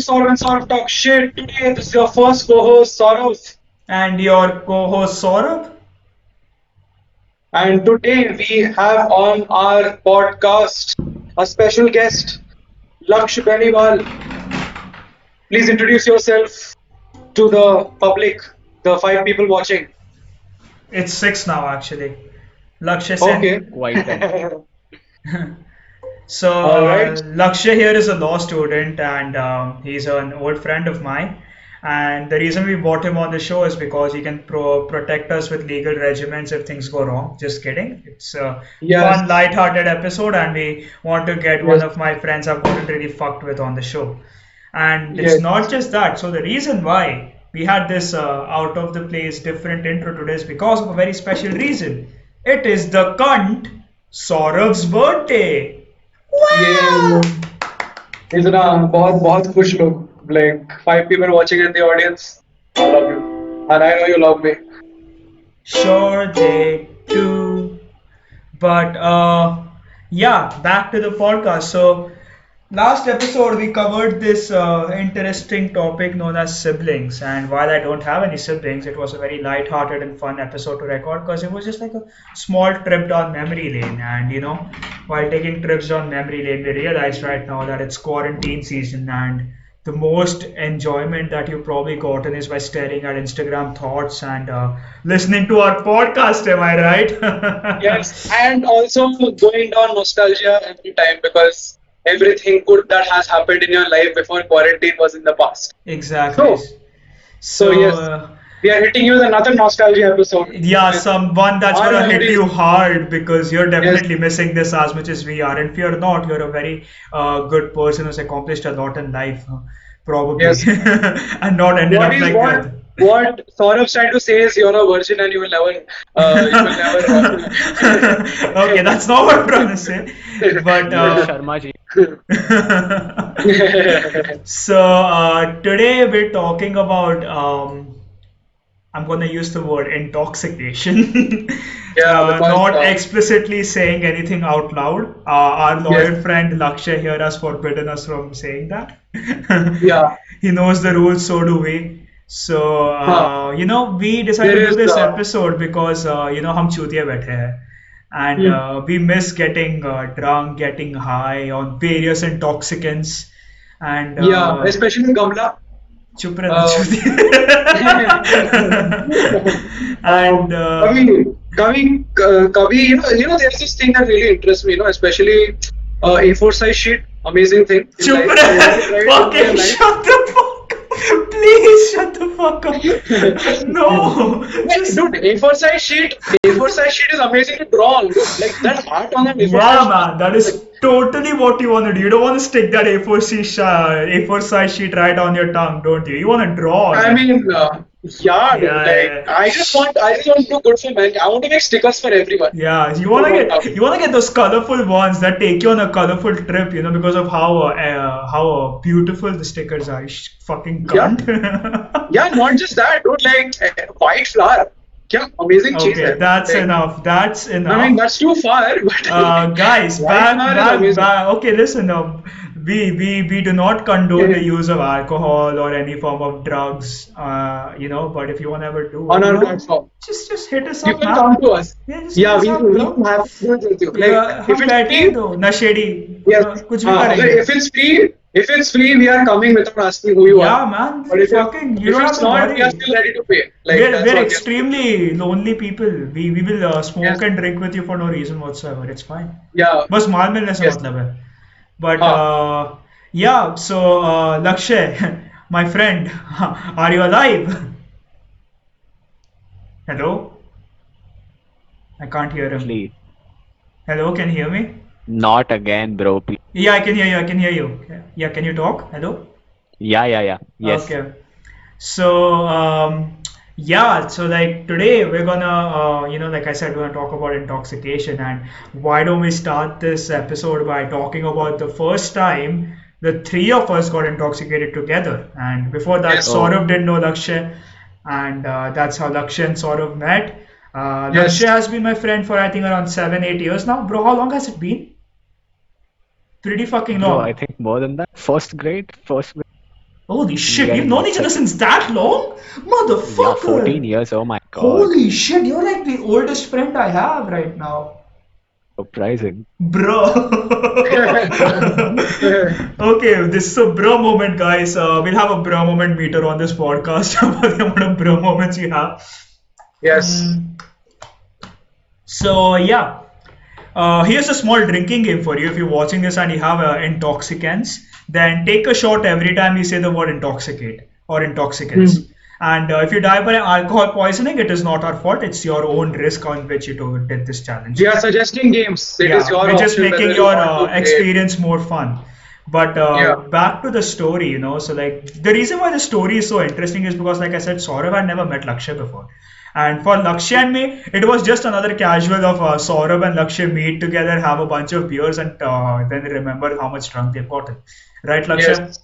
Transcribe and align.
Saurav 0.00 0.28
and 0.28 0.38
Saurav 0.38 0.68
Talk 0.68 0.88
Shit. 0.88 1.36
Today, 1.36 1.74
this 1.74 1.88
is 1.88 1.94
your 1.94 2.08
first 2.08 2.46
co-host, 2.46 2.98
Saurav. 2.98 3.56
And 3.88 4.20
your 4.20 4.60
co-host 4.60 5.22
Saurabh? 5.22 5.72
And 7.52 7.84
today 7.84 8.36
we 8.38 8.60
have 8.62 9.10
on 9.10 9.46
our 9.50 9.96
podcast 10.06 10.94
a 11.36 11.44
special 11.44 11.88
guest, 11.88 12.40
Laksh 13.08 13.42
Beniwal. 13.44 14.04
Please 15.48 15.68
introduce 15.68 16.06
yourself 16.06 16.76
to 17.34 17.48
the 17.50 17.90
public, 17.98 18.40
the 18.84 18.98
five 18.98 19.24
people 19.24 19.48
watching. 19.48 19.88
It's 20.92 21.12
six 21.12 21.46
now 21.46 21.66
actually. 21.66 22.16
Lakshya 22.80 23.18
Sen. 23.18 23.38
Okay. 23.38 23.60
Quite 23.60 24.06
right. 24.06 25.56
So 26.30 26.50
All 26.52 26.86
right. 26.86 27.08
uh, 27.18 27.22
Lakshya 27.40 27.74
here 27.74 27.92
is 27.92 28.06
a 28.08 28.14
law 28.14 28.38
student 28.38 29.00
and 29.00 29.36
um, 29.36 29.82
he's 29.82 30.06
an 30.06 30.32
old 30.32 30.62
friend 30.62 30.86
of 30.86 31.02
mine. 31.02 31.42
And 31.82 32.30
the 32.30 32.36
reason 32.38 32.66
we 32.66 32.76
brought 32.76 33.04
him 33.04 33.16
on 33.16 33.30
the 33.32 33.38
show 33.40 33.64
is 33.64 33.74
because 33.74 34.12
he 34.12 34.20
can 34.22 34.44
pro- 34.44 34.86
protect 34.86 35.32
us 35.32 35.50
with 35.50 35.66
legal 35.66 35.94
regiments 35.94 36.52
if 36.52 36.66
things 36.66 36.88
go 36.88 37.02
wrong. 37.02 37.36
Just 37.40 37.62
kidding. 37.64 38.04
It's 38.06 38.34
a 38.34 38.62
Yes. 38.80 39.02
fun, 39.16 39.28
light-hearted 39.28 39.86
episode, 39.88 40.34
and 40.36 40.54
we 40.54 40.88
want 41.02 41.26
to 41.26 41.34
get 41.36 41.64
one 41.64 41.82
of 41.82 41.96
my 41.96 42.14
friends 42.14 42.46
I've 42.48 42.62
gotten 42.62 42.86
really 42.86 43.08
fucked 43.08 43.42
with 43.42 43.58
on 43.58 43.74
the 43.74 43.82
show. 43.82 44.20
And 44.74 45.18
it's 45.18 45.32
Yes. 45.34 45.40
not 45.40 45.70
just 45.70 45.90
that. 45.92 46.18
So 46.20 46.30
the 46.30 46.42
reason 46.42 46.84
why 46.84 47.34
we 47.52 47.64
had 47.64 47.88
this 47.88 48.14
uh, 48.14 48.44
out 48.60 48.78
of 48.78 48.94
the 48.94 49.02
place 49.08 49.40
different 49.40 49.84
intro 49.86 50.14
today 50.16 50.34
is 50.34 50.44
because 50.44 50.80
of 50.82 50.90
a 50.90 50.94
very 50.94 51.14
special 51.14 51.50
reason. 51.52 52.06
It 52.44 52.66
is 52.66 52.90
the 52.90 53.14
cunt 53.14 53.68
Saurav's 54.12 54.84
birthday. 54.84 55.79
ये 56.61 57.19
इतना 58.39 58.61
बहुत 58.93 59.21
बहुत 59.23 59.53
खुश 59.53 59.73
लोग 59.81 60.03
like 60.35 60.71
five 60.85 61.03
people 61.09 61.31
watching 61.33 61.59
in 61.63 61.73
the 61.73 61.81
audience. 61.87 62.23
I 62.83 62.85
love 62.93 63.09
you, 63.11 63.19
and 63.73 63.83
I 63.87 63.89
know 63.97 64.07
you 64.11 64.17
love 64.23 64.39
me. 64.45 64.53
Sure 65.63 66.31
they 66.33 66.87
do. 67.07 67.79
But 68.59 68.97
uh 68.97 69.63
yeah, 70.11 70.59
back 70.63 70.91
to 70.91 71.01
the 71.01 71.11
podcast. 71.11 71.63
So 71.77 72.11
last 72.72 73.08
episode 73.08 73.56
we 73.58 73.72
covered 73.72 74.20
this 74.20 74.52
uh, 74.52 74.88
interesting 74.96 75.74
topic 75.74 76.14
known 76.14 76.36
as 76.36 76.56
siblings 76.56 77.20
and 77.20 77.50
while 77.50 77.68
I 77.68 77.80
don't 77.80 78.02
have 78.04 78.22
any 78.22 78.36
siblings 78.36 78.86
it 78.86 78.96
was 78.96 79.12
a 79.12 79.18
very 79.18 79.42
light-hearted 79.42 80.04
and 80.04 80.16
fun 80.16 80.38
episode 80.38 80.78
to 80.78 80.84
record 80.84 81.26
because 81.26 81.42
it 81.42 81.50
was 81.50 81.64
just 81.64 81.80
like 81.80 81.94
a 81.94 82.04
small 82.36 82.72
trip 82.72 83.08
down 83.08 83.32
memory 83.32 83.72
lane 83.72 84.00
and 84.00 84.30
you 84.30 84.40
know 84.40 84.54
while 85.08 85.28
taking 85.28 85.60
trips 85.60 85.88
down 85.88 86.10
memory 86.10 86.44
lane 86.44 86.62
we 86.62 86.70
realized 86.70 87.24
right 87.24 87.44
now 87.44 87.64
that 87.66 87.80
it's 87.80 87.96
quarantine 87.96 88.62
season 88.62 89.08
and 89.08 89.52
the 89.82 89.92
most 89.92 90.44
enjoyment 90.44 91.30
that 91.32 91.48
you've 91.48 91.64
probably 91.64 91.96
gotten 91.96 92.36
is 92.36 92.46
by 92.46 92.58
staring 92.58 93.02
at 93.02 93.16
Instagram 93.16 93.76
thoughts 93.76 94.22
and 94.22 94.48
uh, 94.50 94.76
listening 95.04 95.48
to 95.48 95.58
our 95.60 95.82
podcast. 95.82 96.46
Am 96.46 96.60
I 96.60 96.76
right? 96.76 97.82
Yes, 97.82 98.30
and 98.30 98.66
also 98.66 99.08
going 99.32 99.70
down 99.70 99.94
nostalgia 99.94 100.60
every 100.68 100.92
time 100.92 101.20
because 101.22 101.78
everything 102.06 102.62
good 102.66 102.88
that 102.88 103.06
has 103.08 103.26
happened 103.26 103.62
in 103.62 103.70
your 103.70 103.88
life 103.88 104.14
before 104.14 104.42
quarantine 104.44 104.94
was 104.98 105.14
in 105.14 105.24
the 105.24 105.34
past. 105.34 105.74
Exactly. 105.86 106.44
So- 106.56 106.76
So, 107.40 107.72
so 107.72 107.80
yes. 107.80 107.94
uh, 107.96 108.28
We 108.62 108.70
are 108.70 108.80
hitting 108.84 109.06
you 109.06 109.12
with 109.14 109.22
another 109.22 109.54
nostalgia 109.54 110.04
episode. 110.12 110.48
yeah, 110.70 110.90
someone 110.90 111.60
that's 111.60 111.80
gonna 111.80 112.02
hit 112.12 112.24
you 112.30 112.44
hard 112.44 113.08
because 113.14 113.50
you're 113.54 113.68
definitely 113.74 114.18
missing 114.24 114.52
this 114.58 114.74
as 114.74 114.94
much 114.94 115.08
as 115.08 115.24
we 115.24 115.40
are. 115.40 115.56
And 115.58 115.70
if 115.70 115.78
you're 115.78 115.96
not, 116.02 116.26
you're 116.28 116.42
a 116.48 116.50
very 116.56 116.74
uh, 117.12 117.40
good 117.54 117.72
person 117.78 118.04
who's 118.04 118.18
accomplished 118.18 118.66
a 118.66 118.72
lot 118.72 118.98
in 118.98 119.10
life, 119.12 119.46
probably, 120.04 120.44
Yes. 120.44 120.66
and 121.40 121.56
not 121.56 121.78
ended 121.78 121.98
What 122.00 122.08
up 122.08 122.12
is 122.12 122.20
like 122.26 122.36
what? 122.42 122.62
that. 122.62 122.74
What 123.08 123.48
Saurav's 123.58 123.92
trying 123.94 124.12
to 124.12 124.20
say 124.20 124.42
is 124.42 124.56
you're 124.58 124.76
a 124.76 124.86
virgin 124.86 125.20
and 125.20 125.32
you 125.32 125.40
will 125.40 125.48
never, 125.48 125.72
uh, 126.16 126.46
you 126.52 126.62
will 126.64 126.76
never. 126.82 128.60
okay, 128.64 128.82
that's 128.82 129.08
not 129.08 129.24
what 129.24 129.38
I'm 129.38 129.48
trying 129.48 129.68
to 129.68 129.76
say. 129.76 130.00
But 130.70 130.92
uh, 130.92 131.26
Sharma 131.26 131.60
ji. 131.62 131.72
so 134.43 134.79
uh, 134.81 135.61
today 135.61 136.07
we're 136.07 136.31
talking 136.31 136.75
about 136.77 137.25
um, 137.25 137.95
I'm 138.93 139.05
gonna 139.05 139.25
use 139.25 139.53
the 139.53 139.61
word 139.61 139.91
intoxication. 139.91 141.47
Yeah, 141.97 142.21
uh, 142.21 142.33
because, 142.33 142.47
not 142.49 142.75
uh, 142.75 142.79
explicitly 142.81 143.63
saying 143.63 144.03
anything 144.03 144.43
out 144.43 144.73
loud. 144.73 145.15
Uh, 145.25 145.29
our 145.65 145.79
loyal 145.81 146.11
Yes. 146.11 146.21
friend 146.21 146.59
Lakshya 146.59 146.99
here 146.99 147.17
has 147.19 147.37
forbidden 147.37 147.87
us 147.87 148.05
from 148.05 148.33
saying 148.33 148.67
that. 148.69 148.97
yeah. 149.81 150.17
he 150.41 150.51
knows 150.51 150.81
the 150.81 150.93
rules, 150.93 151.25
so 151.25 151.43
do 151.43 151.57
we. 151.59 152.01
So 152.27 152.89
uh, 152.89 153.05
Huh. 153.05 153.51
you 153.57 153.65
know, 153.65 153.95
we 154.01 154.23
decided 154.23 154.57
There 154.57 154.65
to 154.69 154.75
do 154.75 154.81
is, 154.81 154.87
this 154.87 154.97
uh, 154.97 155.07
episode 155.07 155.57
because 155.59 156.05
uh, 156.05 156.27
you 156.27 156.41
know 156.41 156.53
हम 156.53 156.69
चूतिया 156.75 157.05
बैठे 157.05 157.31
हैं 157.31 157.51
and 158.12 158.40
mm. 158.40 158.86
we 158.86 158.98
miss 158.98 159.32
getting 159.32 159.84
uh, 159.84 160.06
drunk, 160.16 160.58
getting 160.58 160.94
high 160.94 161.50
on 161.50 161.78
various 161.78 162.22
intoxicants, 162.22 163.30
and 163.80 164.18
uh, 164.18 164.28
yeah, 164.28 164.64
especially 164.64 165.04
in 165.04 165.14
Gamla. 165.14 165.56
Oh. 166.22 166.26
and 170.04 170.52
uh, 170.52 170.84
I 170.84 170.92
mean, 170.92 171.36
uh, 171.58 172.48
Kavi, 172.50 172.74
you 172.74 172.96
know, 172.96 173.08
you 173.10 173.26
know, 173.26 173.38
there's 173.38 173.58
this 173.58 173.74
thing 173.76 173.92
that 173.92 174.06
really 174.06 174.34
interests 174.34 174.64
me, 174.64 174.72
you 174.72 174.78
know, 174.78 174.86
especially 174.86 175.56
uh, 176.02 176.16
A4 176.16 176.52
size 176.52 176.76
sheet, 176.76 177.02
amazing 177.24 177.64
thing. 177.64 177.86
Chupra. 177.98 178.36
Fucking 179.06 179.56
shut 179.56 180.04
the 180.04 180.32
fuck 180.34 180.49
please 181.30 181.92
shut 181.92 182.14
the 182.14 182.28
fuck 182.36 182.66
up 182.66 182.82
no 183.66 184.44
Yes, 184.68 184.94
dude, 184.94 185.14
A4 185.14 185.54
size 185.54 185.82
sheet, 185.82 186.18
A4 186.44 186.70
size 186.70 186.94
sheet 186.94 187.12
is 187.12 187.20
amazing 187.20 187.58
to 187.58 187.64
draw. 187.66 188.00
Like 188.00 188.56
that 188.62 188.84
art 188.88 189.14
on 189.14 189.26
an 189.28 189.38
A4 189.38 189.52
Yeah, 189.52 189.60
size 189.60 189.88
man, 189.88 190.18
that 190.18 190.36
is 190.36 190.64
totally 190.80 191.32
what 191.32 191.60
you 191.60 191.70
want 191.70 191.86
to 191.86 191.92
do. 191.92 192.00
You 192.00 192.10
don't 192.10 192.22
want 192.22 192.38
to 192.38 192.44
stick 192.44 192.70
that 192.72 192.84
A4 192.86 193.28
sheet, 193.28 193.58
uh, 193.58 194.06
A4 194.16 194.42
size 194.42 194.74
sheet 194.74 194.94
right 194.94 195.18
on 195.18 195.34
your 195.34 195.52
tongue, 195.52 195.82
don't 195.82 196.06
you? 196.06 196.16
You 196.16 196.28
want 196.28 196.48
to 196.48 196.54
draw. 196.54 196.92
I 196.92 197.14
mean, 197.14 197.50
uh, 197.52 197.82
yeah, 198.02 198.56
dude, 198.56 198.62
Yeah, 198.62 198.76
like 198.76 199.10
yeah. 199.26 199.34
I 199.36 199.50
just 199.50 199.74
want, 199.74 199.96
I 199.98 200.14
just 200.16 200.26
want 200.26 200.40
to 200.40 200.46
do 200.46 200.60
good 200.60 200.78
for 200.78 200.90
man. 200.92 201.12
I 201.20 201.28
want 201.28 201.44
to 201.44 201.50
make 201.50 201.60
stickers 201.60 202.00
for 202.00 202.10
everyone. 202.10 202.50
yeah, 202.54 202.96
you 202.96 203.10
want 203.10 203.26
to 203.26 203.32
get 203.32 203.64
you 203.76 203.82
want 203.82 203.94
to 203.94 204.00
get 204.00 204.10
those 204.12 204.30
colorful 204.30 204.86
ones 204.86 205.20
that 205.20 205.38
take 205.38 205.62
you 205.62 205.70
on 205.70 205.80
a 205.80 205.90
colorful 205.92 206.34
trip, 206.34 206.72
you 206.72 206.82
know, 206.82 206.92
because 206.92 207.14
of 207.14 207.28
how 207.28 207.58
uh, 207.58 208.26
how 208.30 208.48
uh, 208.50 208.78
beautiful 208.78 209.30
the 209.32 209.44
stickers 209.44 209.88
are. 209.88 210.02
You 210.04 210.08
fucking 210.40 210.88
Yeah. 210.94 211.10
cunt. 211.14 212.08
Yeah, 212.10 212.28
not 212.30 212.56
just 212.56 212.74
that, 212.76 213.02
dude. 213.04 213.22
Like 213.22 213.54
uh, 213.62 213.92
white 213.98 214.26
flower, 214.28 214.72
yeah, 215.12 215.26
amazing 215.38 215.78
cheese. 215.78 215.98
okay, 215.98 216.18
that's 216.18 216.54
like, 216.54 216.62
enough. 216.62 217.02
That's 217.04 217.48
enough. 217.48 217.72
I 217.78 217.86
mean, 217.88 217.96
that's 217.96 218.18
too 218.18 218.34
far, 218.36 218.76
but 218.84 219.10
uh, 219.10 219.46
guys, 219.50 220.00
back, 220.00 220.36
back, 220.38 220.96
back. 220.96 221.26
Okay, 221.36 221.56
listen. 221.56 221.90
Um, 221.90 222.24
we, 222.67 222.77
we 223.01 223.09
we 223.31 223.41
do 223.41 223.53
not 223.53 223.85
condone 223.85 224.29
Yeah. 224.29 224.37
the 224.37 224.43
use 224.43 224.69
of 224.75 224.79
alcohol 224.79 225.59
or 225.65 225.67
any 225.79 225.99
form 226.05 226.21
of 226.27 226.43
drugs. 226.45 226.91
Uh, 227.15 227.73
you 227.83 227.89
know, 227.89 228.03
but 228.17 228.29
if 228.35 228.39
you 228.45 228.49
want 228.55 228.63
to 228.63 228.67
ever 228.67 228.83
do, 228.95 229.03
on 229.11 229.21
you 229.21 229.27
our 229.27 229.33
know, 229.33 229.41
platform, 229.45 229.89
just 230.07 230.29
just 230.33 230.49
hit 230.49 230.67
us 230.73 230.85
you 230.85 230.93
up, 230.95 231.01
can 231.01 231.09
man. 231.13 231.15
come 231.21 231.37
to 231.45 231.51
us. 231.61 231.73
Yeah, 231.87 232.01
just 232.03 232.17
Yeah, 232.25 232.41
hit 232.41 232.43
we 232.43 232.49
us 232.49 232.57
up, 232.57 232.97
we 232.97 233.03
bro. 233.03 233.03
have 233.13 233.29
food 233.39 233.69
with 233.71 233.81
you. 233.87 233.93
Yeah, 233.95 234.19
Like, 234.19 234.45
हम 234.49 234.53
if 234.55 234.61
it's 234.61 234.71
बैठे 234.73 234.95
हैं 234.95 235.07
free, 235.07 235.13
तो 235.15 235.33
नशेड़ी 235.47 235.87
yes. 236.35 236.45
uh, 236.45 236.61
कुछ 236.69 236.85
भी 236.85 236.91
हाँ, 236.91 237.03
अगर 237.05 237.21
करेंगे. 237.21 237.41
if 237.41 237.49
it's 237.57 237.69
free, 237.79 237.95
if 238.41 238.49
it's 238.53 238.71
free, 238.75 238.87
we 239.01 239.05
are 239.11 239.19
coming 239.27 239.53
without 239.57 239.77
asking 239.87 240.15
who 240.21 240.27
you 240.29 240.39
Yeah, 240.39 240.53
are. 240.53 240.65
man. 240.71 240.95
But 241.11 241.21
if, 241.25 241.29
fucking, 241.35 241.69
it, 241.77 241.83
you 241.83 241.91
if 241.91 241.93
don't 241.95 242.01
have 242.05 242.09
it's 242.15 242.19
to 242.23 242.25
not, 242.25 242.33
worry. 242.39 242.55
we 242.55 242.63
are 242.65 242.71
still 242.77 242.95
ready 242.95 243.13
to 243.19 243.23
pay. 243.29 243.37
Like, 243.69 243.79
we're 243.83 243.91
that's 243.93 244.07
we're 244.07 244.15
what 244.15 244.19
we 244.19 244.23
are- 244.23 244.25
extremely 244.29 244.87
lonely 245.21 245.53
people. 245.61 245.93
We 246.17 246.25
we 246.39 246.43
will 246.49 246.65
uh, 246.71 246.81
smoke 246.89 247.05
Yes. 247.11 247.21
and 247.29 247.37
drink 247.43 247.61
with 247.67 247.77
you 247.81 247.85
for 247.91 247.97
no 248.01 248.09
reason 248.17 248.41
whatsoever. 248.47 248.89
It's 248.95 249.07
fine. 249.13 249.29
Yeah. 249.63 249.85
बस 249.97 250.09
माल 250.17 250.33
मिलने 250.39 250.53
से 250.61 250.65
Yes. 250.67 250.77
मतलब 250.77 250.97
है 251.03 251.05
but 251.80 252.00
हाँ. 252.00 252.14
uh, 252.14 252.76
yeah 253.12 253.54
so 253.54 253.80
uh, 254.02 254.40
Lakshay 254.40 254.86
my 255.50 255.64
friend 255.68 256.10
are 256.84 256.92
you 256.92 257.02
alive 257.02 257.48
hello 259.86 260.32
I 262.00 262.06
can't 262.06 262.32
hear 262.32 262.50
him 262.50 262.60
Please. 262.66 262.92
hello 263.86 264.12
can 264.14 264.28
you 264.28 264.34
hear 264.36 264.50
me 264.50 264.62
Not 265.08 265.50
again, 265.52 265.96
bro. 265.96 266.20
Please. 266.20 266.38
yeah 266.52 266.72
I 266.74 266.80
can 266.80 266.94
hear 266.94 267.06
you 267.06 267.16
I 267.16 267.24
can 267.24 267.38
hear 267.38 267.50
you 267.50 267.66
yeah 268.16 268.28
can 268.30 268.44
you 268.44 268.54
talk 268.54 268.90
hello 268.92 269.12
Yeah, 269.78 270.04
yeah, 270.04 270.20
yeah. 270.20 270.38
Yes. 270.58 270.84
Okay. 270.84 271.12
So 271.78 272.34
um, 272.46 273.19
yeah, 273.68 274.06
so 274.06 274.26
like 274.26 274.66
today 274.68 275.04
we're 275.04 275.24
gonna 275.24 275.46
uh, 275.80 276.06
you 276.06 276.18
know 276.18 276.28
like 276.30 276.46
I 276.46 276.52
said 276.52 276.76
we're 276.76 276.82
gonna 276.88 276.94
talk 276.94 277.12
about 277.12 277.34
intoxication 277.36 278.18
and 278.20 278.46
why 278.72 279.04
don't 279.04 279.20
we 279.20 279.30
start 279.30 279.80
this 279.80 280.10
episode 280.10 280.66
by 280.66 280.84
talking 280.86 281.24
about 281.24 281.58
the 281.58 281.68
first 281.68 282.14
time 282.14 282.76
the 283.00 283.20
three 283.30 283.50
of 283.52 283.70
us 283.70 283.90
got 283.90 284.06
intoxicated 284.06 284.74
together 284.74 285.30
and 285.38 285.70
before 285.72 286.00
that 286.00 286.14
Yes. 286.14 286.28
Saurav 286.28 286.66
didn't 286.68 286.86
know 286.86 287.00
Lakshay 287.00 287.54
and 288.04 288.46
uh, 288.46 288.70
that's 288.70 288.96
how 288.96 289.10
Lakshay 289.10 289.46
and 289.46 289.56
Saurav 289.56 289.96
met. 289.96 290.30
Uh, 290.74 291.10
Yes. 291.14 291.40
Lakshay 291.40 291.48
has 291.48 291.68
been 291.68 291.82
my 291.82 291.94
friend 291.94 292.26
for 292.26 292.38
I 292.38 292.48
think 292.50 292.64
around 292.64 292.88
seven 292.88 293.24
eight 293.24 293.40
years 293.40 293.66
now. 293.66 293.86
Bro, 293.86 294.04
how 294.04 294.16
long 294.16 294.30
has 294.30 294.48
it 294.48 294.58
been? 294.60 294.94
Pretty 296.42 296.66
fucking 296.66 297.00
Bro, 297.00 297.08
long. 297.08 297.20
I 297.28 297.32
think 297.32 297.58
more 297.58 297.80
than 297.80 297.96
that. 297.96 298.08
First 298.14 298.56
grade, 298.56 298.92
first 299.04 299.34
grade. 299.34 299.44
Holy 300.10 300.34
shit, 300.34 300.66
Yeah, 300.66 300.74
we've 300.74 300.86
known 300.86 301.06
each 301.06 301.18
other 301.18 301.30
since 301.30 301.52
that 301.62 301.88
long? 301.94 302.36
Motherfucker! 302.66 303.62
Yeah, 303.62 303.62
14 303.62 303.84
years. 303.84 304.12
Oh 304.12 304.24
my 304.24 304.40
god. 304.50 304.62
Holy 304.62 305.08
shit, 305.08 305.46
you're 305.46 305.62
like 305.62 305.84
the 305.84 306.02
oldest 306.02 306.50
friend 306.50 306.76
I 306.76 306.88
have 306.88 307.28
right 307.28 307.56
now. 307.56 308.00
Surprising. 308.76 309.46
Bro. 309.60 310.10
okay, 312.80 313.22
this 313.28 313.46
is 313.46 313.58
a 313.58 313.70
bro 313.70 313.98
moment, 313.98 314.36
guys. 314.36 314.76
Uh, 314.76 315.00
we'll 315.04 315.14
have 315.14 315.30
a 315.30 315.42
bro 315.42 315.64
moment 315.64 315.96
meter 315.96 316.24
on 316.26 316.38
this 316.38 316.52
podcast 316.52 317.14
about 317.22 317.56
the 317.56 317.64
amount 317.66 317.82
of 317.82 317.96
bro 317.96 318.18
moments 318.20 318.58
you 318.58 318.68
have. 318.70 319.06
Yes. 319.80 320.24
So 322.04 322.56
yeah, 322.56 323.02
uh, 323.74 324.04
here's 324.04 324.28
a 324.28 324.34
small 324.34 324.64
drinking 324.66 325.02
game 325.02 325.22
for 325.22 325.38
you. 325.38 325.50
If 325.50 325.56
you're 325.56 325.68
watching 325.68 326.00
this 326.02 326.18
and 326.18 326.32
you 326.32 326.38
have 326.40 326.60
uh, 326.60 326.78
intoxicants, 326.78 327.80
then 328.08 328.44
take 328.44 328.66
a 328.66 328.74
shot 328.74 329.06
every 329.06 329.34
time 329.34 329.56
you 329.56 329.64
say 329.64 329.78
the 329.78 329.90
word 329.90 330.10
intoxicate 330.10 330.88
or 331.08 331.22
intoxicants. 331.22 331.98
Hmm. 331.98 332.12
And 332.42 332.72
uh, 332.72 332.78
if 332.78 332.90
you 332.90 333.00
die 333.00 333.22
by 333.22 333.34
alcohol 333.34 333.92
poisoning, 333.92 334.38
it 334.38 334.50
is 334.50 334.64
not 334.64 334.82
our 334.82 334.96
fault. 334.96 335.22
It's 335.22 335.44
your 335.44 335.64
own 335.66 335.92
risk 335.92 336.24
on 336.24 336.48
which 336.48 336.66
you 336.66 336.74
did 337.06 337.26
this 337.26 337.42
challenge. 337.42 337.78
We 337.78 337.86
are 337.86 338.00
suggesting 338.00 338.50
games. 338.50 338.98
It 338.98 339.10
is 339.10 339.28
yeah, 339.28 339.36
your 339.36 339.52
we're 339.52 339.58
just 339.58 339.78
making 339.78 340.10
you 340.10 340.14
your 340.14 340.34
uh, 340.34 340.66
play 340.66 340.78
experience 340.78 341.38
more 341.38 341.60
fun. 341.60 341.98
But 342.48 342.78
uh, 342.78 342.96
Yeah. 342.98 343.28
back 343.28 343.62
to 343.62 343.70
the 343.70 343.82
story, 343.82 344.28
you 344.28 344.38
know. 344.38 344.58
So 344.58 344.72
like 344.72 345.12
the 345.22 345.32
reason 345.34 345.60
why 345.60 345.70
the 345.70 345.78
story 345.78 346.16
is 346.18 346.28
so 346.28 346.42
interesting 346.42 346.86
is 346.86 346.94
because, 346.94 347.20
like 347.20 347.34
I 347.34 347.38
said, 347.38 347.58
Saurav 347.58 347.94
had 347.94 348.06
never 348.06 348.24
met 348.24 348.42
Lakshay 348.42 348.76
before. 348.78 349.08
And 349.54 349.82
for 349.82 349.96
Lakshay 349.96 350.36
and 350.36 350.52
me, 350.52 350.82
it 350.92 351.06
was 351.06 351.22
just 351.22 351.44
another 351.44 351.74
casual 351.74 352.24
of 352.24 352.40
uh, 352.40 352.54
Saurabh 352.56 353.06
and 353.06 353.16
Lakshay 353.16 353.52
meet 353.52 353.80
together, 353.80 354.20
have 354.20 354.40
a 354.40 354.46
bunch 354.46 354.72
of 354.72 354.88
beers, 354.88 355.18
and 355.18 355.40
uh, 355.42 355.84
then 355.88 356.02
remember 356.04 356.58
how 356.60 356.68
much 356.68 356.90
drunk 356.90 357.14
they've 357.14 357.28
gotten. 357.28 357.56
Right, 358.04 358.24
Lakshay? 358.24 358.56
Yes. 358.58 358.78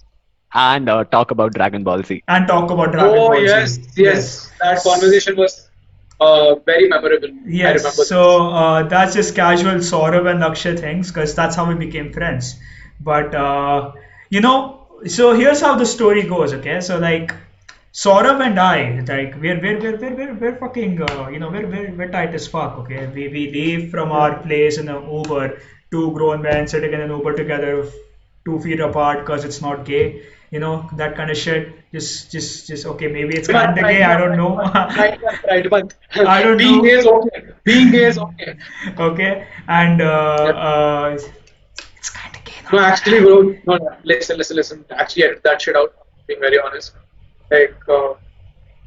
And 0.53 0.89
uh, 0.89 1.03
talk 1.05 1.31
about 1.31 1.53
Dragon 1.53 1.83
Ball 1.83 2.03
Z. 2.03 2.23
And 2.27 2.47
talk 2.47 2.69
about 2.71 2.91
Dragon 2.91 3.19
Oh 3.19 3.29
Ball 3.29 3.47
Z. 3.47 3.53
Oh, 3.53 3.57
yes, 3.59 3.79
yes. 3.97 4.51
That 4.61 4.83
conversation 4.83 5.35
was 5.37 5.69
uh, 6.19 6.55
very 6.65 6.87
memorable. 6.87 7.29
I 7.63 7.73
Yes, 7.73 7.77
remember. 7.77 8.03
so 8.03 8.49
uh, 8.51 8.83
that's 8.83 9.13
just 9.13 9.35
casual 9.35 9.75
Saurabh 9.75 10.29
and 10.29 10.39
Lakshay 10.41 10.77
things 10.79 11.11
because 11.11 11.35
that's 11.35 11.55
how 11.55 11.67
we 11.67 11.75
became 11.75 12.11
friends. 12.13 12.59
But 12.99 13.33
uh, 13.35 13.91
you 14.29 14.41
know, 14.41 14.87
so 15.05 15.33
here's 15.33 15.61
how 15.61 15.75
the 15.75 15.85
story 15.85 16.23
goes. 16.23 16.53
Okay, 16.53 16.81
so 16.81 16.97
like 16.97 17.33
Saurabh 17.97 18.41
and 18.45 18.59
I, 18.59 18.99
like 19.07 19.35
we're 19.41 19.59
we're 19.59 19.79
we're 19.83 19.97
we're, 19.97 20.15
we're, 20.15 20.33
we're 20.41 20.55
fucking 20.57 21.01
uh, 21.01 21.29
you 21.29 21.39
know 21.39 21.49
we're, 21.49 21.65
we're 21.65 21.91
we're 21.99 22.09
tight 22.11 22.35
as 22.39 22.47
fuck. 22.47 22.77
Okay, 22.81 23.07
we 23.07 23.27
we 23.27 23.49
leave 23.51 23.89
from 23.89 24.11
our 24.11 24.37
place 24.43 24.77
in 24.77 24.87
an 24.87 25.07
Uber, 25.11 25.59
two 25.89 26.11
grown 26.11 26.43
men 26.43 26.67
sitting 26.67 26.93
in 26.93 27.01
an 27.01 27.09
Uber 27.09 27.33
together, 27.33 27.89
two 28.45 28.59
feet 28.59 28.81
apart 28.81 29.21
because 29.25 29.45
it's 29.45 29.63
not 29.63 29.83
gay. 29.83 30.21
You 30.51 30.59
know 30.59 30.87
that 30.97 31.15
kind 31.15 31.31
of 31.31 31.37
shit. 31.37 31.73
Just 31.91 32.31
just 32.31 32.67
just 32.67 32.85
okay. 32.91 33.07
Maybe 33.07 33.35
it's 33.35 33.47
kind 33.47 33.75
of 33.75 33.83
gay. 33.83 34.03
I 34.03 34.15
don't 34.15 34.37
know. 34.37 34.51
Right, 34.57 35.67
but 35.75 35.95
I 36.13 36.43
don't 36.43 36.57
being 36.59 36.77
know. 36.77 36.83
gay 36.83 36.99
is 36.99 37.07
okay. 37.07 37.43
Being 37.63 37.89
gay 37.89 38.05
is 38.11 38.19
okay. 38.19 38.57
okay 39.09 39.47
and 39.67 40.03
uh, 40.03 40.53
uh, 40.67 41.17
it's 41.97 42.11
kind 42.11 42.35
of 42.35 42.43
gay 42.45 42.53
No, 42.71 42.77
actually, 42.77 43.21
bro. 43.21 43.41
No, 43.65 43.77
no, 43.77 43.97
listen, 44.03 44.37
listen, 44.37 44.55
listen. 44.55 44.85
Actually, 44.91 45.23
edit 45.23 45.43
that 45.45 45.59
shit 45.63 45.75
out. 45.75 45.95
Being 46.27 46.39
very 46.39 46.59
honest. 46.59 46.93
Like, 47.51 47.75
uh, 47.87 48.13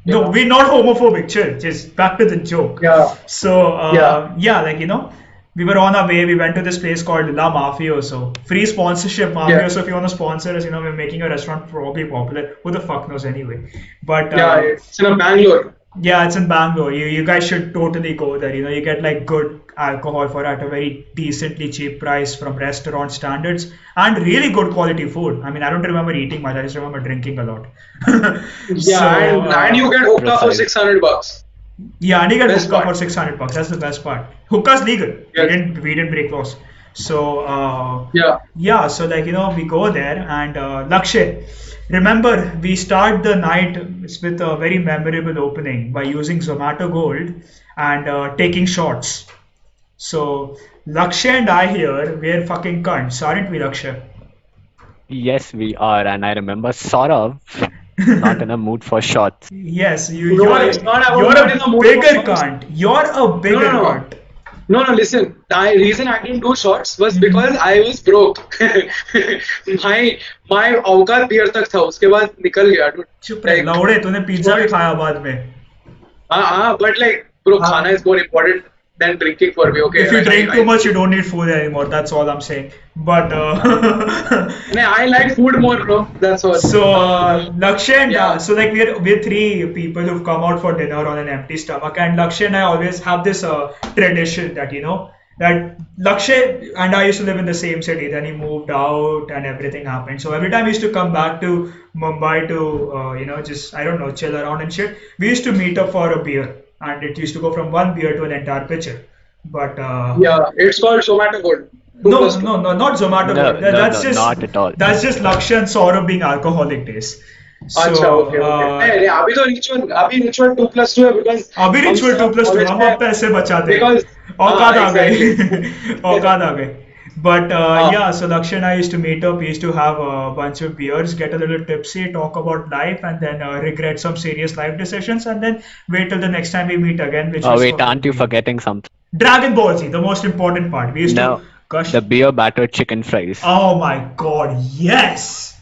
no 0.05 0.23
know, 0.23 0.29
we're 0.31 0.47
not 0.47 0.69
homophobic. 0.71 1.29
Chill. 1.29 1.59
Just 1.59 1.95
back 1.95 2.17
to 2.17 2.25
the 2.25 2.37
joke. 2.37 2.79
Yeah. 2.81 3.15
so 3.25 3.73
uh, 3.73 3.93
Yeah. 3.93 4.33
yeah 4.37 4.61
like 4.61 4.79
you 4.79 4.87
know 4.87 5.11
we 5.55 5.65
were 5.65 5.77
on 5.77 5.95
our 5.95 6.07
way. 6.07 6.23
We 6.25 6.35
went 6.35 6.55
to 6.55 6.61
this 6.61 6.77
place 6.79 7.03
called 7.03 7.33
La 7.35 7.51
Mafioso. 7.53 8.35
Free 8.47 8.65
sponsorship 8.65 9.33
Mafioso 9.33 9.81
if 9.81 9.87
you 9.87 9.93
want 9.93 10.07
to 10.07 10.15
sponsor 10.15 10.55
us 10.55 10.65
you 10.65 10.71
know 10.71 10.81
we're 10.81 10.93
making 10.93 11.21
a 11.21 11.29
restaurant 11.29 11.67
probably 11.69 12.05
popular. 12.05 12.55
Who 12.63 12.71
the 12.71 12.79
fuck 12.79 13.09
knows 13.09 13.25
anyway. 13.25 13.71
But 14.03 14.33
uh, 14.33 14.37
Yeah, 14.37 14.55
it's 14.59 14.99
in 14.99 15.05
a 15.07 15.15
Bangalore. 15.15 15.75
Yeah, 15.99 16.25
it's 16.25 16.37
in 16.37 16.47
Bangalore. 16.47 16.93
You 16.93 17.05
you 17.07 17.25
guys 17.25 17.45
should 17.45 17.73
totally 17.73 18.13
go 18.13 18.37
there. 18.39 18.55
You 18.55 18.63
know, 18.63 18.69
you 18.69 18.81
get 18.81 19.01
like 19.01 19.25
good 19.25 19.59
alcohol 19.77 20.27
for 20.29 20.45
at 20.45 20.63
a 20.63 20.69
very 20.69 21.05
decently 21.15 21.69
cheap 21.69 21.99
price 21.99 22.33
from 22.33 22.55
restaurant 22.55 23.11
standards 23.11 23.65
and 23.97 24.17
really 24.17 24.51
good 24.51 24.71
quality 24.73 25.07
food. 25.09 25.41
I 25.43 25.51
mean, 25.51 25.63
I 25.63 25.69
don't 25.69 25.81
remember 25.81 26.13
eating 26.13 26.41
much. 26.41 26.55
I 26.55 26.61
just 26.63 26.75
remember 26.77 27.01
drinking 27.01 27.39
a 27.39 27.43
lot. 27.43 27.65
Yeah, 28.69 28.99
So, 28.99 29.41
and, 29.41 29.47
uh, 29.47 29.57
and 29.67 29.75
you 29.75 29.91
get 29.91 30.01
hookah 30.01 30.37
for 30.39 30.53
600 30.53 31.01
bucks. 31.01 31.43
yeah, 31.99 32.21
and 32.21 32.31
you 32.31 32.37
get 32.37 32.47
Best 32.47 32.65
hookah 32.67 32.83
part. 32.83 32.87
for 32.87 32.93
600 33.03 33.37
bucks. 33.37 33.55
That's 33.55 33.69
the 33.69 33.77
best 33.77 34.03
part. 34.03 34.25
Hookah's 34.49 34.83
legal. 34.83 35.09
We 35.09 35.47
didn't 35.47 35.81
we 35.81 35.95
didn't 35.95 36.11
break 36.11 36.31
laws. 36.31 36.55
So 36.93 37.39
uh, 37.41 38.07
Yeah. 38.13 38.39
yeah, 38.55 38.87
so 38.87 39.07
like 39.07 39.25
you 39.25 39.31
know, 39.31 39.53
we 39.55 39.65
go 39.65 39.91
there 39.91 40.19
and 40.19 40.57
uh, 40.57 40.85
Lakshay. 40.87 41.43
Remember, 41.89 42.57
we 42.61 42.75
start 42.75 43.23
the 43.23 43.35
night 43.35 43.75
with 44.21 44.41
a 44.41 44.55
very 44.57 44.77
memorable 44.79 45.37
opening 45.39 45.91
by 45.91 46.03
using 46.03 46.39
Zomato 46.39 46.89
Gold 46.91 47.33
and 47.77 48.07
uh, 48.07 48.35
taking 48.37 48.65
shots. 48.65 49.27
So 49.97 50.57
Lakshay 50.87 51.29
and 51.39 51.49
I 51.49 51.67
here, 51.67 52.17
we're 52.17 52.45
fucking 52.45 52.83
cunts, 52.83 53.25
aren't 53.25 53.51
we, 53.51 53.59
Lakshay? 53.59 54.01
Yes, 55.07 55.53
we 55.53 55.75
are. 55.75 56.05
And 56.07 56.25
I 56.25 56.33
remember 56.33 56.69
Saurav 56.69 57.39
not 57.97 58.41
in 58.41 58.51
a 58.51 58.57
mood 58.57 58.83
for 58.83 59.01
shots. 59.01 59.49
Yes, 59.51 60.09
you, 60.11 60.35
No, 60.37 60.57
you're, 60.57 60.69
it's 60.69 60.81
not 60.81 61.17
you're 61.17 61.33
not 61.33 61.51
a 61.51 61.79
bigger 61.79 62.21
for 62.21 62.25
shots. 62.25 62.41
cunt. 62.41 62.65
You're 62.69 63.11
a 63.11 63.37
bigger 63.37 63.71
no, 63.73 63.83
no. 63.83 63.83
cunt. 63.83 64.13
No, 64.73 64.81
no, 64.87 64.93
listen. 64.97 65.23
The 65.53 65.61
reason 65.77 66.07
I 66.07 66.17
didn't 66.23 66.41
do 66.41 66.55
shorts 66.55 66.97
was 67.03 67.15
Mm-hmm. 67.15 67.25
because 67.27 67.55
I 67.69 67.79
was 67.85 67.99
broke. 68.09 68.37
my 69.85 70.01
my 70.51 70.67
औकात 70.93 71.27
beer 71.29 71.47
तक 71.57 71.67
था 71.73 71.79
उसके 71.91 72.07
बाद 72.13 72.29
निकल 72.45 72.69
गया 72.75 72.89
dude. 72.95 73.07
चुप 73.23 73.45
रहे 73.45 73.55
Like, 73.57 73.65
लौड़े 73.75 73.97
तूने 74.05 74.19
पिज्जा 74.29 74.55
भी 74.61 74.67
खाया 74.75 74.93
बाद 75.01 75.21
में 75.25 75.33
हाँ 76.33 76.43
हाँ 76.49 76.77
but 76.83 77.01
like 77.05 77.25
bro 77.45 77.57
khana 77.59 77.71
खाना 77.71 77.89
is 77.97 78.05
more 78.05 78.17
important 78.23 78.70
than 79.03 79.17
drinking 79.23 79.51
for 79.57 79.71
me 79.71 79.81
okay 79.87 80.01
if 80.05 80.11
you 80.11 80.17
Like, 80.19 80.27
drink 80.29 80.49
I, 80.51 80.55
too 80.57 80.65
much 80.71 80.85
you 80.85 80.93
don't 80.97 81.11
need 81.17 81.25
food 81.33 81.49
anymore 81.57 81.85
that's 81.95 82.11
all 82.11 82.29
i'm 82.29 82.41
saying. 82.51 82.71
But 83.09 83.31
uh, 83.31 83.53
I, 84.75 85.03
I 85.03 85.05
like 85.05 85.35
food 85.35 85.59
more 85.59 85.77
bro. 85.83 85.97
That's 86.19 86.43
all 86.43 86.55
so 86.55 86.81
uh, 86.93 87.49
lakshay 87.63 87.95
and 88.03 88.11
Yeah. 88.11 88.31
uh, 88.31 88.39
so 88.39 88.53
like 88.53 88.73
we're 88.73 88.99
we're 89.05 89.21
three 89.27 89.45
people 89.77 90.03
who've 90.03 90.23
come 90.29 90.43
out 90.43 90.59
for 90.63 90.73
dinner 90.81 91.05
on 91.11 91.17
an 91.17 91.29
empty 91.29 91.57
stomach 91.57 91.97
and 91.97 92.17
lakshay 92.19 92.47
and 92.47 92.57
i 92.57 92.61
always 92.71 92.99
have 93.09 93.23
this 93.23 93.43
uh, 93.43 93.73
tradition 93.95 94.53
that 94.55 94.73
you 94.73 94.81
know 94.87 94.97
that 95.39 95.77
lakshay 96.07 96.39
and 96.85 96.95
i 96.95 97.05
used 97.05 97.19
to 97.19 97.25
live 97.25 97.37
in 97.37 97.45
the 97.45 97.53
same 97.61 97.81
city 97.89 98.07
then 98.15 98.25
he 98.25 98.31
moved 98.31 98.69
out 98.71 99.31
and 99.31 99.45
everything 99.45 99.85
happened. 99.85 100.21
So 100.21 100.33
every 100.33 100.49
time 100.49 100.65
he 100.65 100.71
used 100.71 100.81
to 100.81 100.91
come 100.91 101.13
back 101.13 101.39
to 101.41 101.71
mumbai 101.95 102.47
to 102.47 102.59
uh, 102.97 103.13
you 103.13 103.25
know 103.25 103.41
just 103.41 103.73
i 103.73 103.83
don't 103.83 103.99
know 103.99 104.11
chill 104.11 104.35
around 104.41 104.61
and 104.61 104.73
shit 104.73 104.97
we 105.19 105.29
used 105.29 105.43
to 105.45 105.51
meet 105.51 105.77
up 105.77 105.91
for 105.91 106.11
a 106.11 106.23
beer 106.23 106.60
and 106.80 107.02
it 107.10 107.18
used 107.24 107.34
to 107.34 107.40
go 107.46 107.52
from 107.58 107.70
one 107.80 107.94
beer 107.98 108.12
to 108.16 108.24
an 108.24 108.32
entire 108.38 108.64
pitcher 108.72 108.96
but 109.44 109.78
uh, 109.78 110.16
yeah 110.26 110.64
it's 110.66 110.80
called 110.86 111.00
Zomato 111.10 111.42
Gold 111.48 111.64
Two 112.02 112.10
no, 112.12 112.18
plus 112.18 112.34
two. 112.36 112.42
no, 112.46 112.54
no, 112.62 112.72
not 112.78 112.98
Zomato. 113.00 113.34
No, 113.34 113.42
Gold. 113.42 113.62
That- 113.62 113.72
no, 113.74 113.78
that's 113.82 114.02
no, 114.02 114.08
just 114.08 114.18
not 114.22 114.42
at 114.46 114.56
all. 114.62 114.72
That's 114.82 115.02
just 115.04 115.20
Lakshay 115.26 115.54
and 115.58 115.66
Saurabh 115.74 116.06
being 116.08 116.24
alcoholic 116.30 116.82
days. 116.88 117.12
So, 117.74 117.80
अच्छा 117.84 118.08
okay 118.16 118.38
okay 118.38 118.48
uh, 118.48 118.98
नहीं 118.98 119.06
अभी 119.12 119.34
तो 119.34 119.44
ritual 119.44 119.88
अभी 120.02 120.20
ritual 120.22 120.50
2 120.58 120.66
plus 120.74 120.94
2 120.98 121.04
है 121.06 121.12
because 121.20 121.46
अभी 121.66 121.80
ritual 121.86 122.18
two 122.18 122.28
plus 122.34 122.50
two 122.56 122.64
हम 122.72 122.82
अब 122.88 122.98
पैसे 123.00 123.28
बचाते 123.38 123.72
हैं 123.72 123.80
Because- 123.80 124.04
औकात 124.40 124.76
हाँ, 124.76 124.84
आ 124.86 124.92
गए 124.92 125.08
exactly. 125.18 126.04
औकात 126.12 126.42
आ 126.42 126.50
गए 126.58 126.66
but 127.17 127.51
uh, 127.51 127.57
हाँ. 127.57 127.91
yeah 127.91 128.11
so 128.11 128.27
Lakshay 128.27 128.55
and 128.57 128.65
I 128.65 128.75
used 128.75 128.91
to 128.91 128.97
meet 128.97 129.23
up 129.23 129.37
we 129.37 129.47
used 129.47 129.61
to 129.61 129.71
have 129.73 129.99
a 129.99 130.31
bunch 130.31 130.61
of 130.61 130.77
beers 130.77 131.13
get 131.13 131.33
a 131.33 131.37
little 131.37 131.65
tipsy 131.65 132.11
talk 132.11 132.37
about 132.37 132.69
life 132.69 133.03
and 133.03 133.19
then 133.19 133.41
uh, 133.41 133.59
regret 133.59 133.99
some 133.99 134.15
serious 134.15 134.55
life 134.55 134.77
decisions 134.77 135.25
and 135.25 135.43
then 135.43 135.61
wait 135.89 136.09
till 136.09 136.19
the 136.19 136.29
next 136.29 136.51
time 136.51 136.67
we 136.67 136.77
meet 136.77 136.99
again 136.99 137.31
which 137.31 137.43
Oh, 137.43 137.59
wait, 137.59 137.75
for- 137.75 137.83
aren't 137.83 138.05
you 138.05 138.13
forgetting 138.13 138.59
something? 138.59 138.89
Dragon 139.15 139.55
Ball 139.55 139.77
Z 139.77 139.89
the 139.89 140.01
most 140.01 140.23
important 140.23 140.71
part 140.71 140.93
we 140.93 141.01
used 141.01 141.17
No, 141.17 141.39
to 141.39 141.43
gush 141.67 141.91
the 141.91 142.01
beer 142.01 142.31
battered 142.31 142.71
chicken 142.71 143.03
fries. 143.03 143.41
Oh 143.43 143.77
my 143.77 144.07
god, 144.15 144.57
yes! 144.61 145.57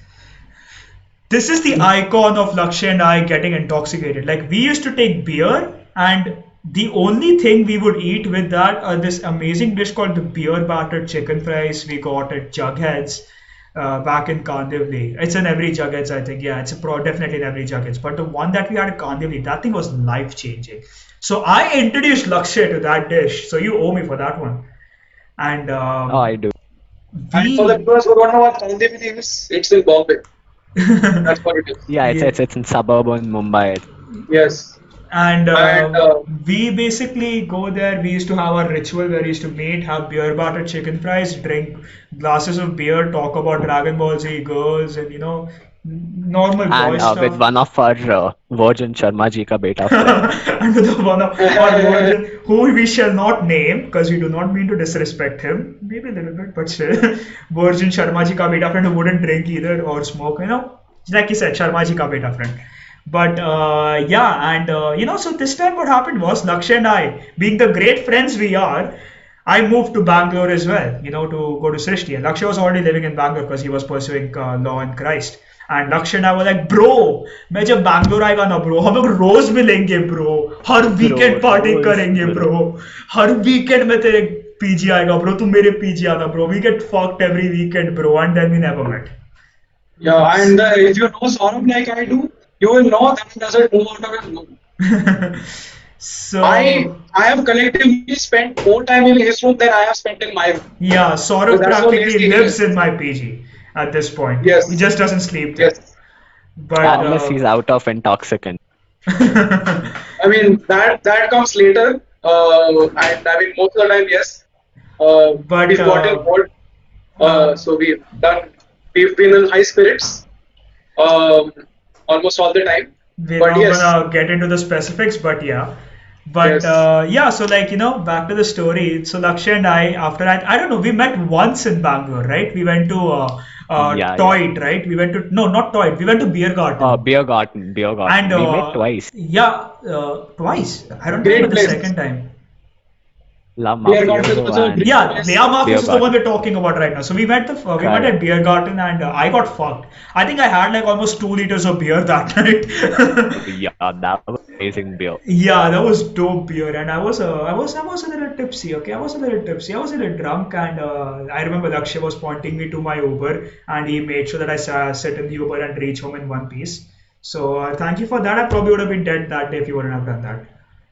This 1.29 1.50
is 1.50 1.62
the 1.62 1.79
icon 1.79 2.38
of 2.38 2.56
Lakshya 2.56 2.91
and 2.91 3.01
I 3.01 3.24
getting 3.24 3.53
intoxicated. 3.53 4.25
Like, 4.25 4.50
we 4.50 4.60
used 4.60 4.82
to 4.84 4.96
take 4.96 5.25
beer, 5.25 5.74
and 5.96 6.44
the 6.63 6.89
only 6.89 7.38
thing 7.39 7.66
we 7.66 7.78
would 7.78 7.98
eat 8.01 8.28
with 8.28 8.50
that 8.51 8.84
are 8.84 8.98
this 8.98 9.24
amazing 9.24 9.75
dish 9.75 9.92
called 9.92 10.16
the 10.16 10.22
beer 10.22 10.63
battered 10.66 11.08
chicken 11.08 11.42
fries 11.42 11.86
we 11.88 12.00
got 12.00 12.34
at 12.34 12.51
Jugheads 12.51 13.22
uh, 13.75 14.00
back 14.01 14.30
in 14.30 14.44
Kandivli. 14.44 15.16
It's 15.20 15.36
in 15.36 15.46
every 15.46 15.72
Jugheads, 15.72 16.12
I 16.12 16.24
think. 16.24 16.42
Yeah, 16.42 16.60
it's 16.62 16.72
a 16.72 16.75
pro, 16.75 17.01
definitely 17.04 17.38
in 17.38 17.44
every 17.44 17.66
Jugheads. 17.66 18.01
But 18.01 18.18
the 18.18 18.24
one 18.24 18.51
that 18.54 18.70
we 18.70 18.75
had 18.75 18.89
at 18.89 18.98
Kandivli, 18.98 19.44
that 19.46 19.63
thing 19.63 19.72
was 19.72 19.92
life 19.94 20.36
changing. 20.36 20.84
So 21.22 21.44
I 21.44 21.74
introduced 21.80 22.25
Lakshay 22.25 22.70
to 22.74 22.80
that 22.82 23.10
dish. 23.10 23.50
So 23.50 23.58
you 23.58 23.78
owe 23.80 23.94
me 23.94 24.04
for 24.06 24.18
that 24.18 24.39
one. 24.39 24.66
And 25.38 25.70
um, 25.70 26.12
Oh, 26.12 26.18
I 26.20 26.36
do. 26.36 26.51
and 27.34 27.56
for 27.56 27.68
the 27.68 27.78
viewers 27.78 28.06
who 28.06 28.16
don't 28.16 28.34
know 28.34 28.39
what 28.42 28.60
Kandivali 28.62 29.18
is 29.18 29.48
it's 29.51 29.72
in 29.72 29.82
Bombay 29.84 30.18
that's 30.75 31.44
what 31.44 31.58
it 31.58 31.66
is 31.70 31.78
Yeah, 31.88 32.06
it's, 32.08 32.22
Yeah. 32.22 32.28
it's, 32.28 32.39
it's 32.39 32.56
in 32.56 32.63
suburban 32.63 33.25
Mumbai. 33.28 33.82
yes 34.30 34.78
And, 35.12 35.50
uh, 35.50 35.56
And, 35.58 35.96
uh, 35.96 36.22
we 36.46 36.70
basically 36.72 37.42
go 37.46 37.70
there. 37.72 38.01
We 38.01 38.12
used 38.12 38.28
to 38.28 38.36
have 38.36 38.54
our 38.54 38.68
ritual 38.70 39.08
where 39.10 39.22
we 39.22 39.28
used 39.30 39.42
to 39.42 39.50
meet, 39.50 39.84
have 39.84 40.10
beer 40.10 40.36
battered 40.36 40.68
chicken 40.68 41.00
fries, 41.00 41.34
drink 41.36 41.78
glasses 42.18 42.58
of 42.60 42.75
beer, 42.75 43.12
talk 43.12 43.36
about 43.36 43.62
Dragon 43.63 43.98
Ball 43.98 44.20
Z 44.20 44.44
girls, 44.44 44.98
and 44.98 45.12
you 45.12 45.18
know, 45.20 45.50
normal 45.84 46.68
boy 46.68 46.96
And 46.96 46.96
uh, 46.96 47.00
stuff. 47.00 47.20
with 47.22 47.39
one 47.39 47.58
of 47.58 47.78
our 47.80 48.12
uh, 48.18 48.34
Virgin 48.51 48.94
Sharma 48.94 49.32
ji 49.32 49.46
ka 49.46 49.58
beta 49.58 49.89
friend. 49.94 50.32
and 50.62 50.75
the 50.75 50.94
one 51.04 51.22
of 51.22 51.39
our 51.39 51.82
virgin, 51.82 52.39
who 52.46 52.72
we 52.74 52.86
shall 52.86 53.12
not 53.13 53.46
name 53.48 53.86
because 53.86 54.12
we 54.12 54.20
do 54.20 54.30
not 54.30 54.54
mean 54.54 54.68
to 54.68 54.78
disrespect 54.78 55.42
him, 55.42 55.78
maybe 55.82 56.10
a 56.10 56.12
little 56.12 56.34
bit, 56.34 56.54
but 56.56 56.70
still, 56.70 56.96
Virgin 57.51 57.89
Sharma 57.89 58.28
ji 58.28 58.36
ka 58.36 58.50
beta 58.50 58.70
friend 58.70 58.86
who 58.86 58.94
wouldn't 58.94 59.22
drink 59.22 59.48
either 59.48 59.82
or 59.82 60.04
smoke, 60.04 60.39
you 60.39 60.48
know, 60.48 60.80
like 61.12 61.30
he 61.30 61.36
said, 61.36 61.56
Sharma 61.56 61.86
ji 61.86 61.96
ka 61.96 62.08
beta 62.08 62.34
friend 62.34 62.60
But 63.09 63.38
uh, 63.38 64.04
yeah, 64.09 64.50
and 64.50 64.71
uh, 64.71 64.92
you 64.92 65.06
know, 65.06 65.16
so 65.16 65.33
this 65.33 65.56
time 65.56 65.76
what 65.76 65.88
happened 65.88 66.21
was 66.21 66.44
Lakshay 66.44 66.76
and 66.78 66.88
I, 66.88 67.26
being 67.38 67.59
the 67.59 67.73
great 67.73 68.04
friends 68.06 68.38
we 68.38 68.54
are, 68.54 68.94
I 69.47 69.66
moved 69.66 69.94
to 69.94 70.02
Bangalore 70.02 70.49
as 70.49 70.66
well, 70.66 71.00
you 71.04 71.11
know, 71.11 71.26
to 71.26 71.59
go 71.64 71.71
to 71.71 71.76
Srishti. 71.76 72.14
And 72.16 72.25
Lakshay 72.25 72.47
was 72.47 72.59
already 72.59 72.80
living 72.80 73.04
in 73.04 73.14
Bangalore 73.14 73.42
because 73.42 73.61
he 73.61 73.68
was 73.68 73.85
pursuing 73.85 74.37
uh, 74.37 74.59
law 74.59 74.80
in 74.80 74.94
Christ. 75.02 75.40
And 75.71 75.92
लक्ष्य 75.94 76.18
and 76.18 76.26
I 76.26 76.33
were 76.37 76.44
like, 76.44 76.68
bro, 76.71 77.25
मैं 77.52 77.64
जब 77.64 77.83
बैंगलोर 77.85 78.23
आएगा 78.23 78.44
ना 78.47 78.59
bro 78.64 78.80
हम 78.87 78.94
लोग 78.94 79.06
रोज 79.21 79.50
मिलेंगे 79.50 79.99
bro 79.99 80.35
हर 80.68 80.88
weekend 81.02 81.40
party 81.42 81.73
रोज, 81.75 81.85
करेंगे 81.85 82.25
bro. 82.25 82.35
Bro 82.35 82.80
हर 83.12 83.33
weekend 83.47 83.85
में 83.90 84.00
तेरे 84.02 84.21
पीजी 84.61 84.90
आएगा 84.97 85.16
ब्रो 85.18 85.33
तू 85.38 85.47
मेरे 85.47 85.71
पीजी 85.80 86.06
आना 86.06 86.26
bro 86.35 86.47
we 86.47 86.61
get 86.66 86.83
fucked 86.92 87.23
every 87.23 87.49
weekend 87.49 87.94
bro 87.97 88.23
and 88.23 88.35
then 88.35 88.50
we 88.52 88.59
never 88.66 88.88
met 88.94 89.09
Yeah, 90.00 90.42
and 90.42 90.61
uh, 90.61 90.73
if 90.76 90.97
you 90.99 91.09
know 91.09 91.28
Saurabh 91.33 91.66
like 91.73 91.88
I 91.88 92.04
do, 92.04 92.16
You 92.60 92.72
will 92.74 92.84
know 92.84 93.16
that 93.16 93.32
he 93.34 93.39
doesn't 93.39 93.74
move 93.74 93.88
out 93.88 94.04
of 94.06 94.24
his 94.24 94.34
room. 94.36 94.58
so 95.98 96.44
I 96.44 96.89
I 97.13 97.25
have 97.28 97.44
collectively 97.46 98.16
spent 98.16 98.66
more 98.66 98.84
time 98.86 99.06
in 99.08 99.18
his 99.20 99.44
room 99.44 99.58
than 99.58 99.70
I 99.70 99.82
have 99.89 99.96
spent 99.96 100.24
in 100.24 100.34
my 100.34 100.48
room. 100.51 100.72
yeah 100.80 101.13
Saurabh 101.13 101.58
So 101.58 101.63
practically 101.63 102.28
lives 102.30 102.60
in 102.68 102.74
my 102.75 102.89
PG 103.01 103.44
at 103.75 103.92
this 103.92 104.10
point 104.20 104.46
Yes. 104.46 104.70
he 104.70 104.75
just 104.78 104.98
doesn't 104.98 105.22
sleep 105.22 105.56
there 105.58 105.72
Yes. 105.74 105.96
but 106.74 106.86
Unless 107.06 107.25
uh, 107.28 107.30
he's 107.32 107.44
out 107.44 107.70
of 107.70 107.88
intoxicant. 107.88 108.62
I 109.08 110.28
mean 110.28 110.58
that 110.68 111.04
that 111.04 111.30
comes 111.30 111.56
later. 111.56 112.01
Uh, 112.24 112.88
and 113.08 113.28
I 113.28 113.39
mean 113.39 113.54
most 113.58 113.75
of 113.75 113.84
the 113.84 113.88
time, 113.94 114.08
yes. 114.10 114.44
Uh, 115.00 115.34
But, 115.51 115.70
we've 115.70 115.78
got 115.78 116.06
uh, 116.06 116.18
involved. 116.20 116.50
Uh, 117.20 117.56
so 117.56 117.78
we've 117.78 118.04
done. 118.20 118.50
We've 118.94 119.16
been 119.16 119.34
in 119.38 119.50
high 119.50 119.63
spirits. 119.63 120.25
Um, 120.98 121.54
almost 122.10 122.39
all 122.39 122.54
the 122.54 122.63
time. 122.72 122.88
we're 123.39 123.39
But 123.39 123.51
not 123.51 123.60
yes. 123.60 123.78
gonna 123.82 124.10
get 124.10 124.30
into 124.32 124.48
the 124.48 124.58
specifics, 124.58 125.18
but 125.18 125.44
yeah. 125.44 125.75
But 126.28 126.62
Yes. 126.62 126.66
uh, 126.66 127.06
yeah, 127.10 127.30
so 127.30 127.46
like 127.46 127.72
you 127.72 127.78
know, 127.78 128.00
back 128.00 128.28
to 128.30 128.36
the 128.36 128.44
story. 128.44 129.06
So 129.06 129.20
Lakshya 129.20 129.56
and 129.58 129.68
I, 129.68 129.92
after 130.08 130.25
that, 130.25 130.48
I 130.48 130.58
don't 130.58 130.70
know, 130.70 130.80
we 130.80 130.92
met 130.92 131.18
once 131.28 131.66
in 131.66 131.82
Bangalore, 131.82 132.24
right? 132.24 132.54
We 132.54 132.63
went 132.63 132.89
to 132.89 133.00
uh, 133.20 133.42
uh, 133.70 133.96
Yeah, 133.98 134.16
Toit, 134.18 134.58
right? 134.60 134.86
We 134.88 134.96
went 134.96 135.13
to 135.13 135.28
no, 135.34 135.48
not 135.48 135.74
Toit. 135.74 135.98
We 135.98 136.06
went 136.06 136.20
to 136.22 136.28
Beer 136.28 136.54
Garden. 136.54 136.89
Uh, 136.89 136.98
beer 136.98 137.24
garden, 137.24 137.74
beer 137.74 137.96
garden. 137.96 138.18
and 138.18 138.34
we 138.36 138.46
uh, 138.46 138.51
met 138.51 138.74
twice. 138.74 139.10
Yeah, 139.13 139.70
uh, 139.88 140.25
twice. 140.38 140.86
I 141.01 141.12
don't 141.12 141.24
Great 141.24 141.36
remember 141.36 141.50
the 141.50 141.58
second 141.58 141.96
time. 141.96 142.28
La 143.66 143.72
Beer 143.75 144.06
garden 144.10 144.32
is 144.32 144.38
Mafioso 144.38 144.46
also 144.48 144.62
a 144.62 144.66
and 144.68 144.75
great- 144.75 144.88
Yeah, 144.88 145.13
Yes. 145.16 145.28
Lea 145.28 145.36
Marcus 145.54 145.66
Beer 145.66 145.75
is 145.75 145.82
the 145.82 145.88
garden. 145.88 146.01
one 146.04 146.13
we're 146.18 146.24
talking 146.28 146.56
about 146.60 146.78
right 146.84 146.94
now. 146.98 147.01
So 147.08 147.16
we 147.16 147.25
went 147.32 147.48
the 147.48 147.56
uh, 147.56 147.78
we 147.78 147.88
went 147.88 148.04
Correct. 148.06 148.16
at 148.16 148.20
Beer 148.22 148.38
Garden 148.44 148.80
and 148.80 149.04
uh, 149.04 149.12
I 149.24 149.30
got 149.38 149.50
fucked. 149.58 149.88
I 150.16 150.25
think 150.25 150.39
I 150.39 150.48
had 150.48 150.72
like 150.78 150.86
almost 150.86 151.20
two 151.24 151.32
liters 151.39 151.66
of 151.72 151.80
beer 151.80 152.04
that 152.12 152.36
night. 152.42 152.66
yeah, 153.66 153.92
that 154.06 154.24
was 154.28 154.39
amazing 154.56 154.96
beer. 154.98 155.18
Yeah, 155.25 155.70
that 155.72 155.84
was 155.89 156.04
dope 156.20 156.48
beer, 156.54 156.75
and 156.84 156.89
I 156.92 157.00
was 157.08 157.20
uh, 157.20 157.42
I 157.42 157.54
was 157.54 157.75
I 157.75 157.84
was 157.89 158.04
a 158.04 158.10
little 158.13 158.32
tipsy. 158.38 158.75
Okay, 158.75 158.94
I 158.94 159.01
was 159.08 159.16
a 159.16 159.18
little 159.25 159.44
tipsy. 159.50 159.74
I 159.74 159.80
was 159.80 159.92
a 159.92 159.98
little 159.98 160.18
drunk, 160.18 160.54
and 160.54 160.80
uh, 160.80 161.25
I 161.39 161.42
remember 161.50 161.70
Lakshay 161.75 162.01
was 162.01 162.16
pointing 162.16 162.58
me 162.63 162.70
to 162.78 162.82
my 162.82 162.96
Uber, 163.01 163.34
and 163.68 163.89
he 163.89 164.00
made 164.13 164.30
sure 164.30 164.39
that 164.46 164.50
I 164.50 164.56
sa- 164.68 164.94
sit 165.04 165.20
in 165.20 165.28
the 165.28 165.34
Uber 165.44 165.60
and 165.68 165.78
reach 165.88 166.00
home 166.08 166.16
in 166.16 166.30
one 166.30 166.48
piece. 166.56 166.78
So 167.22 167.58
uh, 167.60 167.75
thank 167.75 168.00
you 168.00 168.08
for 168.08 168.22
that. 168.22 168.39
I 168.39 168.48
probably 168.56 168.72
would 168.72 168.80
have 168.80 168.89
been 168.96 169.04
dead 169.04 169.30
that 169.36 169.51
day 169.51 169.58
if 169.58 169.68
you 169.68 169.75
wouldn't 169.75 169.94
have 169.94 170.06
done 170.06 170.22
that. 170.22 170.46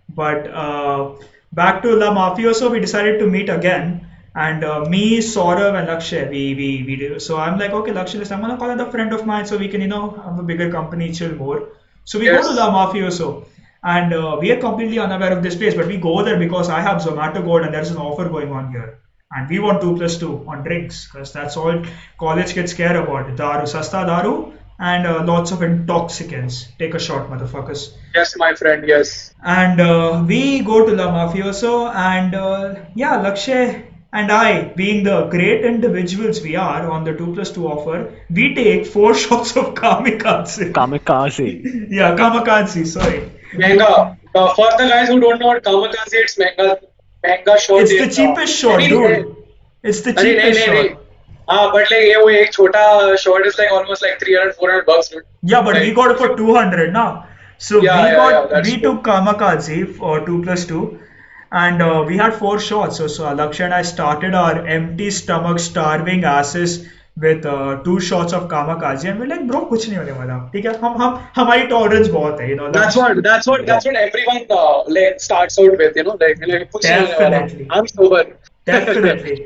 But 0.09 0.47
uh, 0.47 1.15
back 1.53 1.81
to 1.83 1.95
La 1.95 2.11
Mafioso, 2.13 2.71
we 2.71 2.79
decided 2.79 3.19
to 3.19 3.27
meet 3.27 3.49
again. 3.49 4.07
And 4.35 4.63
uh, 4.63 4.85
me, 4.85 5.17
Saurav, 5.17 5.73
and 5.79 5.87
Lakshay, 5.87 6.29
we, 6.29 6.53
we, 6.55 6.83
we 6.85 6.95
did. 6.95 7.21
So 7.21 7.37
I'm 7.37 7.57
like, 7.57 7.71
okay, 7.71 7.91
Lakshay, 7.91 8.19
listen, 8.19 8.35
I'm 8.35 8.41
gonna 8.41 8.57
call 8.57 8.69
another 8.69 8.91
friend 8.91 9.11
of 9.13 9.25
mine 9.25 9.45
so 9.47 9.57
we 9.57 9.67
can, 9.67 9.81
you 9.81 9.87
know, 9.87 10.11
have 10.23 10.37
a 10.37 10.43
bigger 10.43 10.71
company, 10.71 11.11
chill 11.11 11.33
more. 11.35 11.69
So 12.05 12.19
we 12.19 12.25
Yes. 12.25 12.45
go 12.45 12.53
to 12.53 12.59
La 12.59 12.71
Mafioso. 12.71 13.45
And 13.83 14.13
uh, 14.13 14.37
we 14.39 14.51
are 14.51 14.59
completely 14.59 14.99
unaware 14.99 15.35
of 15.35 15.43
this 15.43 15.55
place, 15.55 15.73
but 15.73 15.87
we 15.87 15.97
go 15.97 16.23
there 16.23 16.37
because 16.37 16.69
I 16.69 16.81
have 16.81 17.01
Zomato 17.01 17.43
Gold 17.43 17.61
and 17.63 17.73
there's 17.73 17.91
an 17.91 17.97
offer 17.97 18.27
going 18.29 18.51
on 18.51 18.71
here. 18.71 18.99
And 19.31 19.49
we 19.49 19.59
want 19.59 19.81
2 19.81 19.97
plus 19.97 20.17
2 20.17 20.45
on 20.47 20.63
drinks 20.63 21.05
because 21.05 21.31
that's 21.33 21.57
all 21.57 21.83
college 22.19 22.53
kids 22.53 22.73
care 22.73 23.01
about. 23.01 23.35
Daru, 23.35 23.65
sasta 23.67 24.05
daru, 24.05 24.53
and 24.79 25.07
uh, 25.07 25.23
lots 25.25 25.51
of 25.51 25.61
intoxicants. 25.61 26.67
Take 26.77 26.93
a 26.93 26.99
shot, 26.99 27.29
motherfuckers. 27.29 27.93
Yes, 28.13 28.35
my 28.37 28.53
friend, 28.55 28.87
yes. 28.87 29.33
And 29.43 29.81
uh, 29.81 30.23
we 30.27 30.61
go 30.61 30.85
to 30.85 30.93
La 30.93 31.07
Mafioso, 31.11 31.93
and 31.93 32.35
uh, 32.35 32.75
yeah, 32.95 33.17
Lakshay 33.23 33.83
and 34.13 34.31
I, 34.31 34.65
being 34.75 35.03
the 35.03 35.25
great 35.27 35.65
individuals 35.65 36.41
we 36.41 36.55
are 36.55 36.89
on 36.89 37.03
the 37.03 37.13
2 37.13 37.33
plus 37.33 37.51
2 37.51 37.67
offer, 37.67 38.13
we 38.29 38.53
take 38.55 38.85
four 38.85 39.13
shots 39.23 39.55
of 39.57 39.73
kamikaze. 39.73 40.71
Kamikaze. 40.73 41.87
yeah, 41.89 42.15
kamikaze, 42.15 42.85
sorry. 42.85 43.31
Manga. 43.53 44.17
Uh, 44.35 44.53
for 44.53 44.69
the 44.77 44.87
guys 44.87 45.07
who 45.07 45.19
don't 45.19 45.39
know 45.39 45.47
what 45.47 45.63
kamikaze 45.63 46.13
it's 46.13 46.37
manga, 46.37 46.79
manga 47.23 47.59
shot. 47.59 47.81
It's 47.81 47.97
the 47.97 48.09
cheapest 48.09 48.57
shot, 48.57 48.79
dude. 48.79 49.35
It's 49.83 50.01
the 50.01 50.13
cheapest 50.13 50.65
shot. 50.65 51.06
हाँ 51.49 51.65
but 51.73 51.91
like 51.91 52.03
ये 52.07 52.15
वो 52.21 52.29
एक 52.29 52.51
छोटा 52.53 52.83
shot 53.23 53.45
is 53.49 53.57
like 53.59 53.71
almost 53.79 54.01
like 54.05 54.19
300 54.23 54.55
400 54.61 54.85
bucks 54.91 55.09
dude 55.13 55.23
Yeah, 55.53 55.61
but 55.67 55.75
we 55.81 55.85
Like, 55.87 55.95
got 55.99 56.17
for 56.21 56.29
200 56.39 56.91
now. 56.93 57.09
So 57.67 57.81
Yeah, 57.83 58.01
we 58.01 58.09
yeah, 58.09 58.15
got 58.15 58.31
yeah, 58.33 58.47
that's 58.53 58.69
we 58.69 58.73
true. 58.77 58.81
took 58.87 59.03
kamikaze 59.09 59.95
for 59.99 60.15
2 60.25 60.41
plus 60.47 60.65
2 60.71 60.81
and 61.63 61.81
uh, 61.81 62.03
we 62.07 62.17
had 62.17 62.35
four 62.43 62.59
shots. 62.59 62.97
So, 62.97 63.07
so 63.07 63.23
Lakshay 63.41 63.65
and 63.69 63.73
I 63.73 63.81
started 63.93 64.33
our 64.43 64.65
empty 64.77 65.09
stomach 65.19 65.59
starving 65.67 66.25
asses 66.33 66.75
with 67.25 67.45
uh, 67.51 67.77
two 67.85 67.99
shots 68.07 68.33
of 68.39 68.43
kamikaze 68.55 69.05
and 69.11 69.19
we're 69.19 69.29
like 69.29 69.45
bro 69.51 69.61
कुछ 69.69 69.87
नहीं 69.89 69.97
होने 69.97 70.11
वाला 70.17 70.35
ठीक 70.55 70.65
है 70.65 70.73
हम 70.81 70.97
हम 71.03 71.15
हमारी 71.37 71.63
tolerance 71.71 72.09
बहुत 72.17 72.41
है 72.41 72.49
you 72.49 72.57
know 72.59 72.67
that's 72.75 72.97
what 73.01 73.21
that's 73.29 73.47
what 73.51 73.63
that's 73.69 73.87
what 73.91 73.95
everyone 74.01 74.43
uh, 74.57 74.83
like 74.97 75.23
starts 75.29 75.57
out 75.63 75.79
with 75.85 75.97
you 76.01 76.03
know 76.09 76.17
like, 76.25 76.43
like 76.51 76.67
कुछ 76.75 76.85
नहीं 76.85 77.07
होने 77.13 77.23
वाला. 77.23 77.71
I'm 77.79 77.87
sober 77.93 78.21
definitely 78.71 79.37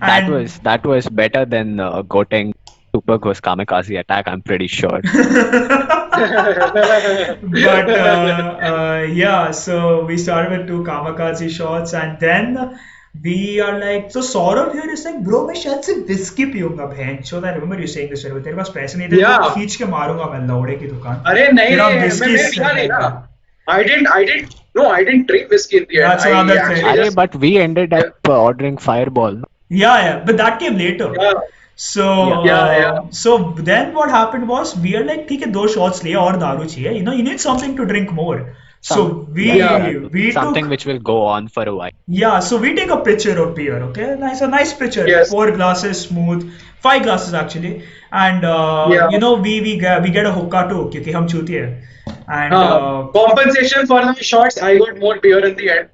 That 0.00 0.28
was 0.28 0.58
that 0.60 0.84
was 0.84 1.08
better 1.08 1.44
than 1.44 1.80
uh, 1.80 2.02
Gotenks 2.02 2.54
Super 2.94 3.18
Ghost 3.18 3.42
Kamikaze 3.42 3.98
attack. 3.98 4.28
I'm 4.28 4.42
pretty 4.42 4.66
sure. 4.66 5.00
but 5.02 5.14
uh, 7.90 8.58
uh, 8.70 9.06
yeah, 9.10 9.50
so 9.50 10.04
we 10.04 10.16
started 10.16 10.58
with 10.58 10.66
two 10.68 10.84
Kamikaze 10.84 11.50
shots, 11.50 11.94
and 11.94 12.18
then 12.20 12.78
we 13.22 13.60
are 13.60 13.78
like, 13.78 14.10
so 14.10 14.20
Saurabh 14.20 14.72
here 14.72 14.90
is 14.90 15.04
like, 15.04 15.22
bro, 15.24 15.46
मैं 15.46 15.54
शायद 15.54 15.82
सिर्फ 15.82 16.08
whisky 16.08 16.44
पीऊंगा 16.52 16.86
बहन 16.94 17.24
so 17.24 17.44
I 17.44 17.52
remember 17.54 17.80
you 17.80 17.86
saying 17.86 18.10
this 18.10 18.24
तेरे 18.24 18.56
पास 18.56 18.72
पैसे 18.74 18.98
नहीं 18.98 19.08
थे 19.08 19.16
तो 19.16 19.54
खींच 19.54 19.76
के 19.76 19.84
मारूंगा 19.92 20.24
मैं 20.32 20.46
लौड़े 20.48 20.76
की 20.76 20.86
दुकान 20.86 21.22
अरे 21.32 21.50
नहीं 21.52 21.76
मैं 21.76 22.10
मैं 22.20 22.50
पीना 22.50 22.72
नहीं 22.72 22.88
था 22.88 23.30
I 23.66 23.82
didn't, 23.82 24.08
I 24.08 24.24
didn't, 24.24 24.56
no, 24.74 24.90
I 24.90 25.04
didn't 25.04 25.26
drink 25.26 25.50
whiskey 25.50 25.78
in 25.78 25.86
the 25.88 26.02
end. 26.02 26.10
That's 26.10 26.24
another 26.26 26.74
thing. 26.74 26.96
Just, 26.96 27.16
but 27.16 27.34
we 27.34 27.56
ended 27.58 27.94
up 27.94 28.28
uh, 28.28 28.42
ordering 28.42 28.76
Fireball. 28.76 29.42
yeah 29.69 30.03
yeah 30.05 30.19
but 30.27 30.37
that 30.43 30.59
came 30.65 30.77
later 30.87 31.13
yeah 31.21 31.39
So 31.81 32.05
Yeah, 32.45 32.53
uh, 32.53 32.71
yeah. 32.77 32.95
so 33.17 33.33
then 33.67 33.91
what 33.97 34.09
happened 34.13 34.47
was 34.53 34.71
we 34.85 34.89
are 35.01 35.03
like 35.09 35.21
ठीक 35.27 35.41
है 35.41 35.47
दो 35.57 35.61
shots 35.75 36.03
लिए 36.05 36.15
और 36.21 36.37
दारू 36.39 36.65
चाहिए 36.71 36.91
you 36.95 37.03
know 37.05 37.13
you 37.19 37.23
need 37.27 37.39
something 37.43 37.75
to 37.77 37.85
drink 37.91 38.09
more 38.17 38.39
so 38.87 38.97
Some- 38.97 39.21
we 39.37 39.45
Yeah. 39.59 39.85
we 40.15 40.25
something 40.37 40.65
took 40.65 40.73
which 40.73 40.83
will 40.89 40.99
go 41.09 41.15
on 41.35 41.47
for 41.55 41.63
a 41.73 41.75
while. 41.77 41.93
Yeah, 42.23 42.35
so 42.49 42.59
we 42.65 42.73
take 42.79 42.91
a 42.95 42.97
picture 43.05 43.35
of 43.43 43.53
beer, 43.59 43.77
okay? 43.85 44.09
Nice, 44.25 44.41
a 44.47 44.49
nice 44.55 44.73
picture. 44.81 45.05
Yes. 45.11 45.31
Four 45.35 45.45
glasses, 45.59 46.01
smooth. 46.09 46.43
Five 46.87 47.01
glasses 47.07 47.33
actually, 47.43 47.71
and 48.25 48.49
uh, 48.49 48.91
Yeah. 48.97 49.15
you 49.15 49.21
know 49.25 49.31
we 49.47 49.55
we 49.69 49.77
get 49.85 50.05
we 50.07 50.13
get 50.19 50.29
a 50.33 50.35
hookah 50.41 50.65
too, 50.73 50.83
क्योंकि 50.97 51.15
हम 51.19 51.31
चूती 51.35 51.61
है. 51.61 51.71
And 52.41 52.57
Uh, 52.59 52.61
uh, 52.67 52.99
compensation 53.17 53.89
for 53.93 54.01
the 54.11 54.29
shots, 54.33 54.61
I 54.69 54.75
got 54.83 55.01
more 55.07 55.15
beer 55.27 55.41
in 55.53 55.57
the 55.63 55.71
end 55.77 55.89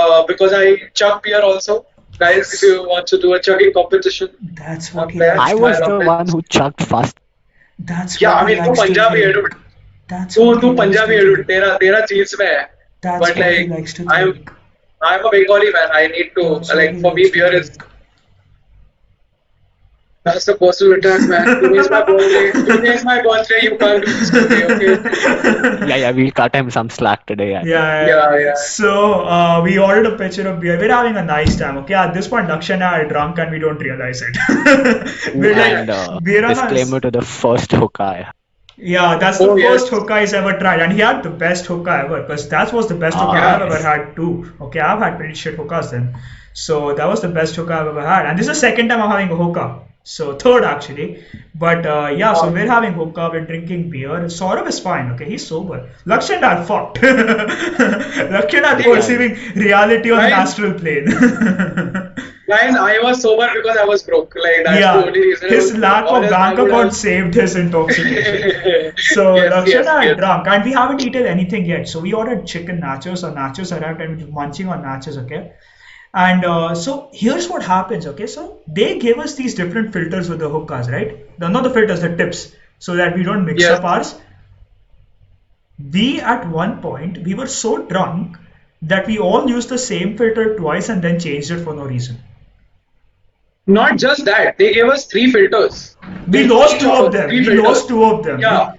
uh, 0.00 0.18
because 0.32 0.58
I 0.64 0.66
chug 1.02 1.22
beer 1.28 1.44
also. 1.52 1.78
Guys, 2.18 2.52
if 2.54 2.62
you 2.62 2.86
want 2.88 3.06
to 3.08 3.18
do 3.18 3.34
a 3.34 3.40
chugging 3.40 3.72
competition, 3.72 4.28
that's 4.54 4.92
what 4.94 5.10
he 5.10 5.20
Okay. 5.20 5.28
likes 5.28 5.50
I 5.50 5.54
to 5.54 5.64
was 5.64 5.76
I 5.76 5.78
the 5.80 5.90
love 5.90 6.00
it. 6.00 6.12
one 6.12 6.28
who 6.28 6.42
chugged 6.42 6.82
fast. 6.82 7.18
That's 7.78 8.20
yeah, 8.20 8.32
I 8.32 8.42
what 8.42 8.48
he 8.48 8.54
mean, 8.54 8.62
तू 8.64 8.72
likes 8.72 8.82
to 8.84 8.94
Punjabi 8.94 9.20
है 9.22 9.32
do. 9.32 9.34
dude. 9.34 9.54
That's 10.08 10.36
तू 10.36 10.44
what 10.44 10.60
तू 10.60 10.68
he 10.68 10.74
likes 10.74 11.02
Punjabi 11.02 11.14
to 11.14 11.18
है 11.18 11.24
do. 11.24 11.30
dude. 11.30 11.46
तेरा 11.48 11.72
तेरा 11.82 12.00
चीज 12.12 12.34
में 12.40 12.46
है. 12.46 12.68
That's 13.02 13.30
But 13.30 13.36
what 13.36 13.50
he 13.54 13.64
like, 13.64 13.66
likes 13.66 13.94
to 13.94 14.04
I'm 14.16 14.32
drink. 14.32 14.52
I'm 15.10 15.24
a 15.24 15.30
Bengali 15.30 15.70
man. 15.76 15.88
I 16.00 16.06
need 16.08 16.30
to 16.38 16.46
That's 16.46 16.74
what 16.74 16.82
like 16.82 16.96
he 16.96 17.04
for 17.04 17.12
me 17.18 17.24
likes 17.24 17.32
to 17.32 17.38
beer 17.38 17.52
is 17.60 17.70
drink. 17.70 17.84
that's 20.23 20.45
the 20.45 20.55
personal 20.55 20.93
attack, 20.97 21.27
man. 21.27 21.61
Today's 21.61 21.89
my 21.89 22.03
birthday. 22.03 22.51
Today's 22.51 23.03
my 23.03 23.21
birthday. 23.21 23.59
You 23.63 23.77
can't 23.77 24.05
do 24.05 24.11
this 24.13 24.29
to 24.29 24.49
me, 24.49 24.63
okay? 24.95 25.87
Yeah, 25.89 25.95
yeah, 25.97 26.11
we'll 26.11 26.31
cut 26.31 26.55
him 26.55 26.69
some 26.71 26.89
slack 26.89 27.25
today. 27.25 27.51
Yeah. 27.51 27.63
Yeah, 27.65 28.07
Yeah, 28.07 28.37
yeah. 28.39 28.53
So 28.55 29.25
uh, 29.25 29.61
we 29.63 29.77
ordered 29.77 30.05
a 30.05 30.17
pitcher 30.17 30.47
of 30.47 30.59
beer. 30.61 30.77
We're 30.79 30.91
having 30.93 31.17
a 31.17 31.23
nice 31.25 31.57
time. 31.57 31.77
Okay, 31.79 31.93
at 31.93 32.13
this 32.13 32.27
point, 32.27 32.47
Lakshay 32.47 32.75
and 32.75 32.83
I 32.83 32.99
are 33.01 33.07
drunk 33.09 33.37
and 33.39 33.51
we 33.51 33.59
don't 33.59 33.77
realize 33.77 34.21
it. 34.21 34.37
We're 35.35 35.53
and 35.59 35.87
like, 35.89 35.97
uh, 35.97 36.19
we're 36.23 36.45
on 36.45 36.51
a- 36.51 36.55
disclaimer 36.55 36.99
to 37.01 37.11
the 37.11 37.21
first 37.21 37.71
hookah. 37.71 38.31
Yeah, 38.77 39.17
that's 39.17 39.37
the 39.37 39.49
Oh, 39.49 39.55
first 39.57 39.85
yes. 39.85 39.89
hookah 39.99 40.19
he's 40.21 40.33
ever 40.33 40.57
tried, 40.57 40.79
and 40.79 40.91
he 40.93 40.99
had 40.99 41.21
the 41.21 41.29
best 41.29 41.65
hookah 41.67 42.03
ever 42.05 42.21
because 42.23 42.47
that 42.49 42.73
was 42.73 42.87
the 42.87 42.95
best 42.95 43.15
Ah, 43.17 43.27
hookah 43.27 43.45
I've 43.45 43.61
ever 43.71 43.77
had 43.87 44.15
too. 44.15 44.51
Okay, 44.61 44.79
I've 44.79 44.97
had 44.99 45.17
pretty 45.17 45.35
shit 45.35 45.55
hookahs 45.55 45.91
then, 45.91 46.17
so 46.53 46.93
that 46.95 47.05
was 47.07 47.21
the 47.21 47.27
best 47.27 47.55
hookah 47.55 47.71
I've 47.73 47.87
ever 47.87 48.01
had, 48.05 48.25
and 48.25 48.37
this 48.39 48.47
is 48.47 48.53
the 48.55 48.59
second 48.59 48.87
time 48.89 48.99
I'm 48.99 49.11
having 49.11 49.29
a 49.29 49.35
hookah, 49.35 49.81
so 50.03 50.35
third 50.35 50.63
actually. 50.63 51.23
But 51.55 51.85
uh, 51.85 52.13
yeah, 52.15 52.33
so 52.33 52.51
we're 52.51 52.67
having 52.69 52.93
hookah, 52.93 53.29
we're 53.31 53.45
drinking 53.45 53.89
beer. 53.89 54.09
Saurav 54.39 54.67
is 54.67 54.79
fine, 54.79 55.11
okay, 55.13 55.25
he's 55.29 55.47
sober. 55.47 55.89
Lakshan 56.05 56.37
and 56.37 56.45
I 56.45 56.55
are 56.57 56.65
fucked. 56.65 56.97
Lakshan 57.01 58.63
are 58.63 58.79
Yeah. 58.79 58.95
perceiving 58.95 59.35
reality 59.55 60.11
on 60.11 60.17
the 60.23 60.31
astral 60.31 60.73
plane. 60.73 61.05
Guys, 62.45 62.75
I 62.75 62.99
was 63.01 63.21
sober 63.21 63.49
because 63.55 63.77
I 63.77 63.85
was 63.85 64.03
broke. 64.03 64.35
Like 64.35 64.65
that's 64.65 64.79
yeah, 64.79 64.97
the 64.97 65.05
only 65.07 65.19
reason. 65.21 65.49
His 65.49 65.71
was 65.71 65.79
lack 65.79 66.03
of 66.05 66.23
Or 66.23 66.29
bank 66.29 66.59
account 66.59 66.83
have- 66.83 66.95
saved 66.95 67.33
his 67.35 67.55
intoxication. 67.55 68.93
So 68.97 69.35
Yes, 69.35 69.51
Lakshana 69.53 69.93
yes, 70.01 70.05
yes. 70.05 70.17
drunk 70.17 70.47
and 70.47 70.63
we 70.65 70.73
haven't 70.73 71.01
eaten 71.01 71.25
anything 71.25 71.65
yet. 71.65 71.87
So 71.87 71.99
we 72.01 72.13
ordered 72.13 72.45
chicken 72.45 72.81
nachos. 72.81 73.23
Our 73.23 73.33
nachos 73.33 73.71
arrived 73.79 74.01
and 74.01 74.17
we're 74.21 74.27
munching 74.27 74.67
on 74.67 74.83
nachos, 74.83 75.17
okay? 75.23 75.53
And 76.13 76.45
uh, 76.45 76.75
so 76.75 77.09
here's 77.13 77.49
what 77.49 77.63
happens, 77.63 78.05
okay? 78.07 78.27
So 78.27 78.59
they 78.67 78.99
gave 78.99 79.17
us 79.19 79.35
these 79.35 79.55
different 79.55 79.93
filters 79.93 80.29
with 80.29 80.39
the 80.39 80.49
hookahs, 80.49 80.89
right? 80.89 81.27
No, 81.39 81.47
not 81.47 81.63
the 81.63 81.69
filters, 81.71 82.01
the 82.01 82.15
tips, 82.15 82.53
so 82.79 82.95
that 82.95 83.15
we 83.15 83.23
don't 83.23 83.45
mix 83.45 83.61
Yes. 83.61 83.79
up 83.79 83.83
ours. 83.85 84.15
We 85.91 86.19
at 86.19 86.47
one 86.49 86.81
point 86.81 87.19
we 87.23 87.35
were 87.35 87.45
so 87.47 87.85
drunk 87.85 88.37
that 88.81 89.05
we 89.07 89.19
all 89.19 89.47
used 89.49 89.69
the 89.69 89.77
same 89.77 90.17
filter 90.17 90.55
twice 90.55 90.89
and 90.89 91.01
then 91.03 91.19
changed 91.19 91.51
it 91.51 91.63
for 91.63 91.73
no 91.75 91.83
reason. 91.83 92.23
Not 93.67 93.97
just 93.97 94.25
that, 94.25 94.57
they 94.57 94.73
gave 94.73 94.87
us 94.89 95.05
three 95.05 95.31
filters. 95.31 95.95
We 96.27 96.47
lost 96.47 96.79
two 96.79 96.91
of 96.91 97.11
them. 97.13 97.29
We 97.29 97.43
filters. 97.45 97.63
lost 97.63 97.87
two 97.87 98.03
of 98.03 98.23
them. 98.23 98.39
Yeah, 98.39 98.73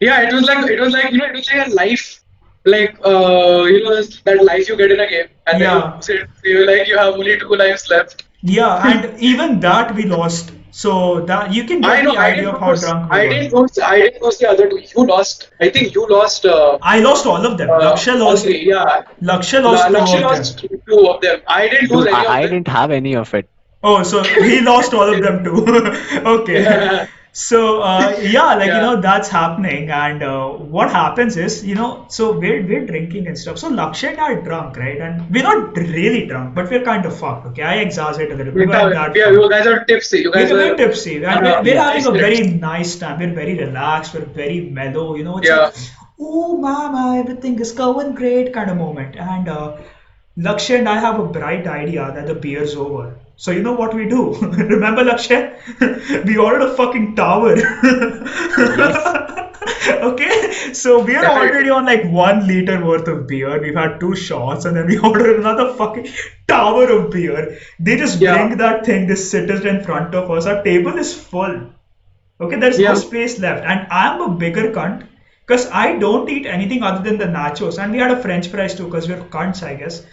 yeah. 0.00 0.22
It 0.22 0.32
was 0.32 0.44
like 0.44 0.70
it 0.70 0.80
was 0.80 0.92
like 0.92 1.12
you 1.12 1.18
know 1.18 1.26
it 1.26 1.34
was 1.34 1.48
like 1.52 1.68
a 1.68 1.70
life, 1.70 2.21
like 2.64 2.96
uh 3.04 3.64
you 3.64 3.82
know 3.84 4.00
that 4.24 4.44
life 4.44 4.68
you 4.68 4.76
get 4.76 4.90
in 4.92 5.00
a 5.00 5.08
game, 5.08 5.28
and 5.46 5.60
Yeah. 5.60 5.80
then 5.80 5.92
you 5.96 6.02
sit, 6.02 6.28
you're 6.44 6.66
like 6.66 6.86
you 6.88 6.96
have 6.98 7.14
only 7.14 7.38
two 7.38 7.54
lives 7.54 7.88
left. 7.90 8.24
Yeah, 8.42 8.86
and 8.88 9.20
even 9.30 9.60
that 9.60 9.94
we 9.94 10.04
lost. 10.04 10.52
So 10.74 11.20
that 11.26 11.52
you 11.52 11.64
can 11.64 11.82
get 11.82 11.90
I 11.90 12.00
know. 12.02 12.12
the 12.12 12.18
I 12.18 12.26
idea 12.28 12.44
didn't 12.44 12.54
of 12.54 12.60
how 12.60 12.70
lose. 12.70 12.80
drunk 12.80 13.12
we 13.12 13.18
I 13.18 13.24
were. 13.24 13.30
didn't 13.30 13.52
lose. 13.52 13.78
I 13.78 13.96
didn't 13.98 14.22
lose 14.22 14.38
the 14.38 14.48
other 14.48 14.70
two. 14.70 14.78
You 14.96 15.06
lost. 15.06 15.50
I 15.60 15.68
think 15.68 15.94
you 15.94 16.06
lost. 16.08 16.46
Uh, 16.46 16.78
I 16.80 17.00
lost 17.00 17.26
all 17.26 17.44
of 17.44 17.58
them. 17.58 17.68
uh, 17.68 17.78
Laksha 17.80 18.14
all 18.14 18.30
lost. 18.30 18.44
three, 18.44 18.66
Yeah. 18.68 19.02
Laksha 19.20 19.62
lost 19.62 19.86
two 19.88 19.92
Lakshya 19.96 20.16
of 20.16 20.22
lost 20.22 20.62
them. 20.62 20.80
two 20.88 21.08
of 21.10 21.20
them. 21.20 21.42
I 21.46 21.68
didn't 21.68 21.90
lose 21.90 22.06
Dude, 22.06 22.14
any 22.14 22.26
I, 22.26 22.36
I 22.36 22.40
of 22.40 22.42
them. 22.44 22.50
didn't 22.62 22.68
have 22.68 22.90
any 22.90 23.14
of 23.16 23.34
it. 23.34 23.50
Oh, 23.82 24.02
so 24.02 24.22
he 24.22 24.62
lost 24.62 24.94
all 24.94 25.12
of 25.12 25.20
them 25.22 25.44
too. 25.44 25.66
okay. 26.36 26.62
Yeah. 26.70 27.06
So 27.32 27.80
uh, 27.80 28.18
yeah, 28.20 28.54
like 28.54 28.66
you 28.66 28.80
know 28.80 29.00
that's 29.00 29.28
happening, 29.28 29.90
and 29.90 30.22
uh, 30.22 30.48
what 30.50 30.90
happens 30.90 31.36
is 31.38 31.64
you 31.64 31.74
know 31.74 32.04
so 32.08 32.32
we're 32.38 32.62
we're 32.66 32.84
drinking 32.86 33.26
and 33.26 33.38
stuff. 33.38 33.58
So 33.58 33.70
Lakshay 33.70 34.10
and 34.10 34.20
I 34.20 34.32
are 34.32 34.42
drunk, 34.42 34.76
right? 34.76 35.00
And 35.00 35.30
we're 35.30 35.42
not 35.42 35.74
really 35.76 36.26
drunk, 36.26 36.54
but 36.54 36.70
we're 36.70 36.84
kind 36.84 37.06
of 37.06 37.18
fucked. 37.18 37.46
Okay, 37.46 37.62
I 37.62 37.76
exaggerate 37.76 38.32
a 38.32 38.34
little 38.34 38.52
bit. 38.52 38.70
That 38.70 39.16
yeah, 39.16 39.30
you 39.30 39.48
guys 39.48 39.66
are 39.66 39.84
tipsy. 39.84 40.18
You 40.20 40.32
guys 40.32 40.50
We're 40.50 40.74
are. 40.74 40.76
tipsy 40.76 41.24
and 41.24 41.42
we're, 41.42 41.62
we're 41.62 41.74
yeah, 41.74 41.90
having 41.92 42.06
a 42.06 42.10
very 42.12 42.46
nice 42.48 42.96
time. 42.96 43.18
We're 43.18 43.34
very 43.34 43.58
relaxed. 43.58 44.12
We're 44.14 44.26
very 44.42 44.60
mellow. 44.80 45.14
You 45.14 45.24
know, 45.24 45.38
it's 45.38 45.48
Yeah. 45.48 45.56
like, 45.66 45.74
oh, 46.20 46.58
mama, 46.58 47.18
everything 47.18 47.58
is 47.60 47.72
going 47.72 48.14
great 48.14 48.52
kind 48.52 48.70
of 48.70 48.76
moment. 48.76 49.16
And 49.16 49.48
uh, 49.48 49.78
Lakshay 50.38 50.78
and 50.80 50.88
I 50.88 50.98
have 50.98 51.18
a 51.18 51.26
bright 51.26 51.66
idea 51.66 52.12
that 52.14 52.26
the 52.26 52.34
beer's 52.34 52.74
over. 52.76 53.14
So 53.42 53.50
you 53.50 53.60
know 53.60 53.72
what 53.72 53.92
we 53.92 54.08
do? 54.08 54.34
Remember 54.72 55.02
Lakshay? 55.02 56.24
we 56.26 56.36
ordered 56.36 56.62
a 56.62 56.76
fucking 56.76 57.16
tower. 57.16 57.56
okay, 60.10 60.72
so 60.72 61.00
we 61.02 61.16
are 61.16 61.24
already 61.26 61.68
on 61.68 61.84
like 61.84 62.04
one 62.04 62.46
liter 62.46 62.84
worth 62.84 63.08
of 63.08 63.26
beer. 63.26 63.60
We've 63.60 63.74
had 63.74 63.98
two 63.98 64.14
shots, 64.14 64.64
and 64.64 64.76
then 64.76 64.86
we 64.86 64.96
ordered 65.10 65.40
another 65.40 65.74
fucking 65.74 66.06
tower 66.46 66.86
of 66.98 67.10
beer. 67.10 67.58
They 67.80 67.96
just 67.96 68.20
Yeah. 68.20 68.36
bring 68.36 68.58
that 68.58 68.86
thing, 68.86 69.08
they 69.08 69.16
sit 69.16 69.50
it 69.50 69.66
in 69.66 69.82
front 69.82 70.14
of 70.14 70.30
us. 70.30 70.46
Our 70.46 70.62
table 70.62 70.96
is 70.96 71.12
full. 71.12 71.58
Okay, 72.40 72.60
there's 72.60 72.78
Yeah. 72.78 72.90
no 72.92 72.94
space 73.04 73.40
left, 73.40 73.64
and 73.64 73.88
I'm 73.90 74.20
a 74.20 74.28
bigger 74.46 74.70
cunt 74.70 75.02
because 75.44 75.68
I 75.84 75.98
don't 76.06 76.30
eat 76.38 76.46
anything 76.46 76.84
other 76.84 77.02
than 77.10 77.18
the 77.18 77.32
nachos, 77.38 77.82
and 77.82 77.90
we 77.90 77.98
had 78.06 78.12
a 78.12 78.22
French 78.22 78.46
fries 78.56 78.76
too 78.76 78.84
because 78.84 79.08
we're 79.08 79.24
cunts, 79.38 79.64
I 79.74 79.74
guess. 79.74 80.04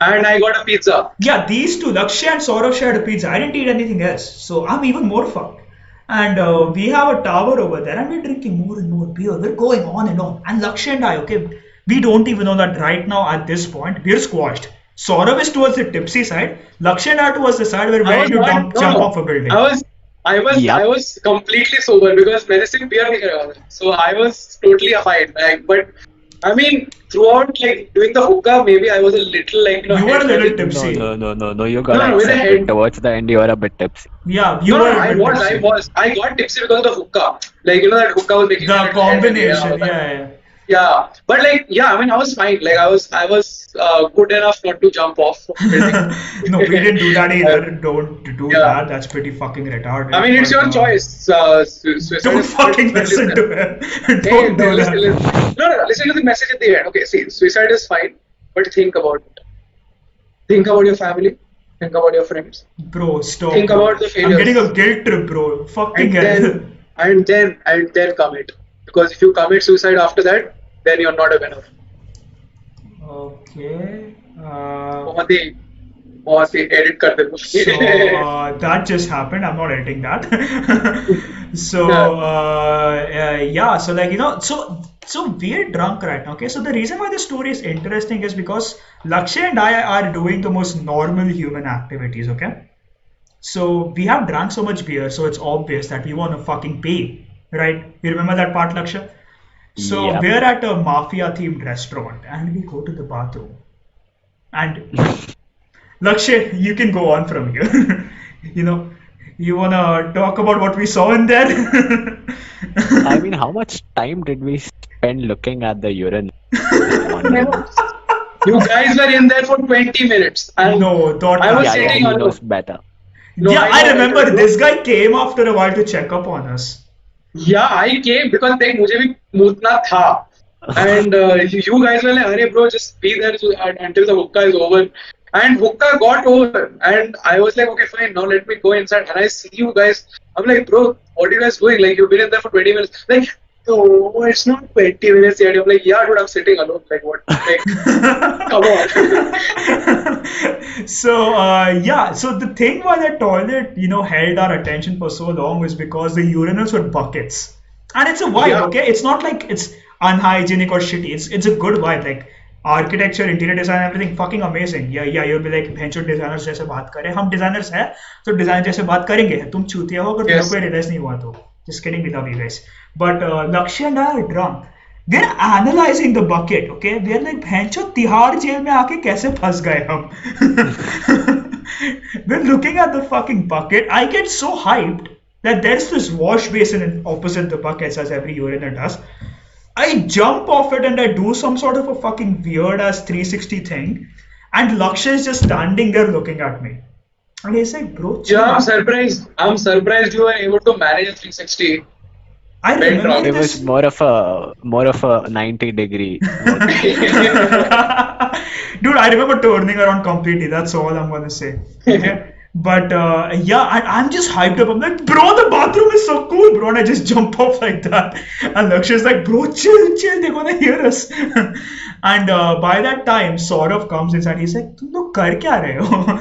And 0.00 0.26
I 0.26 0.38
got 0.38 0.60
a 0.60 0.64
pizza. 0.64 1.10
Yeah, 1.20 1.46
these 1.46 1.78
two, 1.78 1.86
Lakshya 1.86 2.32
and 2.32 2.40
Saurav 2.40 2.74
shared 2.74 2.96
a 2.96 3.02
pizza. 3.02 3.30
I 3.30 3.38
didn't 3.38 3.56
eat 3.56 3.68
anything 3.68 4.02
else. 4.02 4.30
So 4.30 4.66
I'm 4.66 4.84
even 4.84 5.04
more 5.04 5.26
fucked. 5.26 5.62
And 6.08 6.38
uh, 6.38 6.70
we 6.74 6.88
have 6.88 7.18
a 7.18 7.22
tower 7.22 7.58
over 7.58 7.80
there 7.80 7.98
and 7.98 8.08
we're 8.10 8.22
drinking 8.22 8.58
more 8.58 8.78
and 8.78 8.90
more 8.90 9.06
beer. 9.06 9.36
We're 9.38 9.56
going 9.56 9.82
on 9.82 10.08
and 10.08 10.20
on. 10.20 10.42
And 10.46 10.62
Lakshya 10.62 10.96
and 10.96 11.04
I, 11.04 11.16
okay, 11.18 11.60
we 11.86 12.00
don't 12.00 12.28
even 12.28 12.44
know 12.44 12.56
that 12.56 12.78
right 12.78 13.08
now 13.08 13.28
at 13.28 13.46
this 13.46 13.66
point, 13.66 14.04
we're 14.04 14.20
squashed. 14.20 14.68
Saurav 14.96 15.40
is 15.40 15.50
towards 15.50 15.76
the 15.76 15.90
tipsy 15.90 16.24
side. 16.24 16.58
Lakshya 16.80 17.12
and 17.12 17.20
I 17.20 17.32
towards 17.32 17.58
the 17.58 17.64
side 17.64 17.90
where 17.90 18.04
when 18.04 18.30
you 18.30 18.36
dump, 18.36 18.74
no. 18.74 18.80
jump 18.80 18.98
off 18.98 19.16
a 19.16 19.22
building. 19.22 19.50
I 19.50 19.62
was 19.62 19.84
I 20.24 20.40
was 20.40 20.60
yep. 20.60 20.80
I 20.80 20.86
was 20.86 21.18
completely 21.22 21.78
sober 21.78 22.14
because 22.14 22.48
medicine 22.48 22.88
beer. 22.88 23.06
Uh, 23.30 23.54
so 23.68 23.92
I 23.92 24.12
was 24.14 24.58
totally 24.62 24.94
fine. 25.04 25.32
Like, 25.36 25.66
but 25.66 25.88
I 26.46 26.54
mean, 26.54 26.88
throughout 27.10 27.58
like 27.60 27.90
doing 27.94 28.12
the 28.12 28.24
hookah, 28.26 28.64
maybe 28.64 28.90
I 28.90 29.00
was 29.00 29.14
a 29.14 29.24
little 29.36 29.64
like 29.64 29.82
you 29.82 29.88
know. 29.88 29.96
You 29.96 30.06
were 30.06 30.18
a 30.18 30.24
little 30.24 30.50
No, 30.50 30.56
tipsy. 30.56 30.96
no, 30.98 31.16
no, 31.16 31.34
no, 31.34 31.52
no. 31.52 31.64
You 31.64 31.82
gotta 31.82 31.98
No, 31.98 32.10
no, 32.10 32.16
with 32.16 32.26
the 32.26 32.36
head. 32.36 32.52
it. 32.62 32.68
Towards 32.68 33.00
the 33.00 33.10
end, 33.10 33.30
you 33.30 33.38
were 33.38 33.50
a 33.56 33.56
bit 33.56 33.78
tipsy. 33.78 34.10
Yeah, 34.24 34.60
you 34.62 34.78
No, 34.78 34.84
were 34.84 34.90
no, 34.90 34.98
a 34.98 35.00
I 35.00 35.08
bit 35.08 35.18
was, 35.18 35.38
I 35.42 35.56
was. 35.68 35.90
I 35.96 36.14
got 36.14 36.38
tipsy 36.38 36.60
because 36.62 36.78
of 36.78 36.84
the 36.84 36.94
hookah. 36.94 37.38
Like 37.64 37.82
you 37.82 37.90
know 37.90 37.96
that 37.96 38.12
hookah 38.12 38.36
was 38.36 38.48
making 38.48 38.68
The 38.68 38.74
me 38.74 38.78
head 38.78 38.94
combination, 38.94 39.78
yeah, 39.80 40.12
yeah. 40.12 40.30
Yeah, 40.68 41.12
but 41.28 41.38
like 41.40 41.66
yeah, 41.68 41.94
I 41.94 42.00
mean 42.00 42.10
I 42.10 42.16
was 42.16 42.34
fine. 42.34 42.58
Like 42.60 42.76
I 42.76 42.88
was 42.88 43.10
I 43.12 43.24
was 43.26 43.72
uh, 43.78 44.08
good 44.08 44.32
enough 44.32 44.60
not 44.64 44.80
to 44.80 44.90
jump 44.90 45.18
off. 45.18 45.48
of 45.48 45.56
the 45.58 45.68
building. 45.70 46.50
no, 46.52 46.58
we 46.58 46.66
didn't 46.68 46.96
do 46.96 47.14
that 47.14 47.30
either. 47.30 47.70
Don't 47.70 48.24
do 48.36 48.48
Yeah. 48.52 48.58
that. 48.60 48.88
That's 48.88 49.06
pretty 49.06 49.30
fucking 49.30 49.64
retarded. 49.66 50.14
I 50.14 50.22
mean 50.22 50.34
it's 50.34 50.50
your 50.50 50.64
uh, 50.66 50.72
choice. 50.72 51.28
Uh, 51.28 51.64
su- 51.64 52.00
Don't 52.22 52.44
fucking 52.44 52.92
listen 52.94 53.34
to 53.36 53.44
him. 53.56 54.20
Don't 54.22 54.56
no, 54.58 54.64
do 54.64 54.72
listen, 54.72 54.94
that. 54.94 55.00
listen. 55.00 55.54
No, 55.56 55.68
no, 55.68 55.76
no, 55.76 55.84
listen 55.86 56.08
to 56.08 56.14
the 56.14 56.24
message 56.24 56.48
at 56.54 56.58
the 56.58 56.76
end. 56.78 56.88
Okay, 56.88 57.04
see, 57.04 57.30
suicide 57.30 57.70
is 57.70 57.86
fine, 57.86 58.16
but 58.54 58.72
think 58.74 58.96
about 58.96 59.22
it. 59.22 59.40
Think 60.48 60.66
about 60.66 60.84
your 60.86 60.96
family. 60.96 61.38
Think 61.78 61.92
about 61.94 62.12
your 62.14 62.24
friends. 62.24 62.64
Bro, 62.78 63.20
stop. 63.20 63.52
Think 63.52 63.70
about 63.70 64.00
the 64.00 64.08
failures 64.08 64.32
I'm 64.32 64.44
getting 64.44 64.56
a 64.56 64.72
guilt 64.72 65.04
trip, 65.06 65.26
bro. 65.28 65.64
Fucking 65.66 66.16
And 66.16 66.26
hell. 66.26 66.40
then, 66.42 66.78
and 66.96 67.26
then, 67.26 67.58
and 67.66 67.92
then 67.94 68.16
commit. 68.16 68.52
Because 68.86 69.12
if 69.12 69.20
you 69.20 69.32
commit 69.32 69.62
suicide 69.62 69.96
after 69.96 70.22
that, 70.22 70.55
then 70.85 70.99
you're 70.99 71.15
not 71.15 71.33
a 71.35 71.39
winner. 71.41 71.63
Okay. 73.03 74.15
Uh, 74.37 75.03
बहुत 75.05 75.31
ही 75.31 75.37
बहुत 76.25 76.55
ही 76.55 76.67
edit 76.79 76.97
कर 77.03 77.15
दे 77.19 77.23
so 77.51 77.73
uh, 78.27 78.57
that 78.63 78.85
just 78.85 79.09
happened. 79.09 79.45
I'm 79.45 79.57
not 79.57 79.71
editing 79.71 80.01
that. 80.01 80.27
so 81.53 81.87
Yeah. 81.89 82.09
uh, 82.29 83.07
uh, 83.21 83.37
yeah, 83.57 83.77
so 83.77 83.93
like 83.93 84.11
you 84.11 84.17
know, 84.17 84.39
so 84.39 84.81
so 85.05 85.27
we're 85.29 85.69
drunk 85.71 86.03
right 86.03 86.25
now. 86.25 86.33
Okay, 86.33 86.47
so 86.47 86.61
the 86.61 86.73
reason 86.73 86.99
why 86.99 87.09
this 87.09 87.25
story 87.25 87.51
is 87.51 87.61
interesting 87.61 88.23
is 88.23 88.33
because 88.33 88.79
Lakshay 89.05 89.47
and 89.49 89.59
I 89.59 89.81
are 89.81 90.11
doing 90.13 90.41
the 90.41 90.49
most 90.49 90.81
normal 90.81 91.27
human 91.27 91.65
activities. 91.65 92.29
Okay, 92.35 92.51
so 93.39 93.69
we 93.97 94.05
have 94.05 94.27
drank 94.27 94.51
so 94.51 94.63
much 94.63 94.85
beer, 94.85 95.09
so 95.09 95.25
it's 95.25 95.39
obvious 95.39 95.87
that 95.87 96.05
we 96.05 96.13
want 96.13 96.37
to 96.37 96.43
fucking 96.51 96.81
pay, 96.81 97.27
right? 97.51 97.83
You 98.03 98.11
remember 98.11 98.35
that 98.35 98.53
part, 98.53 98.75
Lakshay? 98.75 99.09
So 99.76 100.10
Yep. 100.12 100.22
we're 100.22 100.44
at 100.44 100.64
a 100.64 100.76
mafia 100.76 101.32
themed 101.32 101.64
restaurant 101.64 102.22
and 102.28 102.54
we 102.54 102.62
go 102.62 102.80
to 102.82 102.92
the 102.92 103.02
bathroom. 103.02 103.56
And 104.52 104.82
Lakshay, 106.00 106.58
you 106.58 106.74
can 106.74 106.92
go 106.92 107.10
on 107.12 107.26
from 107.28 107.52
here. 107.52 108.10
you 108.54 108.62
know, 108.62 108.90
you 109.38 109.56
wanna 109.56 110.12
talk 110.14 110.38
about 110.38 110.60
what 110.60 110.76
we 110.76 110.86
saw 110.86 111.12
in 111.12 111.26
there? 111.26 111.46
I 113.06 113.18
mean, 113.22 113.32
how 113.34 113.52
much 113.52 113.82
time 113.94 114.22
did 114.24 114.42
we 114.42 114.58
spend 114.58 115.22
looking 115.22 115.62
at 115.62 115.80
the 115.82 115.92
urine? 115.92 116.30
you 116.52 118.60
guys 118.66 118.96
were 118.96 119.10
in 119.10 119.28
there 119.28 119.44
for 119.44 119.58
20 119.58 120.08
minutes 120.08 120.50
and 120.56 120.80
no, 120.80 121.18
thought 121.18 121.42
I 121.42 121.54
was 121.54 121.64
yeah, 121.66 121.74
yeah, 121.74 121.88
sitting 121.88 122.02
he 122.02 122.06
on- 122.06 122.18
knows 122.18 122.40
better. 122.40 122.78
No, 123.36 123.50
yeah, 123.52 123.68
I 123.70 123.82
I 123.84 123.92
remember 123.92 124.30
this 124.34 124.56
guy 124.56 124.82
came 124.82 125.12
after 125.14 125.46
a 125.46 125.52
while 125.52 125.74
to 125.74 125.84
check 125.84 126.10
up 126.12 126.26
on 126.26 126.46
us 126.46 126.85
yeah 127.36 127.68
i 127.70 128.00
came 128.00 128.30
because 128.30 128.58
they 128.58 128.72
mujhe 128.74 128.98
bhi 129.02 129.08
mutna 129.40 129.74
tha 129.90 130.04
and 130.84 131.14
uh, 131.14 131.34
you 131.34 131.84
guys 131.84 132.02
were 132.02 132.14
like 132.14 132.52
bro 132.52 132.68
just 132.68 133.00
be 133.00 133.18
there 133.20 133.36
until 133.78 134.06
the 134.06 134.14
hookah 134.14 134.46
is 134.46 134.54
over. 134.54 134.88
And 135.34 135.58
hookah 135.58 135.98
got 136.00 136.26
over 136.26 136.72
and 136.82 137.16
i 137.24 137.38
was 137.40 137.56
like 137.56 137.68
okay 137.68 137.86
fine 137.86 138.14
now 138.14 138.24
let 138.24 138.46
me 138.48 138.56
go 138.56 138.72
inside 138.72 139.08
and 139.08 139.18
i 139.18 139.26
see 139.26 139.50
you 139.52 139.72
guys. 139.74 140.06
I'm 140.36 140.46
like 140.46 140.66
bro 140.66 140.96
what 141.14 141.30
are 141.30 141.32
you 141.32 141.40
guys 141.40 141.58
doing? 141.58 141.82
Like 141.82 141.98
you've 141.98 142.10
been 142.10 142.20
in 142.20 142.30
there 142.30 142.40
for 142.40 142.50
20 142.50 142.72
minutes. 142.72 143.04
Like 143.08 143.28
no, 143.68 144.22
it's 144.32 144.46
not 144.46 144.72
20 144.72 145.12
minutes 145.12 145.40
yet. 145.40 145.56
I'm 145.56 145.68
like, 145.72 145.84
"Yeah, 145.84 146.04
dude, 146.06 146.18
I'm 146.20 146.28
sitting 146.28 146.58
alone. 146.58 146.82
Like, 146.90 147.04
what? 147.04 147.22
Like, 147.28 147.64
come 148.52 148.64
on." 148.64 148.86
so 150.86 151.34
uh, 151.34 151.80
yeah, 151.90 152.12
so 152.12 152.38
the 152.38 152.48
thing 152.62 152.82
why 152.82 152.96
the 153.08 153.16
toilet, 153.18 153.72
you 153.76 153.88
know, 153.88 154.02
held 154.02 154.38
our 154.38 154.52
attention 154.58 154.98
for 154.98 155.10
so 155.10 155.30
long 155.30 155.60
was 155.60 155.74
because 155.74 156.14
the 156.14 156.22
urinals 156.22 156.72
were 156.72 156.82
buckets. 157.00 157.44
and 157.98 158.08
it's 158.12 158.20
a 158.24 158.26
vibe. 158.32 158.48
Yeah. 158.48 158.64
Okay, 158.64 158.82
it's 158.92 159.02
not 159.04 159.22
like 159.22 159.44
it's 159.54 159.66
unhygienic 160.08 160.72
or 160.72 160.80
shitty. 160.88 161.12
It's 161.18 161.28
it's 161.28 161.46
a 161.46 161.54
good 161.64 161.76
vibe. 161.84 162.04
Like 162.08 162.26
architecture, 162.64 163.28
interior 163.34 163.54
design, 163.60 163.82
everything 163.88 164.16
fucking 164.16 164.42
amazing. 164.48 164.90
Yeah, 164.96 165.04
yeah, 165.16 165.24
you'll 165.30 165.44
be 165.46 165.52
like 165.56 165.68
भैंचो 165.76 166.02
designers 166.10 166.44
जैसे 166.50 166.64
बात 166.72 166.90
करें 166.94 167.10
हम 167.20 167.30
designers 167.36 167.72
हैं 167.76 167.86
तो 168.26 168.36
design 168.42 168.64
जैसे 168.70 168.82
बात 168.92 169.06
करेंगे 169.08 169.42
तुम 169.52 169.64
चूतिया 169.74 170.02
हो 170.08 170.12
अगर 170.14 170.32
Yes. 170.34 170.50
तुम्हें 170.50 170.68
realize 170.68 170.88
नहीं 170.88 170.98
हुआ 170.98 171.16
तो 171.26 171.32
Just 171.66 171.82
kidding 171.82 172.02
we 172.02 172.10
love 172.10 172.28
you 172.28 172.36
guys. 172.36 172.64
But 172.94 173.22
uh, 173.22 173.48
Lakshya 173.48 173.88
and 173.88 173.98
I 173.98 174.20
are 174.20 174.28
drunk. 174.28 174.66
They're 175.08 175.34
analyzing 175.38 176.12
the 176.12 176.22
bucket, 176.22 176.70
okay? 176.70 176.98
They're 176.98 177.20
like, 177.20 177.40
Bhencho, 177.40 177.92
Tihar 177.94 178.40
jail 178.42 178.62
mein 178.62 178.76
aake 178.78 179.02
kaise 179.04 179.36
phas 179.38 179.60
gaye 179.60 179.84
hum? 179.88 180.10
We're 182.26 182.44
looking 182.44 182.78
at 182.78 182.92
the 182.92 183.02
fucking 183.02 183.46
bucket. 183.46 183.88
I 183.90 184.06
get 184.06 184.28
so 184.28 184.56
hyped 184.56 185.08
that 185.42 185.62
there's 185.62 185.90
this 185.90 186.10
wash 186.10 186.48
basin 186.48 187.02
opposite 187.06 187.50
the 187.50 187.56
bucket, 187.56 187.96
as 187.96 188.10
every 188.10 188.34
uriner 188.36 188.74
does. 188.74 188.98
I 189.76 190.00
jump 190.00 190.48
off 190.48 190.72
it 190.72 190.84
and 190.84 191.00
I 191.00 191.12
do 191.12 191.34
some 191.34 191.58
sort 191.58 191.76
of 191.76 191.88
a 191.88 191.94
fucking 191.94 192.42
weird 192.42 192.80
ass 192.80 193.02
360 193.02 193.60
thing. 193.60 194.08
And 194.52 194.78
Lakshya 194.78 195.12
is 195.12 195.24
just 195.24 195.44
standing 195.44 195.92
there 195.92 196.10
looking 196.10 196.40
at 196.40 196.62
me. 196.62 196.78
And 197.44 197.54
he 197.54 197.64
said, 197.64 197.94
bro, 197.94 198.22
yeah, 198.26 198.42
I'm 198.42 198.60
surprised. 198.60 199.28
I'm 199.38 199.58
surprised 199.58 200.14
you 200.14 200.24
were 200.24 200.32
able 200.32 200.60
to 200.60 200.76
manage 200.76 201.18
360. 201.18 201.84
I 202.64 202.74
remember 202.74 203.28
it 203.28 203.34
was 203.34 203.62
more 203.62 203.84
of 203.84 204.00
a 204.00 204.54
more 204.62 204.86
of 204.86 205.04
a 205.04 205.28
90 205.28 205.72
degree. 205.72 206.18
Dude, 208.82 208.96
I 208.96 209.08
remember 209.10 209.40
turning 209.40 209.78
around 209.78 210.02
completely. 210.02 210.48
That's 210.48 210.74
all 210.74 210.88
I'm 210.88 211.10
gonna 211.10 211.30
say. 211.30 211.60
But 212.56 212.90
uh, 212.90 213.32
yeah, 213.42 213.60
I, 213.60 214.00
am 214.00 214.10
just 214.10 214.30
hyped 214.30 214.58
up. 214.60 214.70
I'm 214.70 214.80
like, 214.80 215.04
bro, 215.04 215.36
the 215.36 215.50
bathroom 215.50 215.90
is 215.90 216.06
so 216.06 216.26
cool, 216.26 216.54
bro, 216.54 216.70
and 216.70 216.78
I 216.78 216.84
just 216.84 217.04
jump 217.12 217.38
off 217.38 217.60
like 217.60 217.82
that. 217.82 218.16
And 218.42 218.72
Lakshya's 218.72 219.04
like, 219.04 219.26
bro, 219.26 219.52
chill, 219.52 219.94
chill, 219.98 220.22
they're 220.22 220.32
gonna 220.32 220.56
hear 220.58 220.80
us. 220.80 221.10
and 221.12 222.30
uh, 222.30 222.58
by 222.58 222.80
that 222.80 223.04
time, 223.04 223.34
Saurav 223.34 223.90
comes 223.90 224.14
inside. 224.14 224.38
He's 224.38 224.54
like, 224.54 224.74
tum 224.78 224.90
log 224.92 225.12
kar 225.12 225.32
kya 225.32 225.60
rahe 225.66 225.76
ho? 225.86 226.18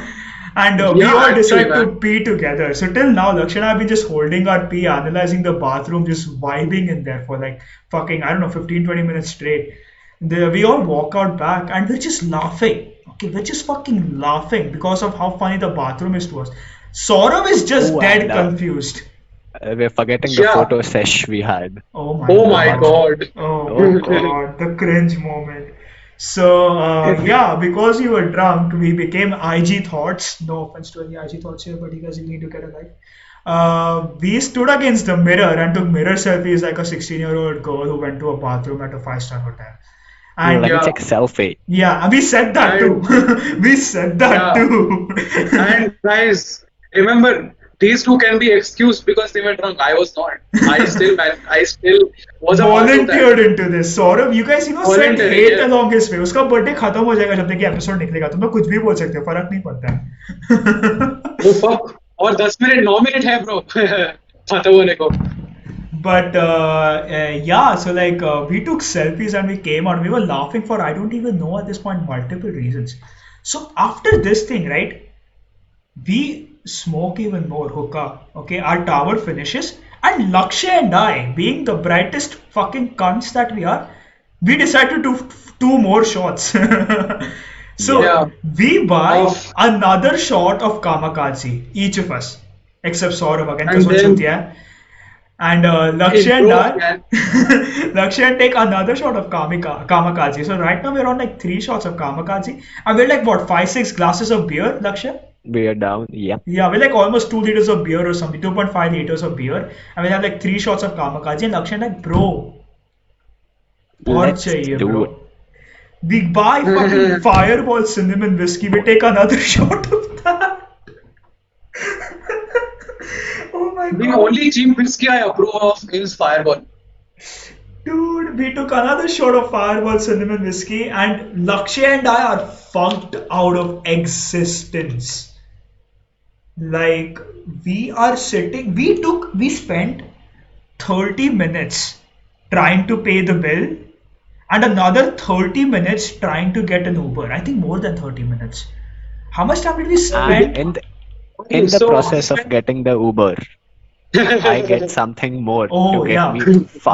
And 0.55 0.79
uh, 0.81 0.93
we 0.97 1.01
Yeah, 1.01 1.13
all 1.13 1.19
actually, 1.19 1.41
decide 1.41 1.73
to 1.73 1.85
man. 1.85 1.99
pee 1.99 2.23
together. 2.23 2.73
So 2.73 2.91
till 2.91 3.11
now, 3.11 3.33
Lakshya 3.33 3.57
and 3.57 3.65
I 3.65 3.69
have 3.69 3.79
been 3.79 3.87
just 3.87 4.07
holding 4.07 4.47
our 4.47 4.67
pee, 4.67 4.87
analyzing 4.87 5.43
the 5.43 5.53
bathroom, 5.53 6.05
just 6.05 6.39
vibing 6.39 6.89
in 6.89 7.03
there 7.03 7.23
for 7.25 7.37
like 7.37 7.61
fucking, 7.91 8.23
I 8.23 8.31
don't 8.31 8.39
know, 8.41 8.49
15, 8.49 8.85
20 8.85 9.03
minutes 9.03 9.29
straight. 9.31 9.73
The, 10.21 10.49
we 10.49 10.63
all 10.63 10.81
walk 10.81 11.15
out 11.15 11.37
back 11.37 11.69
and 11.71 11.89
we're 11.89 11.97
just 11.99 12.23
laughing. 12.23 12.93
Okay, 13.11 13.29
we're 13.29 13.43
just 13.43 13.65
fucking 13.65 14.17
laughing 14.19 14.71
because 14.71 15.03
of 15.03 15.15
how 15.15 15.31
funny 15.37 15.57
the 15.57 15.69
bathroom 15.69 16.15
is 16.15 16.27
to 16.27 16.39
us. 16.41 16.49
Saurav 16.93 17.47
is 17.49 17.65
just 17.65 17.93
Oh, 17.93 17.99
dead 17.99 18.31
uh, 18.31 18.43
confused. 18.49 19.01
Uh, 19.61 19.75
we're 19.77 19.89
forgetting 19.89 20.35
the 20.35 20.43
photo 20.43 20.81
sesh 20.81 21.27
we 21.27 21.41
had. 21.41 21.81
Oh 21.93 22.13
my 22.13 22.27
Oh 22.29 22.45
my 22.49 22.77
god. 22.77 23.31
Oh, 23.35 23.67
Oh, 23.69 23.99
god, 23.99 24.57
the 24.59 24.75
cringe 24.77 25.17
moment. 25.17 25.73
So 26.17 26.78
uh, 26.78 27.21
yeah, 27.23 27.56
because 27.56 27.99
you 28.01 28.12
were 28.12 28.30
drunk, 28.32 28.73
we 28.73 28.93
became 28.93 29.34
IG 29.34 29.82
thoughts. 29.82 30.41
No 30.41 30.65
offense 30.69 30.91
to 30.91 31.01
any 31.04 31.15
IG 31.15 31.39
thoughts 31.39 31.63
here, 31.63 31.78
but 31.78 31.93
you 31.93 32.01
guys 32.01 32.17
need 32.19 32.41
to 32.41 32.49
get 32.49 32.63
a 32.63 32.67
life. 32.67 32.91
Uh, 33.45 34.08
we 34.19 34.39
stood 34.41 34.69
against 34.69 35.06
the 35.06 35.17
mirror 35.17 35.54
and 35.63 35.73
took 35.73 35.88
mirror 35.88 36.13
selfies 36.13 36.62
like 36.63 36.78
a 36.80 36.86
16-year-old 36.86 37.63
girl 37.63 37.84
who 37.86 37.99
went 37.99 38.19
to 38.19 38.30
a 38.30 38.38
bathroom 38.38 38.82
at 38.82 38.93
a 38.93 38.99
five-star 38.99 39.39
hotel. 39.39 39.73
And 40.38 40.62
Let 40.62 40.71
Yeah. 40.71 40.80
me 40.80 40.80
check 40.80 40.97
selfie. 40.99 41.58
yeah, 41.67 42.10
we 42.10 42.21
said 42.21 42.54
that 42.56 42.80
too. 42.80 43.01
we 43.62 43.75
said 43.78 44.19
that 44.19 44.54
Yeah. 44.54 44.54
too. 44.54 45.10
And 45.58 45.95
guys, 46.04 46.65
remember, 46.93 47.54
these 47.80 48.02
two 48.02 48.18
can 48.18 48.38
be 48.38 48.50
excused 48.52 49.06
because 49.06 49.33
they 49.33 49.40
were 49.40 49.54
drunk. 49.56 49.78
I 49.80 49.94
was 49.94 50.14
not. 50.16 50.33
I 50.70 50.85
still, 50.85 51.16
man, 51.16 51.38
I 51.48 51.64
still 51.64 52.11
was 52.40 52.61
a 52.61 52.64
part 52.64 52.83
of 52.83 52.88
that. 52.88 53.06
volunteered 53.06 53.38
into 53.38 53.68
this. 53.70 53.96
Saurabh, 53.96 54.35
you 54.35 54.44
guys, 54.44 54.68
you 54.68 54.74
know, 54.74 54.85
send 54.85 55.18
Voluntary, 55.18 55.35
hate 55.35 55.56
yeah. 55.59 55.66
along 55.66 55.90
his 55.92 56.11
way. 56.11 56.18
उसका 56.28 56.42
birthday 56.52 56.74
खत्म 56.83 57.04
हो 57.04 57.14
जाएगा 57.14 57.35
जब 57.35 57.48
तक 57.52 57.62
ये 57.62 57.68
episode 57.68 57.98
निकलेगा 57.98 58.28
तुम 58.28 58.40
लोग 58.42 58.52
कुछ 58.52 58.68
भी 58.68 58.78
बोल 58.87 58.94
सकते 59.02 59.18
हो 59.18 59.24
फर्क 59.24 59.48
नहीं 59.52 59.62
पड़ता 59.68 59.92
है 59.92 59.98
Oh 61.48 61.54
fuck. 61.64 61.92
और 62.20 62.35
10 62.37 62.56
मिनट 62.62 62.85
9 62.87 63.00
मिनट 63.04 63.24
है 63.24 63.42
ब्रो 63.44 63.61
खत्म 63.70 64.72
होने 64.72 64.94
को 65.02 65.11
but 66.04 66.37
uh, 66.37 67.06
uh, 67.16 67.33
yeah 67.46 67.74
so 67.74 67.92
like 67.96 68.22
uh, 68.22 68.46
we 68.50 68.61
took 68.66 68.85
selfies 68.90 69.35
and 69.40 69.50
we 69.52 69.56
came 69.64 69.88
out 69.90 70.04
we 70.04 70.12
were 70.12 70.22
laughing 70.28 70.62
for 70.68 70.78
i 70.85 70.92
don't 70.98 71.16
even 71.18 71.35
know 71.40 71.50
at 71.59 71.66
this 71.70 71.80
point 71.87 72.06
multiple 72.11 72.54
reasons 72.61 72.94
so 73.52 73.61
after 73.87 74.12
this 74.28 74.44
thing 74.50 74.68
right 74.74 74.94
we 76.09 76.20
smoke 76.65 77.19
even 77.19 77.47
more 77.49 77.69
hookah 77.69 78.19
okay 78.36 78.60
our 78.60 78.84
tower 78.86 79.15
finishes 79.28 79.67
and 80.04 80.32
lakshay 80.36 80.73
and 80.82 80.95
i 80.95 81.32
being 81.39 81.63
the 81.69 81.75
brightest 81.88 82.36
fucking 82.58 82.88
cunts 83.01 83.32
that 83.34 83.54
we 83.56 83.63
are 83.73 83.82
we 84.41 84.58
decided 84.58 85.04
to 85.04 85.04
do 85.04 85.28
two 85.60 85.78
more 85.78 86.04
shots 86.13 86.47
so 87.88 88.01
Yeah. 88.01 88.25
we 88.60 88.86
buy 88.86 89.15
another 89.67 90.17
shot 90.17 90.62
of 90.69 90.82
kamikaze 90.88 91.51
each 91.73 91.97
of 92.04 92.12
us 92.19 92.38
except 92.84 93.13
saurabh 93.21 93.51
again 93.56 93.69
And 93.69 93.86
because 93.86 94.01
then- 94.04 94.15
then, 94.15 94.56
and 95.47 95.65
uh, 95.65 95.91
Lakshya 96.01 96.36
and 96.41 96.51
I, 96.54 96.99
Lakshya 97.99 98.38
take 98.41 98.54
another 98.56 98.95
shot 98.95 99.17
of 99.17 99.30
kamika, 99.30 99.86
kamikaze. 99.88 100.45
So 100.45 100.58
right 100.58 100.82
now 100.82 100.93
we're 100.93 101.06
on 101.06 101.17
like 101.17 101.41
three 101.41 101.60
shots 101.60 101.86
of 101.86 101.95
kamikaze, 101.95 102.63
and 102.86 102.97
we're 102.97 103.08
like 103.10 103.25
what 103.25 103.45
five, 103.49 103.67
six 103.67 103.91
glasses 103.91 104.32
of 104.32 104.47
beer, 104.47 104.80
Lakshya 104.82 105.19
beer 105.51 105.75
down. 105.75 106.08
Yeah. 106.10 106.38
Yeah, 106.45 106.69
we're 106.69 106.79
like 106.79 106.91
almost 106.91 107.29
two 107.29 107.41
liters 107.41 107.67
of 107.67 107.84
beer 107.84 108.08
or 108.08 108.13
something, 108.13 108.41
2.5 108.41 108.91
liters 108.91 109.21
of 109.23 109.36
beer. 109.36 109.71
And 109.95 110.03
we 110.03 110.10
have 110.10 110.23
like 110.23 110.41
three 110.41 110.60
shots 110.60 110.84
of 110.84 110.93
kamikaze. 110.93 111.43
And 111.43 111.55
Akshay 111.55 111.77
like, 111.77 112.01
bro. 112.01 112.63
Let's 114.05 114.43
do 114.43 114.77
bro. 114.77 115.03
it. 116.03 116.34
Buy 116.34 116.62
fucking 116.62 117.21
fireball 117.27 117.86
cinnamon 117.86 118.38
whiskey. 118.38 118.69
We 118.69 118.81
take 118.84 119.03
another 119.03 119.38
shot 119.53 119.91
of 119.91 120.23
that. 120.23 120.69
oh 123.53 123.73
my 123.75 123.91
god. 123.91 123.99
The 123.99 124.13
only 124.13 124.51
cheap 124.51 124.77
whiskey 124.77 125.08
I 125.10 125.21
approve 125.21 125.55
of 125.55 125.89
is 125.91 126.15
fireball. 126.15 126.65
Dude, 127.86 128.36
we 128.39 128.51
took 128.51 128.71
another 128.71 129.08
shot 129.08 129.36
of 129.36 129.51
Fireball 129.51 129.99
Cinnamon 129.99 130.41
Whiskey, 130.41 130.89
and 130.89 131.47
Lakshya 131.47 131.99
and 131.99 132.08
I 132.08 132.34
are 132.34 132.47
funked 132.47 133.15
out 133.29 133.55
of 133.55 133.84
existence. 133.86 135.35
Like, 136.57 137.19
we 137.65 137.91
are 137.91 138.15
sitting, 138.17 138.73
we 138.75 139.01
took, 139.01 139.33
we 139.33 139.49
spent 139.49 140.01
30 140.79 141.29
minutes 141.29 141.99
trying 142.51 142.87
to 142.87 142.97
pay 142.97 143.21
the 143.21 143.33
bill, 143.33 143.75
and 144.51 144.63
another 144.63 145.11
30 145.11 145.65
minutes 145.65 146.15
trying 146.15 146.53
to 146.53 146.63
get 146.63 146.87
an 146.87 146.95
Uber. 146.95 147.31
I 147.31 147.39
think 147.41 147.57
more 147.57 147.79
than 147.79 147.97
30 147.97 148.23
minutes. 148.23 148.67
How 149.31 149.43
much 149.45 149.61
time 149.61 149.77
did 149.77 149.87
we 149.87 149.95
And 149.95 150.01
spend? 150.01 150.57
in 150.57 150.73
the, 150.73 150.81
in 151.49 151.65
the 151.65 151.79
So- 151.79 151.87
process 151.89 152.31
of 152.31 152.47
getting 152.49 152.83
the 152.83 152.91
Uber, 152.97 153.35
I 154.15 154.61
get 154.61 154.89
something 154.89 155.43
more 155.43 155.67
Oh, 155.71 156.03
to 156.03 156.07
get 156.07 156.13
yeah. 156.13 156.31
me 156.31 156.39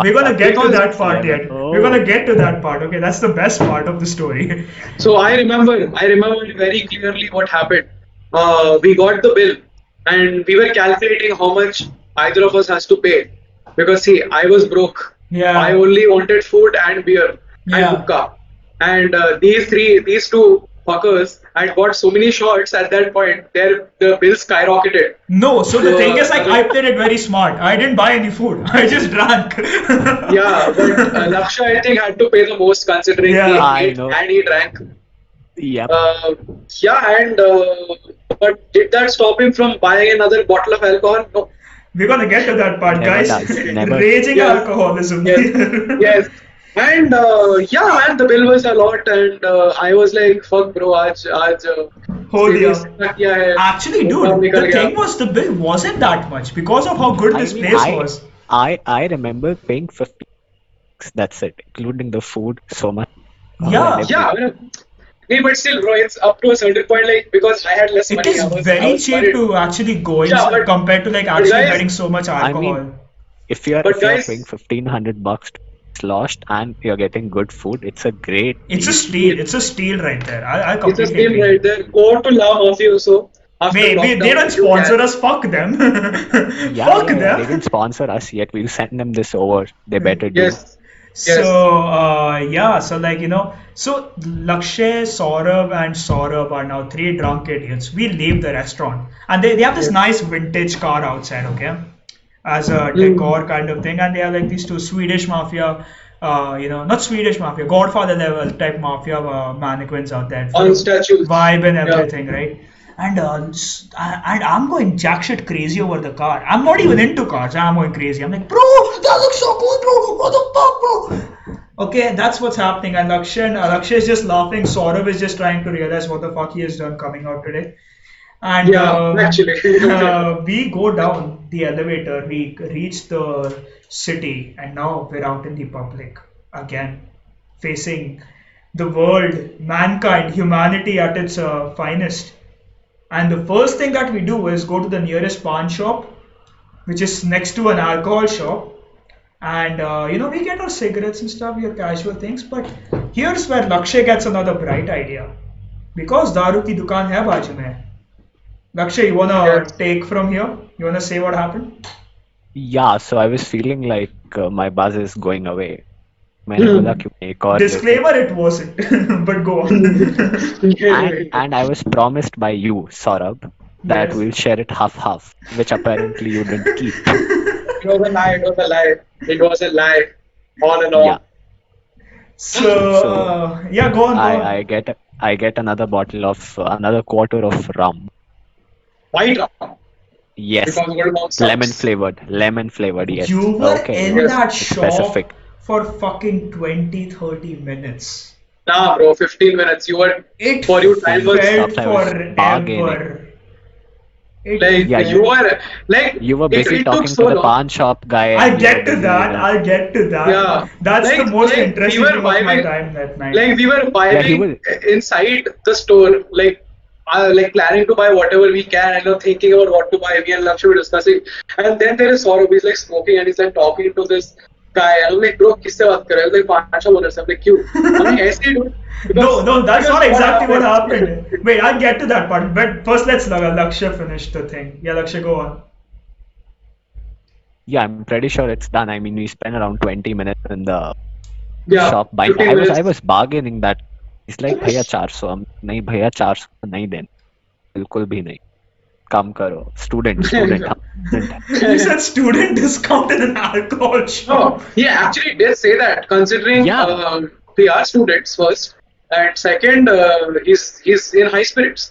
We're 0.04 0.14
gonna 0.14 0.36
get 0.38 0.56
to 0.56 0.70
that 0.70 0.96
part 0.98 1.24
yet. 1.24 1.48
but- 1.50 1.70
We're 1.72 1.82
gonna 1.82 2.00
oh. 2.02 2.06
get 2.06 2.26
to 2.26 2.36
that 2.36 2.62
part. 2.64 2.82
Okay, 2.84 3.00
that's 3.00 3.20
the 3.20 3.30
best 3.30 3.60
part 3.60 3.88
of 3.88 4.00
the 4.00 4.06
story. 4.08 4.68
So 4.98 5.18
I 5.18 5.36
remember, 5.36 5.92
I 5.96 6.06
remember 6.06 6.52
very 6.56 6.82
clearly 6.88 7.28
what 7.32 7.48
happened. 7.50 7.90
Uh, 8.34 8.80
we 8.82 8.96
got 8.96 9.22
the 9.22 9.34
bill, 9.36 9.56
and 10.08 10.46
we 10.46 10.56
were 10.56 10.70
calculating 10.74 11.36
how 11.36 11.54
much 11.54 11.84
either 12.18 12.44
of 12.46 12.56
us 12.56 12.68
has 12.68 12.86
to 12.88 12.98
pay. 12.98 13.32
Because 13.76 14.04
see, 14.04 14.24
I 14.24 14.46
was 14.46 14.68
broke. 14.68 15.16
Yeah. 15.30 15.58
I 15.60 15.74
only 15.74 16.08
wanted 16.08 16.44
food 16.44 16.76
and 16.88 17.04
beer 17.06 17.38
Yeah. 17.66 17.78
and 17.78 17.98
hookah. 17.98 18.34
And 18.82 19.16
uh, 19.16 19.38
these 19.42 19.68
three, 19.70 20.00
these 20.00 20.30
two 20.30 20.68
fuckers 20.88 21.40
had 21.56 21.76
got 21.76 21.96
so 21.96 22.10
many 22.10 22.32
shots 22.32 22.74
at 22.74 22.90
that 22.92 23.14
point. 23.14 23.54
Their 23.54 23.90
the 24.00 24.18
bill 24.20 24.36
skyrocketed. 24.36 25.16
No, 25.30 25.62
so 25.64 25.80
the 25.82 25.92
So, 25.92 25.98
thing 25.98 26.18
is 26.18 26.30
like 26.30 26.48
uh, 26.48 26.52
I 26.52 26.64
played 26.64 26.86
it 26.86 26.98
very 26.98 27.18
smart. 27.18 27.60
I 27.60 27.76
didn't 27.76 27.96
buy 27.96 28.14
any 28.14 28.32
food. 28.32 28.66
I 28.74 28.88
just 28.88 29.12
drank. 29.12 29.56
Yeah, 29.58 30.74
but 30.76 30.92
uh, 31.00 31.28
Laksha 31.36 31.64
I 31.78 31.82
think 31.82 32.00
had 32.00 32.18
to 32.20 32.30
pay 32.30 32.46
the 32.46 32.58
most 32.58 32.86
considering 32.88 33.34
Yeah. 33.42 33.48
he 33.54 33.58
I 33.60 33.82
ate 33.92 33.98
know. 33.98 34.10
and 34.12 34.32
he 34.32 34.42
drank. 34.42 34.80
Yeah. 35.58 35.86
Uh, 35.86 36.36
yeah, 36.82 37.20
and 37.20 37.40
uh, 37.40 37.96
but 38.40 38.72
did 38.74 38.92
that 38.92 39.12
stop 39.12 39.42
him 39.42 39.52
from 39.52 39.78
buying 39.80 40.12
another 40.12 40.44
bottle 40.46 40.74
of 40.74 40.84
alcohol? 40.84 41.26
No. 41.34 41.50
We're 41.94 42.08
gonna 42.08 42.28
get 42.28 42.46
to 42.46 42.56
that 42.56 42.80
part, 42.80 43.00
Never 43.00 43.24
guys. 43.24 43.50
Raging 43.90 44.40
alcoholism. 44.40 45.28
Yes. 45.28 45.98
yes. 46.00 46.30
And 46.76 47.14
uh, 47.14 47.58
yeah, 47.70 48.06
and 48.08 48.18
the 48.18 48.26
bill 48.26 48.48
was 48.48 48.64
a 48.64 48.74
lot, 48.74 49.06
and 49.06 49.44
uh, 49.44 49.74
I 49.78 49.94
was 49.94 50.14
like, 50.14 50.46
"Fuck, 50.46 50.74
bro, 50.74 50.92
aaj, 50.92 51.26
aaj, 51.30 51.66
uh, 51.66 51.90
Actually, 53.60 54.08
dude, 54.08 54.54
the 54.54 54.70
thing 54.72 54.96
was 54.96 55.18
the 55.18 55.26
bill 55.26 55.54
wasn't 55.56 56.00
that 56.00 56.30
much 56.30 56.56
because 56.56 56.88
of 56.88 56.98
how 56.98 57.12
good 57.14 57.36
I 57.36 57.40
this 57.42 57.54
mean, 57.54 57.66
place 57.66 57.82
I, 57.82 57.96
was. 57.96 58.22
I 58.50 58.80
I 58.86 59.08
remember 59.08 59.56
paying 59.56 59.90
fifty. 59.90 60.28
That's 61.14 61.44
it, 61.44 61.62
including 61.68 62.12
the 62.12 62.22
food, 62.22 62.62
so 62.70 62.94
much. 62.94 63.10
Yeah, 63.70 64.06
yeah 64.08 64.52
hey, 65.32 65.42
but 65.48 65.58
still, 65.58 65.82
bro, 65.82 65.94
it's 66.06 66.18
up 66.30 66.42
to 66.46 66.52
a 66.52 66.56
certain 66.62 66.86
point, 66.94 67.06
like 67.12 67.30
because 67.32 67.66
I 67.66 67.74
had 67.82 67.92
less 67.98 68.12
It 68.12 68.22
money. 68.22 68.30
is 68.38 68.42
I 68.46 68.48
was, 68.56 68.66
very 68.66 68.98
cheap 69.08 69.16
worried. 69.16 69.34
to 69.40 69.56
actually 69.66 69.96
go 70.12 70.22
in 70.24 70.30
Yeah, 70.36 70.50
but- 70.56 70.66
compared 70.72 71.04
to 71.10 71.16
like 71.18 71.28
actually 71.38 71.52
guys- 71.58 71.72
getting 71.76 71.90
so 71.98 72.10
much 72.18 72.30
I 72.38 72.40
alcohol. 72.50 72.62
mean, 72.82 72.94
If 73.54 73.68
you're 73.68 73.84
But 73.86 73.96
if 73.98 74.02
you're 74.02 74.22
paying 74.32 74.44
fifteen 74.50 74.86
hundred 74.96 75.24
bucks 75.24 75.52
to 75.56 75.60
sloshed 76.00 76.46
and 76.58 76.76
you're 76.88 76.98
getting 77.02 77.26
good 77.38 77.52
food, 77.62 77.84
it's 77.90 78.06
a 78.10 78.12
great. 78.28 78.58
It's 78.70 78.88
a 78.92 78.94
steal. 79.00 79.40
It's 79.46 79.54
a 79.54 79.62
steal 79.66 80.00
right 80.06 80.24
there. 80.30 80.46
I, 80.46 80.54
I 80.62 80.74
It's 80.76 80.80
a 80.80 80.86
completely 80.86 81.06
steam 81.16 81.32
agree. 81.32 81.42
right 81.50 81.62
there. 81.66 81.84
Go 81.98 82.22
to 82.28 82.30
La 82.38 82.52
Mafioso. 82.62 83.18
After 83.66 83.78
Wait, 83.80 84.00
wait, 84.04 84.20
they 84.20 84.34
don't 84.38 84.50
sponsor 84.52 84.96
us. 85.08 85.14
Fuck 85.24 85.44
them. 85.56 85.74
Yeah, 86.74 86.86
Fuck 86.86 87.10
yeah, 87.10 87.16
yeah, 87.16 87.20
them. 87.20 87.40
they 87.42 87.46
didn't 87.48 87.64
sponsor 87.66 88.10
us 88.10 88.32
yet. 88.34 88.50
We'll 88.54 88.68
send 88.70 89.00
them 89.00 89.12
this 89.14 89.36
over. 89.36 89.68
They 89.88 89.98
hmm. 90.00 90.04
better 90.12 90.30
do. 90.30 90.42
Yes. 90.44 90.78
So 91.14 91.82
uh, 91.84 92.40
yeah, 92.40 92.80
so 92.80 92.98
like 92.98 93.20
you 93.20 93.28
know, 93.28 93.54
so 93.74 94.12
Lakshay, 94.20 95.04
Saurabh, 95.04 95.74
and 95.74 95.94
Saurabh 95.94 96.52
are 96.52 96.64
now 96.64 96.90
three 96.90 97.18
drunk 97.18 97.50
idiots. 97.50 97.94
We 97.94 98.08
leave 98.10 98.42
the 98.42 98.54
restaurant, 98.54 99.10
and 99.28 99.44
they, 99.44 99.56
they 99.56 99.64
have 99.64 99.76
this 99.76 99.88
Yeah. 99.88 99.92
nice 99.92 100.22
vintage 100.22 100.80
car 100.80 101.04
outside, 101.04 101.46
okay, 101.54 101.76
as 102.46 102.70
a 102.70 102.80
Mm. 102.96 103.02
decor 103.04 103.46
kind 103.48 103.70
of 103.70 103.84
thing, 103.84 104.00
and 104.00 104.16
they 104.16 104.22
are 104.22 104.32
like 104.32 104.48
these 104.50 104.66
two 104.66 104.80
Swedish 104.80 105.28
mafia, 105.28 105.86
uh, 106.22 106.58
you 106.62 106.70
know, 106.70 106.84
not 106.86 107.02
Swedish 107.02 107.40
mafia, 107.40 107.66
Godfather 107.66 108.16
level 108.16 108.50
type 108.52 108.80
mafia 108.80 109.20
uh, 109.20 109.54
mannequins 109.54 110.12
out 110.14 110.30
there. 110.30 110.50
On 110.54 110.74
statues. 110.76 111.28
vibe 111.28 111.66
and 111.66 111.78
Yeah. 111.86 112.00
everything, 112.00 112.28
right? 112.28 112.60
And 113.02 113.18
uh, 113.18 113.52
and 113.98 114.44
I'm 114.44 114.70
going 114.70 114.96
jack 114.96 115.24
shit 115.24 115.48
crazy 115.48 115.82
over 115.82 116.00
the 116.00 116.12
car. 116.14 116.44
I'm 116.46 116.64
not 116.64 116.80
even 116.82 117.00
into 117.00 117.26
cars. 117.26 117.56
I'm 117.56 117.76
going 117.76 117.94
crazy. 117.94 118.24
I'm 118.24 118.32
like, 118.32 118.48
bro, 118.48 118.60
that 119.06 119.18
looks 119.22 119.40
so 119.40 119.54
cool, 119.58 119.80
bro. 119.82 120.16
What 120.18 120.32
the 120.38 120.44
fuck, 120.56 120.82
bro? 120.82 121.86
Okay, 121.86 122.16
that's 122.16 122.40
what's 122.40 122.56
happening. 122.56 122.96
And 122.96 123.10
Lakshay, 123.10 123.56
uh, 123.56 123.72
Lakshay 123.72 123.98
is 123.98 124.06
just 124.06 124.26
laughing. 124.26 124.64
Saurav 124.64 125.08
is 125.08 125.20
just 125.20 125.38
trying 125.38 125.64
to 125.64 125.72
realize 125.72 126.08
what 126.08 126.22
the 126.22 126.32
fuck 126.32 126.54
he 126.54 126.62
has 126.62 126.78
done 126.78 126.98
coming 127.00 127.26
out 127.26 127.44
today. 127.44 127.76
And 128.42 128.70
Yeah, 128.70 128.92
uh, 128.92 129.16
actually. 129.20 129.56
uh, 129.90 130.42
we 130.42 130.70
go 130.70 130.92
down 130.92 131.48
the 131.50 131.66
elevator. 131.66 132.26
We 132.28 132.56
reach 132.60 133.08
the 133.08 133.64
city, 133.90 134.56
and 134.60 134.76
now 134.76 135.10
we're 135.12 135.26
out 135.26 135.48
in 135.48 135.56
the 135.56 135.66
public 135.66 136.20
again, 136.54 137.02
facing 137.60 138.22
the 138.76 138.88
world, 138.88 139.60
mankind, 139.60 140.36
humanity 140.36 141.00
at 141.00 141.18
its 141.18 141.40
uh, 141.40 141.74
finest. 141.76 142.34
And 143.12 143.32
the 143.32 143.46
first 143.46 143.78
thing 143.78 143.92
that 143.92 144.14
we 144.14 144.22
do 144.22 144.48
is 144.48 144.64
go 144.64 144.82
to 144.82 144.88
the 144.88 145.00
nearest 145.00 145.44
pawn 145.44 145.68
shop, 145.68 146.06
which 146.86 147.02
is 147.02 147.26
next 147.26 147.56
to 147.56 147.68
an 147.70 147.78
alcohol 147.78 148.26
shop. 148.26 148.70
And 149.42 149.82
uh, 149.82 150.08
you 150.10 150.18
know, 150.18 150.30
we 150.30 150.44
get 150.46 150.62
our 150.62 150.70
cigarettes 150.70 151.22
and 151.22 151.30
stuff, 151.30 151.58
your 151.60 151.74
casual 151.74 152.14
things. 152.14 152.42
But 152.42 152.72
here's 153.12 153.48
where 153.50 153.64
Lakshay 153.64 154.06
gets 154.06 154.26
another 154.26 154.54
bright 154.54 154.90
idea. 154.90 155.30
Because 155.96 156.34
Daru 156.34 156.64
ki 156.64 156.76
dukan 156.76 157.08
hai 157.14 157.24
baaju 157.30 157.58
mein. 157.58 157.84
Lakshay, 158.78 159.08
you 159.08 159.16
wanna 159.16 159.66
take 159.78 160.06
from 160.06 160.32
here? 160.32 160.58
You 160.78 160.86
wanna 160.86 161.02
say 161.02 161.20
what 161.20 161.34
happened? 161.34 161.88
Yeah, 162.54 162.98
so 162.98 163.18
I 163.18 163.28
was 163.28 163.44
feeling 163.44 163.82
like 163.82 164.38
uh, 164.38 164.50
my 164.50 164.70
buzz 164.70 164.96
is 164.96 165.16
going 165.16 165.48
away. 165.48 165.84
मैंने 166.51 166.65
Hmm. 166.67 166.75
बोला 166.75 166.93
क्यों 167.03 167.29
एक 167.29 167.45
और 167.45 167.59
लेते 167.61 167.69
Disclaimer: 167.75 168.11
It 168.25 168.33
wasn't, 168.41 169.25
but 169.31 169.39
go 169.47 169.55
on. 169.63 169.79
and, 170.97 171.29
and 171.43 171.55
I 171.61 171.65
was 171.71 171.83
promised 171.97 172.37
by 172.45 172.51
you, 172.67 172.75
Saurabh, 172.99 173.49
that 173.93 174.09
Yes. 174.11 174.17
we'll 174.21 174.37
share 174.43 174.59
it 174.67 174.71
half 174.81 174.95
half, 175.07 175.35
which 175.61 175.73
apparently 175.79 176.35
you 176.37 176.45
didn't 176.53 176.77
keep. 176.83 176.95
It 177.15 177.89
was 177.93 178.09
a 178.09 178.13
lie. 178.19 178.35
It 178.41 178.45
was 178.51 178.59
a 178.67 178.69
lie. 178.75 178.95
It 179.37 179.43
was 179.49 179.63
a 179.63 179.71
lie. 179.81 180.05
On 180.69 180.85
and 180.85 180.95
on. 181.01 181.05
Yeah. 181.07 181.19
So, 182.37 182.61
So, 183.03 183.11
uh, 183.15 183.65
yeah, 183.71 183.91
go 183.97 184.05
on. 184.05 184.15
Go 184.17 184.21
on. 184.23 184.43
I, 184.43 184.57
I 184.59 184.63
get 184.63 184.97
I 185.21 185.35
get 185.43 185.59
another 185.65 185.87
bottle 185.97 186.25
of 186.31 186.59
uh, 186.59 186.65
another 186.79 187.03
quarter 187.03 187.43
of 187.51 187.69
rum. 187.77 188.09
White 189.19 189.39
rum. 189.39 189.75
Yes, 190.37 190.75
Because 190.75 190.95
Gold 190.97 191.13
Monk 191.15 191.33
sucks. 191.33 191.41
lemon 191.49 191.69
flavored, 191.81 192.19
lemon 192.29 192.71
flavored. 192.79 193.11
Yes. 193.11 193.31
You 193.31 193.53
were 193.59 193.71
okay. 193.81 193.99
in 194.09 194.17
yes, 194.17 194.31
that 194.33 194.47
it's 194.49 194.57
shop 194.57 194.85
Specific. 194.91 195.33
for 195.62 195.84
fucking 195.86 196.52
20, 196.52 197.10
30 197.12 197.56
minutes. 197.58 198.36
Nah, 198.68 198.98
bro. 198.98 199.14
15 199.14 199.56
minutes. 199.58 199.88
You 199.88 199.98
were 199.98 200.26
It 200.40 200.66
For 200.66 200.82
you, 200.82 200.96
time 201.02 201.26
was- 201.26 201.40
felt 201.40 201.78
I 201.80 201.88
was 201.88 202.10
forever. 202.10 203.18
It 204.44 204.60
like 204.60 204.88
Yeah, 204.88 205.00
you 205.00 205.22
were 205.22 205.60
like 205.88 206.18
You 206.20 206.38
were 206.38 206.48
it- 206.48 206.52
busy 206.52 206.76
it 206.78 206.84
took 206.86 206.94
talking 206.94 207.08
so 207.08 207.24
to 207.24 207.30
the 207.30 207.36
long. 207.36 207.44
pawn 207.44 207.68
shop 207.70 208.08
guy. 208.08 208.34
I'll 208.34 208.58
get 208.58 208.86
to 208.88 208.96
that. 208.96 209.32
with- 209.32 209.40
I'll 209.40 209.64
get 209.64 209.94
to 209.94 210.08
that. 210.10 210.28
Yeah. 210.30 210.68
That's 210.82 211.10
the 211.18 211.26
most 211.26 211.50
like, 211.50 211.58
we 211.58 211.64
interesting 211.66 212.02
were 212.02 212.08
thing 212.08 212.18
of 212.18 212.24
my 212.24 212.62
time 212.62 212.94
that 212.96 213.18
night. 213.20 213.36
Like 213.36 213.58
we 213.58 213.68
were 213.68 213.84
Yeah, 214.14 214.80
inside 214.96 215.48
the 215.66 215.76
store, 215.76 216.24
like 216.32 216.66
uh, 217.14 217.32
like 217.36 217.52
planning 217.54 217.86
to 217.88 217.96
buy 217.96 218.10
whatever 218.14 218.52
we 218.52 218.64
can, 218.64 218.94
and 218.96 219.06
you 219.06 219.12
know, 219.12 219.20
thinking 219.20 219.54
about 219.54 219.70
what 219.72 219.92
to 219.92 219.98
buy. 220.00 220.24
We 220.26 220.34
and 220.34 220.44
Lakshmi 220.46 220.70
were 220.70 220.76
discussing, 220.76 221.20
and 221.58 221.78
then 221.80 221.98
there 221.98 222.12
is 222.14 222.26
Saurabh. 222.26 222.52
He's 222.54 222.64
like 222.64 222.78
smoking 222.78 223.18
and 223.20 223.28
he's 223.28 223.38
like 223.40 223.54
talking 223.54 223.94
to 223.94 224.06
this 224.06 224.36
का 224.76 224.88
है 224.90 225.02
हमने 225.06 225.30
bro 225.40 225.54
किससे 225.64 225.86
बात 225.86 226.06
कर 226.10 226.16
रहे 226.16 226.24
हो 226.24 226.30
तो 226.30 226.44
पांचवा 226.54 226.92
बोलर 226.94 227.10
से 227.10 227.22
हमने 227.22 227.36
क्यों 227.46 227.58
हमने 227.86 228.22
ऐसे 228.28 228.50
ही 228.50 228.56
no 229.16 229.42
no 229.42 229.62
that's 229.62 229.90
not 229.90 230.04
exactly 230.04 230.58
what 230.58 230.92
happened 230.92 231.46
wait 231.46 231.64
I 231.64 231.74
get 231.80 232.00
to 232.00 232.06
that 232.06 232.30
part 232.30 232.54
but 232.60 232.84
first 232.86 233.08
let's 233.08 233.28
Lakshya 233.60 233.90
finish 233.98 234.32
the 234.38 234.48
thing 234.54 234.88
ya 234.88 234.94
Lakshya 235.02 235.22
go 235.22 235.36
on 235.42 235.60
Yeah, 237.68 237.84
I'm 237.84 238.06
pretty 238.06 238.28
sure 238.28 238.50
it's 238.50 238.68
done. 238.68 238.90
I 238.90 239.00
mean, 239.00 239.16
we 239.16 239.28
spent 239.28 239.56
around 239.56 239.82
20 239.82 240.14
minutes 240.14 240.42
in 240.50 240.64
the 240.66 240.94
yeah, 241.68 241.90
shop 241.90 242.10
buying. 242.12 242.34
I 242.42 242.56
was 242.56 242.70
I 242.70 242.82
was 242.82 243.00
bargaining 243.00 243.60
that. 243.62 243.84
It's 244.28 244.42
like 244.42 244.64
भैया 244.64 244.82
400. 244.84 245.30
हम 245.30 245.46
नहीं 245.64 245.82
भैया 245.82 246.10
400 246.10 246.48
नहीं 246.68 246.88
दें. 246.88 247.04
बिल्कुल 247.76 248.06
भी 248.06 248.22
नहीं. 248.22 248.38
कम 249.13 249.31
करो 249.41 249.59
student 249.85 250.25
student 250.27 250.65
You 251.63 251.79
said 251.83 252.01
student 252.05 252.57
discount 252.61 253.13
in 253.17 253.21
an 253.27 253.37
alcohol 253.49 254.07
shop. 254.15 254.39
No, 254.39 254.63
he 254.79 254.87
actually 254.93 255.35
did 255.43 255.59
say 255.61 255.75
that, 255.83 256.09
considering 256.13 256.65
Yeah. 256.69 256.95
uh, 256.95 257.21
we 257.61 257.69
are 257.75 257.83
students 257.91 258.33
first, 258.41 258.73
and 259.19 259.39
second, 259.43 259.93
uh, 259.93 260.09
he's 260.49 260.65
he's 260.87 261.07
in 261.23 261.31
high 261.37 261.45
spirits. 261.53 261.85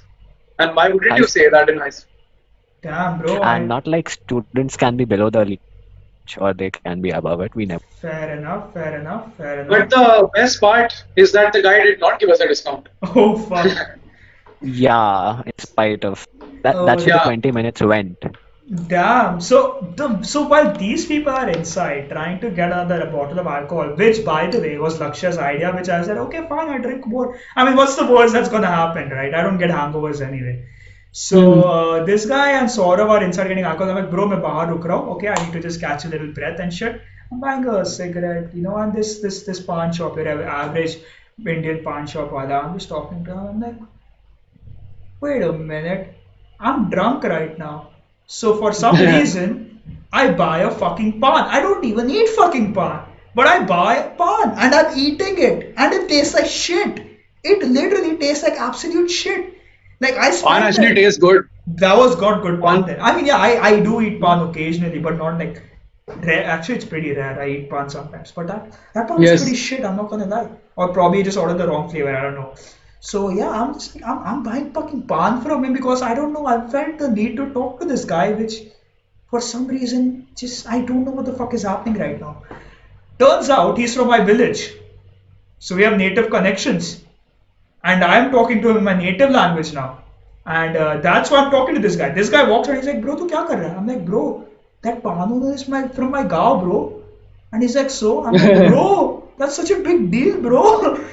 And 0.63 0.75
why 0.79 0.85
wouldn't 0.95 1.21
you 1.21 1.29
High- 1.29 1.33
say 1.35 1.45
that 1.55 1.71
in 1.75 1.79
high 1.85 1.93
spirits? 1.99 2.11
Damn, 2.87 3.15
bro. 3.21 3.37
I- 3.37 3.53
and 3.53 3.71
not 3.75 3.87
like 3.95 4.11
students 4.17 4.77
can 4.83 4.99
be 5.03 5.07
below 5.13 5.29
the 5.37 5.45
reach 5.51 6.35
or 6.47 6.51
they 6.63 6.69
can 6.79 7.01
be 7.07 7.11
above 7.21 7.41
it 7.47 7.55
we 7.61 7.65
never 7.71 7.83
Fair 8.03 8.27
enough, 8.37 8.67
fair 8.77 8.91
enough, 8.99 9.25
fair 9.39 9.55
enough. 9.61 9.71
But 9.73 9.95
the 9.95 10.29
best 10.35 10.59
part 10.67 10.99
is 11.25 11.33
that 11.39 11.57
the 11.59 11.63
guy 11.69 11.77
did 11.89 11.99
not 12.07 12.19
give 12.25 12.35
us 12.37 12.43
a 12.47 12.47
discount. 12.53 12.89
oh, 13.23 13.27
fuck. 13.51 13.71
yeah 14.61 15.41
in 15.45 15.57
spite 15.69 16.05
of 16.11 16.27
that, 16.62 16.76
oh, 16.76 16.86
that's 16.86 17.06
yeah. 17.06 17.18
the 17.18 17.24
20 17.24 17.52
minutes 17.52 17.80
went. 17.80 18.24
Damn. 18.86 19.40
So 19.40 19.92
the 19.96 20.22
so 20.22 20.46
while 20.46 20.72
these 20.76 21.04
people 21.06 21.32
are 21.32 21.48
inside 21.50 22.08
trying 22.08 22.38
to 22.40 22.50
get 22.50 22.70
another 22.70 23.06
bottle 23.06 23.40
of 23.40 23.46
alcohol, 23.48 23.96
which 23.96 24.24
by 24.24 24.46
the 24.46 24.60
way 24.60 24.78
was 24.78 25.00
Lakshya's 25.00 25.38
idea, 25.38 25.72
which 25.72 25.88
I 25.88 26.02
said, 26.04 26.18
okay, 26.18 26.46
fine, 26.48 26.68
I 26.68 26.78
drink 26.78 27.04
more. 27.04 27.36
I 27.56 27.64
mean, 27.64 27.74
what's 27.74 27.96
the 27.96 28.06
worst 28.06 28.32
that's 28.32 28.48
gonna 28.48 28.68
happen, 28.68 29.10
right? 29.10 29.34
I 29.34 29.42
don't 29.42 29.58
get 29.58 29.70
hangovers 29.70 30.24
anyway. 30.24 30.66
So 31.10 31.40
hmm. 31.54 31.60
uh, 31.62 32.04
this 32.04 32.26
guy 32.26 32.52
and 32.52 32.68
Saurav 32.68 33.08
are 33.08 33.24
inside 33.24 33.48
getting 33.48 33.64
alcohol. 33.64 33.90
I'm 33.90 34.04
like, 34.04 34.10
bro, 34.12 34.30
I'm 34.30 34.40
bahar 34.40 34.72
ruk 34.72 34.84
raha. 34.84 35.16
Okay, 35.16 35.28
I 35.28 35.44
need 35.44 35.52
to 35.54 35.60
just 35.60 35.80
catch 35.80 36.04
a 36.04 36.08
little 36.08 36.32
breath 36.32 36.60
and 36.60 36.72
shit. 36.72 37.02
I'm 37.32 37.40
buying 37.40 37.66
a 37.66 37.84
cigarette, 37.84 38.54
you 38.54 38.62
know, 38.62 38.76
and 38.76 38.94
this 38.94 39.18
this 39.18 39.42
this 39.42 39.58
pawn 39.58 39.92
shop, 39.92 40.16
your 40.16 40.44
average 40.44 40.98
Indian 41.44 41.82
pawn 41.82 42.06
shop 42.06 42.30
wala. 42.30 42.60
I'm 42.60 42.78
just 42.78 42.88
talking 42.88 43.24
to 43.24 43.32
him. 43.32 43.46
I'm 43.48 43.60
like, 43.60 43.76
wait 45.20 45.42
a 45.42 45.52
minute 45.52 46.19
I'm 46.60 46.90
drunk 46.90 47.24
right 47.24 47.58
now. 47.58 47.90
So 48.26 48.56
for 48.56 48.72
some 48.72 48.96
reason, 49.12 49.80
I 50.12 50.30
buy 50.30 50.58
a 50.60 50.70
fucking 50.70 51.20
pan. 51.20 51.44
I 51.56 51.60
don't 51.60 51.84
even 51.84 52.10
eat 52.10 52.28
fucking 52.30 52.74
pan, 52.74 53.02
but 53.34 53.46
I 53.46 53.64
buy 53.64 53.96
a 53.96 54.10
pan 54.10 54.54
and 54.58 54.74
I'm 54.74 54.96
eating 54.98 55.38
it, 55.38 55.74
and 55.76 55.92
it 55.94 56.08
tastes 56.08 56.34
like 56.34 56.46
shit. 56.46 57.06
It 57.42 57.62
literally 57.66 58.16
tastes 58.18 58.44
like 58.44 58.54
absolute 58.54 59.10
shit. 59.10 59.54
Like 60.00 60.14
I 60.16 60.30
Pan 60.30 60.62
actually 60.62 60.88
it. 60.88 60.94
tastes 60.96 61.18
good. 61.18 61.48
That 61.66 61.96
was 61.96 62.16
got 62.16 62.42
good 62.42 62.60
pan 62.62 62.82
then. 62.86 63.00
I 63.00 63.14
mean, 63.16 63.26
yeah, 63.26 63.36
I, 63.38 63.50
I 63.68 63.80
do 63.80 64.00
eat 64.00 64.20
pan 64.20 64.40
occasionally, 64.48 64.98
but 64.98 65.16
not 65.18 65.38
like 65.38 65.62
rare. 66.06 66.44
Actually, 66.44 66.76
it's 66.76 66.84
pretty 66.84 67.12
rare. 67.12 67.40
I 67.40 67.48
eat 67.50 67.70
pan 67.70 67.88
sometimes, 67.90 68.32
but 68.32 68.46
that 68.48 68.72
that 68.94 69.08
pan 69.08 69.22
Yes. 69.22 69.40
is 69.40 69.42
pretty 69.42 69.56
shit. 69.56 69.84
I'm 69.84 69.96
not 69.96 70.10
gonna 70.10 70.26
lie. 70.26 70.48
Or 70.76 70.88
probably 70.92 71.22
just 71.22 71.38
ordered 71.38 71.58
the 71.58 71.68
wrong 71.68 71.88
flavor. 71.90 72.14
I 72.16 72.22
don't 72.22 72.34
know. 72.34 72.54
So 73.00 73.30
yeah, 73.30 73.48
I'm 73.48 73.74
just 73.74 73.96
I'm, 74.04 74.18
I'm 74.18 74.42
buying 74.42 74.72
fucking 74.72 75.02
pan 75.06 75.40
from 75.40 75.64
him 75.64 75.72
because 75.72 76.02
I 76.02 76.14
don't 76.14 76.32
know. 76.32 76.46
I 76.46 76.68
felt 76.68 76.98
the 76.98 77.10
need 77.10 77.36
to 77.36 77.52
talk 77.52 77.80
to 77.80 77.86
this 77.86 78.04
guy, 78.04 78.32
which 78.32 78.60
for 79.30 79.40
some 79.40 79.66
reason 79.66 80.26
just 80.36 80.68
I 80.68 80.82
don't 80.82 81.04
know 81.04 81.12
what 81.12 81.24
the 81.24 81.32
fuck 81.32 81.54
is 81.54 81.62
happening 81.62 81.98
right 82.00 82.20
now. 82.20 82.42
Turns 83.18 83.48
out 83.48 83.78
he's 83.78 83.96
from 83.96 84.08
my 84.08 84.20
village, 84.20 84.74
so 85.58 85.76
we 85.76 85.82
have 85.82 85.96
native 85.96 86.30
connections, 86.30 87.02
and 87.84 88.04
I'm 88.04 88.30
talking 88.30 88.60
to 88.62 88.70
him 88.70 88.76
in 88.78 88.84
my 88.84 88.94
native 88.94 89.30
language 89.30 89.72
now. 89.72 90.04
And 90.46 90.76
uh, 90.76 90.96
that's 90.98 91.30
why 91.30 91.38
I'm 91.38 91.50
talking 91.50 91.74
to 91.74 91.80
this 91.80 91.96
guy. 91.96 92.10
This 92.10 92.28
guy 92.28 92.48
walks 92.48 92.68
around, 92.68 92.78
he's 92.78 92.86
like, 92.86 93.02
bro, 93.02 93.16
tu 93.16 93.28
kya 93.28 93.46
kar 93.46 93.56
raha? 93.56 93.76
I'm 93.76 93.86
like, 93.86 94.04
bro, 94.04 94.46
that 94.82 95.02
pan 95.02 95.42
is 95.52 95.68
my 95.68 95.86
from 95.88 96.10
my 96.10 96.22
gaon, 96.24 96.64
bro. 96.64 97.02
And 97.52 97.62
he's 97.62 97.76
like, 97.76 97.90
so? 97.90 98.24
I'm 98.24 98.34
like, 98.34 98.68
bro, 98.72 99.28
that's 99.39 99.55
such 99.55 99.71
a 99.71 99.79
big 99.87 100.09
deal, 100.11 100.39
bro. 100.41 100.63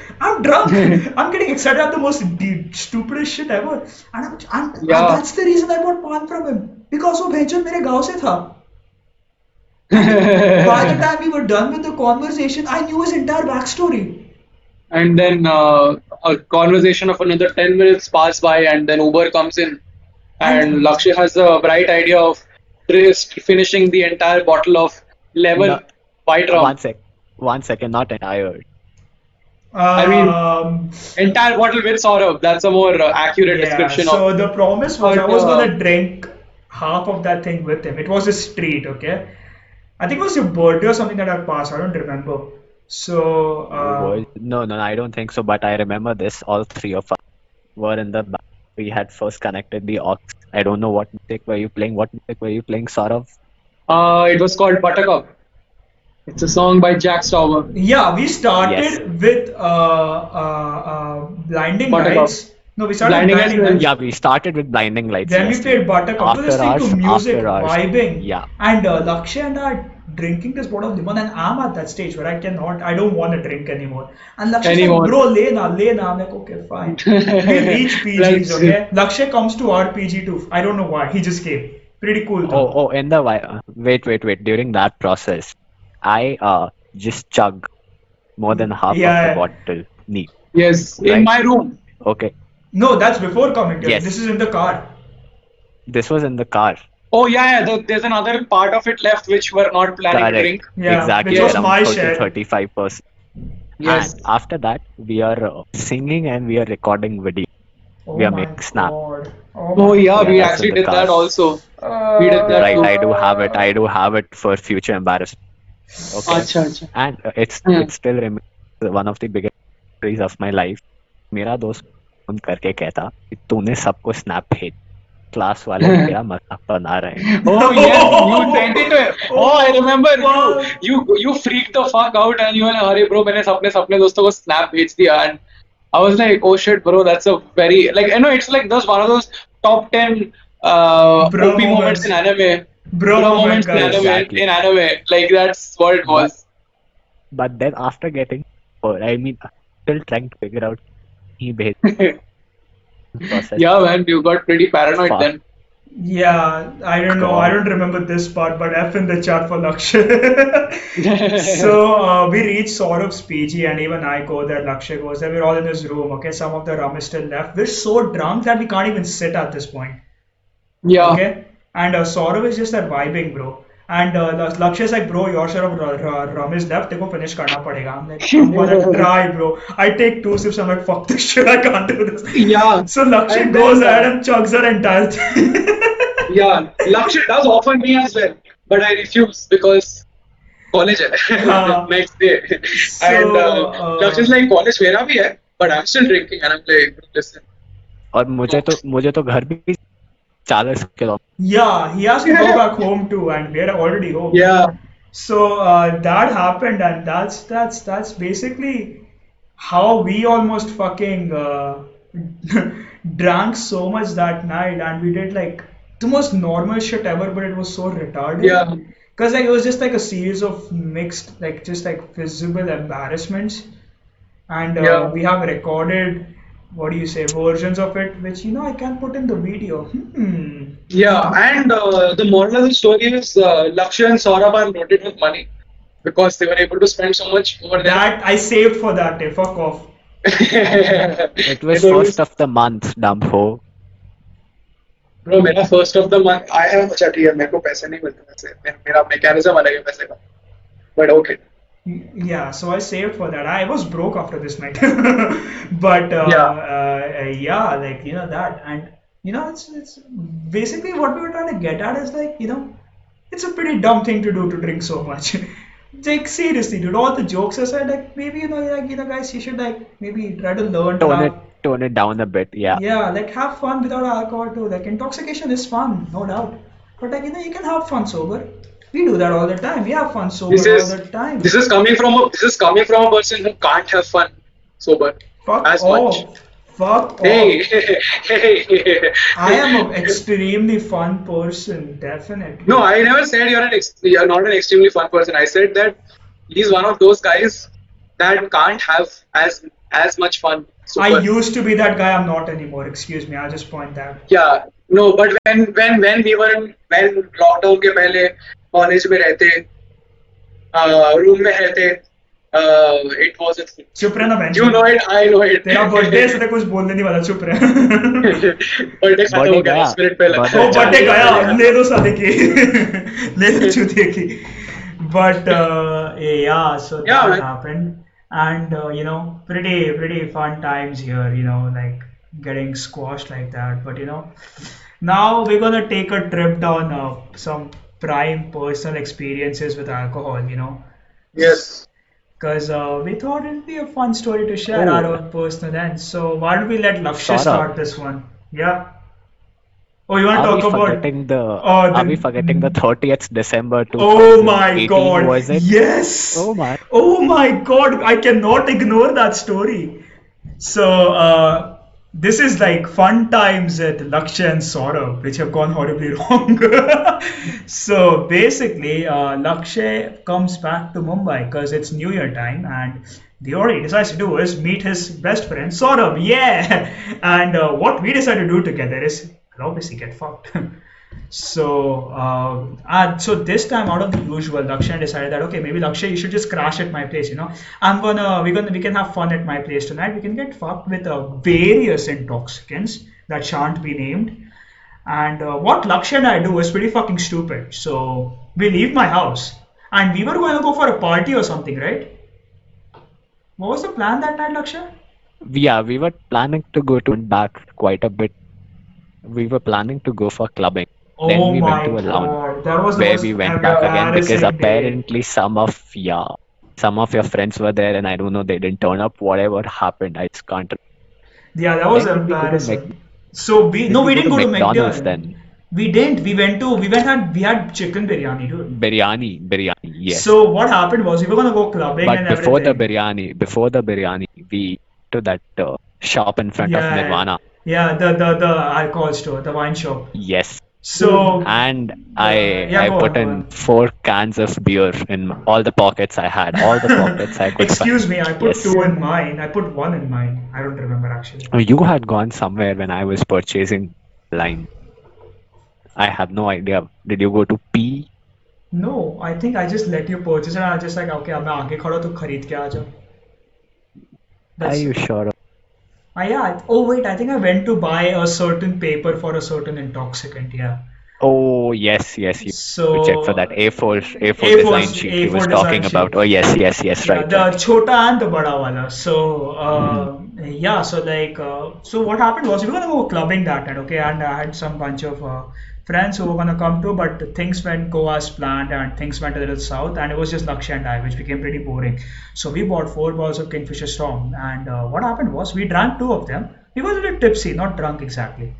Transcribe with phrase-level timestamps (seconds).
[0.20, 0.72] I'm drunk.
[1.16, 3.74] I'm getting excited at the most de- stupidest shit ever.
[4.14, 4.98] And, I'm, I'm, Yeah.
[5.06, 6.58] and that's the reason I bought pan from him.
[6.90, 8.34] Because वो भेजन मेरे गांव से था.
[9.90, 14.04] By the time we were done with the conversation, I knew his entire backstory.
[15.00, 15.94] and then uh,
[16.30, 19.70] a conversation of another 10 minutes pass by and then uber comes in
[20.48, 22.42] and And- Lakshya has a bright idea of
[22.96, 24.98] just finishing the entire bottle of
[25.46, 25.78] lemon No.
[26.32, 26.98] white rum One sec,
[27.37, 28.59] one second, not entire.
[29.73, 34.29] i mean- Um, entire bottle with Saurabh that's a more uh, accurate yeah, description so
[34.29, 36.27] of the promise was I was uh, gonna drink
[36.69, 37.99] half of that thing with him.
[37.99, 39.27] It was a street, okay?
[39.99, 41.73] I think it was your birthday or something that I passed.
[41.73, 42.37] I don't remember.
[42.87, 43.21] So,
[43.71, 45.43] uh, Was- no, no, I don't think so.
[45.43, 46.41] But I remember this.
[46.43, 47.19] All three of us
[47.75, 48.43] were in the back.
[48.77, 50.17] We had first connected the aux.
[50.53, 51.95] I don't know what music were you playing.
[51.95, 53.25] What music were you playing, Sourav?
[53.89, 55.27] uh, it was called Buttercup
[56.27, 58.99] it's a song by Jack Stauber yeah, we started Yes.
[59.25, 59.53] with uh,
[60.43, 62.17] uh, uh, Blinding Buttercup.
[62.17, 62.51] Lights.
[62.79, 63.83] No, we started Blinding with Blinding Lights.
[63.83, 65.31] Yeah, we started with Blinding Lights.
[65.31, 66.27] Then we played Buttercup.
[66.27, 67.71] After we were listening hours, to music, after hours.
[67.71, 68.19] vibing.
[68.23, 68.45] Yeah.
[68.59, 72.15] And uh, Lakshay and I drinking this bottle of lemon, and I'm at that stage
[72.17, 74.11] where I cannot, I don't want to drink anymore.
[74.37, 75.01] And Lakshay's Anymore.
[75.01, 76.03] like, bro, lena, lena.
[76.03, 76.97] I'm like, okay, fine.
[77.07, 77.13] we
[77.67, 78.89] reach PGs, okay?
[78.91, 80.47] Lakshay comes to our PG too.
[80.51, 81.11] I don't know why.
[81.11, 81.75] He just came.
[81.99, 82.73] Pretty cool Oh, though.
[82.73, 84.43] oh, in the wi- uh, wait, wait, wait.
[84.43, 85.55] During that process,
[86.01, 87.65] I uh just chug
[88.37, 89.09] more than half Yeah.
[89.09, 90.31] of the bottle neat.
[90.53, 91.23] yes in Right.
[91.23, 92.35] my room Okay,
[92.71, 93.89] No, that's before coming here.
[93.89, 94.03] Yes.
[94.03, 94.73] This is in the car.
[95.87, 96.75] this was in the car.
[97.11, 100.31] oh yeah, yeah the, there's another part of it left which we're not planning to
[100.31, 100.41] Correct.
[100.41, 101.31] drink Yeah, exactly.
[101.31, 102.15] which was around my 30, share.
[102.17, 103.05] 35 percent.
[103.77, 107.45] yes And after that, we are uh, singing and we are recording video.
[108.07, 108.93] Oh We are my making snap.
[108.93, 109.33] God.
[109.55, 111.09] oh my yeah we that's actually in the did that cars.
[111.09, 112.17] also God.
[112.17, 112.83] we did that Right, too.
[112.83, 113.55] I do have it.
[113.55, 115.46] I do have it for future embarrassment.
[116.15, 116.33] okay.
[116.33, 116.89] achha, achha.
[116.95, 117.81] and uh, it's yeah.
[117.81, 119.55] it still remains one of the biggest
[119.97, 120.81] stories of my life.
[121.33, 121.83] मेरा दोस्त
[122.27, 124.73] phone करके कहता कि तूने सबको snap भेज
[125.33, 130.21] class वाले मेरा मज़ाक बना रहे हैं। ओह yes you sent it oh I remember
[130.83, 134.23] you you freak the fuck out and you were अरे ब्रो मैंने अपने सपने दोस्तों
[134.23, 135.21] को स्नैप भेज दिया.
[135.23, 135.37] And
[135.95, 138.85] I was like oh shit bro that's a very like I know it's like this
[138.89, 139.31] one of those
[139.63, 140.11] top 10
[140.63, 142.55] OP moments in anime
[142.93, 143.83] Bro, moment, moments in guys.
[143.83, 143.99] anime.
[143.99, 144.41] Exactly.
[144.41, 146.45] In anime, like that's what it was.
[147.31, 148.45] But then after getting,
[148.81, 149.37] or I mean,
[149.83, 150.79] still trying to figure out
[151.37, 151.75] he भेज
[153.57, 155.19] yeah, man, you got pretty paranoid Fuck.
[155.19, 155.41] then.
[155.99, 157.35] Yeah, I don't know.
[157.35, 160.03] I don't remember this part, but F in the chat for Lakshay.
[161.61, 164.61] so uh, we reach Sourav's PG, and even I go there.
[164.61, 165.31] Lakshay goes there.
[165.31, 166.11] We're all in this room.
[166.17, 167.57] Okay, some of the rum is still left.
[167.57, 169.95] We're so drunk that we can't even sit at this point.
[170.83, 171.13] Yeah.
[171.13, 171.46] Okay,
[171.77, 173.49] And uh, Saurav is just surviving, bro.
[173.89, 177.57] And uh, and Lakshya से bro your share of रॉमिस Depp You को finish करना
[177.67, 179.51] पड़ेगा हमने try try, bro.
[179.85, 180.59] I take two sips.
[180.59, 181.47] I'm like, fuck this shit.
[181.47, 182.25] I can't do this.
[182.35, 182.83] Yeah.
[182.95, 185.77] So Lakshya goes ahead and chugs her entire thing
[186.31, 188.35] yeah, Lakshya does offer me as well
[188.67, 190.05] but i refuse because
[190.71, 192.33] college है next day
[192.75, 195.19] so, and uh, uh, Lakshya is like college where are we?
[195.59, 197.41] but i'm still drinking and i'm like listen
[198.15, 199.76] और मुझे तो मुझे तो घर भी
[200.47, 201.21] Charles Kellogg.
[201.37, 204.35] Yeah, he has to go back home too, and we are already home.
[204.35, 204.77] Yeah.
[205.11, 209.01] So uh, that happened, and that's that's that's basically
[209.55, 211.83] how we almost fucking uh,
[213.15, 215.63] drank so much that night, and we did like
[215.99, 218.43] the most normal shit ever, but it was so retarded.
[218.43, 218.75] Yeah.
[219.15, 223.63] Cause like it was just like a series of mixed, like just like visible embarrassments,
[224.47, 225.11] and uh, yeah.
[225.11, 226.36] we have recorded
[226.74, 227.26] What do you say?
[227.26, 229.84] Versions of it, which you know I can put in the video.
[229.84, 230.74] Hmm.
[230.88, 235.04] Yeah, and uh, the moral of the story is uh, Lakshya and Saurabh are loaded
[235.04, 235.48] with money
[236.02, 237.92] because they were able to spend so much over there.
[237.94, 239.30] That I saved for that day.
[239.30, 239.86] Fuck off.
[240.24, 243.60] It was It was- first of the month, dumb ho.
[245.24, 248.00] Bro, मेरा first of the month I have अच्छा ठीक है मेरे को पैसे नहीं
[248.04, 250.16] मिलते वैसे मे- मेरा mechanism अलग है पैसे का
[251.00, 251.36] but okay
[251.87, 253.45] yeah, so I saved for that.
[253.45, 254.77] I was broke after this night,
[255.87, 256.47] but uh, Yeah.
[256.75, 258.89] uh, yeah, like you know that, and
[259.23, 259.97] you know it's it's
[260.57, 262.75] basically what we were trying to get at is like you know
[263.31, 265.35] it's a pretty dumb thing to do to drink so much.
[266.05, 269.33] like seriously, dude, all the jokes aside, like maybe you know like you know guys,
[269.33, 271.33] you should like maybe try to learn to Tone it
[271.63, 272.49] tone it down a bit.
[272.53, 272.77] Yeah.
[272.81, 274.67] yeah, like have fun without alcohol too.
[274.67, 276.59] Like intoxication is fun, no doubt,
[276.99, 278.47] but like you know you can have fun sober.
[278.92, 279.84] We do that all the time.
[279.84, 281.40] We have fun sober this is all the time.
[281.40, 284.30] this is coming from a this is coming from a person who can't have fun
[284.78, 285.14] sober
[285.46, 285.92] Fuck as off.
[285.92, 286.38] much.
[286.80, 287.66] Fuck hey off.
[288.28, 292.64] hey I am an extremely fun person, definitely.
[292.66, 295.74] no I never said you're an ex- you're not an extremely fun person I said
[295.74, 295.96] that
[296.48, 297.68] he's one of those guys
[298.18, 301.06] that can't have as as much fun sober.
[301.06, 302.12] I used to be that guy.
[302.12, 302.86] I'm not anymore.
[302.86, 303.36] Excuse me.
[303.36, 304.22] I'll just point that.
[304.28, 308.24] Yeah, no, but when when when we were in when lockdown के पहले
[308.75, 309.45] college में रहते
[311.23, 311.87] room में है थे
[313.25, 313.55] it was
[313.95, 316.93] चुप रहना bench you know it I know it तेरा बर्थडे है, इसलिए कुछ बोलने
[316.93, 317.59] नहीं वाला चुप रह
[319.03, 322.29] बर्थडे खत्म हो गया पहले Birthday वो बर्थडे गया। ले लो साले की
[323.41, 324.25] ले लो चूतिए की
[325.15, 327.41] but uh, yeah so Yeah, that man.
[327.41, 327.83] happened
[328.45, 332.01] and uh, you know pretty pretty fun times here you know like
[332.47, 334.17] getting squashed like that but you know
[335.11, 337.11] now we're gonna take a trip down uh,
[337.43, 337.63] some
[337.99, 340.83] prime personal experiences with alcohol you know
[341.33, 341.87] yes
[342.39, 344.93] because uh, we thought it'd be a fun story to share Oh.
[344.97, 347.47] our own personal ends so why don't we let Lakshay Saurabh.
[347.47, 348.75] start this one yeah
[350.09, 351.39] oh you want to Are we talk about forgetting the?
[351.39, 355.25] Oh, Are we the- forgetting the 30th December Oh my god.
[355.25, 355.63] Was it?
[355.63, 356.35] Yes.
[356.37, 356.77] Oh my.
[356.91, 358.01] Oh my god.
[358.03, 360.05] I cannot ignore that story.
[360.59, 361.76] So, uh,
[362.13, 366.57] this is like fun times at Lakshay and Saurabh, which have gone horribly wrong.
[367.67, 373.05] so, basically, uh, Lakshay comes back to Mumbai because it's New Year time and
[373.41, 376.17] the he decides to do is meet his best friend Saurabh.
[376.25, 376.91] Yeah.
[377.21, 380.51] And uh, what we decide to do together is obviously get fucked.
[381.29, 385.79] So, uh, and so this time out of the usual, Lakshay decided that okay, maybe
[385.79, 387.29] Lakshay, you should just crash at my place.
[387.29, 387.51] You know,
[387.81, 390.15] I'm gonna we're gonna we can have fun at my place tonight.
[390.15, 394.43] We can get fucked with uh, various intoxicants that shan't be named.
[395.05, 397.73] And uh, what Lakshay and I do is pretty fucking stupid.
[397.73, 399.55] So we leave my house,
[399.91, 402.11] and we were going to go for a party or something, right?
[403.55, 404.85] What was the plan that night, Lakshay?
[405.49, 408.33] Yeah, we were planning to go to back quite a bit.
[409.23, 410.87] We were planning to go for clubbing.
[411.19, 413.79] Then oh we my went to a lounge god, that was where we went back
[413.83, 416.27] again because apparently some of yeah
[416.77, 419.19] some of your friends were there and I don't know they didn't turn up.
[419.19, 420.71] Whatever happened, I just can't.
[421.55, 422.89] Yeah, that was Then embarrassing.
[422.89, 422.97] Mac-
[423.31, 425.01] so we no, we didn't go to McDonald's McDonald's.
[425.01, 425.35] then?
[425.71, 426.23] We didn't.
[426.23, 428.79] We went to we went had we had chicken biryani, dude.
[428.79, 430.23] Biryani, biryani, yes.
[430.23, 433.69] So what happened was we were gonna go clubbing but and before the biryani, before
[433.69, 434.79] the biryani, we
[435.11, 436.85] to that uh, shop in front Yeah.
[436.87, 437.39] of Nirvana.
[437.65, 440.07] Yeah, the the the alcohol store, the wine shop.
[440.13, 443.46] Yes, So and I yeah, I go put on, in go on.
[443.50, 447.68] four cans of beer in all the pockets I had, all the pockets I could
[447.68, 448.10] excuse find.
[448.10, 448.62] me, I put Yes.
[448.62, 449.40] two in mine.
[449.40, 450.50] I put one in mine.
[450.54, 451.46] I don't remember actually.
[451.52, 453.94] Oh, You had gone somewhere when I was purchasing
[454.32, 454.68] line.
[455.96, 456.88] I have no idea.
[457.06, 458.08] Did you go to P?
[458.72, 461.32] No, I think I just let you purchase it and I was just like, okay,
[461.32, 462.84] अब मैं आगे खड़ा हूँ, तो खरीद के आ जाओ.
[464.60, 465.30] Are That's you sure?
[466.17, 466.61] Ah, yeah.
[466.67, 470.53] Oh wait, I think I went to buy a certain paper for a certain intoxicant.
[470.53, 470.79] Yeah.
[471.21, 472.43] Oh yes, yes.
[472.45, 475.83] You So check for that A4 A4, A4 design sheet he A4 was design talking
[475.83, 475.85] sheet.
[475.85, 476.15] about.
[476.15, 477.05] Oh yes, yes, yes.
[477.05, 477.29] yeah, Right.
[477.29, 477.57] the right.
[477.57, 478.89] chota and the bada wala.
[478.91, 480.27] So uh, Mm-hmm.
[480.43, 483.77] yeah, so like uh, so what happened was we were gonna go clubbing that night,
[483.77, 485.43] okay, and I had some bunch of uh,
[485.87, 489.21] friends who were going to come too, but things went go as planned and things
[489.21, 491.99] went a little south, and it was just Lakshay and I, which became pretty boring.
[492.33, 495.97] So we bought four bottles of Kingfisher Strong, and uh, what happened was we drank
[495.99, 496.49] two of them.
[496.75, 498.53] We were a little tipsy, not drunk exactly.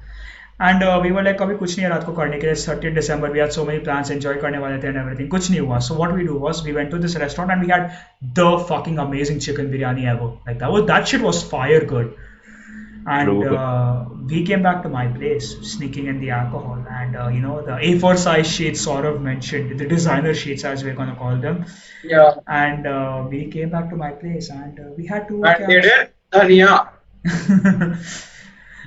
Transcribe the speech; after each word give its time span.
And 0.59 0.81
uh, 0.81 0.99
we 1.03 1.11
were 1.11 1.21
like, 1.21 1.37
Kabhi 1.37 1.57
kuch 1.57 1.75
nahi 1.79 2.05
ko 2.05 2.13
karne 2.19 2.39
ke. 2.43 2.45
It's 2.53 2.65
30th 2.65 2.95
December, 2.95 3.29
we 3.31 3.39
had 3.39 3.53
so 3.53 3.65
many 3.65 3.79
plans, 3.87 4.09
enjoy 4.09 4.37
karne 4.45 4.61
wale 4.61 4.79
the 4.85 4.87
and 4.87 4.97
everything. 5.01 5.29
Kuch 5.33 5.49
nahi 5.55 5.65
hua. 5.65 5.81
So 5.87 5.97
what 5.99 6.15
we 6.15 6.23
do 6.29 6.37
was 6.45 6.63
we 6.69 6.73
went 6.77 6.95
to 6.95 7.01
this 7.03 7.17
restaurant 7.25 7.51
and 7.51 7.61
we 7.61 7.67
had 7.73 7.91
the 8.39 8.47
fucking 8.71 8.97
amazing 9.07 9.43
chicken 9.47 9.69
biryani 9.75 10.07
ever. 10.15 10.31
Like 10.47 10.57
that 10.63 10.71
was 10.77 10.87
that 10.93 11.07
shit 11.13 11.21
was 11.29 11.43
fire 11.51 11.83
good 11.93 12.15
and 13.15 13.43
uh, 13.57 14.05
we 14.31 14.43
came 14.47 14.61
back 14.63 14.83
to 14.83 14.89
my 14.89 15.07
place 15.17 15.45
sneaking 15.73 16.07
in 16.07 16.19
the 16.23 16.29
alcohol 16.37 16.79
and 16.99 17.15
uh, 17.15 17.27
you 17.35 17.39
know 17.45 17.61
the 17.67 17.75
a4 17.89 18.17
size 18.23 18.47
sheets 18.55 18.81
sort 18.81 19.05
of 19.05 19.21
mentioned 19.21 19.79
the 19.79 19.87
designer 19.93 20.33
sheets 20.33 20.65
as 20.71 20.83
we're 20.83 20.95
going 21.01 21.09
to 21.09 21.15
call 21.15 21.37
them 21.47 21.65
Yeah. 22.03 22.35
and 22.47 22.85
uh, 22.95 23.25
we 23.29 23.45
came 23.57 23.69
back 23.69 23.89
to 23.91 23.95
my 23.95 24.11
place 24.23 24.49
and 24.49 24.79
uh, 24.79 24.89
we 24.97 25.07
had 25.13 25.27
to 25.29 25.43
And 25.51 25.67
they 25.71 25.81
did 25.87 26.09
dhania. 26.33 26.89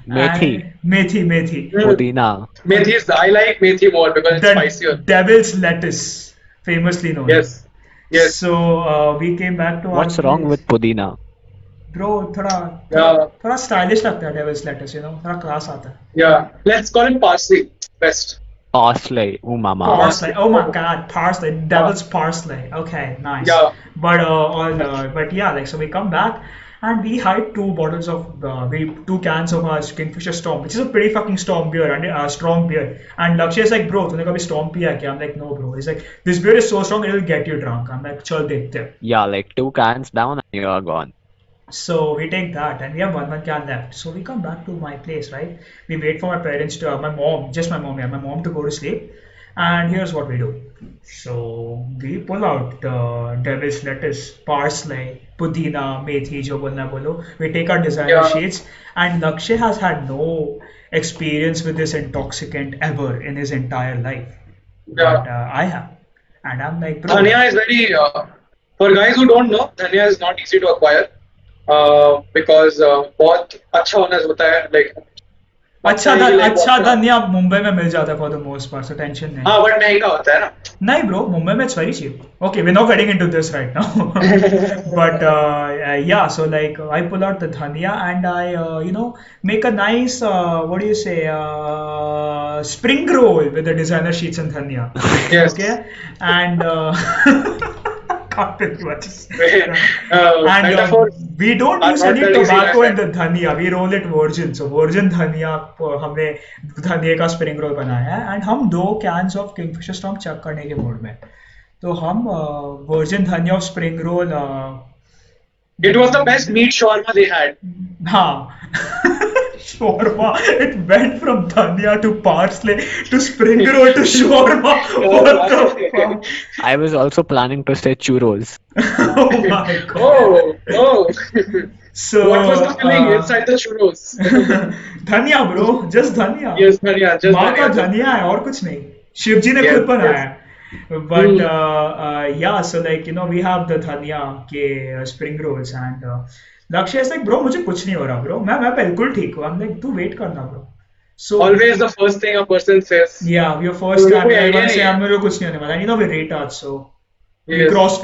Methi. 0.09 0.51
Methi 0.85 1.21
methi 1.31 1.71
Pudina. 1.73 2.49
Methi 2.65 2.95
is 2.99 3.09
I 3.11 3.27
like 3.29 3.59
methi 3.61 3.93
more 3.93 4.13
because 4.13 4.33
it's 4.37 4.43
the 4.43 4.55
spicier. 4.55 4.97
devil's 4.97 5.51
lettuce 5.59 6.35
famously 6.63 7.13
known 7.13 7.29
Yes. 7.29 7.67
Yes. 8.11 8.35
so 8.37 8.55
uh, 8.81 9.19
we 9.19 9.37
came 9.37 9.57
back 9.57 9.83
to 9.83 9.91
What's 9.91 10.19
our 10.19 10.25
wrong 10.25 10.41
place. 10.43 10.51
with 10.53 10.67
Pudina? 10.67 11.09
bro 11.97 12.11
थोड़ा 12.37 12.59
थोड़ा 12.93 13.57
stylish 13.57 14.05
लगता 14.05 14.27
है 14.27 14.35
Devil's 14.35 14.65
latus 14.67 14.95
you 14.97 15.03
know, 15.07 15.15
थोड़ा 15.25 15.39
class 15.41 15.69
आता 15.71 15.89
है 15.89 15.99
या 16.19 16.39
let's 16.67 16.91
call 16.91 17.13
it 17.13 17.21
parsley 17.23 17.69
Parsley, 18.75 19.41
oh 19.43 19.57
mama. 19.57 19.85
Parsley, 19.85 20.33
oh 20.43 20.49
my 20.49 20.61
god, 20.75 21.09
parsley, 21.13 21.51
devil's 21.71 22.03
parsley. 22.05 22.59
Okay, 22.81 23.17
nice. 23.21 23.49
Yeah. 23.49 23.73
But 23.97 24.21
uh, 24.21 24.45
uh, 24.59 25.09
but 25.17 25.33
yeah, 25.33 25.51
like 25.57 25.67
so 25.67 25.81
we 25.81 25.89
come 25.89 26.09
back 26.13 26.41
and 26.83 27.03
we 27.03 27.19
hide 27.19 27.55
two 27.55 27.73
bottles 27.73 28.09
of 28.09 28.45
uh, 28.45 28.69
we 28.71 28.95
two 29.09 29.19
cans 29.19 29.53
of 29.53 29.65
our 29.65 29.83
Kingfisher 29.83 30.33
Storm, 30.33 30.63
which 30.63 30.75
is 30.75 30.81
a 30.81 30.87
pretty 30.87 31.13
fucking 31.13 31.37
storm 31.37 31.71
beer 31.71 31.93
and 31.93 32.07
uh, 32.07 32.29
strong 32.29 32.69
beer. 32.69 33.01
And 33.19 33.39
Lakshay 33.39 33.65
is 33.65 33.71
like, 33.71 33.89
bro, 33.89 34.09
you 34.17 34.25
कभी 34.25 34.41
storm 34.41 34.71
beer. 34.71 34.99
I'm 34.99 35.19
like, 35.19 35.37
no, 35.37 35.55
bro. 35.55 35.73
He's 35.73 35.89
like, 35.89 36.07
this 36.25 36.39
beer 36.39 36.57
is 36.57 36.69
so 36.69 36.83
strong 36.83 37.05
it 37.05 37.13
will 37.13 37.21
get 37.21 37.47
you 37.47 37.61
drunk. 37.61 37.91
I'm 37.91 38.03
like, 38.03 38.25
chal 38.25 38.45
dekhte. 38.45 38.93
Yeah, 39.01 39.25
like 39.25 39.55
two 39.57 39.71
cans 39.73 40.11
down 40.11 40.39
and 40.39 40.63
you 40.63 40.69
are 40.69 40.81
gone. 40.81 41.13
So 41.71 42.15
we 42.17 42.29
take 42.31 42.53
that 42.55 42.83
and 42.83 42.95
we 42.95 43.01
have 43.01 43.15
one 43.15 43.31
one 43.31 43.43
can 43.45 43.67
left. 43.67 43.95
So 43.95 44.11
we 44.11 44.23
come 44.23 44.43
back 44.43 44.65
to 44.67 44.73
my 44.73 44.97
place, 44.97 45.31
right? 45.33 45.59
We 45.89 45.97
wait 45.97 46.21
for 46.21 46.35
my 46.35 46.43
parents 46.43 46.77
to, 46.79 46.95
uh, 46.95 46.99
my 46.99 47.11
mom, 47.15 47.53
just 47.53 47.71
my 47.71 47.79
mom, 47.79 47.99
yeah, 47.99 48.07
my 48.07 48.19
mom 48.19 48.43
to 48.45 48.51
go 48.51 48.65
to 48.65 48.71
sleep. 48.71 49.13
And 49.57 49.91
here's 49.91 50.13
what 50.15 50.29
we 50.29 50.39
do. 50.39 50.63
So 51.03 51.87
we 52.01 52.19
pull 52.19 52.45
out 52.45 52.85
uh, 52.85 53.35
devil's 53.37 53.83
lettuce, 53.85 54.31
parsley, 54.31 55.23
pudina, 55.39 55.85
methi, 56.09 56.43
jo 56.43 56.59
bolna 56.59 56.87
bolo. 56.91 57.25
We 57.39 57.53
take 57.53 57.69
our 57.71 57.83
designer 57.83 58.11
Yeah. 58.11 58.29
sheets, 58.29 58.65
and 58.97 59.23
Lakshay 59.23 59.59
has 59.59 59.77
had 59.79 60.09
no 60.09 60.61
experience 60.93 61.63
with 61.65 61.77
this 61.77 61.95
intoxicant 61.95 62.77
ever 62.81 63.21
in 63.23 63.37
his 63.37 63.51
entire 63.51 64.01
life. 64.01 64.29
Yeah. 64.87 65.17
But 65.17 65.29
uh, 65.29 65.51
I 65.53 65.65
have. 65.65 65.91
And 66.45 66.63
I'm 66.63 66.81
like, 66.81 67.03
bro. 67.03 67.15
Dhania 67.17 67.47
is 67.49 67.55
very, 67.55 67.95
uh, 67.95 68.27
for 68.79 68.95
guys 68.95 69.17
who 69.17 69.27
don't 69.27 69.51
know, 69.51 69.71
dhania 69.77 70.07
is 70.07 70.21
not 70.21 70.41
easy 70.41 70.61
to 70.61 70.69
acquire 70.69 71.09
Uh, 71.71 72.13
because 72.35 72.83
uh, 72.83 73.05
बहुत 73.19 73.49
अच्छा 73.75 73.99
honours 73.99 74.25
होता 74.27 74.45
है 74.45 74.63
like 74.75 74.93
अच्छा 75.85 76.17
था 76.17 76.27
अच्छा 76.45 76.79
था 76.87 77.15
आप 77.15 77.27
मुंबई 77.31 77.59
में 77.59 77.71
मिल 77.73 77.89
जाता 77.91 78.13
है 78.13 78.19
for 78.19 78.31
the 78.31 78.43
most 78.47 78.71
part 78.71 78.87
so 78.87 78.95
tension 78.95 79.27
नहीं। 79.27 79.45
हाँ 79.47 79.63
बट 79.63 79.83
महँगा 79.83 80.07
होता 80.07 80.35
है 80.35 80.41
ना। 80.41 80.51
नहीं 80.83 81.03
ब्रो 81.03 81.21
मुंबई 81.27 81.53
में 81.53 81.65
it's 81.65 81.79
very 81.79 81.93
cheap 81.93 82.45
okay 82.45 82.63
we 82.63 82.73
not 82.73 82.89
getting 82.89 83.11
into 83.11 83.27
this 83.27 83.55
right 83.55 83.75
now 83.77 84.05
but 84.99 85.23
ya 86.09 86.27
so 86.37 86.47
like 86.51 86.81
I 86.93 87.03
pull 87.03 87.25
out 87.25 87.41
the 87.41 87.51
dhaniya 87.61 87.93
and 88.11 88.27
I 88.27 88.53
you 88.53 88.93
know 88.93 89.19
make 89.47 89.67
a 89.67 89.71
nice 89.71 90.23
what 90.23 90.81
do 90.81 90.87
you 90.87 90.95
say 90.95 91.17
spring 92.63 93.07
roll 93.17 93.47
with 93.57 93.65
the 93.65 93.75
designer 93.75 94.13
sheets 94.13 94.39
and 94.39 94.53
dhania 94.55 94.83
yes. 95.33 95.55
okay? 95.55 95.85
Uh, 96.21 97.71
just- 99.05 99.33
uh, 100.13 100.45
and 100.55 100.81
uh, 100.85 101.05
we 101.39 101.55
don't 101.55 101.85
use 101.85 102.03
any 102.03 102.21
tobacco 102.35 102.83
in 102.83 102.97
the 102.97 103.07
dhania 103.19 103.57
we 103.61 103.71
roll 103.75 103.93
it 103.93 104.07
virgin 104.15 104.55
so 104.61 104.69
virgin 104.77 105.11
dhania 105.17 105.53
uh, 105.81 105.93
हमने 106.05 106.29
धनिया 106.81 107.17
का 107.17 107.27
spring 107.37 107.61
role 107.61 107.75
बनाया 107.75 108.15
है 108.15 108.35
and 108.35 108.45
हम 108.45 108.69
दो 108.71 108.85
cans 109.03 109.37
of 109.37 109.51
Kingfisher 109.57 109.93
storm 110.03 110.17
check 110.27 110.41
करने 110.45 110.63
के 110.63 110.75
mood 110.75 111.01
में 111.03 111.17
तो 111.83 111.93
हम 112.05 112.23
virgin 112.89 113.25
dhaniya 113.25 113.55
of 113.55 113.63
spring 113.73 114.01
roll 114.11 114.33
It 115.79 115.97
was 115.97 116.11
the 116.11 116.25
best 116.25 116.51
meat 116.51 116.73
shawarma 116.79 117.13
they 117.15 117.25
had. 117.29 117.55
हाँ 118.09 119.30
shawarma 119.69 120.29
it 120.67 120.75
went 120.93 121.19
from 121.23 121.43
dhania 121.55 121.95
to 122.05 122.11
parsley 122.27 122.77
to 123.11 123.21
spring 123.29 123.61
roll 123.77 123.93
to 123.99 124.05
shawarma 124.15 124.75
what 125.15 125.41
the 125.53 125.61
fuck 125.95 126.25
I 126.73 126.77
was 126.85 126.95
also 127.03 127.23
planning 127.35 127.65
to 127.71 127.77
say 127.83 127.95
churros. 128.07 128.59
oh 128.77 129.31
my 129.55 129.79
god 129.93 130.01
Oh, 130.03 130.57
oh. 130.85 131.11
so 131.93 132.29
what 132.31 132.47
was 132.49 132.61
the 132.67 132.75
filling 132.81 133.07
uh, 133.13 133.17
inside 133.21 133.47
the 133.47 133.57
churros? 133.65 134.03
Dhaniya 135.11 135.43
bro 135.53 135.67
just 135.97 136.13
dhaniya 136.19 136.57
yes, 136.65 136.79
धनिया, 136.85 137.15
just 137.25 137.35
माँ 137.41 137.55
का 137.57 137.69
धनिया. 137.69 137.87
धनिया 137.87 138.11
है 138.19 138.23
और 138.33 138.41
कुछ 138.45 138.63
नहीं 138.65 138.83
शिव 139.25 139.41
जी 139.47 139.53
ने 139.53 139.63
Yes, 139.63 139.75
खुद 139.75 139.87
बनाया 139.95 140.13
yes. 140.13 140.19
है 140.21 140.39
but 141.11 141.31
Hmm. 141.31 141.41
uh, 141.45 141.87
uh, 142.09 142.27
yeah 142.41 142.61
so 142.67 142.81
like 142.83 143.07
you 143.11 143.13
know 143.15 143.27
we 143.31 143.41
have 143.47 143.63
the 143.71 143.79
dhania 143.87 144.19
के 144.53 144.67
uh, 144.99 145.05
spring 145.13 145.41
rolls 145.47 145.73
and 145.81 146.05
uh, 146.11 146.19
Lakshya 146.73 147.01
is 147.01 147.11
like 147.11 147.25
bro 147.25 147.41
मुझे 147.43 147.63
कुछ 147.63 147.87
नहीं 147.87 147.97
हो 147.97 148.05
रहा 148.07 148.21
ब्रो 148.23 148.39
मैं 148.49 148.59
मैं 148.61 148.75
बिल्कुल 148.77 149.15
ठीक 149.15 149.35
हूं 149.37 149.45
आई 149.45 149.51
एम 149.51 149.59
लाइक 149.61 149.81
तू 149.83 149.93
वेट 149.93 150.19
करना 150.19 150.43
bro 150.43 150.67
So 151.23 151.39
always 151.43 151.81
the 151.81 151.89
first 151.89 152.21
thing 152.21 152.37
a 152.37 152.47
person 152.51 152.79
says. 152.81 153.17
Yeah, 153.31 153.61
your 153.61 153.75
first 153.81 154.05
so, 154.05 154.11
guy 154.13 154.21
yeah, 154.31 154.69
say 154.69 154.85
I'm 154.91 155.03
yeah. 155.03 155.17
kuch 155.25 155.41
nahi 155.41 155.49
hone 155.49 155.59
wala. 155.63 155.77
You 155.81 155.89
know 155.91 155.97
we're 156.03 156.09
retards, 156.13 156.61
so 156.63 156.71
yes. 157.47 157.59
we 157.59 157.67
cross 157.73 157.99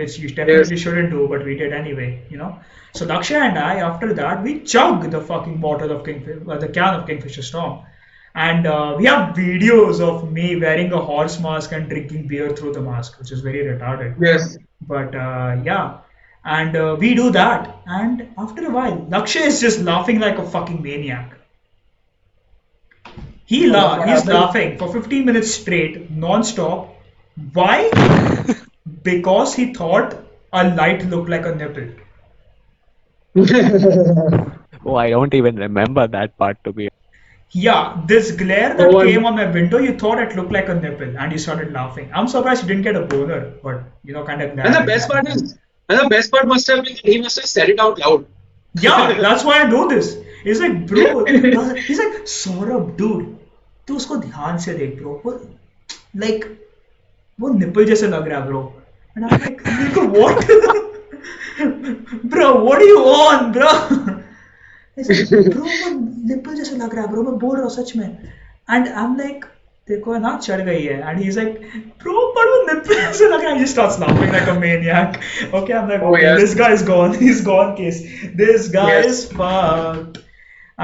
which 0.00 0.18
you 0.24 0.28
definitely 0.40 0.76
yes. 0.76 0.82
shouldn't 0.82 1.10
do, 1.14 1.22
but 1.30 1.46
we 1.46 1.56
did 1.62 1.72
anyway. 1.78 2.10
You 2.34 2.42
know. 2.42 2.50
So 3.00 3.06
Lakshay 3.06 3.40
and 3.46 3.58
I, 3.62 3.72
after 3.86 4.12
that, 4.20 4.42
we 4.42 4.54
chug 4.74 5.08
the 5.16 5.22
fucking 5.30 5.56
bottle 5.64 5.96
of 5.96 6.04
Kingfisher, 6.04 6.44
uh, 6.50 6.58
the 6.58 6.68
can 6.68 7.00
of 7.00 7.06
Kingfisher 7.06 7.46
Storm, 7.48 7.80
and 8.34 8.66
uh, 8.66 8.94
we 8.98 9.10
have 9.12 9.34
videos 9.34 10.04
of 10.10 10.30
me 10.30 10.54
wearing 10.66 10.92
a 11.00 11.02
horse 11.10 11.40
mask 11.48 11.72
and 11.80 11.88
drinking 11.94 12.28
beer 12.34 12.54
through 12.60 12.74
the 12.74 12.86
mask, 12.92 13.18
which 13.20 13.32
is 13.32 13.40
very 13.40 13.64
retarded. 13.72 14.16
Yes. 14.30 14.58
But 14.94 15.14
uh, 15.14 15.62
yeah 15.72 16.00
and 16.44 16.76
uh, 16.76 16.96
we 16.98 17.14
do 17.14 17.30
that. 17.30 17.82
And 17.86 18.28
after 18.38 18.64
a 18.66 18.70
while 18.70 18.98
Lakshay 19.10 19.46
is 19.46 19.60
just 19.60 19.80
laughing 19.80 20.20
like 20.20 20.38
a 20.38 20.46
fucking 20.48 20.82
maniac. 20.82 21.34
He 23.44 23.66
la- 23.66 24.02
he's 24.02 24.26
happened? 24.26 24.26
laughing 24.26 24.78
for 24.78 24.92
15 24.92 25.24
minutes 25.24 25.54
straight 25.54 26.10
non-stop. 26.10 26.94
Why? 27.52 27.90
Because 29.02 29.54
he 29.54 29.72
thought 29.74 30.14
a 30.52 30.68
light 30.74 31.04
looked 31.06 31.28
like 31.28 31.46
a 31.46 31.54
nipple. 31.54 31.88
Oh, 34.84 34.94
I 34.96 35.10
don't 35.10 35.34
even 35.34 35.56
remember 35.56 36.06
that 36.08 36.36
part 36.38 36.58
to 36.64 36.72
be. 36.72 36.88
yeah 37.52 38.00
this 38.06 38.30
glare 38.32 38.74
that 38.76 38.90
Oh, 38.90 39.00
came 39.00 39.24
on 39.24 39.34
my 39.36 39.46
window 39.50 39.78
you 39.78 39.92
thought 39.98 40.18
it 40.18 40.34
looked 40.36 40.52
like 40.52 40.68
a 40.68 40.74
nipple 40.74 41.16
and 41.18 41.32
you 41.32 41.38
started 41.38 41.72
laughing. 41.72 42.10
I'm 42.14 42.28
surprised 42.28 42.62
you 42.62 42.68
didn't 42.68 42.82
get 42.82 42.96
a 42.96 43.06
boner 43.06 43.54
but 43.62 43.82
you 44.04 44.12
know 44.14 44.24
kind 44.24 44.42
of 44.42 44.54
glad 44.54 44.72
And 44.72 44.74
the 44.74 44.80
best 44.84 45.08
part 45.08 45.28
is, 45.28 45.56
and 45.88 45.98
the 45.98 46.08
best 46.08 46.30
part 46.30 46.46
must 46.46 46.66
have 46.68 46.84
been 46.84 46.94
that 46.94 47.06
he 47.12 47.20
must 47.20 47.36
have 47.36 47.46
said 47.46 47.68
it 47.68 47.80
out 47.80 47.98
loud. 47.98 48.26
Yeah, 48.80 49.20
that's 49.20 49.44
why 49.44 49.60
I 49.60 49.68
know 49.68 49.88
this. 49.88 50.16
He's 50.44 50.60
like, 50.60 50.86
bro. 50.86 51.24
He's 51.26 51.98
like, 51.98 52.24
Saurabh, 52.24 52.96
dude. 52.96 53.38
तू 53.86 53.96
उसको 53.96 54.16
ध्यान 54.16 54.58
से 54.64 54.74
देख 54.74 54.98
bro. 54.98 55.12
वो 55.24 55.30
like 56.14 56.44
वो 57.40 57.48
nipple 57.60 57.86
जैसे 57.86 58.08
लग 58.08 58.28
रहा 58.28 58.40
है 58.40 58.46
bro. 58.48 58.60
And 59.16 59.24
I'm 59.26 59.40
like, 59.40 59.58
मेरे 59.66 59.90
को 59.94 60.02
what? 60.18 60.36
bro, 62.34 62.64
what 62.64 62.78
are 62.80 62.90
you 62.90 63.00
on, 63.14 63.52
bro? 63.52 63.70
He's 64.96 65.08
like, 65.10 65.50
bro, 65.50 65.64
वो 65.64 65.90
nipple 66.28 66.54
जैसे 66.56 66.76
लग 66.76 66.94
रहा 66.94 67.04
है 67.04 67.12
bro. 67.12 67.24
मैं 67.24 67.38
बोल 67.38 67.56
रहा 67.56 67.64
हूँ 67.64 67.74
सच 67.76 67.96
में. 67.96 68.08
And 68.68 68.88
I'm 68.88 69.16
like, 69.16 69.46
देखो 69.89 70.17
ना 70.23 70.37
चढ़ 70.43 70.61
गई 70.67 70.81
है 70.85 70.95
and 71.09 71.19
he's 71.23 71.37
like 71.39 71.59
bro 72.03 72.23
but 72.37 72.49
वो 72.53 72.57
nipple 72.69 72.97
ऐसे 73.09 73.27
लग 73.33 73.41
रहा 73.43 73.51
है 73.51 73.57
he 73.57 73.61
just 73.65 73.75
starts 73.77 73.99
laughing 74.03 74.31
like 74.37 74.49
a 74.53 74.55
maniac 74.63 75.19
okay 75.59 75.75
I'm 75.81 75.87
like 75.93 76.01
Oh, 76.07 76.09
okay, 76.13 76.23
yes. 76.25 76.41
this 76.41 76.55
guy 76.61 76.71
is 76.77 76.83
gone 76.89 77.13
he's 77.21 77.39
gone 77.49 77.75
case 77.77 78.01
this 78.41 78.67
guy 78.73 78.89
Yes. 78.95 79.05
is 79.13 79.21
fucked 79.41 80.19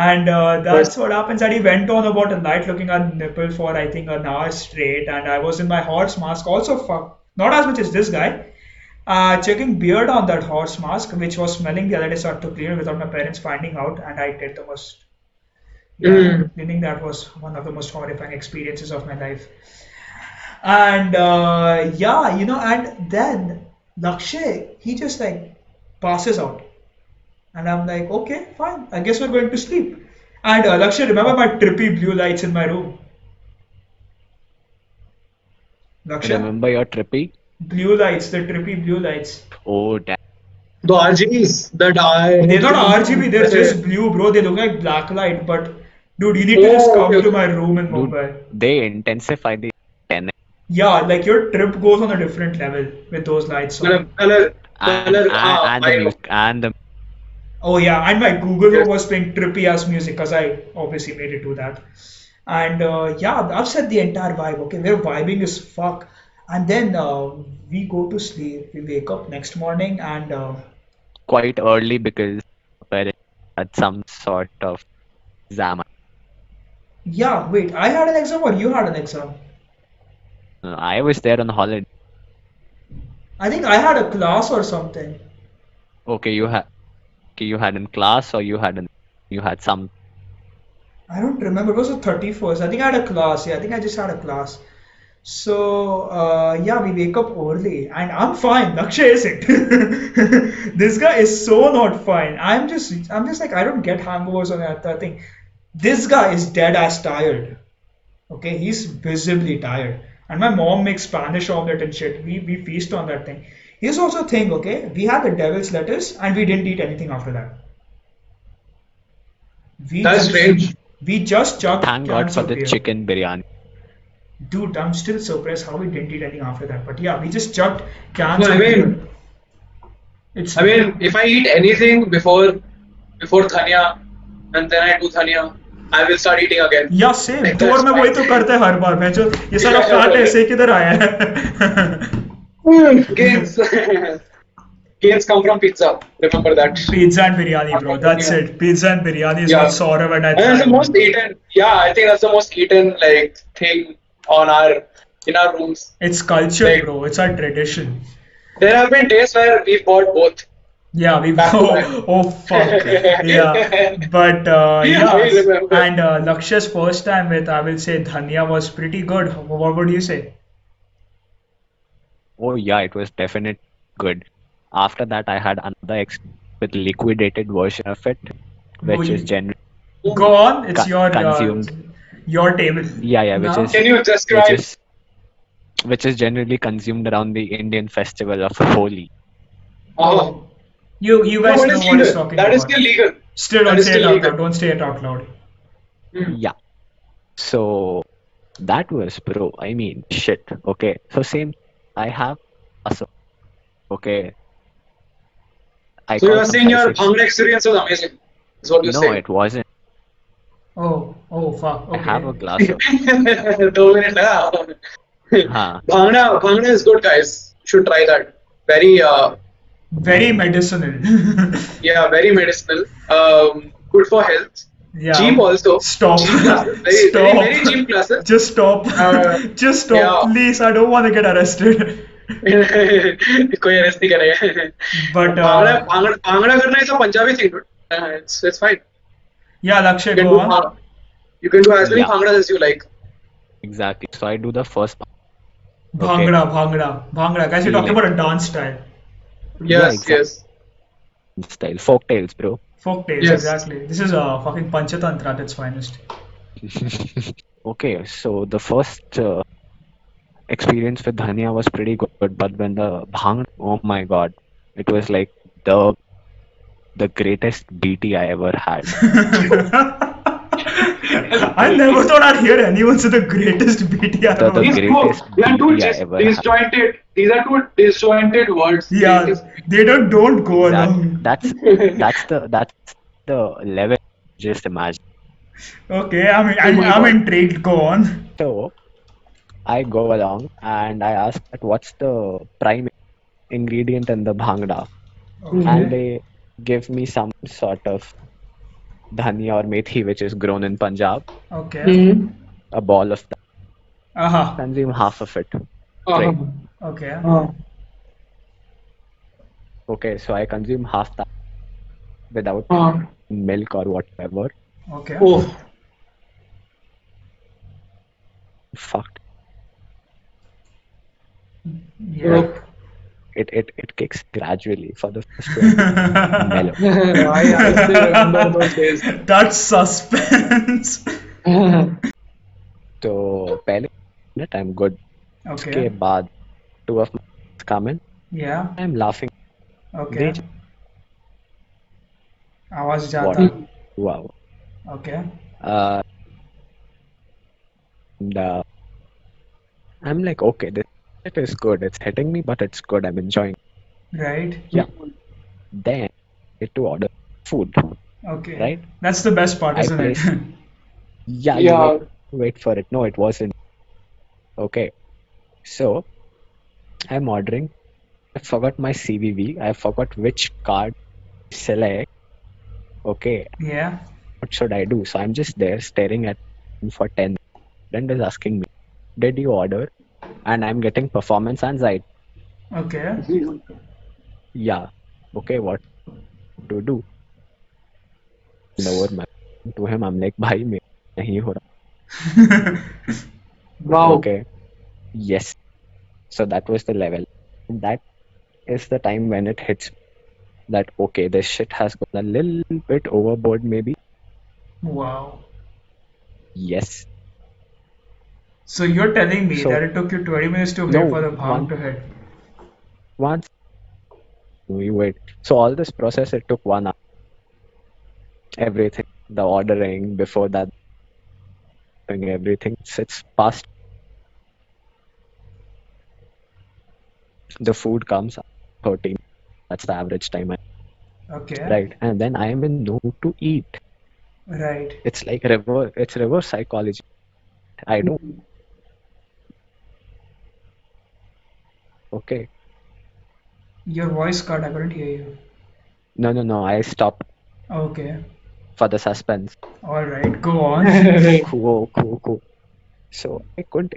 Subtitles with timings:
[0.06, 3.52] and uh, that's what happens and he went on about a night looking at nipple
[3.60, 7.12] for I think an hour straight and I was in my horse mask also fuck
[7.46, 8.28] not as much as this guy
[9.06, 12.54] uh, checking beard on that horse mask which was smelling the other day started to
[12.60, 15.07] clear without my parents finding out and I did the most yeah,
[16.03, 16.51] Mm.
[16.59, 19.49] I think that was one of the most horrifying experiences of my life.
[20.63, 23.67] And uh, yeah, you know, and then
[24.01, 25.55] Lakshay, he just like
[26.01, 26.63] passes out.
[27.55, 30.07] And I'm like, okay, fine, I guess we're going to sleep.
[30.45, 32.99] And uh, Lakshay, remember my trippy blue lights in my room?
[36.07, 37.33] Lakshay, Remember your trippy?
[37.61, 39.43] blue lights, the trippy blue lights.
[39.67, 40.17] Oh, damn.
[40.83, 42.47] The RGBs, the die.
[42.47, 44.31] They're not RGB, they're just blue, bro.
[44.31, 45.73] They look like black light, but
[46.19, 48.27] dude, you need to just Oh, come okay, to my room in Dude, Mumbai.
[48.53, 49.71] they intensify the
[50.09, 50.31] 10
[50.69, 54.09] Yeah, like your trip goes on a different level with those lights on.
[54.19, 56.73] Color, color, and, and, ah, and the music and the
[57.63, 58.87] Oh yeah, and my Google Yes.
[58.87, 61.81] was playing trippy ass music because I obviously made it do that.
[62.47, 64.59] And uh, yeah, I've set the entire vibe.
[64.67, 66.09] Okay, we're vibing as fuck.
[66.49, 67.31] And then uh,
[67.71, 68.71] we go to sleep.
[68.75, 70.55] We wake up next morning and uh,
[71.27, 72.43] quite early because
[72.91, 73.19] parents
[73.57, 74.83] had some sort of
[75.51, 75.83] exam.
[77.05, 79.35] Yeah, wait, I had an exam or you had an exam?
[80.63, 81.87] I was there on holiday.
[83.41, 85.19] I think I had a class or something.
[86.07, 86.67] Okay, you had
[87.33, 88.89] okay, you had in class or you had in
[89.31, 89.91] you had some
[91.09, 91.73] I don't remember.
[91.73, 92.61] It was the 31st.
[92.61, 93.47] I think I had a class.
[93.47, 94.59] Yeah, I think I just had a class.
[95.23, 98.77] So, uh, yeah, we wake up early and I'm fine.
[98.77, 99.47] Lakshay isn't.
[100.79, 102.39] this guy is so not fine.
[102.41, 105.23] I'm just, I'm just like, I don't get hangovers on that, that thing.
[105.87, 107.59] This guy is dead ass tired.
[108.31, 110.01] Okay, he's visibly tired.
[110.29, 112.25] And my mom makes Spanish omelette and shit.
[112.25, 113.47] We, we feast on that thing.
[113.81, 114.91] Here's also a thing, okay?
[114.95, 117.59] We had the devil's lettuce and we didn't eat anything after that.
[119.91, 120.77] We That's just- strange.
[121.07, 122.67] we just chugged thank God for the beer.
[122.67, 123.45] chicken biryani.
[124.51, 126.85] Dude, I'm still surprised how we didn't eat anything after that.
[126.87, 127.83] But yeah, we just chugged
[128.15, 129.09] cans No, I mean-
[130.35, 132.61] It's I mean, if I eat anything before
[133.23, 133.99] before dhania,
[134.55, 135.57] and then I do dhania,
[135.93, 136.89] I will start eating again.
[136.91, 137.45] Yeah, same.
[137.45, 138.95] Like, tour में वही तो करते हैं हर बार.
[139.01, 142.27] मैं जो ये सारा काट ऐसे किधर आया है?
[142.69, 143.59] Gains
[145.01, 145.99] gains come from pizza.
[146.21, 146.77] Remember that.
[146.91, 147.97] Pizza and biryani bro.
[147.97, 148.39] That's yeah.
[148.39, 148.59] it.
[148.59, 149.63] Pizza and biryani is yeah.
[149.63, 151.37] what Sourav and that's the most eaten.
[151.55, 153.97] Yeah I think that's the most eaten like thing
[154.29, 154.85] on our
[155.27, 155.93] in our rooms.
[156.01, 157.05] It's culture like, bro.
[157.05, 158.01] It's our tradition.
[158.61, 160.45] there have been days where we bought both.
[161.01, 162.05] Yeah, we Back oh, back.
[162.09, 162.85] oh fuck.
[163.25, 163.97] Yeah.
[164.11, 165.61] But uh, Yeah, yeah.
[165.83, 169.33] And uh, Lakshay's first time with I will say Dhanya was pretty good.
[169.49, 170.35] What would you say?
[172.39, 173.61] Oh yeah, it was definite
[173.99, 174.25] good.
[174.73, 176.19] After that, I had another ex
[176.61, 178.19] with liquidated version of it,
[178.83, 180.65] which Oh, is generally Go on.
[180.71, 181.71] It's Con- your consumed.
[181.71, 181.75] Uh,
[182.27, 182.85] your table.
[183.01, 184.77] yeah yeah which Now- is Can you which is
[185.93, 189.11] which is generally consumed around the Indian festival of Holi.
[189.97, 190.48] Oh,
[191.01, 192.55] You you guys but know it's what he's talking That about.
[192.55, 193.13] is still legal.
[193.35, 194.37] Still that don't is say it still out loud.
[194.37, 195.27] Don't say it out loud.
[196.13, 196.35] Hmm.
[196.37, 196.53] Yeah.
[197.37, 198.05] So
[198.61, 199.53] that was bro.
[199.59, 200.49] I mean shit.
[200.67, 200.97] Okay.
[201.13, 201.55] So same.
[201.97, 202.39] I have
[202.85, 203.09] also.
[203.91, 204.35] Okay.
[206.09, 207.01] I So you're some saying your basics.
[207.01, 208.19] Bhangra experience was amazing.
[208.63, 209.15] Is what you're No, saying.
[209.15, 209.67] it wasn't.
[210.77, 211.89] Oh oh fuck.
[211.89, 211.99] Okay.
[212.01, 212.79] I have a glass of.
[213.75, 214.57] Two minutes left.
[215.31, 215.81] Huh.
[215.87, 217.55] Bhangra, Bhangra is good, guys.
[217.65, 218.41] Should try that.
[218.67, 219.37] Very, uh,
[219.92, 220.94] Very medicinal.
[221.82, 222.84] yeah, very medicinal.
[223.10, 224.64] Um, good for health.
[224.96, 225.14] yeah.
[225.20, 225.78] Cheap also.
[225.80, 226.20] Stop.
[226.20, 226.80] Cheap classes.
[226.88, 227.22] Very, Stop.
[227.36, 228.24] very, very cheap classes.
[228.32, 228.88] Just stop.
[228.88, 230.32] Uh, Just stop, yeah.
[230.34, 230.62] please.
[230.62, 231.84] I don't want to get arrested.
[233.64, 234.72] कोई arrest नहीं करेगा.
[235.14, 237.66] But Bhangra, uh, Bhangra, Bhangra करना is a Punjabi thing, dude.
[237.92, 238.80] Uh, it's it's fine.
[239.70, 240.50] yeah, Lakshay, You can go do on.
[240.54, 240.78] Bhangra.
[241.42, 242.08] You can do as many Yeah.
[242.14, 242.86] Bhangras as you like.
[243.70, 244.08] Exactly.
[244.22, 244.98] So I do the first.
[245.00, 245.10] part.
[246.06, 246.90] Bhangra, Bhangra,
[247.22, 247.50] Bhangra.
[247.56, 248.00] Guys, you're talking Yeah.
[248.00, 248.78] about a dance style.
[249.65, 250.09] Yes, exactly.
[250.09, 250.45] yes.
[251.49, 252.59] Style folk tales, bro.
[252.77, 253.31] Folk tales, Yes.
[253.31, 253.87] exactly.
[253.87, 255.99] This is a fucking Panchatantra at its finest.
[257.65, 259.43] Okay, so the first uh,
[260.49, 264.33] experience with Dhania was pretty good, but when the Bhang, oh my god,
[264.75, 265.31] it was like
[265.65, 265.95] the
[266.97, 268.85] the greatest BT I ever had.
[271.65, 274.75] I never thought I'd hear anyone say the greatest BT I The- ever the These
[274.79, 276.25] great- two, greatest they are two BT I dis- ever had.
[276.27, 276.99] disjointed.
[277.15, 278.89] These are two disjointed words.
[278.91, 281.19] Yeah, Greatest- they don't don't go That, along.
[281.23, 281.53] that's
[282.05, 282.95] that's the that's
[283.27, 283.41] the
[283.81, 283.97] level.
[284.39, 285.05] Just imagine.
[285.91, 287.63] Okay, I'm Oh I'm, I'm intrigued.
[287.63, 288.05] Go on.
[288.39, 288.73] So
[289.67, 292.13] I go along and I ask that what's the
[292.61, 292.89] prime
[293.51, 294.87] ingredient in the bhangra,
[295.53, 296.23] and they
[296.65, 298.15] give me some sort of
[299.15, 301.83] dhania or methi, which is grown in Punjab, Okay.
[301.85, 302.33] Mhm.
[302.73, 303.39] a ball of that.
[304.15, 304.57] Uh huh.
[304.57, 305.49] Consume half of it.
[305.55, 306.21] Uh-huh.
[306.21, 306.37] Right.
[306.83, 307.11] Okay.
[307.11, 307.49] Uh-huh.
[309.89, 311.29] Okay, so I consume half that
[312.33, 313.07] without Uh-huh.
[313.31, 314.49] milk or whatever.
[314.93, 315.19] Okay.
[315.21, 315.45] Oh,
[318.77, 319.21] Fucked.
[321.99, 322.48] Yeah
[323.38, 325.76] It it it kicks gradually for the first one.
[326.50, 326.74] mellow.
[327.34, 329.02] I, I still remember those days.
[329.32, 330.92] That's suspense.
[333.04, 333.14] So
[333.68, 333.90] पहले
[334.38, 334.98] minute I'm good.
[335.54, 335.90] उसके Okay.
[336.04, 336.30] बाद
[336.88, 338.00] two of my friends come in.
[338.44, 338.68] Yeah.
[338.78, 339.32] I'm laughing.
[340.06, 340.32] Okay.
[340.32, 340.44] They-
[342.84, 343.38] आवाज What?
[343.38, 343.68] जाता.
[343.98, 344.22] Wow.
[344.98, 345.18] Okay.
[345.62, 346.02] Uh,
[348.20, 348.64] and, uh,
[350.02, 350.86] I'm like, okay, this
[351.29, 351.83] it is good.
[351.83, 353.07] It's hitting me, but it's good.
[353.07, 353.57] I'm enjoying.
[354.13, 354.59] Right.
[354.71, 354.87] Yeah.
[355.73, 356.09] Then I
[356.65, 357.09] get to order
[357.47, 357.75] food.
[358.29, 358.59] Okay.
[358.59, 358.85] Right.
[359.01, 360.19] That's the best part, I isn't it?
[361.27, 361.93] Yeah, Yeah.
[361.93, 362.03] wait,
[362.33, 362.87] wait for it.
[362.91, 363.53] No, it wasn't.
[364.57, 364.91] Okay.
[365.65, 366.05] So
[367.11, 367.71] I'm ordering.
[368.35, 369.59] I forgot my CVV.
[369.61, 370.95] I forgot which card
[371.53, 372.11] select.
[373.05, 373.47] Okay.
[373.61, 374.01] yeah.
[374.41, 375.05] What should I do?
[375.05, 376.39] So I'm just there staring at
[376.83, 377.37] him for 10.
[377.91, 378.67] Friend is asking me,
[379.19, 379.91] Did you order?
[380.45, 382.05] And I'm getting performance anxiety.
[382.75, 383.17] Okay.
[384.55, 384.89] Yeah.
[385.35, 385.81] Okay, what
[386.69, 387.05] to do?
[388.79, 389.25] Lower my
[389.77, 390.79] to him, I'm like, Bhai, me
[391.19, 392.81] nahi ho raha.
[393.81, 394.19] wow.
[394.19, 394.45] Okay.
[395.13, 395.55] Yes.
[396.31, 397.25] So that was the level.
[397.69, 398.01] That
[398.67, 399.91] is the time when it hits
[400.69, 403.95] that okay, this shit has gone a little bit overboard, maybe.
[404.83, 405.39] wow.
[406.55, 407.07] Yes.
[408.73, 411.21] So you're telling me So- that it took you 20 minutes to No, wait for
[411.23, 412.03] the one- to hit?
[413.27, 413.49] Once
[414.69, 415.17] we wait.
[415.51, 416.99] So all this process it took one hour.
[418.67, 420.69] Everything, the ordering before that,
[422.09, 422.77] everything.
[422.81, 423.67] It's past.
[427.61, 428.39] The food comes
[428.83, 429.17] 13.
[429.71, 430.51] That's the average time.
[430.51, 430.59] I,
[431.39, 431.63] Okay.
[431.71, 433.81] right, and then I am in no mood to eat.
[434.47, 434.93] Right.
[435.05, 435.93] It's like reverse.
[435.97, 437.01] It's reverse psychology.
[437.87, 438.43] I don't.
[442.13, 442.49] Okay.
[443.87, 444.65] Your voice cut.
[444.65, 445.39] I couldn't hear you.
[446.17, 446.65] No, no, no.
[446.65, 447.25] I stopped
[447.71, 448.25] Okay.
[448.77, 449.57] for the suspense.
[449.83, 450.41] All right.
[450.41, 450.87] Go on.
[451.45, 452.43] Cool, cool, cool.
[453.11, 453.95] So I couldn't.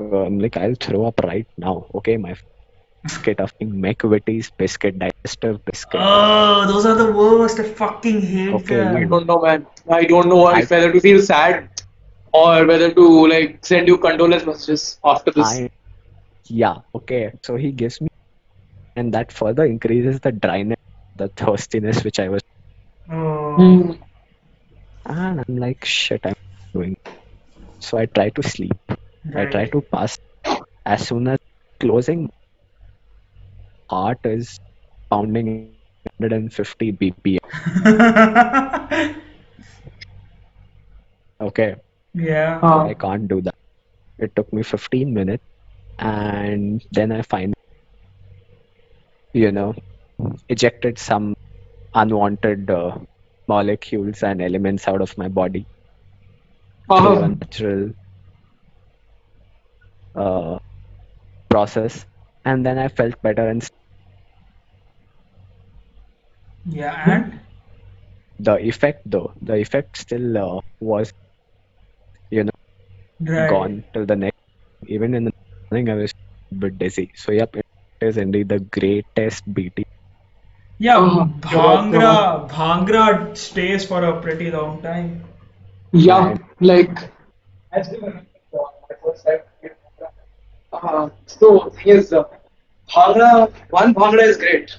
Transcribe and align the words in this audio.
Uh, 0.00 0.24
I'm 0.26 0.38
like, 0.38 0.56
I'll 0.56 0.74
throw 0.74 1.06
up 1.06 1.20
right 1.22 1.46
now. 1.56 1.86
Okay, 1.94 2.16
my 2.16 2.34
biscuit 3.02 3.38
of 3.40 3.52
McVitie's 3.58 4.50
biscuit, 4.50 4.98
digestive 4.98 5.64
biscuit. 5.64 6.00
Oh, 6.02 6.66
those 6.66 6.86
are 6.86 6.94
the 6.94 7.12
worst. 7.12 7.60
I 7.60 7.64
fucking 7.64 8.20
hate 8.22 8.54
Okay, 8.54 8.76
them. 8.76 8.96
I 8.96 9.00
you- 9.00 9.08
don't 9.08 9.26
know, 9.26 9.40
man. 9.42 9.66
I 9.88 10.04
don't 10.04 10.28
know 10.28 10.46
I- 10.46 10.60
if 10.60 10.70
whether 10.70 10.90
to 10.92 11.00
feel 11.00 11.20
sad 11.22 11.68
or 12.34 12.66
whether 12.66 12.92
to 12.92 13.26
like 13.28 13.64
send 13.64 13.86
you 13.88 13.96
condolence 13.96 14.44
messages 14.44 14.98
after 15.04 15.30
this. 15.30 15.46
I, 15.46 15.70
yeah, 16.46 16.78
okay. 16.94 17.32
So 17.44 17.56
he 17.56 17.70
gives 17.70 18.00
me, 18.00 18.08
and 18.96 19.14
that 19.14 19.30
further 19.32 19.64
increases 19.64 20.18
the 20.20 20.32
dryness, 20.32 20.78
the 21.16 21.28
thirstiness 21.28 22.02
which 22.02 22.18
I 22.18 22.28
was. 22.28 22.42
Oh. 23.10 23.54
Hmm. 23.56 23.92
And 25.06 25.44
I'm 25.46 25.56
like, 25.56 25.84
shit, 25.84 26.20
I'm 26.24 26.34
doing. 26.72 26.96
So 27.78 27.98
I 27.98 28.06
try 28.06 28.30
to 28.30 28.42
sleep. 28.42 28.76
I 29.34 29.44
try 29.46 29.66
to 29.66 29.80
pass. 29.80 30.18
As 30.84 31.06
soon 31.06 31.28
as 31.28 31.38
closing, 31.80 32.30
heart 33.88 34.18
is 34.24 34.58
pounding 35.10 35.76
150 36.18 36.92
BPM. 36.92 37.38
Okay, 41.40 41.74
yeah. 42.14 42.60
Uh, 42.62 42.84
I 42.86 42.94
can't 42.94 43.28
do 43.28 43.40
that. 43.42 43.54
It 44.18 44.34
took 44.36 44.52
me 44.52 44.62
15 44.62 45.12
minutes, 45.12 45.44
and 45.98 46.84
then 46.92 47.12
I 47.12 47.22
find, 47.22 47.54
you 49.32 49.52
know, 49.52 49.74
ejected 50.48 50.98
some 50.98 51.34
unwanted 51.94 52.70
uh, 52.70 52.98
molecules 53.48 54.22
and 54.22 54.40
elements 54.42 54.88
out 54.88 55.02
of 55.02 55.16
my 55.18 55.28
body 55.28 55.66
through 56.96 57.18
a 57.18 57.22
uh, 57.22 57.26
natural 57.28 57.90
uh, 60.14 60.58
process, 61.50 62.06
and 62.44 62.64
then 62.64 62.78
I 62.78 62.88
felt 62.88 63.20
better. 63.22 63.48
And 63.48 63.68
Yeah. 66.66 67.10
And 67.10 67.40
the 68.38 68.56
effect, 68.58 69.02
though, 69.06 69.32
the 69.42 69.56
effect 69.56 69.96
still 69.98 70.38
uh, 70.38 70.60
was, 70.80 71.12
you 72.34 72.44
know, 72.44 72.58
right. 73.20 73.48
gone 73.48 73.84
till 73.92 74.06
the 74.06 74.16
next. 74.16 74.38
Even 74.86 75.14
in 75.14 75.24
the 75.24 75.32
morning, 75.70 75.88
I 75.88 75.94
was 75.94 76.12
a 76.52 76.54
bit 76.54 76.78
dizzy. 76.78 77.10
So 77.14 77.32
yep, 77.32 77.56
it 77.56 77.66
is 78.00 78.16
indeed 78.16 78.48
the 78.48 78.60
greatest 78.60 79.42
BT. 79.52 79.84
Yeah. 80.78 80.98
Uh, 80.98 81.26
Bhangra. 81.46 82.50
Bhangra 82.50 83.36
stays 83.36 83.86
for 83.86 84.02
a 84.04 84.20
pretty 84.20 84.50
long 84.50 84.82
time. 84.82 85.24
yeah, 85.92 86.36
like. 86.60 87.10
I 87.72 87.82
still 87.82 88.00
remember 88.00 88.26
my 88.54 88.96
first 89.02 89.26
time. 89.26 89.40
Uh, 90.72 91.08
so 91.26 91.70
thing 91.70 91.96
is, 91.98 92.12
uh, 92.12 92.24
Bhangra, 92.90 93.52
one 93.70 93.94
Bhangra 93.94 94.22
is 94.22 94.36
great, 94.36 94.76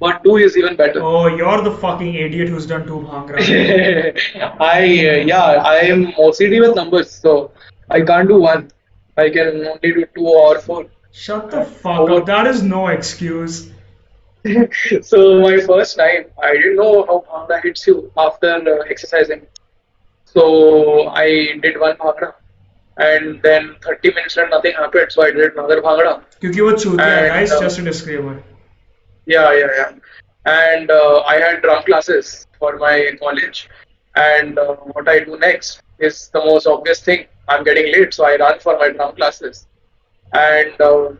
but 0.00 0.24
two 0.24 0.36
is 0.36 0.56
even 0.56 0.76
better. 0.76 1.02
Oh, 1.02 1.26
you're 1.26 1.60
the 1.60 1.72
fucking 1.72 2.14
idiot 2.14 2.48
who's 2.48 2.66
done 2.66 2.86
two 2.86 3.00
bhangra. 3.00 3.38
I 4.60 4.82
uh, 4.82 5.16
yeah, 5.32 5.44
I 5.72 5.76
am 5.94 6.06
OCD 6.12 6.60
with 6.66 6.74
numbers, 6.74 7.10
so 7.10 7.52
I 7.90 8.00
can't 8.00 8.26
do 8.26 8.40
one. 8.40 8.70
I 9.18 9.28
can 9.28 9.66
only 9.66 9.92
do 9.98 10.06
two 10.14 10.26
or 10.26 10.58
four. 10.60 10.86
Shut 11.12 11.50
the 11.50 11.64
fuck 11.64 12.08
oh. 12.08 12.18
up. 12.18 12.26
That 12.26 12.46
is 12.46 12.62
no 12.62 12.86
excuse. 12.86 13.70
so 15.02 15.40
my 15.42 15.60
first 15.60 15.98
time, 15.98 16.24
I 16.42 16.54
didn't 16.54 16.76
know 16.76 17.04
how 17.04 17.24
bhangra 17.30 17.62
hits 17.62 17.86
you 17.86 18.10
after 18.16 18.52
uh, 18.54 18.84
exercising. 18.88 19.46
So 20.24 21.08
I 21.08 21.58
did 21.60 21.78
one 21.78 21.96
bhangra, 21.96 22.32
and 22.96 23.42
then 23.42 23.76
30 23.82 24.14
minutes 24.14 24.38
and 24.38 24.48
nothing 24.48 24.72
happened. 24.72 25.12
So 25.12 25.22
I 25.24 25.30
did 25.30 25.52
another 25.52 25.82
bhangra. 25.82 26.22
Because 26.40 26.56
you 26.56 26.64
were 26.64 26.72
chutia, 26.72 27.28
guys. 27.28 27.52
Uh, 27.52 27.60
just 27.60 27.78
a 27.80 27.82
disclaimer. 27.82 28.42
Yeah, 29.26 29.52
yeah, 29.52 29.68
yeah. 29.76 29.92
And 30.46 30.90
uh, 30.90 31.20
I 31.26 31.36
had 31.36 31.62
drum 31.62 31.84
classes 31.84 32.46
for 32.58 32.76
my 32.78 33.12
college. 33.20 33.68
And 34.16 34.58
uh, 34.58 34.76
what 34.94 35.08
I 35.08 35.20
do 35.20 35.38
next 35.38 35.82
is 35.98 36.28
the 36.32 36.40
most 36.40 36.66
obvious 36.66 37.00
thing. 37.00 37.26
I'm 37.48 37.64
getting 37.64 37.92
late, 37.92 38.14
so 38.14 38.24
I 38.26 38.36
run 38.36 38.58
for 38.60 38.76
my 38.78 38.90
drum 38.90 39.14
classes. 39.16 39.66
And 40.32 40.80
uh, 40.80 41.12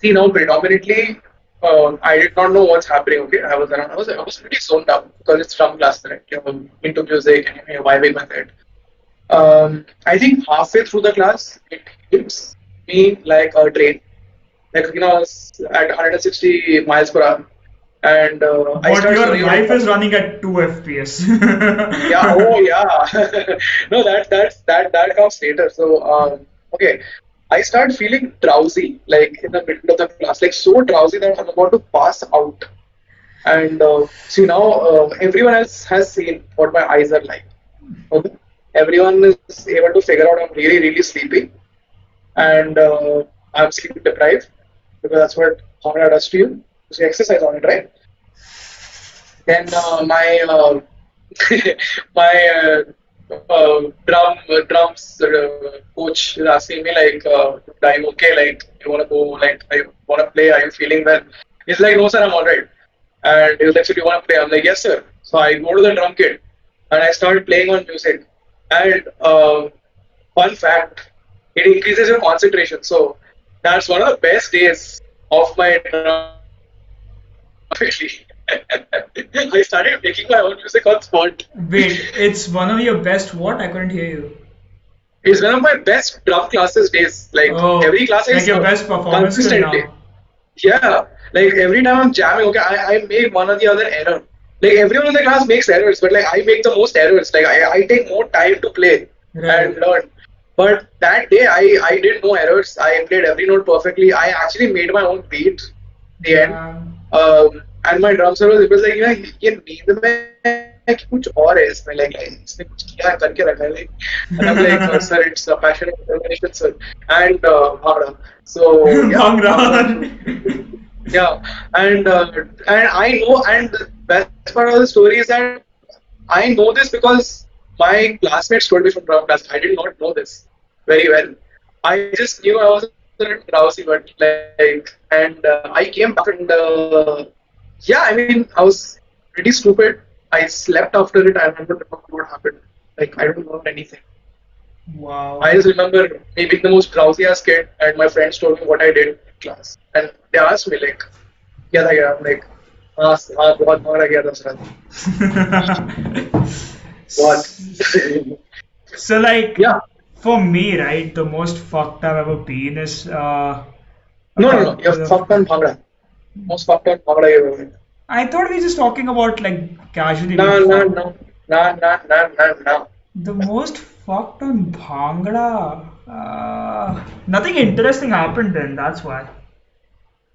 see 0.00 0.12
now, 0.12 0.28
predominantly, 0.28 1.20
uh, 1.62 1.96
I 2.02 2.18
did 2.18 2.36
not 2.36 2.52
know 2.52 2.64
what's 2.64 2.86
happening. 2.88 3.20
Okay, 3.20 3.42
I 3.42 3.54
was 3.56 3.70
around. 3.70 3.90
I 3.90 3.96
was 3.96 4.08
I 4.08 4.22
was 4.22 4.38
pretty 4.38 4.56
zoned 4.58 4.88
out 4.88 5.16
because 5.18 5.40
it's 5.40 5.54
drum 5.54 5.78
class, 5.78 6.04
right? 6.04 6.22
You're 6.30 6.42
into 6.82 7.02
music 7.02 7.50
and 7.50 7.62
you're 7.68 7.82
vibing 7.82 8.14
with 8.14 8.30
it. 8.30 8.50
Um, 9.30 9.86
I 10.06 10.18
think 10.18 10.44
halfway 10.48 10.84
through 10.84 11.02
the 11.02 11.12
class, 11.12 11.60
it 11.70 11.82
hits 12.10 12.56
me 12.88 13.18
like 13.24 13.52
a 13.56 13.70
train 13.70 14.00
like 14.74 14.94
you 14.94 15.00
know 15.00 15.24
at 15.70 15.88
160 15.88 16.80
miles 16.80 17.10
per 17.10 17.22
hour. 17.22 17.46
And 18.02 18.42
uh, 18.42 18.80
I 18.82 18.94
But 18.94 19.14
your 19.14 19.46
life 19.46 19.70
is 19.70 19.86
running 19.86 20.14
at 20.14 20.40
2 20.40 20.48
FPS. 20.48 21.12
yeah 22.10 22.34
oh 22.34 22.58
yeah. 22.60 23.58
No 23.90 24.02
that 24.02 24.30
that's 24.30 24.60
that 24.62 24.92
that 24.92 25.16
comes 25.16 25.40
later. 25.42 25.68
So 25.68 26.02
um, 26.02 26.46
okay. 26.74 27.02
I 27.50 27.62
start 27.62 27.92
feeling 27.92 28.32
drowsy 28.40 29.00
like 29.06 29.42
in 29.42 29.52
the 29.52 29.64
middle 29.66 29.90
of 29.90 29.98
the 29.98 30.06
class 30.08 30.40
like 30.40 30.52
so 30.52 30.82
drowsy 30.82 31.18
that 31.18 31.38
I'm 31.38 31.48
about 31.48 31.72
to 31.72 31.80
pass 31.80 32.22
out. 32.32 32.64
And 33.44 33.82
uh, 33.82 34.06
see 34.28 34.46
now 34.46 34.62
uh, 34.62 35.08
everyone 35.20 35.54
else 35.54 35.84
has 35.84 36.10
seen 36.12 36.44
what 36.56 36.72
my 36.72 36.86
eyes 36.86 37.12
are 37.12 37.24
like. 37.24 37.44
Okay? 38.12 38.34
Everyone 38.74 39.22
is 39.24 39.68
able 39.68 39.92
to 39.92 40.00
figure 40.00 40.26
out 40.30 40.40
I'm 40.40 40.54
really 40.54 40.78
really 40.78 41.02
sleepy. 41.02 41.50
And 42.36 42.78
uh, 42.78 43.24
I'm 43.52 43.72
sleep 43.72 44.02
deprived 44.04 44.48
because 45.02 45.18
that's 45.18 45.36
what 45.36 45.60
Honda 45.82 46.10
does 46.10 46.28
to 46.28 46.38
you. 46.38 46.64
So 46.90 47.02
you 47.02 47.08
exercise 47.08 47.42
on 47.42 47.56
it, 47.56 47.64
right? 47.64 47.90
Then 49.46 49.66
uh, 49.74 50.04
my 50.06 50.44
uh, 50.48 50.80
my 52.14 52.32
uh, 53.30 53.32
uh, 53.52 53.80
drum 54.06 54.38
uh, 54.48 54.60
drums 54.68 55.20
uh, 55.20 55.78
coach 55.94 56.38
is 56.38 56.46
asking 56.46 56.82
me 56.84 56.92
like, 56.94 57.24
"I'm 57.82 58.06
okay. 58.12 58.34
Like, 58.36 58.64
you 58.84 58.90
wanna 58.90 59.06
go? 59.06 59.20
Like, 59.44 59.64
I 59.70 59.82
wanna 60.06 60.30
play. 60.30 60.50
Are 60.50 60.60
you 60.64 60.70
feeling 60.70 61.04
well?" 61.04 61.22
He's 61.66 61.80
like, 61.80 61.96
"No, 61.96 62.08
sir, 62.08 62.22
I'm 62.24 62.32
alright." 62.32 62.66
And 63.22 63.58
he 63.60 63.66
was 63.66 63.74
like, 63.76 63.86
"So 63.86 63.94
do 63.94 64.00
you 64.00 64.06
wanna 64.06 64.22
play?" 64.22 64.38
I'm 64.38 64.50
like, 64.50 64.64
"Yes, 64.64 64.82
sir." 64.82 65.04
So 65.22 65.38
I 65.38 65.54
go 65.58 65.76
to 65.76 65.82
the 65.82 65.94
drum 65.94 66.14
kit 66.14 66.42
and 66.90 67.02
I 67.02 67.10
start 67.12 67.46
playing 67.46 67.70
on 67.74 67.86
music. 67.86 68.26
And 68.70 69.04
fun 70.34 70.54
fact, 70.56 71.10
it 71.54 71.66
increases 71.66 72.08
your 72.08 72.20
concentration. 72.20 72.82
So 72.82 73.16
that's 73.62 73.88
one 73.88 74.02
of 74.02 74.08
the 74.08 74.16
best 74.18 74.52
days 74.52 75.00
of 75.30 75.56
my. 75.56 75.78
I 77.80 79.62
started 79.62 80.02
making 80.02 80.26
my 80.28 80.38
own 80.40 80.56
music 80.56 80.86
on 80.86 81.00
spot. 81.02 81.46
Wait, 81.54 82.00
it's 82.16 82.48
one 82.48 82.70
of 82.70 82.80
your 82.80 82.98
best 82.98 83.34
what? 83.34 83.60
I 83.60 83.68
couldn't 83.68 83.90
hear 83.90 84.04
you. 84.06 84.36
It's 85.22 85.42
one 85.42 85.54
of 85.54 85.62
my 85.62 85.76
best 85.76 86.20
drum 86.24 86.48
classes 86.50 86.90
days. 86.90 87.28
Like 87.32 87.50
Oh, 87.52 87.80
every 87.80 88.06
class 88.06 88.26
like 88.26 88.36
is 88.38 88.46
your 88.48 88.60
best 88.60 88.86
performance 88.88 89.34
consistently. 89.36 89.82
now. 89.82 89.94
Yeah, 90.62 91.04
like 91.32 91.54
every 91.54 91.82
time 91.82 91.98
I'm 91.98 92.12
jamming, 92.12 92.46
okay, 92.48 92.58
I, 92.58 92.94
I 92.94 92.98
make 93.06 93.32
one 93.34 93.50
or 93.50 93.58
the 93.58 93.68
other 93.68 93.84
error. 93.84 94.22
Like 94.60 94.72
everyone 94.74 95.08
in 95.08 95.14
the 95.14 95.22
class 95.22 95.46
makes 95.46 95.68
errors, 95.68 96.00
but 96.00 96.12
like 96.12 96.24
I 96.32 96.42
make 96.42 96.62
the 96.62 96.74
most 96.74 96.96
errors. 96.96 97.32
Like 97.32 97.46
I, 97.46 97.70
I 97.72 97.86
take 97.86 98.08
more 98.08 98.28
time 98.28 98.60
to 98.60 98.70
play 98.70 99.08
Right. 99.34 99.66
and 99.66 99.76
learn. 99.80 100.10
But 100.59 100.87
that 100.99 101.29
day 101.29 101.45
I, 101.45 101.77
I 101.83 101.99
did 101.99 102.23
no 102.23 102.35
errors. 102.35 102.77
I 102.77 103.05
played 103.05 103.25
every 103.25 103.45
note 103.45 103.65
perfectly. 103.65 104.13
I 104.13 104.29
actually 104.29 104.71
made 104.71 104.93
my 104.93 105.01
own 105.01 105.23
beat. 105.29 105.61
The 106.21 106.43
end. 106.43 106.53
Um, 106.53 106.91
Um, 107.15 107.61
and 107.85 108.01
my 108.01 108.13
drum 108.13 108.35
solo 108.35 108.59
it 108.61 108.69
was 108.69 108.81
like 108.83 108.95
you 108.95 109.03
know 109.05 109.13
ये 109.43 109.51
नींद 109.55 109.99
में 110.03 110.95
कुछ 111.09 111.27
और 111.37 111.57
है 111.57 111.65
इसमें 111.71 111.95
like 111.95 112.15
इसने 112.21 112.65
कुछ 112.65 112.83
किया 112.91 113.15
करके 113.15 113.43
रखा 113.49 113.63
है 113.63 113.69
like 113.75 113.91
and 114.31 114.49
I'm 114.49 114.57
like 114.63 114.81
uh, 114.81 114.99
sir 114.99 115.21
it's 115.27 115.47
a 115.47 115.57
passion 115.57 115.91
of 115.91 115.99
determination 115.99 116.53
sir 116.53 116.71
and 117.19 117.45
uh, 117.45 117.77
Bhangra 117.85 118.17
so 118.43 118.73
yeah, 118.87 119.19
Bhangra. 119.21 119.53
yeah 121.07 121.53
and 121.83 122.07
uh, 122.07 122.25
and 122.67 122.89
I 123.05 123.07
know 123.21 123.37
and 123.53 123.69
the 123.71 123.87
best 124.13 124.53
part 124.57 124.73
of 124.73 124.79
the 124.79 124.87
story 124.87 125.19
is 125.19 125.27
that 125.27 125.63
I 126.41 126.43
know 126.55 126.73
this 126.73 126.89
because 126.89 127.31
my 127.85 128.17
classmates 128.25 128.67
told 128.67 128.83
me 128.83 128.91
from 128.97 129.05
drum 129.05 129.25
class 129.27 129.47
I 129.51 129.59
did 129.59 129.75
not 129.75 130.01
know 130.01 130.13
this 130.13 130.35
very 130.89 131.09
well 131.09 131.33
I 131.83 132.11
just 132.15 132.43
knew 132.43 132.59
I 132.59 132.69
was 132.69 132.83
a 132.85 132.89
little 133.19 133.43
drowsy 133.49 133.83
but 133.83 134.11
like 134.19 134.89
and 135.11 135.45
uh, 135.45 135.71
I 135.71 135.85
came 135.85 136.13
back 136.13 136.27
and 136.27 136.51
uh, 136.51 137.25
yeah 137.81 138.01
I 138.01 138.15
mean 138.15 138.47
I 138.55 138.63
was 138.63 138.99
pretty 139.33 139.51
stupid 139.51 140.01
I 140.31 140.47
slept 140.47 140.95
after 140.95 141.25
it. 141.29 141.37
I 141.37 141.45
remember 141.47 141.87
what 142.09 142.27
happened. 142.27 142.59
Like 142.99 143.17
I 143.17 143.25
don't 143.25 143.37
remember 143.37 143.67
anything. 143.67 143.99
Wow. 144.95 145.39
I 145.39 145.53
just 145.53 145.67
remember 145.67 146.01
me 146.35 146.45
being 146.45 146.63
the 146.63 146.69
most 146.69 146.91
drowsy 146.91 147.25
ass 147.25 147.41
kid, 147.41 147.69
and 147.79 147.97
my 147.97 148.07
friends 148.07 148.37
told 148.37 148.59
me 148.59 148.65
what 148.71 148.81
I 148.81 148.91
did 148.91 149.07
in 149.07 149.17
class, 149.41 149.77
and 149.95 150.11
they 150.31 150.39
asked 150.39 150.67
me 150.71 150.77
like, 150.85 151.01
"क्या 151.71 151.83
था 151.85 151.93
क्या?" 151.97 152.09
I'm 152.17 152.23
like, 152.23 152.43
हाँ 152.99 153.15
हाँ 153.39 153.57
बहुत 153.57 153.81
भागड़ा 153.87 154.05
गया 154.11 154.21
था 154.25 154.29
उस 154.29 154.43
रात 154.47 154.57
बहुत 157.19 157.43
so 159.05 159.19
like 159.19 159.57
yeah 159.57 159.79
for 160.20 160.40
me, 160.42 160.78
right, 160.78 161.14
the 161.14 161.24
most 161.24 161.58
fucked 161.58 162.04
I've 162.04 162.16
ever 162.16 162.36
been 162.36 162.78
is 162.78 163.08
uh 163.08 163.64
no 164.38 164.50
no 164.52 164.62
no 164.64 164.72
you're 164.84 165.06
fucked 165.06 165.32
on 165.36 165.44
bhangra 165.50 165.72
most 166.50 166.66
fucked 166.66 166.88
on 166.88 166.98
bhangra 167.08 167.30
you 167.32 167.38
ever 167.46 167.56
been. 167.58 167.72
I 168.08 168.26
thought 168.26 168.50
we 168.50 168.56
were 168.56 168.62
just 168.62 168.76
talking 168.76 169.08
about 169.08 169.40
like 169.40 169.92
casually. 169.92 170.36
no 170.36 170.58
no 170.60 170.82
no 170.84 171.14
no 171.48 171.62
no 171.82 171.90
no 172.12 172.22
no 172.38 172.54
no 172.70 172.88
The 173.28 173.34
most 173.34 173.78
fucked 173.78 174.42
on 174.42 174.72
Bhangra. 174.72 175.86
Uh, 176.08 177.04
nothing 177.26 177.56
interesting 177.56 178.10
happened 178.10 178.54
then, 178.54 178.74
that's 178.76 179.04
why. 179.04 179.28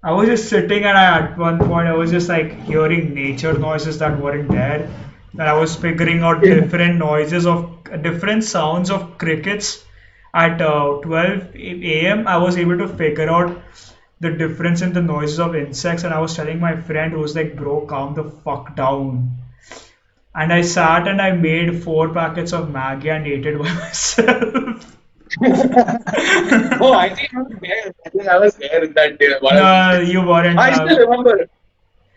I 0.02 0.12
was 0.12 0.28
just 0.28 0.48
sitting 0.48 0.84
and 0.84 0.96
I, 0.96 1.18
at 1.18 1.38
one 1.38 1.58
point 1.58 1.88
I 1.88 1.94
was 1.94 2.10
just 2.10 2.28
like 2.28 2.52
hearing 2.64 3.12
nature 3.14 3.52
noises 3.58 3.98
that 3.98 4.20
weren't 4.20 4.50
there. 4.50 4.88
And 5.32 5.42
I 5.48 5.52
was 5.54 5.76
figuring 5.76 6.22
out 6.22 6.48
Yeah. 6.48 6.50
different 6.50 6.96
noises 6.98 7.46
of 7.46 7.68
different 8.02 8.44
sounds 8.44 8.90
of 8.90 9.18
crickets. 9.18 9.84
At 10.34 10.60
uh, 10.60 11.00
12 11.02 12.06
a.m., 12.08 12.26
I 12.28 12.36
was 12.38 12.56
able 12.58 12.78
to 12.78 12.88
figure 12.88 13.28
out 13.30 13.62
the 14.20 14.30
difference 14.30 14.82
in 14.82 14.92
the 14.92 15.02
noises 15.02 15.40
of 15.40 15.54
insects. 15.56 16.04
And 16.04 16.12
I 16.14 16.20
was 16.20 16.34
telling 16.36 16.60
my 16.60 16.76
friend 16.76 17.12
who 17.12 17.20
was 17.20 17.34
like, 17.36 17.56
bro, 17.56 17.86
calm 17.86 18.14
the 18.14 18.24
fuck 18.24 18.76
down. 18.76 19.38
And 20.34 20.52
I 20.52 20.60
sat 20.62 21.08
and 21.08 21.20
I 21.20 21.32
made 21.32 21.82
four 21.82 22.10
packets 22.14 22.52
of 22.52 22.68
Maggi 22.68 23.08
and 23.10 23.26
ate 23.26 23.46
it 23.46 23.58
by 23.58 23.72
myself. 23.74 24.96
oh 26.80 26.94
I 26.94 27.08
think 27.14 27.30
I 27.34 27.40
was 27.42 27.58
there 27.60 27.92
I 28.06 28.10
think 28.10 28.28
I 28.28 28.38
was 28.38 28.54
there 28.56 28.84
in 28.84 28.92
that 28.94 29.18
day 29.18 29.30
One 29.40 29.56
no, 29.56 30.00
you 30.00 30.22
weren't. 30.22 30.58
I 30.58 30.72
uh, 30.72 30.86
still 30.86 30.98
remember. 30.98 31.48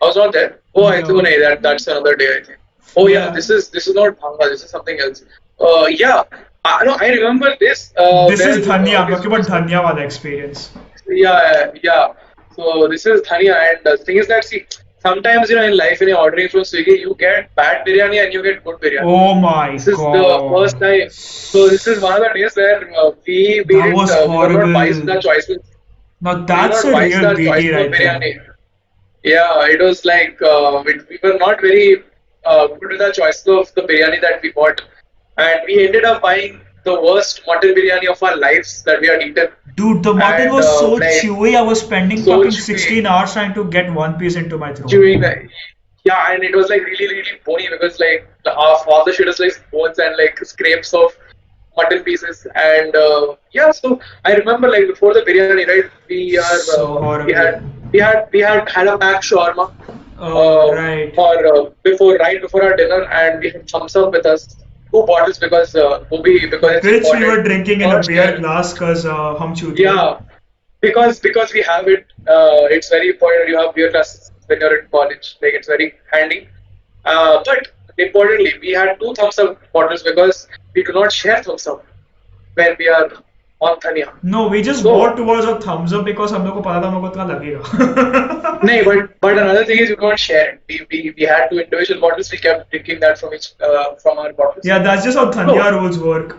I 0.02 0.06
was 0.06 0.16
not 0.16 0.32
there. 0.32 0.62
Oh, 0.74 0.86
I 0.86 1.02
No. 1.02 1.06
think 1.06 1.22
that 1.24 1.62
that's 1.62 1.88
another 1.88 2.16
day. 2.16 2.38
I 2.38 2.44
think. 2.44 2.59
Oh 2.96 3.06
yeah, 3.06 3.30
this 3.30 3.50
is 3.50 3.68
this 3.70 3.86
is 3.86 3.94
not 3.94 4.18
Bhanga. 4.20 4.48
This 4.50 4.62
is 4.64 4.70
something 4.70 4.98
else. 5.00 5.24
Uh, 5.60 5.86
yeah. 5.86 6.22
I 6.64 6.84
no, 6.84 6.96
I 7.00 7.08
remember 7.08 7.56
this. 7.58 7.92
Uh, 7.96 8.28
This 8.28 8.40
is 8.40 8.66
Dhanya. 8.66 8.98
uh, 8.98 9.02
I'm 9.04 9.10
talking 9.12 9.26
about 9.32 9.46
Dhanya 9.46 9.82
wala 9.82 10.02
experience. 10.02 10.70
Yeah, 11.08 11.70
yeah. 11.82 12.12
So 12.56 12.88
this 12.88 13.06
is 13.06 13.22
Dhania, 13.22 13.56
and 13.70 13.78
the 13.84 13.96
thing 13.96 14.18
is 14.18 14.28
that 14.28 14.44
see, 14.44 14.66
sometimes 14.98 15.48
you 15.48 15.56
know 15.56 15.62
in 15.62 15.76
life 15.76 16.00
when 16.00 16.10
you're 16.10 16.18
ordering 16.18 16.48
from 16.48 16.60
Swiggy, 16.72 16.98
you 17.00 17.14
get 17.18 17.54
bad 17.54 17.86
biryani 17.86 18.22
and 18.24 18.34
you 18.34 18.42
get 18.42 18.62
good 18.64 18.78
biryani. 18.80 19.04
Oh 19.04 19.34
my 19.34 19.72
This 19.72 19.88
is 19.88 19.96
the 19.96 20.48
first 20.52 20.78
time. 20.84 21.08
So 21.10 21.68
this 21.68 21.86
is 21.86 22.02
one 22.02 22.12
of 22.12 22.20
the 22.26 22.30
days 22.38 22.56
where 22.56 22.92
uh, 23.04 23.10
we 23.26 23.64
we, 23.68 23.76
That 23.80 23.94
was 23.94 24.10
uh, 24.10 24.20
we 24.26 24.34
horrible. 24.34 24.76
our 24.76 25.20
choices. 25.30 25.58
Now 26.20 26.34
that's 26.52 26.84
were 26.84 26.90
a 26.90 26.92
not 26.92 27.00
wise 27.00 27.14
in 27.14 27.24
real 27.24 27.36
BT 27.36 27.72
right 27.78 27.90
biryani. 27.90 28.32
Yeah, 29.22 29.66
it 29.74 29.80
was 29.80 30.04
like 30.04 30.40
uh, 30.42 30.82
we, 30.84 31.00
we 31.08 31.18
were 31.22 31.38
not 31.38 31.60
very 31.60 32.02
uh, 32.44 32.66
good 32.68 32.92
with 32.92 33.02
our 33.02 33.12
choice 33.12 33.46
of 33.46 33.72
the 33.74 33.82
biryani 33.82 34.20
that 34.20 34.42
we 34.42 34.52
bought, 34.52 34.82
and 35.36 35.60
we 35.66 35.86
ended 35.86 36.04
up 36.04 36.22
buying 36.22 36.60
the 36.84 37.00
worst 37.00 37.42
mutton 37.46 37.74
biryani 37.74 38.10
of 38.10 38.22
our 38.22 38.36
lives 38.36 38.82
that 38.84 39.00
we 39.00 39.08
had 39.08 39.22
eaten. 39.22 39.48
Dude, 39.76 40.02
the 40.02 40.14
mutton 40.14 40.46
And, 40.48 40.52
was 40.52 40.66
uh, 40.66 40.78
so 40.78 40.92
like, 40.94 41.22
chewy. 41.22 41.56
I 41.56 41.62
was 41.62 41.80
spending 41.80 42.22
so 42.22 42.36
fucking 42.36 42.50
chewy. 42.50 42.78
16 42.78 43.06
hours 43.06 43.32
trying 43.32 43.54
to 43.54 43.64
get 43.64 43.92
one 43.92 44.18
piece 44.18 44.36
into 44.36 44.58
my 44.58 44.74
throat. 44.74 44.90
Chewing, 44.90 45.22
yeah, 46.04 46.32
and 46.32 46.42
it 46.42 46.56
was 46.56 46.68
like 46.70 46.82
really, 46.82 47.06
really 47.06 47.40
bony 47.44 47.68
because 47.70 48.00
like 48.00 48.26
half 48.46 48.84
the 49.04 49.12
shit 49.12 49.28
is 49.28 49.38
like 49.38 49.52
bones 49.70 49.98
and 49.98 50.16
like 50.16 50.38
scrapes 50.44 50.94
of 50.94 51.16
mutton 51.76 52.02
pieces. 52.02 52.46
And 52.54 52.94
uh, 52.96 53.36
yeah, 53.52 53.70
so 53.70 54.00
I 54.24 54.34
remember 54.34 54.70
like 54.70 54.86
before 54.86 55.12
the 55.12 55.20
biryani, 55.20 55.66
right? 55.66 55.90
We 56.08 56.38
are 56.38 56.58
So 56.58 57.04
uh, 57.04 57.24
we 57.24 57.32
had 57.32 57.92
we 57.92 57.98
had 58.00 58.28
we 58.32 58.40
had 58.40 58.68
had 58.68 58.86
a 58.86 58.96
pack 58.96 59.22
shawarma. 59.22 59.72
Oh, 60.20 60.70
uh, 60.70 60.74
right. 60.74 61.14
For 61.14 61.46
uh, 61.46 61.70
before 61.82 62.16
right 62.16 62.40
before 62.40 62.62
our 62.62 62.76
dinner, 62.76 63.04
and 63.04 63.40
we 63.40 63.50
had 63.50 63.68
Thums 63.68 63.96
Up 63.96 64.12
with 64.12 64.26
us 64.26 64.56
two 64.90 65.04
bottles 65.06 65.38
because 65.38 65.74
uh, 65.74 66.04
Ubi, 66.12 66.46
because 66.46 66.82
which 66.84 67.06
we 67.12 67.24
were 67.24 67.42
drinking 67.42 67.80
in 67.80 67.90
a 67.90 68.02
beer 68.02 68.38
glass 68.38 68.72
because 68.72 69.06
uh, 69.06 69.34
hum. 69.36 69.54
Yeah, 69.76 70.20
because 70.80 71.20
because 71.20 71.52
we 71.52 71.62
have 71.62 71.88
it. 71.88 72.06
Uh, 72.26 72.76
it's 72.76 72.88
very 72.88 73.10
important. 73.10 73.48
You 73.48 73.58
have 73.58 73.74
beer 73.74 73.90
glasses 73.90 74.30
when 74.46 74.60
you're 74.60 74.78
in 74.80 74.88
college. 74.88 75.38
Like 75.40 75.54
it's 75.54 75.68
very 75.68 75.94
handy. 76.12 76.48
Uh, 77.04 77.42
but 77.44 77.68
importantly, 77.98 78.54
we 78.60 78.72
had 78.72 78.98
two 79.00 79.14
Thums 79.14 79.38
Up 79.38 79.58
bottles 79.72 80.02
because 80.02 80.48
we 80.74 80.84
do 80.84 80.92
not 80.92 81.12
share 81.12 81.42
Thums 81.42 81.66
Up 81.66 81.84
when 82.54 82.76
we 82.78 82.88
are 82.88 83.10
on 83.60 83.78
thania. 83.80 84.12
No, 84.22 84.48
we 84.48 84.62
just 84.62 84.82
so, 84.82 84.94
bought 84.94 85.16
towards 85.16 85.46
a 85.46 85.58
Thums 85.60 85.92
Up 85.92 86.04
because 86.04 86.32
हम 86.32 86.46
लोग 86.46 86.54
को 86.54 86.60
पता 86.62 86.82
था 86.82 86.88
हम 86.88 87.00
को 87.00 87.08
इतना 87.08 87.24
लगेगा. 87.32 88.49
No, 88.63 88.83
but 88.83 89.19
but 89.21 89.37
another 89.37 89.65
thing 89.65 89.79
is 89.79 89.89
you 89.89 89.97
can't 89.97 90.19
share 90.19 90.45
it. 90.53 90.61
We, 90.67 90.87
we, 90.91 91.13
we 91.17 91.23
had 91.23 91.49
two 91.49 91.59
individual 91.59 92.01
bottles. 92.01 92.31
We 92.31 92.37
kept 92.37 92.69
drinking 92.71 92.99
that 93.01 93.17
from 93.19 93.33
each 93.33 93.53
uh, 93.61 93.95
from 93.95 94.17
our 94.17 94.33
bottles. 94.33 94.65
yeah, 94.65 94.79
that's 94.79 95.03
just 95.03 95.17
how 95.17 95.31
Thanya 95.31 95.71
rules 95.79 95.99
work. 95.99 96.37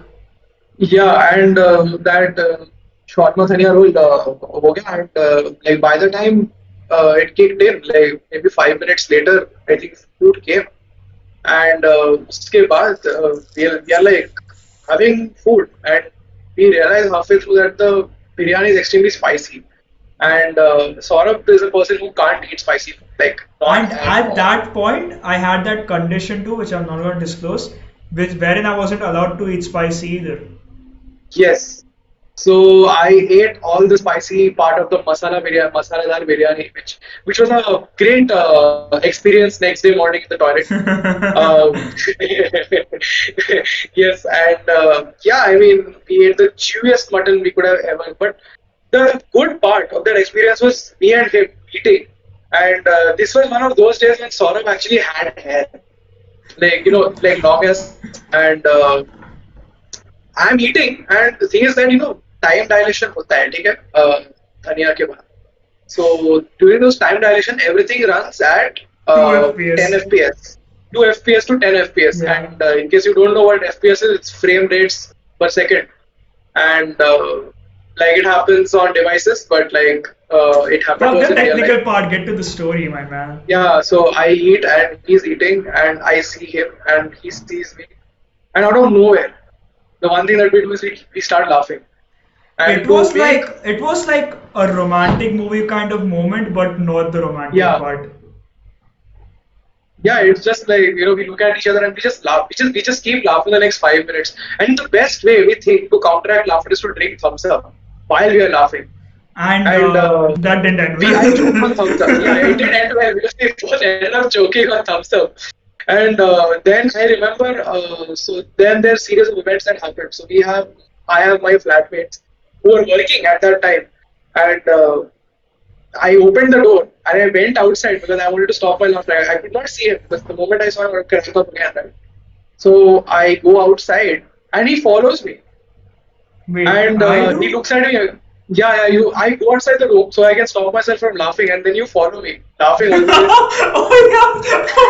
Yeah, 0.79 1.35
and 1.35 1.59
uh, 1.59 1.97
that 2.01 2.39
uh, 2.39 2.67
shawarma 3.09 3.49
thania 3.49 3.73
roll 3.75 3.99
uh, 3.99 4.25
हो 4.63 4.75
गया 4.79 4.99
and 4.99 5.19
uh, 5.27 5.51
like 5.65 5.81
by 5.81 5.97
the 5.97 6.11
time 6.11 6.53
uh, 6.91 7.13
it 7.17 7.35
kicked 7.35 7.63
in, 7.63 7.83
like 7.93 8.25
maybe 8.31 8.49
five 8.49 8.79
minutes 8.81 9.11
later, 9.11 9.49
I 9.69 9.77
think 9.77 9.97
food 10.19 10.43
came, 10.47 10.67
and 11.45 11.85
uh, 11.85 12.17
उसके 12.35 12.67
बाद 12.69 13.07
uh, 13.07 13.41
we, 13.57 13.67
are, 13.67 13.83
we 13.87 13.95
are 13.95 14.03
like 14.03 14.31
having 14.89 15.31
food 15.45 15.71
and 15.85 16.05
we 16.57 16.69
realize 16.75 17.11
halfway 17.11 17.41
through 17.41 17.57
that 17.57 17.79
the 17.79 18.09
biryani 18.39 18.69
is 18.69 18.77
extremely 18.77 19.11
spicy, 19.11 19.63
and 20.22 20.58
uh, 20.58 20.96
Saurabh 21.10 21.48
is 21.50 21.62
a 21.64 21.72
person 21.72 21.98
who 22.00 22.12
can't 22.14 22.46
eat 22.52 22.60
spicy 22.60 22.94
food, 22.94 23.10
like 23.20 23.42
And 23.62 23.92
at 23.92 24.36
that 24.36 24.74
point, 24.74 25.20
I 25.24 25.38
had 25.38 25.64
that 25.66 25.88
condition 25.88 26.44
too, 26.44 26.56
which 26.56 26.74
I'm 26.74 26.86
not 26.88 26.98
going 27.04 27.14
to 27.16 27.20
disclose, 27.20 27.74
which 28.12 28.34
wherein 28.34 28.66
I 28.66 28.78
wasn't 28.78 29.02
allowed 29.02 29.38
to 29.40 29.50
eat 29.50 29.64
spicy 29.64 30.10
either. 30.10 30.40
Yes. 31.32 31.84
So 32.36 32.88
I 32.88 33.10
ate 33.10 33.58
all 33.62 33.88
the 33.88 33.98
spicy 33.98 34.50
part 34.52 34.80
of 34.82 34.90
the 34.90 35.00
masala 35.00 35.42
biryani, 35.46 35.72
masala 35.74 36.06
dal 36.08 36.22
biryani, 36.22 36.74
which 36.76 37.00
which 37.26 37.40
was 37.40 37.50
a 37.52 37.88
great 37.98 38.32
uh, 38.32 39.00
experience 39.04 39.60
next 39.62 39.82
day 39.82 39.96
morning 39.96 40.22
in 40.24 40.28
the 40.30 40.38
toilet. 40.38 40.72
um, 41.36 41.74
yes, 43.96 44.26
and 44.26 44.70
uh, 44.70 45.12
yeah, 45.24 45.44
I 45.46 45.56
mean, 45.56 45.96
we 46.10 46.28
ate 46.28 46.38
the 46.38 46.50
chewiest 46.56 47.12
mutton 47.12 47.42
we 47.42 47.52
could 47.52 47.66
have 47.66 47.80
ever. 47.94 48.16
But 48.18 48.38
the 48.92 49.22
good 49.34 49.62
part 49.62 49.92
of 49.92 50.04
that 50.06 50.18
experience 50.18 50.62
was 50.62 50.96
me 51.00 51.14
and 51.14 51.32
him 51.32 51.48
eating. 51.74 52.08
And 52.52 52.86
uh, 52.88 53.16
this 53.18 53.34
was 53.34 53.50
one 53.50 53.64
of 53.64 53.76
those 53.78 53.98
days 53.98 54.20
when 54.20 54.30
Saurabh 54.30 54.68
actually 54.68 54.98
had 54.98 55.38
hair. 55.40 55.68
Like, 56.58 56.86
you 56.86 56.92
know, 56.92 57.14
like 57.22 57.42
long 57.44 57.64
hair. 57.64 57.76
And 58.34 58.66
uh, 58.66 59.04
I'm 60.38 60.60
eating. 60.60 61.06
And 61.10 61.38
the 61.40 61.48
thing 61.48 61.64
is 61.64 61.76
that, 61.76 61.92
you 61.92 61.98
know, 61.98 62.22
time 62.42 62.68
dilation 62.68 63.14
was 63.16 63.26
hai, 63.30 63.48
okay? 63.48 63.76
Uh, 63.94 64.22
ke 64.64 65.08
baad. 65.12 65.24
So 65.88 66.46
during 66.60 66.82
those 66.82 66.98
time 66.98 67.22
dilation, 67.22 67.60
everything 67.62 68.06
runs 68.08 68.42
at 68.42 68.80
uh, 69.08 69.52
10 69.52 69.78
FPS. 70.02 70.58
2 70.94 71.00
FPS 71.00 71.46
to 71.48 71.60
10 71.60 71.74
FPS. 71.88 72.24
Yeah. 72.24 72.42
And 72.42 72.62
uh, 72.62 72.76
in 72.78 72.90
case 72.90 73.06
you 73.06 73.14
don't 73.14 73.34
know 73.34 73.44
what 73.44 73.62
FPS 73.62 74.04
is, 74.04 74.12
it's 74.20 74.32
frame 74.32 74.68
rates 74.68 75.14
per 75.40 75.50
second. 75.50 75.88
And 76.56 77.00
uh, 77.00 77.52
like 78.02 78.18
it 78.22 78.26
happens 78.26 78.74
on 78.74 78.94
devices 78.94 79.46
but 79.50 79.72
like 79.74 80.08
uh, 80.32 80.64
it 80.78 80.84
happens. 80.84 81.12
happens 81.14 81.30
the 81.30 81.36
real 81.36 81.58
technical 81.58 81.82
part, 81.84 82.10
get 82.12 82.26
to 82.26 82.36
the 82.36 82.44
story, 82.44 82.88
my 82.90 83.04
man. 83.06 83.42
yeah, 83.48 83.82
so 83.82 84.14
I 84.16 84.30
eat 84.30 84.66
and 84.66 84.98
he's 85.06 85.26
eating 85.26 85.66
and 85.76 86.00
I 86.02 86.22
see 86.22 86.46
him 86.46 86.68
and 86.88 87.14
he 87.22 87.32
sees 87.32 87.76
me. 87.78 87.86
And 88.56 88.66
out 88.66 88.78
of 88.78 88.92
nowhere, 88.92 89.34
the 90.02 90.10
one 90.10 90.28
thing 90.28 90.38
that 90.38 90.52
we 90.52 90.62
do 90.62 90.72
is 90.74 90.82
we, 90.84 91.00
we 91.16 91.22
start 91.22 91.50
laughing. 91.50 91.80
And 92.60 92.82
It 92.82 92.88
was 92.88 93.14
me- 93.14 93.20
like 93.22 93.46
it 93.66 93.82
was 93.82 94.08
like 94.08 94.36
a 94.56 94.74
romantic 94.74 95.34
movie 95.34 95.66
kind 95.68 95.92
of 95.92 96.06
moment, 96.08 96.54
but 96.54 96.80
not 96.80 97.12
the 97.12 97.22
romantic 97.22 97.60
Yeah. 97.60 97.78
part. 97.78 98.12
yeah, 100.04 100.20
it's 100.22 100.44
just 100.44 100.68
like 100.68 100.82
you 100.82 101.06
know, 101.06 101.14
we 101.16 101.28
look 101.30 101.42
at 101.42 101.58
each 101.58 101.68
other 101.68 101.84
and 101.86 101.96
we 101.96 102.02
just 102.02 102.26
laugh. 102.26 102.48
We 102.50 102.56
just 102.58 102.74
we 102.74 102.82
just 102.82 103.04
keep 103.04 103.26
laughing 103.26 103.54
the 103.54 103.60
next 103.60 103.80
five 103.80 104.06
minutes. 104.06 104.36
And 104.60 104.78
the 104.78 104.88
best 104.90 105.24
way 105.24 105.46
we 105.46 105.56
think 105.56 105.90
to 105.92 106.00
counteract 106.00 106.48
laughter 106.48 106.72
is 106.72 106.82
to 106.82 106.94
drink 106.94 107.20
Thums 107.20 107.46
Up 107.46 107.74
while 108.12 108.30
we 108.30 108.42
are 108.42 108.50
laughing. 108.50 108.90
And, 109.36 109.68
And, 109.68 109.96
uh, 109.98 110.00
uh, 110.00 110.36
that 110.46 110.62
didn't 110.64 110.82
end 110.82 110.98
We 110.98 111.08
had 111.08 111.36
joke 111.36 111.62
on 111.64 111.74
Thums 111.76 112.02
Up. 112.02 112.10
Yeah, 112.22 112.48
it 112.48 112.58
didn't 112.58 112.76
end 112.76 112.94
well 112.96 113.14
because 113.16 113.36
we 113.40 113.54
both 113.62 113.82
ended 113.82 114.14
up 114.14 114.32
joking 114.32 114.72
on 114.72 114.86
Thums 114.86 115.14
Up. 115.14 115.38
And 115.88 116.20
uh, 116.20 116.60
then 116.66 116.90
I 116.96 117.06
remember, 117.06 117.62
uh, 117.62 118.16
so 118.16 118.44
then 118.58 118.82
there's 118.82 119.06
series 119.08 119.30
of 119.30 119.38
events 119.38 119.66
that 119.66 119.82
happened. 119.82 120.14
So 120.14 120.26
we 120.30 120.42
have, 120.42 120.70
I 121.08 121.22
have 121.22 121.42
my 121.42 121.54
flatmates 121.54 122.22
who 122.64 122.74
were 122.74 122.86
working 122.86 123.26
at 123.26 123.42
that 123.42 123.62
time, 123.62 123.88
and 124.36 124.68
uh, 124.68 125.04
I 126.00 126.16
opened 126.16 126.54
the 126.54 126.62
door 126.62 126.88
and 127.12 127.22
I 127.22 127.28
went 127.28 127.58
outside 127.58 128.02
because 128.02 128.20
I 128.20 128.30
wanted 128.30 128.48
to 128.48 128.54
stop 128.54 128.80
my 128.80 128.88
laughter. 128.88 129.14
I, 129.14 129.36
I 129.36 129.38
could 129.38 129.54
not 129.54 129.70
see 129.70 129.90
him 129.90 130.00
because 130.04 130.24
the 130.24 130.36
moment 130.36 130.62
I 130.62 130.70
saw 130.70 130.86
him, 130.86 130.92
I 130.92 130.98
would 131.00 131.10
crack 131.10 131.36
up 131.36 131.50
again. 131.50 131.74
Right? 131.76 131.94
So 132.58 133.04
I 133.08 133.36
go 133.36 133.62
outside 133.62 134.24
and 134.54 134.70
he 134.70 134.80
follows 134.80 135.26
me. 135.26 135.40
Wait, 136.52 136.68
And 136.68 137.02
uh, 137.02 137.40
he 137.40 137.50
looks 137.50 137.72
at 137.72 137.82
me. 137.88 137.94
Yeah, 138.54 138.76
yeah. 138.76 138.88
You. 138.88 139.14
I 139.14 139.36
go 139.36 139.54
outside 139.54 139.80
the 139.80 139.88
room 139.88 140.12
so 140.12 140.24
I 140.26 140.34
can 140.34 140.46
stop 140.48 140.74
myself 140.74 141.00
from 141.00 141.16
laughing, 141.16 141.50
and 141.50 141.64
then 141.66 141.74
you 141.76 141.86
follow 141.88 142.22
me, 142.22 142.40
laughing. 142.60 142.92
all 142.94 143.00
the 143.00 143.08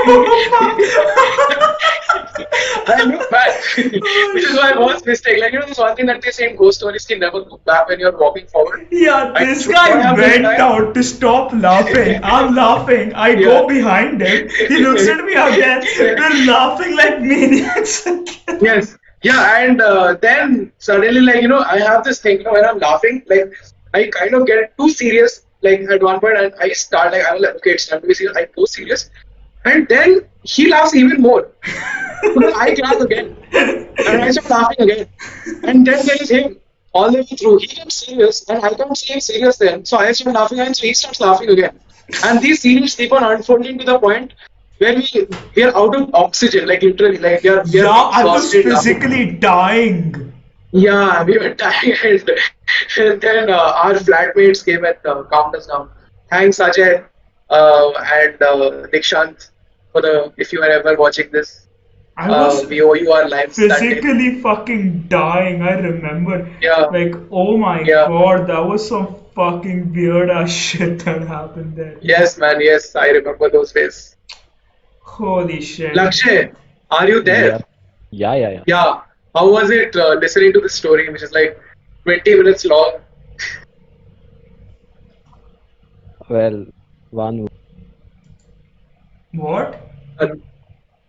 oh 0.08 1.78
I 2.88 3.04
look 3.04 3.30
back, 3.30 3.54
which 4.34 4.44
is 4.44 4.56
my 4.56 4.74
worst 4.80 5.06
mistake. 5.06 5.40
Like 5.40 5.54
you 5.54 5.60
know, 5.60 5.66
this 5.68 5.78
one 5.78 5.96
thing 5.96 6.08
that 6.08 6.22
they 6.22 6.32
say 6.32 6.50
in 6.50 6.56
ghost 6.56 6.80
stories: 6.80 7.06
can 7.06 7.20
never 7.20 7.38
look 7.38 7.64
back 7.66 7.88
when 7.88 8.00
you're 8.00 8.18
walking 8.18 8.48
forward. 8.48 8.88
yeah! 8.92 9.32
I 9.36 9.46
This 9.46 9.68
guy 9.68 9.90
one 9.98 10.08
of 10.08 10.18
those 10.18 10.26
went 10.28 10.46
out 10.70 10.94
to 10.96 11.04
stop 11.04 11.54
laughing. 11.54 12.20
I'm 12.24 12.56
laughing. 12.56 13.14
I 13.14 13.30
Yeah. 13.30 13.46
go 13.52 13.68
behind 13.68 14.22
him. 14.22 14.50
He 14.50 14.80
looks 14.80 15.08
at 15.08 15.24
me 15.24 15.34
again. 15.34 15.84
We're 16.00 16.46
laughing 16.46 16.96
like 16.96 17.22
maniacs. 17.22 18.08
Yes. 18.62 18.98
Yeah, 19.22 19.60
and 19.64 19.82
uh, 19.82 20.14
then 20.16 20.72
suddenly, 20.80 21.22
like 21.22 21.42
you 21.42 21.48
know, 21.48 21.60
I 21.60 21.80
have 21.80 22.04
this 22.04 22.20
thing. 22.22 22.40
You 22.40 22.44
know, 22.46 22.54
when 22.54 22.66
I'm 22.66 22.80
laughing, 22.80 23.24
like 23.28 23.54
I 23.94 24.08
kind 24.08 24.34
of 24.34 24.48
get 24.48 24.76
too 24.78 24.90
serious. 24.90 25.46
Like 25.62 25.82
at 25.82 26.02
one 26.02 26.20
point, 26.20 26.38
and 26.38 26.54
I 26.60 26.70
start 26.70 27.12
like 27.14 27.24
I'm 27.30 27.40
like, 27.42 27.56
okay, 27.58 27.72
it's 27.72 27.86
time 27.88 28.02
to 28.02 28.08
be 28.08 28.16
serious. 28.16 28.36
I 28.36 28.46
go 28.56 28.66
serious, 28.66 29.10
and 29.66 29.88
then 29.88 30.22
he 30.44 30.70
laughs 30.70 30.96
even 30.96 31.22
more. 31.22 31.52
I 31.64 32.76
laugh 32.82 33.00
again, 33.00 33.36
and 33.54 34.24
I 34.24 34.32
start 34.32 34.50
laughing 34.50 34.90
again, 34.90 35.08
and 35.64 35.86
then 35.86 36.06
there 36.06 36.18
is 36.20 36.32
him 36.32 36.58
all 36.94 37.12
the 37.12 37.20
way 37.20 37.38
through. 37.42 37.58
He 37.60 37.68
gets 37.68 38.06
serious, 38.06 38.50
and 38.50 38.64
I 38.64 38.74
can't 38.74 38.98
see 38.98 39.14
him 39.14 39.20
serious 39.20 39.58
then. 39.58 39.86
So 39.86 39.98
I 39.98 40.12
start 40.14 40.36
laughing, 40.36 40.60
and 40.62 40.76
so 40.76 40.88
he 40.88 40.96
starts 40.96 41.22
laughing 41.22 41.50
again, 41.50 41.80
and 42.24 42.42
these 42.42 42.62
scenes 42.62 42.96
keep 42.96 43.12
on 43.12 43.24
unfolding 43.24 43.78
to 43.78 43.86
the 43.86 44.00
point 44.00 44.34
where 44.82 44.96
we 45.00 45.28
we 45.56 45.64
are 45.68 45.76
out 45.84 45.96
of 46.02 46.14
oxygen, 46.24 46.68
like 46.74 46.84
literally, 46.90 47.18
like 47.28 47.44
we 47.44 47.50
are 47.56 47.64
we 47.74 47.80
are 47.82 47.86
Yeah, 47.86 48.20
I 48.20 48.24
was 48.26 48.52
physically 48.52 49.24
dying. 49.48 50.04
Yeah, 50.72 51.24
we 51.30 51.38
were 51.38 51.54
dying, 51.54 51.96
and, 52.04 52.30
and 52.98 53.22
then 53.22 53.50
uh, 53.50 53.84
our 53.86 53.96
flatmates 54.10 54.66
came 54.66 54.86
and 54.92 54.98
uh, 55.14 55.24
calmed 55.36 55.56
us 55.56 55.68
down. 55.68 55.90
Thanks, 56.30 56.60
Ajay 56.60 56.92
uh, 57.50 57.92
and 58.20 58.42
uh, 58.42 58.88
Dikshant, 58.94 59.50
for 59.92 60.02
the 60.02 60.14
if 60.38 60.54
you 60.54 60.62
are 60.62 60.70
ever 60.80 60.96
watching 61.08 61.32
this. 61.32 61.58
I 62.18 62.30
Uh, 62.30 62.64
we 62.70 62.78
owe 62.86 62.94
you 63.02 63.12
our 63.18 63.28
lives 63.34 63.56
physically 63.58 64.30
fucking 64.46 64.88
dying. 65.12 65.62
I 65.62 65.74
remember. 65.84 66.36
Yeah. 66.62 66.82
Like, 66.96 67.14
oh 67.32 67.58
my 67.58 67.76
Yeah. 67.82 68.08
god, 68.16 68.48
that 68.48 68.64
was 68.72 68.88
some 68.88 69.08
fucking 69.36 69.94
weird 69.94 70.30
ass 70.30 70.52
shit 70.66 71.06
that 71.06 71.22
happened 71.36 71.78
there. 71.78 71.96
Yes, 72.02 72.38
man. 72.38 72.60
Yes, 72.70 72.96
I 72.96 73.08
remember 73.20 73.50
those 73.50 73.72
days. 73.72 74.16
Holy 75.12 75.62
shit. 75.62 75.94
Lakshay, 75.94 76.54
are 76.90 77.08
you 77.08 77.22
there? 77.22 77.48
Yeah. 77.48 77.60
Yeah, 78.12 78.36
yeah, 78.36 78.50
yeah. 78.50 78.64
Yeah. 78.68 79.02
How 79.36 79.50
was 79.52 79.70
it 79.70 79.96
uh, 79.96 80.14
listening 80.14 80.54
to 80.54 80.62
the 80.62 80.70
story, 80.70 81.10
which 81.10 81.22
is 81.22 81.32
like 81.34 81.60
20 82.04 82.36
minutes 82.36 82.66
long? 82.66 83.00
Well, 86.30 86.66
one 87.10 87.48
What? 89.34 89.80
Uh, 90.18 90.28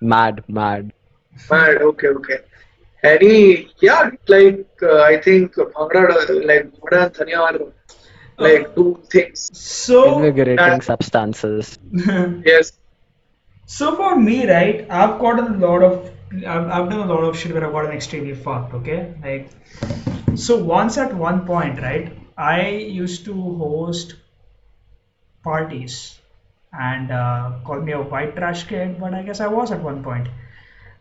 mad, 0.00 0.42
mad. 0.48 0.92
Mad. 1.50 1.82
Okay, 1.82 2.08
okay. 2.08 2.38
Any, 3.04 3.68
yeah, 3.80 4.10
like 4.28 4.66
uh, 4.82 5.02
I 5.02 5.20
think 5.20 5.54
Bhangra, 5.54 6.08
like 6.46 6.72
Bhangra 6.72 7.06
and 7.06 7.14
Dhanya 7.14 7.38
are 7.38 7.72
like 8.38 8.74
two 8.74 9.00
things. 9.10 9.50
So, 9.52 10.18
Invigorating 10.18 10.58
uh, 10.58 10.80
substances. 10.80 11.78
Yes. 12.44 12.72
So 13.66 13.96
for 13.96 14.16
me, 14.16 14.48
right, 14.48 14.86
I've 14.90 15.18
gotten 15.18 15.54
a 15.54 15.66
lot 15.66 15.82
of, 15.82 16.10
I've, 16.32 16.46
I've 16.46 16.90
done 16.90 17.00
a 17.00 17.12
lot 17.12 17.24
of 17.24 17.38
shit 17.38 17.52
where 17.52 17.64
I've 17.64 17.72
gotten 17.72 17.92
extremely 17.92 18.34
fucked, 18.34 18.74
okay? 18.74 19.14
Like, 19.22 19.48
so 20.36 20.56
once 20.56 20.98
at 20.98 21.14
one 21.14 21.46
point, 21.46 21.80
right, 21.80 22.16
I 22.36 22.68
used 22.70 23.24
to 23.26 23.34
host 23.34 24.14
parties 25.42 26.18
and 26.72 27.10
uh, 27.10 27.52
call 27.64 27.80
me 27.80 27.92
a 27.92 28.00
white 28.00 28.34
trash 28.36 28.64
kid, 28.64 28.98
but 28.98 29.14
I 29.14 29.22
guess 29.22 29.40
I 29.40 29.48
was 29.48 29.70
at 29.70 29.82
one 29.82 30.02
point. 30.02 30.28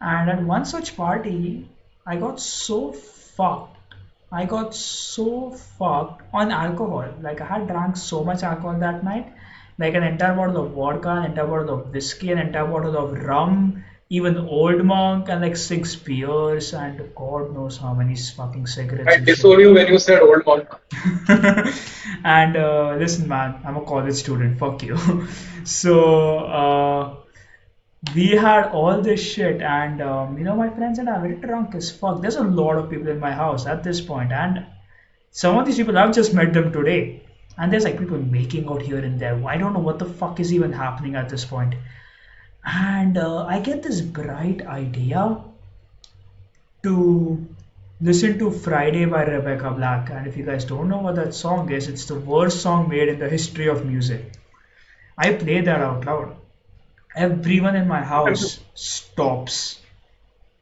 And 0.01 0.29
at 0.29 0.43
one 0.43 0.65
such 0.65 0.97
party, 0.97 1.69
I 2.05 2.17
got 2.17 2.39
so 2.39 2.91
fucked. 2.91 3.77
I 4.31 4.45
got 4.45 4.73
so 4.73 5.51
fucked 5.51 6.23
on 6.33 6.51
alcohol. 6.51 7.13
Like 7.21 7.41
I 7.41 7.45
had 7.45 7.67
drank 7.67 7.97
so 7.97 8.23
much 8.23 8.43
alcohol 8.43 8.79
that 8.79 9.03
night, 9.03 9.31
like 9.77 9.93
an 9.93 10.03
entire 10.03 10.35
bottle 10.35 10.65
of 10.65 10.71
vodka, 10.71 11.09
an 11.09 11.25
entire 11.31 11.47
bottle 11.47 11.79
of 11.79 11.93
whiskey, 11.93 12.31
an 12.31 12.37
entire 12.37 12.67
bottle 12.67 12.97
of 12.97 13.13
rum, 13.23 13.83
even 14.09 14.37
Old 14.37 14.83
Monk, 14.83 15.29
and 15.29 15.41
like 15.41 15.55
six 15.55 15.95
beers, 15.95 16.73
and 16.73 17.01
God 17.15 17.53
knows 17.53 17.77
how 17.77 17.93
many 17.93 18.15
fucking 18.15 18.67
cigarettes. 18.67 19.07
I 19.07 19.13
and 19.13 19.25
shit. 19.25 19.37
disown 19.37 19.59
you 19.61 19.73
when 19.73 19.87
you 19.87 19.99
said 19.99 20.21
old 20.21 20.45
monk. 20.45 20.67
and 22.25 22.57
uh, 22.57 22.95
listen, 22.97 23.29
man, 23.29 23.61
I'm 23.63 23.77
a 23.77 23.85
college 23.85 24.15
student. 24.15 24.59
Fuck 24.59 24.83
you. 24.83 24.97
so 25.63 26.39
uh, 26.39 27.15
we 28.13 28.29
had 28.31 28.71
all 28.71 29.01
this 29.01 29.21
shit, 29.21 29.61
and 29.61 30.01
um, 30.01 30.37
you 30.37 30.43
know, 30.43 30.55
my 30.55 30.69
friends 30.69 30.99
and 30.99 31.07
I 31.09 31.21
were 31.21 31.33
drunk 31.33 31.75
as 31.75 31.89
fuck. 31.89 32.21
There's 32.21 32.35
a 32.35 32.43
lot 32.43 32.77
of 32.77 32.89
people 32.89 33.07
in 33.07 33.19
my 33.19 33.31
house 33.31 33.65
at 33.65 33.81
this 33.81 34.01
point, 34.01 34.33
and 34.33 34.65
some 35.31 35.57
of 35.57 35.65
these 35.65 35.77
people 35.77 35.97
I've 35.97 36.13
just 36.13 36.33
met 36.33 36.53
them 36.53 36.73
today, 36.73 37.23
and 37.61 37.71
there's 37.71 37.83
like 37.83 37.99
people 37.99 38.17
making 38.17 38.67
out 38.67 38.81
here 38.81 38.97
and 38.97 39.19
there. 39.19 39.39
I 39.47 39.57
don't 39.57 39.73
know 39.73 39.85
what 39.87 39.99
the 39.99 40.05
fuck 40.05 40.39
is 40.39 40.51
even 40.51 40.73
happening 40.73 41.15
at 41.15 41.29
this 41.29 41.45
point. 41.45 41.75
And 42.65 43.19
uh, 43.19 43.45
I 43.45 43.59
get 43.59 43.83
this 43.83 44.01
bright 44.01 44.65
idea 44.65 45.37
to 46.81 47.47
listen 48.01 48.39
to 48.39 48.49
Friday 48.49 49.05
by 49.05 49.25
Rebecca 49.25 49.69
Black. 49.69 50.09
And 50.09 50.25
if 50.25 50.37
you 50.37 50.43
guys 50.43 50.65
don't 50.65 50.89
know 50.89 50.97
what 50.97 51.17
that 51.17 51.35
song 51.35 51.71
is, 51.71 51.87
it's 51.87 52.05
the 52.05 52.19
worst 52.19 52.61
song 52.61 52.89
made 52.89 53.09
in 53.09 53.19
the 53.19 53.29
history 53.29 53.67
of 53.67 53.85
music. 53.85 54.33
I 55.15 55.33
play 55.33 55.61
that 55.61 55.81
out 55.81 56.03
loud. 56.03 56.35
Everyone 57.15 57.75
in 57.75 57.87
my 57.87 58.01
house 58.01 58.59
stops 58.73 59.79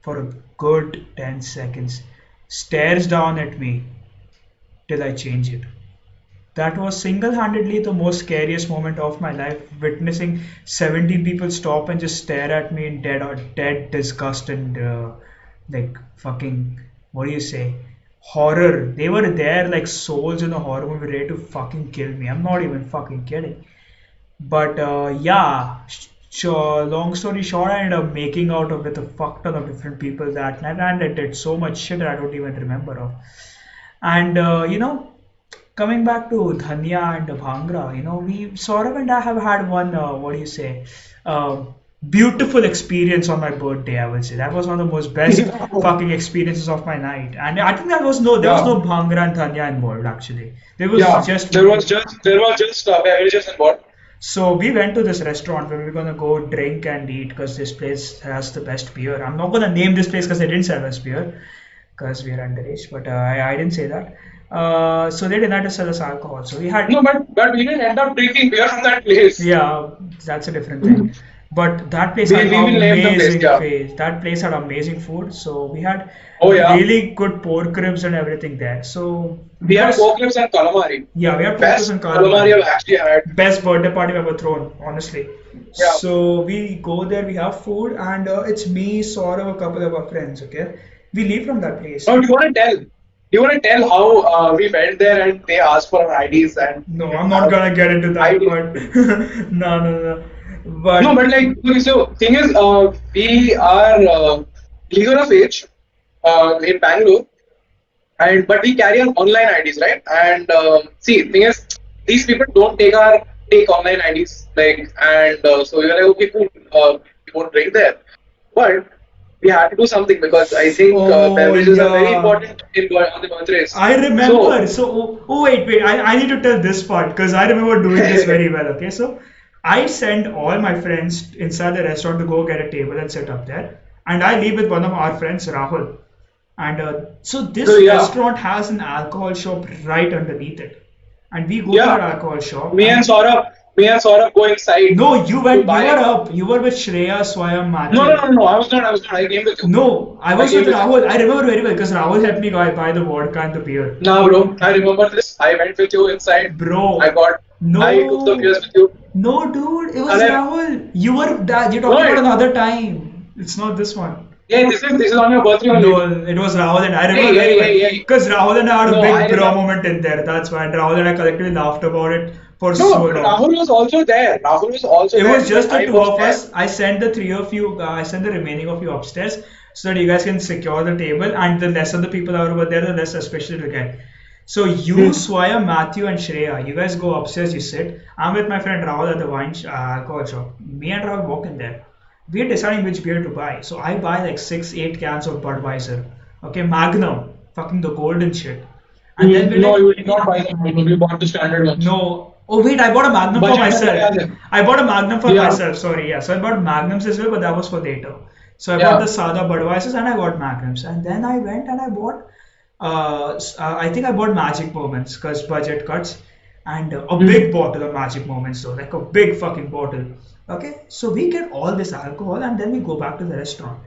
for 0.02 0.20
a 0.20 0.34
good 0.58 1.06
10 1.16 1.44
seconds, 1.44 2.02
stares 2.50 3.08
down 3.08 3.40
at 3.40 3.58
me 3.58 3.86
till 4.90 5.02
I 5.02 5.14
change 5.14 5.54
it. 5.54 5.64
That 6.60 6.78
was 6.78 7.02
single 7.02 7.32
handedly 7.32 7.80
the 7.80 7.94
most 7.94 8.20
scariest 8.20 8.70
moment 8.70 9.00
of 9.00 9.22
my 9.22 9.32
life, 9.32 9.62
witnessing 9.82 10.42
70 10.66 11.24
people 11.24 11.52
stop 11.52 11.90
and 11.90 12.00
just 12.00 12.24
stare 12.24 12.52
at 12.52 12.74
me 12.74 12.86
in 12.88 13.02
dead 13.02 13.22
or 13.22 13.36
dead 13.56 13.92
disgust 13.92 14.50
and 14.50 14.78
uh, 14.78 15.12
like 15.70 15.98
fucking 16.18 16.82
what 17.12 17.26
do 17.26 17.32
you 17.32 17.40
say? 17.40 17.76
Horror. 18.20 18.92
They 18.92 19.08
were 19.10 19.30
there 19.32 19.70
like 19.70 19.88
souls 19.88 20.44
in 20.44 20.52
a 20.54 20.60
horror 20.60 20.88
movie 20.88 21.12
ready 21.14 21.28
to 21.30 21.38
fucking 21.38 21.92
kill 21.92 22.10
me. 22.10 22.28
I'm 22.28 22.44
not 22.44 22.62
even 22.62 22.84
fucking 22.90 23.26
kidding. 23.26 23.66
But 24.40 24.80
uh, 24.80 25.18
yeah 25.22 25.78
sure 26.32 26.86
long 26.86 27.16
story 27.16 27.42
short 27.42 27.72
i 27.72 27.80
ended 27.84 28.00
up 28.00 28.14
making 28.14 28.52
out 28.52 28.72
with 28.84 28.98
a 29.00 29.06
fuck 29.20 29.42
ton 29.44 29.56
of 29.56 29.66
different 29.66 30.00
people 30.00 30.32
that 30.34 30.62
night 30.62 30.80
and 30.88 31.04
i 31.04 31.08
did 31.08 31.36
so 31.36 31.58
much 31.58 31.76
shit 31.86 31.98
that 31.98 32.08
i 32.08 32.16
don't 32.16 32.36
even 32.36 32.54
remember 32.56 33.00
of. 33.00 33.12
And 34.02 34.38
uh, 34.38 34.68
you 34.70 34.78
know 34.78 35.10
coming 35.80 36.04
back 36.06 36.30
to 36.30 36.38
Dhanya 36.64 37.02
and 37.18 37.28
Bhangra, 37.42 37.84
you 37.98 38.04
know, 38.04 38.18
we 38.18 38.38
Sourav 38.68 38.98
and 39.02 39.12
I 39.12 39.20
have 39.22 39.42
had 39.50 39.70
one, 39.70 39.96
uh, 39.96 40.14
what 40.14 40.34
do 40.34 40.40
you 40.40 40.46
say, 40.46 40.86
uh, 41.26 41.66
beautiful 42.18 42.64
experience 42.64 43.30
on 43.30 43.40
my 43.42 43.52
birthday. 43.52 43.98
I 44.00 44.08
would 44.08 44.26
say 44.26 44.36
that 44.38 44.54
was 44.54 44.68
one 44.68 44.80
of 44.80 44.88
the 44.88 44.94
most 44.94 45.14
best 45.14 45.42
fucking 45.88 46.12
experiences 46.12 46.70
of 46.70 46.86
my 46.86 46.98
night, 46.98 47.36
and 47.48 47.60
I 47.60 47.76
think 47.76 47.90
that 47.90 48.04
was 48.04 48.22
no, 48.22 48.40
there 48.42 48.52
was 48.52 48.64
no 48.72 48.80
Bhangra 48.82 49.28
and 49.28 49.36
Dhanya 49.42 49.70
involved 49.76 50.06
actually. 50.06 50.54
There 50.78 50.90
was 50.90 51.02
Yeah, 51.02 51.22
just 51.22 51.52
there 51.52 51.68
was 51.70 51.86
just 51.86 52.22
there 52.24 52.40
was 52.40 52.58
just 52.58 52.88
uh, 52.88 53.02
beverages 53.04 53.48
involved. 53.48 53.84
so 54.20 54.54
we 54.54 54.72
went 54.72 54.96
to 54.96 55.04
this 55.04 55.22
restaurant 55.22 55.70
where 55.70 55.80
we 55.80 55.86
were 55.86 55.92
gonna 56.00 56.14
go 56.14 56.40
drink 56.56 56.86
and 56.86 57.10
eat 57.10 57.30
because 57.30 57.56
this 57.58 57.72
place 57.72 58.20
has 58.22 58.52
the 58.54 58.62
best 58.62 58.94
beer. 58.94 59.24
I'm 59.24 59.38
not 59.38 59.52
gonna 59.54 59.74
name 59.74 59.96
this 59.96 60.10
place 60.10 60.26
because 60.26 60.40
they 60.40 60.48
didn't 60.48 60.64
serve 60.72 60.84
us 60.84 61.00
beer 61.00 61.42
because 61.96 62.24
we 62.24 62.32
are 62.32 62.38
underage, 62.48 62.90
but 62.92 63.08
uh, 63.08 63.12
I, 63.12 63.52
I 63.52 63.58
didn't 63.58 63.74
say 63.74 63.88
that. 63.88 64.16
Uh, 64.52 65.12
so 65.12 65.28
they 65.28 65.36
didn't 65.36 65.52
have 65.52 65.64
to 65.64 65.70
sell 65.70 65.90
us 65.90 66.00
alcohol. 66.02 66.44
So 66.44 66.60
we 66.60 66.70
had 66.70 66.90
No, 66.90 67.02
but 67.04 67.34
but 67.36 67.52
we 67.54 67.66
didn't 67.66 67.82
end 67.82 68.00
up 68.00 68.16
drinking 68.16 68.50
beer 68.50 68.68
from 68.68 68.84
that 68.84 69.04
place. 69.06 69.40
yeah, 69.44 69.90
that's 70.26 70.48
a 70.48 70.52
different 70.52 70.84
thing. 70.84 71.14
But 71.52 71.90
that 71.92 72.14
place 72.16 72.32
We- 72.32 72.38
had 72.38 72.50
we 72.54 72.58
will 72.58 72.80
the 72.80 73.14
place, 73.20 73.36
yeah. 73.44 73.58
place. 73.60 73.94
That 74.00 74.22
place 74.24 74.42
had 74.42 74.54
amazing 74.54 75.00
food. 75.06 75.34
So 75.34 75.54
we 75.76 75.82
had 75.82 76.10
Oh, 76.42 76.52
yeah. 76.54 76.76
really 76.76 76.98
good 77.22 77.42
pork 77.46 77.78
ribs 77.86 78.04
and 78.10 78.16
everything 78.16 78.58
there. 78.58 78.84
So 78.84 79.06
We 79.72 79.76
had 79.76 79.96
pork 79.96 80.20
ribs 80.26 80.38
and 80.44 80.52
calamari. 80.58 81.00
yeah, 81.16 81.38
we 81.38 81.44
had 81.50 81.58
pork 81.58 81.72
ribs 81.72 81.90
and 81.96 82.02
calamari 82.02 82.30
calamari. 82.34 82.54
I've 82.60 82.68
actually 82.76 82.98
had. 82.98 83.36
Best 83.42 83.64
birthday 83.64 83.92
party 83.98 84.14
I've 84.14 84.26
ever 84.28 84.38
thrown, 84.44 84.72
honestly. 84.92 85.24
Yeah. 85.82 85.92
So 86.04 86.42
we 86.52 86.60
go 86.92 87.00
there, 87.16 87.26
we 87.32 87.36
have 87.36 87.60
food, 87.66 87.98
and 88.12 88.28
uh, 88.28 88.42
it's 88.54 88.68
me, 88.78 88.88
Sourav, 89.16 89.50
a 89.56 89.58
couple 89.66 89.84
of 89.90 89.94
our 90.02 90.08
friends. 90.14 90.44
Okay, 90.48 90.68
we 91.14 91.26
leave 91.34 91.46
from 91.50 91.62
that 91.68 91.82
place. 91.82 92.08
Now, 92.08 92.20
do 92.22 92.28
you 92.28 92.34
want 92.40 92.56
to 92.56 92.62
tell? 92.62 92.80
You 93.32 93.42
want 93.42 93.54
to 93.54 93.60
tell 93.60 93.88
how 93.90 94.22
uh, 94.34 94.54
we 94.54 94.70
went 94.70 95.00
there 95.00 95.22
and 95.28 95.44
they 95.48 95.60
asked 95.60 95.90
for 95.90 96.02
our 96.04 96.24
IDs 96.24 96.58
and 96.58 96.86
No, 96.88 97.12
I'm 97.12 97.30
not 97.30 97.50
gonna 97.50 97.74
get 97.74 97.92
into 97.92 98.14
that 98.14 98.44
part. 98.44 98.76
no, 99.52 99.80
no, 99.80 99.92
no. 100.04 100.24
But, 100.66 101.02
no, 101.02 101.16
but 101.16 101.30
like 101.30 101.58
so 101.82 102.08
thing 102.20 102.36
is, 102.36 102.56
uh, 102.56 102.94
we 103.14 103.56
are 103.56 104.00
uh, 104.08 104.44
legal 104.92 105.20
of 105.20 105.32
age 105.32 105.66
uh, 106.24 106.60
in 106.64 106.80
Bangalore, 106.80 107.26
and 108.20 108.48
but 108.48 108.62
we 108.62 108.76
carry 108.76 109.02
our 109.02 109.08
online 109.24 109.48
IDs, 109.60 109.80
right? 109.80 110.02
And 110.12 110.50
um, 110.52 110.90
see, 111.00 111.24
thing 111.32 111.44
is, 111.44 111.66
these 112.06 112.26
people 112.26 112.46
don't 112.54 112.78
take 112.78 112.94
our 112.96 113.26
take 113.50 113.70
online 113.70 114.02
IDs, 114.02 114.50
like, 114.56 114.92
and 115.02 115.44
uh, 115.46 115.64
so 115.64 115.82
you're 115.82 115.96
like, 115.96 116.16
okay, 116.16 116.30
cool, 116.30 116.48
uh, 116.74 116.98
we 117.26 117.32
won't 117.34 117.52
drink 117.54 117.74
there, 117.74 117.98
but 118.54 118.88
we 119.42 119.50
had 119.50 119.70
to 119.70 119.76
do 119.76 119.88
something 119.88 120.20
because 120.22 120.54
I 120.54 120.70
think 120.72 121.10
uh, 121.10 121.30
Oh, 121.30 121.36
beverages 121.36 121.80
are 121.80 121.90
very 121.90 122.14
important 122.14 122.64
in 122.76 122.88
on 122.96 123.22
the 123.22 123.28
birthdays. 123.30 123.74
I 123.76 123.96
remember. 123.96 124.66
So, 124.68 124.74
So, 124.74 124.92
oh, 124.92 125.26
oh, 125.30 125.44
wait, 125.44 125.66
wait. 125.68 125.82
I, 125.82 126.00
I 126.14 126.16
need 126.18 126.30
to 126.30 126.42
tell 126.42 126.60
this 126.62 126.84
part 126.84 127.10
because 127.10 127.34
I 127.34 127.48
remember 127.50 127.82
doing 127.82 128.08
this 128.08 128.24
very 128.26 128.50
well. 128.56 128.68
Okay, 128.76 128.90
so 128.90 129.20
I 129.64 129.86
send 129.88 130.28
all 130.34 130.60
my 130.60 130.80
friends 130.80 131.34
inside 131.36 131.76
the 131.78 131.84
restaurant 131.84 132.20
to 132.20 132.26
go 132.26 132.46
get 132.46 132.62
a 132.62 132.70
table 132.72 132.98
and 132.98 133.12
set 133.12 133.30
up 133.30 133.46
there, 133.46 133.80
and 134.08 134.24
I 134.24 134.40
leave 134.40 134.56
with 134.56 134.70
one 134.70 134.84
of 134.86 134.92
our 134.94 135.18
friends, 135.18 135.48
Rahul. 135.48 135.98
And 136.58 136.82
uh, 136.82 136.94
so 137.22 137.42
this 137.44 137.68
So, 137.70 137.78
yeah. 137.78 137.96
restaurant 137.98 138.38
has 138.38 138.70
an 138.70 138.82
alcohol 138.82 139.34
shop 139.34 139.66
right 139.86 140.14
underneath 140.14 140.60
it, 140.60 140.86
and 141.32 141.48
we 141.48 141.62
go 141.62 141.74
Yeah. 141.74 141.86
to 141.86 142.02
that 142.02 142.02
alcohol 142.16 142.40
shop. 142.40 142.74
me 142.74 142.90
and 142.90 143.06
Saurabh, 143.06 143.52
me 143.80 143.88
and 143.94 144.02
Saurabh 144.06 144.34
go 144.38 144.46
inside. 144.54 144.96
no, 145.02 145.10
you 145.32 145.42
went. 145.48 145.62
You 145.66 145.68
were 145.90 146.00
up. 146.12 146.34
You 146.40 146.46
were 146.52 146.60
with 146.68 146.76
Shreya, 146.84 147.18
Swayam, 147.32 147.70
Matthew. 147.76 148.00
no, 148.00 148.08
no, 148.14 148.16
no, 148.26 148.32
no, 148.40 148.46
I 148.54 148.58
was 148.62 148.72
not. 148.72 148.84
I 148.90 148.92
was 148.98 149.04
not. 149.08 149.14
I 149.20 149.28
came 149.34 149.46
with 149.50 149.64
you. 149.64 149.70
No, 149.76 149.88
I 150.22 150.36
was 150.42 150.54
I 150.54 150.60
with 150.62 150.72
Rahul. 150.76 151.08
I 151.16 151.18
remember 151.24 151.46
very 151.52 151.64
well 151.68 151.74
because 151.74 151.92
Rahul 152.00 152.24
helped 152.30 152.42
me 152.48 152.52
buy, 152.58 152.92
the 153.00 153.04
vodka 153.12 153.42
and 153.48 153.54
the 153.60 153.66
beer. 153.72 153.90
Nah, 154.10 154.18
bro. 154.28 154.42
I 154.62 154.72
remember 154.80 155.10
this. 155.18 155.36
I 155.50 155.56
went 155.64 155.78
with 155.86 155.94
you 156.00 156.08
inside. 156.16 156.58
Bro, 156.64 156.86
I 157.00 157.12
got. 157.20 157.42
No. 157.62 157.82
I 157.82 157.94
took 158.08 158.26
the 158.32 158.36
beers 158.46 158.62
with 158.66 158.76
you. 158.82 158.88
no, 159.28 159.36
dude, 159.60 159.96
it 159.96 160.02
was. 160.10 160.22
Rahul. 160.32 160.80
You 160.94 161.18
were 161.20 161.30
that. 161.54 161.74
You're 161.74 161.82
talking 161.90 162.04
Right. 162.04 162.12
about 162.18 162.26
another 162.26 162.54
time. 162.54 163.28
It's 163.46 163.58
not 163.58 163.78
this 163.84 163.96
one. 163.96 164.18
Yeah, 164.52 164.62
this 164.68 164.82
is 164.86 164.94
this 165.00 165.12
is 165.12 165.18
on 165.24 165.32
your 165.34 165.44
birthday 165.48 165.70
only. 165.70 165.90
No, 165.90 165.98
it 166.34 166.38
was 166.44 166.56
Rahul 166.60 166.86
and 166.86 166.96
I 167.00 167.02
remember 167.10 167.34
very 167.40 167.50
hey, 167.50 167.58
well 167.58 167.66
hey, 167.66 167.80
hey. 167.90 167.98
because 168.00 168.28
Rahul 168.30 168.60
and 168.62 168.70
I 168.76 168.78
had 168.80 168.94
a 168.94 168.96
No, 168.96 169.02
big 169.04 169.36
bro 169.38 169.50
moment 169.58 169.86
in 169.90 170.00
there. 170.06 170.24
That's 170.30 170.50
why 170.54 170.64
Rahul 170.78 170.98
and 171.02 171.08
I 171.12 171.14
collectively 171.20 171.52
laughed 171.58 171.84
about 171.90 172.14
it 172.16 172.34
for 172.60 172.72
No, 172.72 172.76
so 172.92 173.04
long. 173.06 173.24
Rahul 173.26 173.58
was 173.58 173.70
also 173.70 174.04
there. 174.04 174.38
Rahul 174.40 174.72
was 174.72 174.84
also 174.84 175.18
It 175.18 175.24
there. 175.24 175.34
was 175.38 175.48
just 175.50 175.70
the 175.70 175.80
two 175.86 175.98
of 176.00 176.20
us. 176.20 176.50
I 176.54 176.66
sent 176.68 177.00
the 177.00 177.14
three 177.14 177.32
of 177.32 177.54
you. 177.54 177.80
Uh, 177.80 177.90
I 177.90 178.04
sent 178.04 178.24
the 178.24 178.32
remaining 178.32 178.68
of 178.70 178.84
you 178.84 178.92
upstairs 178.92 179.38
so 179.74 179.90
that 179.94 180.00
you 180.00 180.08
guys 180.08 180.24
can 180.26 180.40
secure 180.40 180.84
the 180.84 180.96
table. 180.98 181.36
And 181.46 181.60
the 181.66 181.70
lesser 181.70 182.00
the 182.02 182.10
people 182.16 182.36
are 182.36 182.50
over 182.52 182.66
there, 182.66 182.86
the 182.86 182.94
less 182.94 183.14
especially 183.14 183.60
to 183.66 183.70
get. 183.70 184.00
So 184.46 184.66
you, 184.66 184.96
Hmm. 184.96 185.12
Swaya, 185.24 185.58
Matthew, 185.66 186.08
and 186.12 186.18
Shreya, 186.18 186.54
you 186.68 186.74
guys 186.76 186.96
go 186.96 187.14
upstairs. 187.22 187.54
You 187.54 187.60
sit. 187.62 188.02
I'm 188.18 188.34
with 188.40 188.48
my 188.54 188.60
friend 188.60 188.84
Rahul 188.84 189.12
at 189.12 189.20
the 189.20 189.28
wine 189.28 189.54
sh- 189.54 189.66
uh, 189.66 189.70
alcohol 189.98 190.26
shop. 190.26 190.48
Me 190.84 190.92
and 190.92 191.04
Rahul 191.10 191.28
walk 191.34 191.46
in 191.46 191.58
there. 191.60 191.76
We're 192.32 192.48
deciding 192.48 192.84
which 192.86 193.04
beer 193.04 193.22
to 193.24 193.30
buy. 193.30 193.52
So 193.62 193.80
I 193.80 193.96
buy 194.08 194.16
like 194.24 194.40
six, 194.40 194.74
eight 194.74 195.00
cans 195.00 195.28
of 195.28 195.42
Budweiser. 195.44 196.00
Okay, 196.50 196.64
Magnum, 196.64 197.30
fucking 197.54 197.82
the 197.82 197.94
golden 198.02 198.34
shit. 198.34 198.66
And 199.20 199.34
then 199.36 199.50
we're 199.50 199.56
Hmm. 199.58 199.62
no, 199.62 199.72
like, 199.72 199.80
you 199.82 199.94
did 200.02 200.08
not 200.08 200.26
buy 200.28 200.40
that. 200.40 200.90
You 200.90 200.98
bought 200.98 201.20
the 201.20 201.28
standard 201.28 201.68
one. 201.68 201.80
no. 201.80 202.34
Oh 202.52 202.64
wait, 202.64 202.80
I 202.80 202.92
bought 202.94 203.06
a 203.06 203.10
Magnum 203.14 203.42
for 203.42 203.50
But 203.50 203.60
myself. 203.60 204.32
I 204.52 204.64
bought 204.64 204.80
a 204.80 204.84
Magnum 204.84 205.22
for 205.22 205.32
Yeah. 205.34 205.44
myself. 205.44 205.78
Sorry, 205.78 206.10
yeah. 206.10 206.20
So 206.20 206.36
I 206.36 206.40
bought 206.46 206.62
Magnums 206.64 207.06
as 207.12 207.20
well, 207.20 207.30
but 207.36 207.42
that 207.42 207.56
was 207.56 207.70
for 207.74 207.80
later. 207.80 208.14
So 208.58 208.76
I 208.76 208.80
Yeah. 208.80 208.90
bought 208.92 209.02
the 209.02 209.08
Sada 209.16 209.44
Budweisers 209.52 209.94
and 210.00 210.08
I 210.14 210.16
got 210.22 210.40
Magnums, 210.40 210.84
and 210.94 211.04
then 211.10 211.26
I 211.34 211.38
went 211.50 211.68
and 211.76 211.80
I 211.88 211.90
bought. 212.00 212.26
Uh, 212.82 213.40
uh, 213.68 213.76
I 213.86 213.90
think 213.90 214.06
I 214.06 214.12
bought 214.22 214.34
Magic 214.40 214.74
Moments 214.80 215.16
because 215.16 215.44
budget 215.54 215.86
cuts, 215.92 216.18
and 216.78 216.94
a 216.94 217.02
Hmm. 217.16 217.26
big 217.34 217.52
bottle 217.58 217.84
of 217.90 217.94
Magic 218.00 218.26
Moments 218.34 218.64
though, 218.64 218.76
like 218.82 218.94
a 218.94 219.04
big 219.20 219.36
fucking 219.44 219.70
bottle. 219.78 220.06
Okay, 220.58 220.74
so 220.88 221.12
we 221.20 221.30
get 221.38 221.52
all 221.52 221.76
this 221.84 221.94
alcohol 222.02 222.44
and 222.50 222.60
then 222.64 222.72
we 222.78 222.80
go 222.92 222.98
back 223.06 223.18
to 223.20 223.26
the 223.34 223.38
restaurant, 223.38 223.80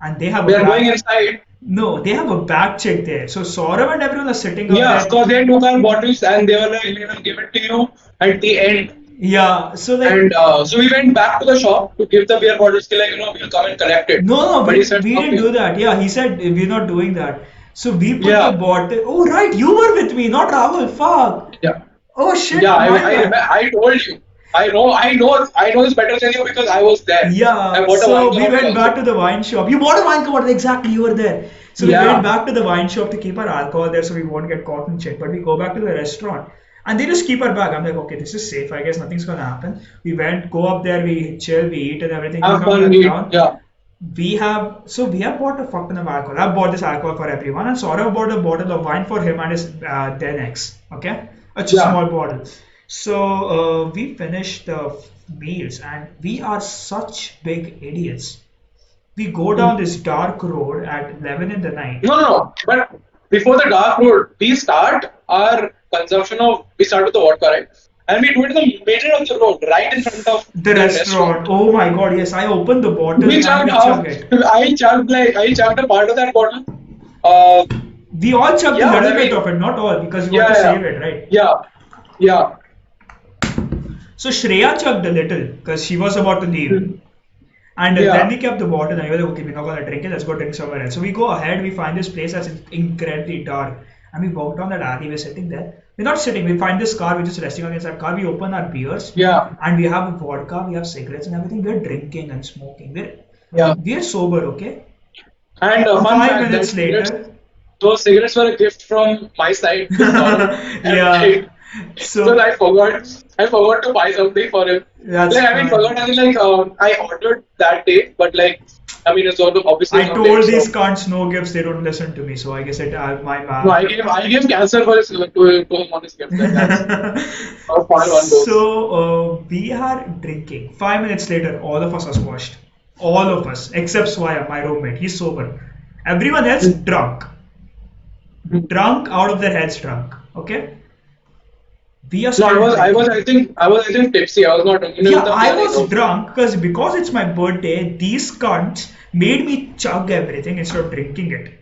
and 0.00 0.18
they 0.24 0.30
have 0.38 0.46
We 0.46 0.54
a 0.54 0.62
are 0.62 0.64
going 0.72 0.86
inside. 0.94 1.40
no, 1.80 1.86
they 2.08 2.14
have 2.22 2.30
a 2.30 2.40
back 2.54 2.78
check 2.86 3.04
there. 3.10 3.28
So 3.36 3.42
Sourav 3.52 3.92
and 3.94 4.02
everyone 4.08 4.28
are 4.34 4.40
sitting 4.42 4.74
Yeah, 4.80 5.04
because 5.04 5.28
they 5.34 5.44
took 5.52 5.62
our 5.72 5.78
bottles 5.88 6.22
and 6.32 6.48
they 6.48 6.56
were 6.62 6.70
like, 6.74 6.84
we 6.84 7.04
will 7.12 7.22
give 7.30 7.38
it 7.46 7.52
to 7.58 7.62
you 7.68 7.88
at 8.20 8.40
the 8.40 8.58
end. 8.58 8.92
Yeah, 9.18 9.74
so 9.74 9.96
like 9.96 10.10
And 10.12 10.32
uh, 10.34 10.64
so 10.66 10.78
we 10.78 10.90
went 10.90 11.14
back 11.14 11.40
to 11.40 11.46
the 11.46 11.58
shop 11.58 11.96
to 11.96 12.04
give 12.04 12.28
the 12.28 12.38
beer 12.38 12.58
bottles. 12.58 12.90
Like, 12.92 13.12
you 13.12 13.16
know, 13.16 13.32
we'll 13.32 13.48
come 13.48 13.64
and 13.66 13.78
collect 13.80 14.10
it. 14.10 14.24
No, 14.24 14.36
no, 14.42 14.64
But 14.64 14.74
we, 14.74 14.80
he 14.80 14.84
said, 14.84 15.04
we 15.04 15.14
didn't 15.14 15.38
do 15.38 15.52
that. 15.52 15.78
Yeah, 15.78 15.98
he 15.98 16.08
said 16.08 16.38
we're 16.38 16.66
not 16.66 16.86
doing 16.86 17.14
that. 17.14 17.40
So 17.72 17.92
we 17.92 18.14
put 18.14 18.26
Yeah. 18.26 18.50
the 18.50 18.58
bottle. 18.58 19.00
Oh, 19.06 19.24
right, 19.26 19.54
you 19.54 19.74
were 19.74 19.94
with 19.94 20.14
me, 20.14 20.28
not 20.28 20.52
Rahul. 20.52 20.90
Fuck. 20.90 21.56
Yeah. 21.62 21.82
Oh 22.14 22.34
shit. 22.34 22.62
Yeah, 22.62 22.74
I, 22.74 22.88
I, 22.88 23.58
I 23.58 23.70
told 23.70 24.06
you. 24.06 24.20
I 24.54 24.68
know, 24.68 24.92
I 24.92 25.12
know, 25.12 25.46
I 25.54 25.70
know 25.70 25.82
this 25.84 25.94
better 25.94 26.18
than 26.18 26.32
you 26.32 26.44
because 26.44 26.68
I 26.68 26.82
was 26.82 27.04
there. 27.04 27.30
Yeah, 27.30 27.86
so 27.86 28.30
we 28.30 28.42
went 28.42 28.54
also. 28.54 28.74
back 28.74 28.94
to 28.94 29.02
the 29.02 29.14
wine 29.14 29.42
shop. 29.42 29.68
You 29.68 29.78
bought 29.78 30.00
a 30.00 30.04
wine 30.04 30.24
bottle, 30.24 30.48
exactly. 30.48 30.92
You 30.92 31.02
were 31.02 31.14
there. 31.14 31.50
So 31.74 31.86
we 31.86 31.92
went 31.92 32.22
back 32.22 32.46
to 32.46 32.52
the 32.52 32.64
wine 32.64 32.88
shop 32.88 33.10
to 33.10 33.18
keep 33.18 33.36
our 33.36 33.48
alcohol 33.48 33.90
there, 33.90 34.02
so 34.02 34.14
we 34.14 34.22
won't 34.22 34.48
get 34.48 34.64
caught 34.64 34.88
and 34.88 35.02
shit. 35.02 35.18
But 35.18 35.30
we 35.30 35.40
go 35.40 35.58
back 35.58 35.74
to 35.74 35.80
the 35.80 35.86
restaurant, 35.86 36.50
and 36.86 36.98
they 37.00 37.06
just 37.06 37.26
keep 37.26 37.42
our 37.42 37.54
bag. 37.54 37.74
I'm 37.74 37.84
like, 37.84 37.94
okay, 38.04 38.18
this 38.18 38.34
is 38.34 38.48
safe. 38.48 38.72
I 38.72 38.82
guess 38.82 38.98
nothing's 38.98 39.24
gonna 39.24 39.44
happen. 39.44 39.80
We 40.04 40.14
went, 40.14 40.50
go 40.50 40.66
up 40.66 40.84
there, 40.84 41.04
we 41.04 41.38
chill, 41.38 41.68
we 41.68 41.78
eat 41.78 42.02
and 42.02 42.12
everything. 42.12 42.42
we 42.42 42.48
Have 42.48 42.62
fun, 42.64 43.30
yeah. 43.32 43.56
we 44.16 44.34
have 44.36 44.82
so 44.86 45.04
we 45.06 45.20
have 45.20 45.38
bought 45.38 45.58
a 45.60 45.64
fuck 45.66 45.88
ton 45.88 45.98
of 45.98 46.06
alcohol. 46.06 46.38
I've 46.38 46.54
bought 46.54 46.72
this 46.72 46.82
alcohol 46.82 47.16
for 47.16 47.28
everyone, 47.28 47.66
and 47.68 47.76
Sourav 47.76 48.12
bought 48.14 48.30
a 48.32 48.40
bottle 48.40 48.72
of 48.72 48.84
wine 48.84 49.04
for 49.06 49.20
him 49.22 49.40
and 49.40 49.52
his 49.52 49.66
uh, 49.82 50.16
then 50.18 50.38
ex. 50.38 50.78
Okay, 50.92 51.28
a 51.56 51.62
Yeah. 51.62 51.90
small 51.90 52.06
bottle. 52.16 52.42
So 52.88 53.20
uh, 53.58 53.90
we 53.90 54.14
finished 54.14 54.66
the 54.66 54.80
meals, 55.44 55.80
and 55.80 56.08
we 56.22 56.40
are 56.40 56.60
such 56.60 57.42
big 57.42 57.82
idiots. 57.82 58.38
We 59.16 59.30
go 59.32 59.54
down 59.54 59.78
this 59.78 59.96
dark 59.96 60.42
road 60.42 60.84
at 60.84 61.10
11 61.18 61.50
in 61.50 61.62
the 61.62 61.70
night. 61.70 62.02
No, 62.02 62.16
no, 62.16 62.28
no. 62.30 62.54
But 62.66 63.00
before 63.30 63.56
the 63.56 63.70
dark 63.70 63.98
road, 63.98 64.26
we 64.38 64.54
start 64.54 65.10
our 65.28 65.72
consumption 65.94 66.38
of, 66.40 66.66
we 66.78 66.84
start 66.84 67.04
with 67.04 67.14
the 67.14 67.20
vodka, 67.20 67.46
right? 67.46 67.68
And 68.08 68.22
we 68.22 68.32
do 68.34 68.44
it 68.44 68.50
in 68.50 68.54
the 68.54 68.84
middle 68.86 69.16
of 69.20 69.28
the 69.28 69.38
road, 69.40 69.64
right 69.68 69.92
in 69.92 70.02
front 70.02 70.28
of 70.28 70.46
The 70.54 70.74
restaurant. 70.74 71.46
Oh 71.50 71.72
my 71.72 71.88
god, 71.90 72.16
yes, 72.16 72.32
I 72.32 72.46
opened 72.46 72.84
the 72.84 72.90
bottle 72.92 73.26
We 73.26 73.42
chugged 73.42 73.64
we 73.66 73.70
half. 73.70 73.84
chugged 73.84 74.06
it. 74.06 74.32
I 74.54 74.74
chugged 74.74 75.10
like 75.10 75.36
I 75.36 75.52
chugged 75.54 75.80
a 75.80 75.88
part 75.88 76.10
of 76.10 76.16
that 76.16 76.32
bottle. 76.32 76.64
Uh, 77.24 77.66
We 78.22 78.32
all 78.34 78.56
chugged 78.56 78.78
Yeah, 78.78 78.92
a 78.92 79.00
little 79.00 79.16
bit 79.16 79.32
of 79.32 79.46
it, 79.48 79.58
not 79.58 79.78
all, 79.78 79.98
because 80.04 80.30
we 80.30 80.36
Yeah, 80.36 80.44
want 80.44 80.54
to 80.54 80.60
yeah. 80.60 80.72
save 80.74 80.84
it, 80.84 81.00
right? 81.00 81.26
yeah, 81.30 81.54
yeah. 82.18 82.52
So 84.16 84.30
Shreya 84.30 84.78
chugged 84.82 85.04
a 85.06 85.12
little 85.12 85.46
because 85.56 85.84
she 85.84 85.96
was 85.96 86.16
about 86.16 86.40
to 86.42 86.46
leave. 86.46 86.76
And 87.78 87.98
Yeah. 87.98 88.12
then 88.12 88.28
we 88.28 88.36
kept 88.38 88.58
the 88.58 88.66
bottle 88.66 88.98
and 88.98 89.02
we 89.02 89.10
were 89.10 89.22
like, 89.22 89.32
okay, 89.32 89.42
we're 89.42 89.54
not 89.54 89.64
gonna 89.64 89.84
drink 89.84 90.04
it, 90.04 90.10
let's 90.10 90.24
go 90.24 90.34
drink 90.34 90.54
somewhere 90.54 90.82
else. 90.82 90.94
So 90.94 91.00
we 91.00 91.12
go 91.12 91.26
ahead, 91.32 91.62
we 91.62 91.70
find 91.70 91.98
this 91.98 92.08
place 92.08 92.32
that's 92.32 92.48
incredibly 92.70 93.44
dark. 93.44 93.74
And 94.12 94.22
we 94.26 94.30
walk 94.34 94.56
down 94.56 94.70
that 94.70 94.80
alley, 94.80 95.08
we're 95.08 95.18
sitting 95.18 95.48
there. 95.50 95.84
We're 95.96 96.04
not 96.04 96.18
sitting, 96.18 96.44
we 96.44 96.58
find 96.58 96.78
this 96.80 96.92
car, 96.94 97.16
we're 97.16 97.24
just 97.24 97.40
resting 97.40 97.64
against 97.64 97.84
that 97.86 97.98
car, 97.98 98.14
we 98.14 98.26
open 98.26 98.52
our 98.52 98.68
beers. 98.68 99.12
Yeah. 99.16 99.54
And 99.62 99.78
we 99.78 99.84
have 99.84 100.18
vodka, 100.20 100.64
we 100.68 100.74
have 100.74 100.86
cigarettes 100.86 101.26
and 101.26 101.34
everything. 101.36 101.62
We're 101.62 101.80
drinking 101.80 102.30
and 102.30 102.44
smoking. 102.44 102.92
We're 102.92 103.14
Yeah. 103.52 103.74
we're 103.86 104.02
sober, 104.02 104.44
okay? 104.54 104.84
And 105.62 105.86
uh, 105.86 106.02
Five 106.04 106.42
minutes 106.50 106.70
cigarettes- 106.70 107.10
later. 107.10 107.32
those 107.80 108.02
cigarettes 108.02 108.36
were 108.36 108.46
a 108.52 108.56
gift 108.56 108.82
from 108.82 109.30
my 109.38 109.52
side. 109.52 109.88
Yeah. 109.98 111.46
So 111.96 112.24
So 112.24 112.38
I 112.38 112.52
forgot. 112.52 113.24
I 113.38 113.46
forgot 113.46 113.82
to 113.84 113.92
buy 113.92 114.12
something 114.12 114.50
for 114.50 114.66
him. 114.66 114.84
That's 115.02 115.34
like, 115.34 115.48
I 115.48 115.62
mean, 115.62 115.68
forgot. 115.68 115.98
I 115.98 116.06
mean, 116.06 116.16
like, 116.16 116.36
um, 116.36 116.74
I 116.80 116.94
ordered 116.94 117.44
that 117.58 117.84
day, 117.86 118.14
but 118.16 118.34
like, 118.34 118.62
I 119.06 119.14
mean, 119.14 119.26
it's 119.26 119.38
all 119.38 119.56
obviously. 119.68 120.02
I 120.02 120.08
told 120.08 120.26
late, 120.28 120.44
so- 120.44 120.50
these 120.50 120.68
cunts 120.72 121.08
no 121.08 121.30
gifts, 121.30 121.52
they 121.52 121.62
don't 121.62 121.84
listen 121.84 122.14
to 122.14 122.22
me. 122.22 122.36
So 122.36 122.54
I 122.54 122.62
guess 122.62 122.80
it 122.80 122.94
uh, 122.94 123.22
my 123.22 123.44
bad. 123.44 123.66
No, 123.66 123.70
I 123.72 123.84
gave 123.84 124.06
I 124.06 124.26
gave 124.26 124.48
cancer 124.48 124.84
for 124.84 124.96
his 124.96 125.08
to, 125.08 125.28
to 125.30 125.76
him 125.76 125.92
on 125.92 126.02
his 126.02 126.14
gift. 126.14 126.32
Like, 126.32 126.52
that's 126.52 127.66
how 127.68 127.84
far 127.84 128.00
one 128.00 128.08
goes. 128.08 128.44
So 128.44 128.58
uh, 129.00 129.42
we 129.48 129.72
are 129.72 130.08
drinking. 130.20 130.72
Five 130.74 131.02
minutes 131.02 131.30
later, 131.30 131.60
all 131.60 131.82
of 131.82 131.94
us 131.94 132.06
are 132.06 132.14
squashed. 132.14 132.56
All 132.98 133.28
of 133.28 133.46
us, 133.46 133.70
except 133.72 134.08
Swaya, 134.08 134.48
my 134.48 134.60
roommate. 134.60 134.98
He's 134.98 135.18
sober. 135.18 135.60
Everyone 136.06 136.44
else 136.46 136.66
drunk. 136.68 137.24
Drunk 138.68 139.08
out 139.10 139.30
of 139.30 139.40
their 139.40 139.50
heads, 139.52 139.76
drunk. 139.80 140.14
Okay. 140.34 140.75
We 142.12 142.24
are. 142.26 142.32
no, 142.38 142.46
I 142.46 142.58
was, 142.58 142.74
I 142.74 142.92
was, 142.92 143.08
I 143.08 143.22
think, 143.24 143.52
I 143.56 143.68
was, 143.68 143.86
I 143.88 143.92
think 143.92 144.12
tipsy. 144.12 144.44
I 144.46 144.54
was 144.56 144.64
not. 144.64 144.96
You 144.96 145.02
know, 145.02 145.10
Yeah, 145.10 145.24
I 145.44 145.54
was 145.56 145.88
drunk 145.88 146.28
because 146.28 146.56
because 146.56 146.94
it's 147.00 147.12
my 147.12 147.24
birthday. 147.24 147.96
These 147.96 148.30
cunts 148.38 148.92
made 149.12 149.44
me 149.46 149.72
chug 149.76 150.10
everything 150.10 150.58
instead 150.58 150.84
of 150.84 150.90
drinking 150.90 151.32
it. 151.32 151.52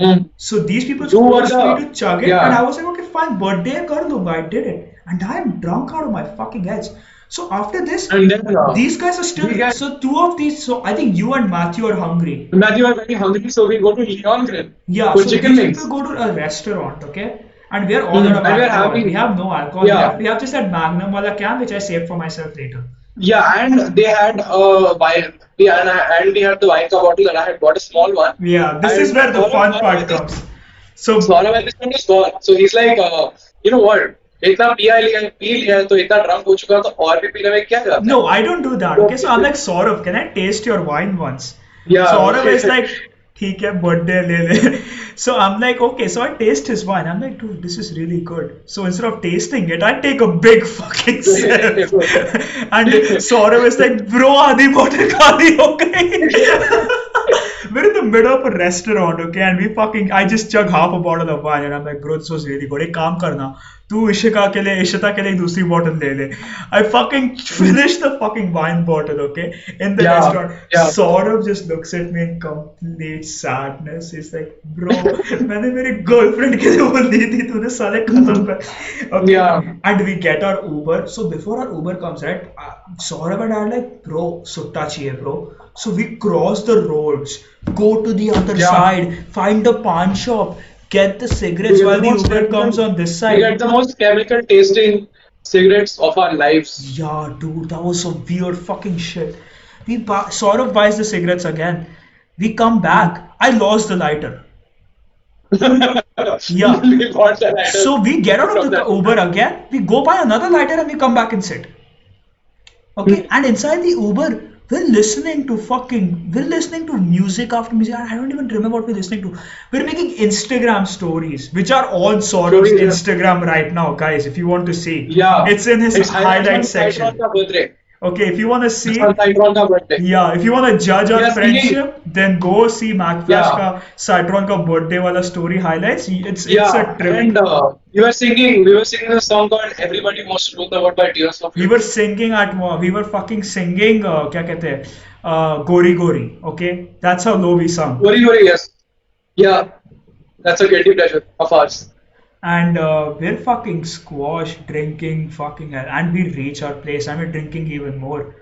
Mm. 0.00 0.30
So 0.36 0.60
these 0.60 0.84
people 0.86 1.06
You 1.06 1.18
forced 1.18 1.52
the- 1.52 1.74
me 1.76 1.84
to 1.84 1.94
chug 1.94 2.22
it, 2.24 2.28
yeah. 2.28 2.44
and 2.46 2.54
I 2.54 2.62
was 2.62 2.76
like, 2.78 2.86
okay, 2.92 3.06
fine, 3.16 3.38
birthday 3.38 3.86
kar 3.86 4.02
dunga. 4.12 4.34
I 4.36 4.40
did 4.54 4.66
it, 4.66 4.94
and 5.06 5.22
I 5.22 5.36
am 5.42 5.60
drunk 5.66 5.92
out 5.92 6.04
of 6.04 6.12
my 6.18 6.24
fucking 6.40 6.64
head. 6.64 6.88
So 7.28 7.46
after 7.58 7.84
this, 7.90 8.08
And 8.10 8.30
then 8.30 8.56
uh, 8.56 8.72
these 8.78 8.96
guys 9.02 9.18
are 9.18 9.28
still 9.32 9.52
get- 9.60 9.74
so 9.82 9.98
two 10.06 10.16
of 10.24 10.36
these. 10.40 10.58
So 10.64 10.82
I 10.84 10.94
think 10.94 11.16
you 11.22 11.34
and 11.34 11.48
Matthew 11.50 11.86
are 11.92 11.94
hungry. 11.94 12.36
Matthew 12.52 12.84
are 12.90 12.94
very 12.94 13.14
hungry, 13.14 13.50
so 13.50 13.66
we 13.68 13.78
go 13.86 13.94
to 13.94 14.02
Leon 14.02 14.44
Grill 14.50 14.68
Yeah, 14.98 15.14
so 15.14 15.24
chicken 15.36 15.52
we 15.56 15.62
wings. 15.62 15.82
to 15.82 15.88
go 15.96 16.02
to 16.10 16.18
a 16.26 16.32
restaurant, 16.40 17.04
okay? 17.12 17.30
and 17.72 17.88
we 17.88 17.94
are 17.96 18.06
all 18.06 18.22
mm-hmm. 18.22 18.34
out 18.34 18.46
of 18.46 18.46
alcohol. 18.46 18.92
we 18.92 19.12
have 19.12 19.36
no 19.36 19.52
alcohol. 19.52 19.86
Yeah. 19.86 19.94
We, 19.94 20.02
have, 20.02 20.18
we 20.18 20.26
have 20.26 20.40
just 20.40 20.52
that 20.52 20.70
Magnum 20.70 21.14
or 21.14 21.22
the 21.22 21.34
can 21.34 21.60
which 21.60 21.72
I 21.72 21.78
saved 21.78 22.06
for 22.08 22.16
myself 22.16 22.56
later. 22.56 22.84
Yeah, 23.16 23.54
and 23.58 23.96
they 23.96 24.04
had 24.04 24.40
uh, 24.40 24.96
wine. 24.98 25.38
Yeah, 25.58 25.80
and, 25.80 26.32
we 26.32 26.42
and 26.42 26.50
had 26.50 26.60
the 26.60 26.68
wine 26.68 26.88
bottle, 26.90 27.28
and 27.28 27.36
I 27.36 27.44
had 27.44 27.60
bought 27.60 27.76
a 27.76 27.80
small 27.80 28.14
one. 28.14 28.34
Yeah, 28.40 28.78
this 28.78 28.98
is 28.98 29.12
where 29.12 29.32
the 29.32 29.42
fun 29.50 29.72
part 29.72 30.08
comes. 30.08 30.42
So 30.94 31.18
Sourav 31.18 31.54
at 31.54 31.64
this 31.64 31.74
point 31.74 31.94
is 31.94 32.04
gone. 32.06 32.40
So 32.40 32.56
he's 32.56 32.74
like, 32.74 32.98
uh, 32.98 33.30
you 33.64 33.70
know 33.70 33.80
what? 33.80 34.18
इतना 34.50 34.68
पिया 34.78 34.98
लिया 34.98 35.20
P 35.40 35.52
लिया 35.54 35.82
तो 35.90 35.96
इतना 35.96 36.16
so 36.26 36.46
हो 36.46 36.54
चुका 36.60 36.78
तो 36.82 36.88
और 37.06 37.20
भी 37.20 37.28
पीने 37.34 37.50
में 37.50 37.66
क्या 37.66 37.78
जाता 37.84 37.98
no 38.06 38.26
I 38.26 38.42
don't 38.42 38.62
do 38.62 38.70
that 38.76 38.98
okay 38.98 39.16
so 39.16 39.28
I 39.28 39.34
am 39.34 39.42
like 39.42 39.56
Saurav 39.56 40.02
Can 40.06 40.18
I 40.20 40.24
taste 40.36 40.66
your 40.70 40.78
wine 40.88 41.12
once? 41.20 41.46
Yeah. 41.94 42.10
Sourav 42.14 42.48
is 42.52 42.64
like, 42.70 42.90
ठीक 43.42 43.62
है 43.62 43.70
birthday 43.84 44.20
ले 44.32 44.42
ले. 44.48 44.72
So 45.22 45.32
I'm 45.44 45.60
like, 45.60 45.80
okay, 45.86 46.06
so 46.08 46.22
I 46.22 46.28
taste 46.36 46.68
his 46.72 46.82
wine. 46.90 47.08
I'm 47.08 47.20
like, 47.20 47.34
dude, 47.40 47.62
this 47.62 47.74
is 47.82 47.88
really 47.96 48.20
good. 48.28 48.52
So 48.74 48.86
instead 48.90 49.06
of 49.08 49.20
tasting 49.24 49.68
it, 49.76 49.82
I 49.88 49.90
take 50.06 50.22
a 50.26 50.28
big 50.46 50.64
fucking 50.66 51.22
sip. 51.22 51.92
and 52.78 52.96
Saurav 53.26 53.66
is 53.72 53.78
like, 53.82 53.98
bro, 54.14 54.30
आधी 54.44 54.68
bottle 54.78 55.10
खाली 55.10 55.56
हो 55.60 55.68
गई. 55.82 56.22
We're 57.74 57.84
in 57.88 57.94
the 57.94 58.02
middle 58.02 58.32
of 58.32 58.46
a 58.46 58.50
restaurant, 58.50 59.20
okay, 59.26 59.42
and 59.42 59.58
we 59.58 59.68
fucking, 59.74 60.10
I 60.12 60.24
just 60.32 60.50
chug 60.50 60.68
half 60.70 60.96
a 60.96 60.98
bottle 60.98 61.30
of 61.34 61.44
wine, 61.44 61.64
and 61.64 61.74
I'm 61.74 61.84
like, 61.84 62.00
bro, 62.00 62.18
this 62.18 62.30
was 62.30 62.48
really 62.48 62.66
good. 62.72 62.82
एक 62.82 62.94
काम 62.94 63.18
करना, 63.20 63.54
तू 63.92 64.08
इशिका 64.10 64.46
के 64.54 64.60
लिए 64.62 64.82
इशिता 64.82 65.10
के 65.16 65.22
लिए 65.22 65.32
दूसरी 65.38 65.62
बॉटल 65.70 65.96
ले 66.02 66.12
ले। 66.14 66.28
I 66.74 66.82
fucking 66.92 67.30
finish 67.48 67.98
the 68.02 68.10
fucking 68.22 68.52
wine 68.54 68.84
bottle 68.84 69.20
okay 69.24 69.46
in 69.84 69.96
the 69.96 70.06
restaurant 70.06 70.76
sort 70.92 71.32
of 71.34 71.42
just 71.48 71.70
looks 71.70 71.94
at 71.94 72.10
me 72.12 72.26
complete 72.44 73.24
sadness 73.32 74.10
is 74.18 74.30
like 74.36 74.60
bro 74.78 75.46
मैंने 75.46 75.70
मेरी 75.74 75.94
गर्लफ्रेंड 76.10 76.58
के 76.60 76.70
लिए 76.70 76.90
बोल 76.96 77.08
दी 77.10 77.24
थी 77.32 77.42
तूने 77.52 77.70
सारे 77.76 78.04
खत्म 78.10 78.44
कर 78.50 79.16
okay 79.20 79.90
and 79.90 80.02
we 80.02 80.14
get 80.28 80.44
our 80.44 80.74
Uber 80.74 81.06
so 81.16 81.28
before 81.30 81.58
our 81.58 81.78
Uber 81.80 81.94
comes 82.04 82.24
right 82.24 83.00
Saurabh 83.10 83.42
and 83.42 83.52
I 83.52 83.70
like 83.70 83.88
bro 84.08 84.26
सुट्टा 84.54 84.84
चाहिए 84.84 85.12
bro 85.22 85.36
so 85.84 85.90
we 85.90 86.04
cross 86.26 86.66
the 86.66 86.84
roads 86.88 87.40
go 87.78 88.02
to 88.04 88.12
the 88.12 88.30
other 88.30 88.54
yeah. 88.56 88.70
side. 88.70 89.26
Find 89.34 89.66
a 89.66 89.72
pawn 89.82 90.14
shop. 90.14 90.56
Get 90.92 91.18
the 91.18 91.28
cigarettes 91.28 91.78
get 91.78 91.86
while 91.86 92.00
the 92.00 92.10
the 92.10 92.16
Uber 92.16 92.28
chemical- 92.28 92.60
comes 92.60 92.78
on 92.78 92.94
this 93.00 93.18
side. 93.18 93.36
We 93.38 93.42
get 93.48 93.58
the 93.64 93.68
most 93.72 93.98
chemical 93.98 94.42
tasting 94.52 95.08
cigarettes 95.54 95.98
of 96.10 96.18
our 96.18 96.34
lives. 96.34 96.76
Yeah, 96.98 97.34
dude, 97.40 97.68
that 97.70 97.82
was 97.82 98.02
some 98.02 98.24
weird 98.30 98.58
fucking 98.68 98.98
shit. 98.98 99.36
We 99.86 99.98
buy, 100.12 100.30
of 100.64 100.72
buys 100.72 100.98
the 100.98 101.04
cigarettes 101.04 101.44
again. 101.44 101.86
We 102.38 102.54
come 102.54 102.80
back. 102.80 103.30
I 103.40 103.50
lost 103.50 103.88
the 103.88 103.96
lighter. 103.96 104.44
Yeah. 106.48 106.80
we 106.80 107.12
bought 107.12 107.40
that 107.40 107.58
item. 107.58 107.80
So 107.82 108.00
we 108.00 108.20
get 108.20 108.40
out 108.40 108.56
of 108.56 108.64
the 108.64 108.70
that. 108.70 108.88
Uber 108.88 109.14
again, 109.18 109.64
we 109.70 109.80
go 109.80 110.02
buy 110.04 110.20
another 110.22 110.48
lighter 110.50 110.74
and 110.74 110.90
we 110.92 110.98
come 110.98 111.14
back 111.14 111.32
and 111.32 111.44
sit. 111.44 111.66
Okay, 112.96 113.22
hmm. 113.22 113.26
and 113.30 113.46
inside 113.46 113.82
the 113.82 113.90
Uber, 113.90 114.51
we're 114.72 114.88
listening 114.88 115.46
to 115.48 115.56
fucking, 115.58 116.30
we're 116.34 116.46
listening 116.46 116.86
to 116.86 116.96
music 116.96 117.52
after 117.52 117.74
music. 117.74 117.94
I 117.94 118.14
don't 118.14 118.32
even 118.32 118.48
remember 118.48 118.78
what 118.78 118.86
we're 118.86 118.94
listening 118.94 119.22
to. 119.22 119.38
We're 119.70 119.84
making 119.84 120.16
Instagram 120.16 120.86
stories, 120.88 121.52
which 121.52 121.70
are 121.70 121.86
on 121.88 122.22
yeah. 122.78 122.84
Instagram 122.86 123.42
right 123.42 123.72
now, 123.72 123.92
guys. 123.94 124.26
If 124.26 124.38
you 124.38 124.46
want 124.46 124.66
to 124.66 124.74
see, 124.74 125.00
Yeah. 125.10 125.44
it's 125.46 125.66
in 125.66 125.80
his 125.80 125.96
It's 125.96 126.08
highlight 126.08 126.48
on 126.48 126.62
section. 126.64 127.20
Okay, 128.02 128.26
if 128.26 128.36
you 128.36 128.48
want 128.48 128.64
to 128.64 128.70
see, 128.70 128.96
yeah, 128.96 130.34
if 130.34 130.42
you 130.42 130.52
want 130.52 130.66
to 130.66 130.84
judge 130.84 131.12
our 131.12 131.20
yes, 131.20 131.34
friendship, 131.34 132.02
then 132.04 132.40
go 132.40 132.66
see 132.66 132.92
MachFlash 132.92 133.28
yeah. 133.28 133.82
Cytron 133.96 134.48
ka 134.48 134.56
birthday 134.64 134.98
wala 134.98 135.22
story 135.22 135.56
highlights. 135.56 136.08
It's 136.08 136.46
yeah. 136.46 136.64
it's 136.64 136.74
a 136.74 136.96
trip. 136.98 137.14
And 137.14 137.38
uh, 137.38 137.74
you 137.92 138.02
were 138.02 138.10
singing, 138.10 138.64
we 138.64 138.74
were 138.74 138.84
singing 138.84 139.12
a 139.12 139.20
song 139.20 139.48
called 139.50 139.72
"Everybody 139.78 140.26
Wants 140.26 140.50
to 140.50 140.68
the 140.68 140.82
World" 140.82 140.96
by 140.96 141.12
Tears 141.12 141.40
of. 141.42 141.54
We 141.54 141.68
were 141.68 141.78
singing 141.78 142.32
at 142.32 142.58
uh, 142.60 142.76
we 142.80 142.90
were 142.90 143.04
fucking 143.04 143.44
singing. 143.44 144.04
Uh, 144.04 144.28
kya 144.30 144.46
कहते 144.50 144.76
Uh, 145.22 145.62
Gori 145.62 145.94
Gori. 145.94 146.40
Okay, 146.42 146.96
that's 147.00 147.22
how 147.22 147.36
low 147.36 147.54
we 147.56 147.68
sung. 147.68 147.98
Gori 148.02 148.24
Gori, 148.24 148.44
yes. 148.44 148.70
Yeah, 149.36 149.68
that's 150.40 150.60
a 150.60 150.66
guilty 150.66 150.94
pleasure 150.94 151.22
of 151.38 151.52
ours 151.52 151.91
and 152.42 152.76
uh, 152.76 153.14
we're 153.20 153.36
fucking 153.36 153.84
squash 153.84 154.56
drinking 154.66 155.30
fucking 155.30 155.72
hell 155.72 155.86
and 155.88 156.12
we 156.12 156.28
reach 156.34 156.62
our 156.62 156.74
place 156.74 157.06
and 157.06 157.20
we're 157.20 157.30
drinking 157.30 157.70
even 157.70 157.96
more. 157.96 158.34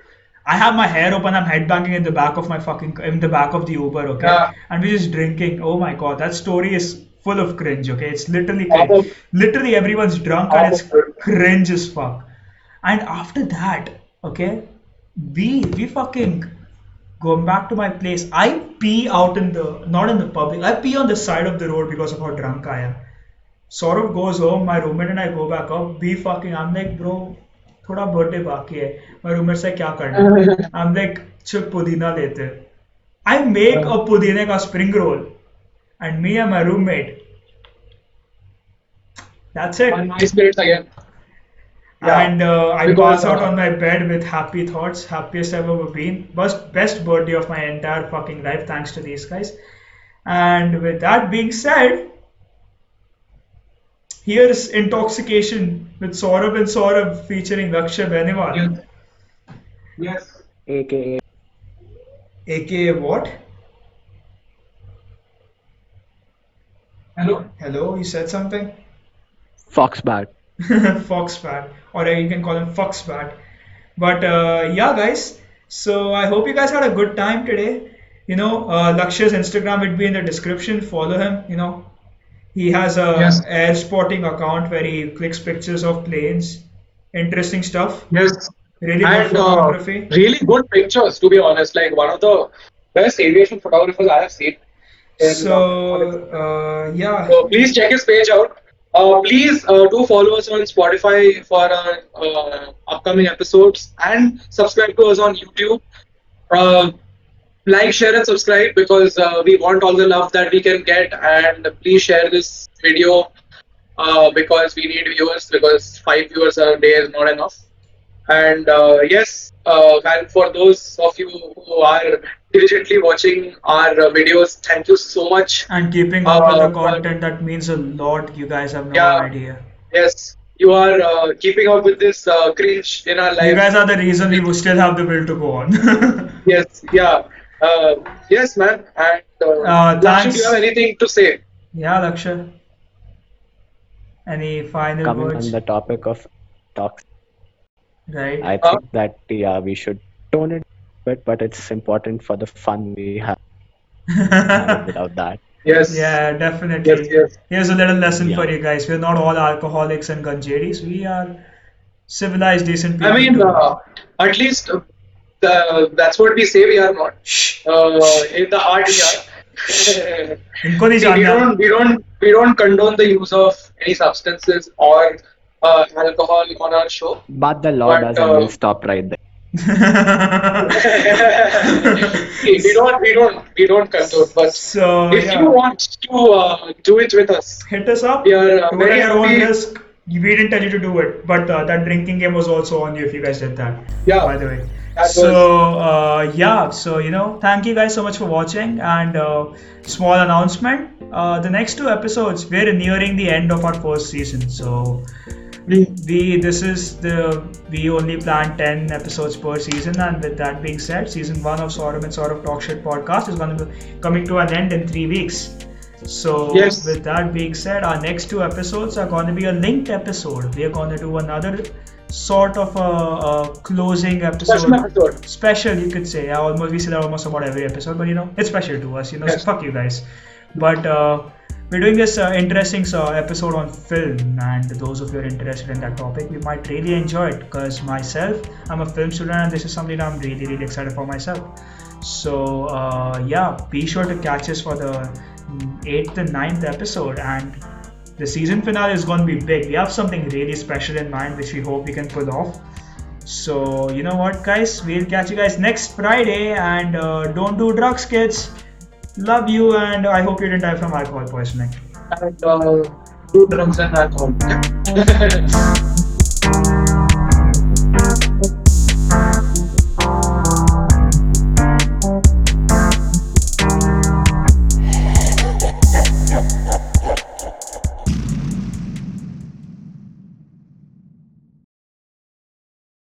I 0.46 0.56
have 0.56 0.74
my 0.74 0.86
hair 0.86 1.14
open 1.14 1.34
I'm 1.34 1.44
headbanging 1.44 1.94
in 1.94 2.02
the 2.02 2.10
back 2.10 2.38
of 2.38 2.48
my 2.48 2.58
fucking 2.58 2.96
in 3.04 3.20
the 3.20 3.28
back 3.28 3.52
of 3.52 3.66
the 3.66 3.74
Uber 3.74 4.06
okay? 4.14 4.26
Yeah. 4.26 4.52
and 4.70 4.82
we're 4.82 4.96
just 4.96 5.10
drinking. 5.10 5.62
Oh 5.62 5.78
my 5.78 5.94
god 5.94 6.18
that 6.18 6.34
story 6.34 6.74
is 6.74 7.04
full 7.22 7.38
of 7.38 7.56
cringe 7.58 7.90
okay? 7.90 8.10
It's 8.10 8.28
literally 8.28 8.64
cringe. 8.64 9.12
literally 9.34 9.76
everyone's 9.76 10.18
drunk 10.18 10.54
and 10.54 10.72
it's 10.72 10.82
cringe 11.20 11.70
as 11.70 11.92
fuck. 11.92 12.26
And 12.82 13.02
after 13.02 13.44
that 13.46 13.90
okay 14.24 14.66
we 15.34 15.60
we 15.76 15.86
fucking 15.86 16.50
going 17.20 17.44
back 17.44 17.68
to 17.68 17.76
my 17.76 17.90
place. 17.90 18.26
I 18.32 18.60
pee 18.80 19.10
out 19.10 19.36
in 19.36 19.52
the 19.52 19.84
not 19.86 20.08
in 20.08 20.16
the 20.16 20.26
public 20.26 20.62
i 20.62 20.74
pee 20.74 20.96
on 20.96 21.06
the 21.06 21.16
side 21.16 21.46
of 21.46 21.58
the 21.58 21.68
road 21.68 21.90
because 21.90 22.12
of 22.12 22.20
how 22.20 22.30
drunk 22.30 22.66
i 22.66 22.80
am 22.80 22.94
Saurav 23.71 24.13
goes 24.13 24.39
home 24.39 24.65
my 24.65 24.77
roommate 24.77 25.09
and 25.09 25.19
i 25.19 25.27
go 25.39 25.49
back 25.49 25.71
up 25.71 25.99
we 25.99 26.15
fucking 26.27 26.55
i'm 26.55 26.73
like 26.73 26.97
bro 27.01 27.15
थोड़ा 27.89 28.05
birthday 28.13 28.37
बाकी 28.43 28.79
है 28.79 28.87
my 29.25 29.33
roommate 29.37 29.61
से 29.63 29.71
क्या 29.71 29.89
करना 30.01 30.19
है 30.35 30.69
i'm 30.81 30.95
like 30.99 31.19
चल 31.45 31.69
पुदीना 31.73 32.15
लेते 32.15 32.43
हैं 32.43 32.65
i 33.25 33.37
make 33.57 33.91
a 33.95 33.97
पुदीने 34.07 34.45
का 34.51 34.57
spring 34.67 34.95
roll 35.01 35.21
and 36.01 36.21
me 36.25 36.37
and 36.45 36.55
my 36.55 36.61
roommate 36.69 37.11
that's 39.55 39.79
it 39.79 39.93
On 39.93 40.07
my 40.07 40.17
spirits 40.17 40.57
again. 40.57 40.87
Yeah. 42.03 42.19
and 42.21 42.41
uh, 42.41 42.71
I 42.71 42.87
Because, 42.87 43.23
pass 43.23 43.25
out 43.25 43.41
uh, 43.41 43.45
on 43.47 43.55
my 43.55 43.69
bed 43.69 44.07
with 44.09 44.23
happy 44.23 44.67
thoughts, 44.67 45.05
happiest 45.05 45.53
I've 45.53 45.69
ever 45.69 45.85
been. 45.85 46.17
Best 46.35 46.73
best 46.73 47.05
birthday 47.05 47.33
of 47.33 47.47
my 47.49 47.63
entire 47.67 48.09
fucking 48.09 48.43
life, 48.43 48.67
thanks 48.67 48.91
to 48.97 49.01
these 49.05 49.25
guys. 49.25 49.53
And 50.25 50.81
with 50.81 50.99
that 51.05 51.31
being 51.31 51.51
said, 51.51 52.11
here's 54.24 54.68
intoxication 54.68 55.90
with 56.00 56.10
Saurabh 56.10 56.56
and 56.56 56.66
Sourav 56.66 57.26
featuring 57.26 57.70
Lakshay 57.70 58.06
Beniwal, 58.08 58.84
Yes. 59.98 60.42
aka 60.66 61.20
aka 62.46 62.92
what? 62.92 63.30
Hello. 67.16 67.44
Hello, 67.58 67.96
you 67.96 68.04
said 68.04 68.28
something? 68.30 68.72
Foxbat. 69.70 70.26
Foxbat, 70.60 71.68
or 71.92 72.06
you 72.06 72.28
can 72.28 72.42
call 72.42 72.56
him 72.56 72.74
Foxbat. 72.74 73.34
But 73.98 74.24
uh, 74.24 74.72
yeah, 74.74 74.96
guys. 74.96 75.38
So 75.68 76.12
I 76.14 76.26
hope 76.26 76.46
you 76.48 76.54
guys 76.54 76.70
had 76.70 76.82
a 76.90 76.94
good 76.94 77.16
time 77.16 77.44
today. 77.46 77.90
You 78.26 78.36
know, 78.36 78.68
uh, 78.70 78.94
Lakshay's 78.96 79.32
Instagram 79.32 79.80
would 79.80 79.98
be 79.98 80.06
in 80.06 80.14
the 80.14 80.22
description. 80.22 80.80
Follow 80.80 81.18
him. 81.18 81.44
You 81.48 81.56
know, 81.56 81.89
he 82.54 82.70
has 82.72 82.96
a 82.98 83.16
Yes. 83.20 83.40
air 83.46 83.74
spotting 83.74 84.24
account 84.24 84.70
where 84.70 84.84
he 84.84 85.10
clicks 85.10 85.38
pictures 85.38 85.84
of 85.84 86.04
planes. 86.04 86.62
Interesting 87.14 87.62
stuff. 87.62 88.04
Yes. 88.10 88.48
Really 88.80 89.04
good 89.04 89.12
and 89.12 89.36
uh, 89.36 89.44
photography. 89.54 90.08
really 90.10 90.38
good 90.46 90.68
pictures, 90.70 91.18
to 91.18 91.28
be 91.28 91.38
honest. 91.38 91.74
Like 91.76 91.94
one 91.96 92.10
of 92.10 92.20
the 92.20 92.48
best 92.94 93.20
aviation 93.20 93.60
photographers 93.60 94.08
I 94.08 94.22
have 94.22 94.32
seen. 94.32 94.56
So 95.20 95.54
uh, 96.32 96.36
uh, 96.38 96.92
yeah, 96.94 97.28
So 97.28 97.44
please 97.48 97.74
check 97.74 97.90
his 97.90 98.04
page 98.04 98.30
out. 98.30 98.56
Uh, 98.94 99.20
please 99.20 99.64
uh, 99.66 99.86
do 99.88 100.06
follow 100.06 100.36
us 100.36 100.48
on 100.48 100.60
Spotify 100.62 101.44
for 101.44 101.60
our 101.72 101.98
uh, 102.14 102.72
upcoming 102.88 103.26
episodes 103.28 103.92
and 104.04 104.40
subscribe 104.48 104.96
to 104.96 105.04
us 105.06 105.18
on 105.18 105.36
YouTube. 105.36 105.80
Uh, 107.68 107.72
like, 107.72 107.92
share, 107.92 108.14
and 108.14 108.24
subscribe 108.24 108.74
because 108.74 109.18
uh, 109.18 109.42
we 109.44 109.56
want 109.56 109.82
all 109.82 109.94
the 109.96 110.06
love 110.06 110.32
that 110.32 110.52
we 110.52 110.60
can 110.62 110.82
get. 110.82 111.12
And 111.12 111.68
please 111.82 112.02
share 112.02 112.30
this 112.30 112.66
video 112.82 113.32
uh, 113.98 114.30
because 114.30 114.74
we 114.76 114.84
need 114.86 115.06
viewers 115.14 115.48
because 115.50 115.98
five 115.98 116.28
viewers 116.28 116.58
a 116.58 116.76
day 116.78 116.94
is 116.94 117.10
not 117.10 117.28
enough. 117.30 117.56
And 118.28 118.68
uh, 118.68 119.00
yes, 119.02 119.52
uh, 119.66 120.00
and 120.04 120.30
for 120.30 120.52
those 120.52 120.98
of 121.02 121.18
you 121.18 121.28
who 121.56 121.74
are 121.82 122.20
diligently 122.52 122.98
watching 123.02 123.56
our 123.64 123.90
uh, 123.90 124.10
videos, 124.10 124.58
thank 124.64 124.88
you 124.88 124.96
so 124.96 125.28
much. 125.28 125.66
and 125.70 125.92
keeping 125.92 126.26
up 126.26 126.46
with 126.46 126.56
Uh, 126.56 126.68
the 126.68 126.74
content 126.74 127.20
that 127.20 127.42
means 127.42 127.68
a 127.68 127.76
lot. 127.76 128.36
You 128.36 128.46
guys 128.46 128.72
have 128.72 128.86
no 128.86 128.94
Yeah. 128.94 129.16
idea. 129.20 129.58
Yes, 129.92 130.36
you 130.58 130.72
are 130.72 131.00
uh, 131.00 131.32
keeping 131.40 131.68
up 131.68 131.84
with 131.84 131.98
this 131.98 132.26
uh, 132.28 132.52
cringe 132.52 133.04
in 133.06 133.18
our 133.18 133.34
life. 133.34 133.46
You 133.46 133.54
guys 133.56 133.74
are 133.74 133.86
the 133.86 133.96
reason 133.96 134.30
we 134.30 134.54
still 134.54 134.76
have 134.76 134.96
the 134.96 135.04
will 135.04 135.26
to 135.26 135.34
go 135.34 135.52
on. 135.52 136.32
Yes, 136.46 136.84
yeah. 136.92 137.22
Uh, 137.60 137.94
yes, 138.30 138.56
man. 138.56 138.84
And 138.96 139.22
uh, 139.42 139.60
Uh, 139.62 140.00
thanks. 140.00 140.34
do 140.36 140.40
you 140.40 140.46
have 140.46 140.62
anything 140.62 140.96
to 140.98 141.08
say? 141.08 141.40
Yeah, 141.74 142.00
Lakshay. 142.00 142.50
Any 144.26 144.66
final 144.66 145.04
Coming 145.04 145.24
words? 145.26 145.46
on 145.46 145.52
the 145.52 145.60
topic 145.60 146.06
of 146.06 146.26
toxic. 146.74 147.06
right? 148.08 148.42
I 148.42 148.56
Uh, 148.56 148.70
think 148.70 148.90
that 148.92 149.16
yeah, 149.28 149.58
we 149.58 149.74
should 149.74 150.00
tone 150.32 150.52
it 150.52 150.62
a 150.62 151.10
bit, 151.10 151.24
but 151.24 151.42
it's 151.42 151.70
important 151.70 152.22
for 152.22 152.36
the 152.36 152.46
fun 152.46 152.94
we 152.94 153.18
have 153.18 153.38
have 154.08 154.86
without 154.86 155.14
that. 155.16 155.40
Yes. 155.64 155.96
Yeah, 155.96 156.32
definitely. 156.32 156.90
Yes, 156.90 157.08
yes. 157.10 157.38
Here's 157.50 157.68
a 157.68 157.74
little 157.74 157.96
lesson 157.96 158.34
for 158.34 158.48
you 158.50 158.60
guys. 158.62 158.88
We're 158.88 158.98
not 158.98 159.16
all 159.16 159.36
alcoholics 159.36 160.08
and 160.08 160.24
ganjeris. 160.24 160.82
We 160.82 161.04
are 161.06 161.36
civilized, 162.06 162.66
decent 162.66 162.98
people. 162.98 163.12
I 163.12 163.16
mean, 163.16 163.42
uh, 163.42 163.76
at 164.18 164.38
least 164.38 164.70
uh, 165.42 165.86
that's 165.92 166.18
what 166.18 166.34
we 166.34 166.44
say 166.44 166.64
we 166.66 166.78
are 166.78 166.92
not 166.92 167.14
uh, 167.66 168.00
in 168.34 168.50
the 168.50 168.60
art 168.62 168.88
we 168.88 169.00
are 169.02 169.22
we, 170.64 171.00
don't, 171.00 171.58
we 171.58 171.68
don't 171.68 172.04
we 172.20 172.30
don't 172.30 172.54
condone 172.56 172.96
the 172.96 173.06
use 173.06 173.32
of 173.32 173.54
any 173.80 173.94
substances 173.94 174.70
or 174.76 175.18
uh, 175.62 175.84
alcohol 175.96 176.44
on 176.60 176.74
our 176.74 176.88
show 176.88 177.22
but 177.28 177.62
the 177.62 177.72
law 177.72 177.88
but, 177.88 178.14
doesn't 178.14 178.42
uh, 178.42 178.48
stop 178.48 178.84
right 178.84 179.08
there 179.08 179.18
we 182.44 182.72
don't 182.72 183.00
we 183.02 183.12
don't 183.12 183.44
we 183.56 183.66
don't 183.66 183.90
condone. 183.90 184.28
but 184.34 184.54
so, 184.54 185.12
if 185.12 185.24
yeah. 185.24 185.40
you 185.40 185.50
want 185.50 185.80
to 186.00 186.12
uh, 186.12 186.72
do 186.84 187.00
it 187.00 187.12
with 187.12 187.30
us 187.30 187.60
hit 187.64 187.88
us 187.88 188.04
up 188.04 188.24
we 188.24 188.32
are 188.32 188.60
uh, 188.60 188.76
very 188.76 189.02
we 190.18 190.36
didn't 190.36 190.50
tell 190.50 190.62
you 190.62 190.70
to 190.70 190.78
do 190.78 190.98
it, 190.98 191.26
but 191.26 191.48
uh, 191.48 191.64
that 191.64 191.84
drinking 191.84 192.18
game 192.18 192.34
was 192.34 192.48
also 192.48 192.82
on 192.82 192.96
you 192.96 193.04
if 193.04 193.14
you 193.14 193.22
guys 193.22 193.40
did 193.40 193.56
that. 193.56 193.80
Yeah. 194.06 194.24
By 194.24 194.36
the 194.36 194.46
way 194.46 194.68
that 195.02 195.10
So 195.10 195.78
uh, 195.78 196.32
yeah, 196.34 196.70
so 196.70 196.98
you 196.98 197.10
know, 197.10 197.38
thank 197.40 197.66
you 197.66 197.74
guys 197.74 197.94
so 197.94 198.02
much 198.02 198.18
for 198.18 198.26
watching. 198.26 198.80
And 198.80 199.16
uh, 199.16 199.52
small 199.82 200.14
announcement: 200.14 200.90
uh, 201.12 201.40
the 201.40 201.50
next 201.50 201.76
two 201.76 201.88
episodes, 201.88 202.46
we're 202.46 202.72
nearing 202.72 203.16
the 203.16 203.28
end 203.30 203.52
of 203.52 203.64
our 203.64 203.74
first 203.74 204.10
season. 204.10 204.48
So 204.48 205.04
we 205.66 206.40
this 206.40 206.62
is 206.62 206.96
the 206.98 207.16
we 207.70 207.90
only 207.90 208.16
plan 208.16 208.56
10 208.56 208.90
episodes 208.92 209.36
per 209.36 209.58
season 209.58 209.98
and 210.00 210.22
with 210.22 210.36
that 210.36 210.62
being 210.62 210.78
said 210.78 211.08
season 211.08 211.42
one 211.42 211.60
of 211.60 211.70
Saurabh 211.70 212.02
and 212.04 212.12
Sourav 212.12 212.44
Talk 212.44 212.62
Shit 212.62 212.82
podcast 212.82 213.28
is 213.28 213.36
going 213.36 213.56
to 213.56 213.64
be 213.66 214.00
coming 214.00 214.26
to 214.26 214.38
an 214.38 214.52
end 214.52 214.72
in 214.72 214.88
three 214.88 215.06
weeks 215.06 215.54
so 216.04 216.54
Yes. 216.54 216.84
with 216.86 217.04
that 217.04 217.32
being 217.32 217.54
said 217.54 217.84
our 217.84 218.00
next 218.00 218.30
two 218.30 218.42
episodes 218.42 218.96
are 218.96 219.06
going 219.06 219.26
to 219.26 219.32
be 219.32 219.44
a 219.44 219.52
linked 219.52 219.90
episode 219.90 220.54
we 220.54 220.64
are 220.64 220.70
going 220.70 220.90
to 220.90 220.96
do 220.96 221.18
another 221.18 221.62
sort 222.10 222.56
of 222.56 222.74
a, 222.76 222.80
a 222.80 223.54
closing 223.62 224.22
episode 224.22 224.58
special 224.58 224.74
episode. 224.74 225.24
special 225.28 225.78
you 225.78 225.88
could 225.90 226.06
say 226.08 226.30
I 226.30 226.34
almost 226.36 226.72
we 226.72 226.78
say 226.78 226.90
that 226.90 227.02
almost 227.02 227.26
about 227.26 227.44
every 227.44 227.64
episode 227.64 227.98
but 227.98 228.08
you 228.08 228.14
know 228.14 228.28
it's 228.36 228.48
special 228.48 228.80
to 228.80 228.96
us 228.98 229.12
you 229.12 229.18
know 229.20 229.26
Yes. 229.26 229.42
so 229.44 229.52
fuck 229.52 229.62
you 229.62 229.72
guys 229.72 230.02
but 230.56 230.84
uh, 230.86 231.22
we're 231.70 231.78
doing 231.80 231.96
this 231.96 232.18
uh, 232.18 232.32
interesting 232.36 232.84
uh, 232.94 233.10
episode 233.10 233.54
on 233.54 233.68
film 233.72 234.38
and 234.42 234.64
those 234.70 235.00
of 235.00 235.12
you 235.12 235.20
are 235.20 235.24
interested 235.24 235.70
in 235.70 235.80
that 235.80 235.96
topic 235.96 236.28
we 236.30 236.38
might 236.38 236.66
really 236.68 236.94
enjoy 236.94 237.28
it 237.28 237.38
because 237.38 237.80
myself 237.82 238.42
i'm 238.70 238.80
a 238.80 238.86
film 238.86 239.10
student 239.12 239.36
and 239.36 239.52
this 239.52 239.64
is 239.64 239.72
something 239.72 240.00
i'm 240.00 240.18
really 240.18 240.46
really 240.46 240.64
excited 240.64 240.92
for 240.92 241.06
myself 241.06 241.60
so 242.02 242.64
uh, 242.66 243.22
yeah 243.26 243.56
be 243.70 243.86
sure 243.86 244.04
to 244.04 244.18
catch 244.18 244.48
us 244.48 244.60
for 244.60 244.74
the 244.76 244.90
mm, 245.48 245.86
eighth 245.86 246.18
and 246.18 246.32
ninth 246.32 246.64
episode 246.64 247.20
and 247.20 247.54
the 248.20 248.26
season 248.26 248.60
finale 248.60 248.92
is 248.92 249.04
going 249.04 249.20
to 249.20 249.26
be 249.26 249.40
big. 249.40 249.66
We 249.66 249.72
have 249.72 249.90
something 249.90 250.28
really 250.28 250.54
special 250.54 250.98
in 250.98 251.10
mind 251.10 251.38
which 251.38 251.54
we 251.54 251.60
hope 251.60 251.86
we 251.86 251.94
can 251.94 252.06
pull 252.06 252.30
off. 252.30 252.60
So 253.24 253.90
you 253.90 254.02
know 254.02 254.14
what 254.14 254.44
guys? 254.44 254.84
We'll 254.84 255.06
catch 255.06 255.30
you 255.30 255.36
guys 255.36 255.58
next 255.58 255.96
friday. 255.96 256.52
And 256.52 256.96
uh, 256.96 257.32
don't 257.32 257.56
do 257.56 257.72
drugs 257.72 258.04
kids. 258.04 258.50
Love 259.16 259.48
you 259.48 259.76
and 259.76 260.06
i 260.06 260.22
hope 260.22 260.40
you 260.40 260.48
didn't 260.48 260.62
die 260.62 260.76
from 260.76 260.92
alcohol 260.92 261.26
poisoning. 261.26 261.74
And 262.20 262.44
uh, 262.44 262.82
do 263.32 263.46
drugs 263.48 263.78
and 263.78 263.96
alcohol. 263.96 265.96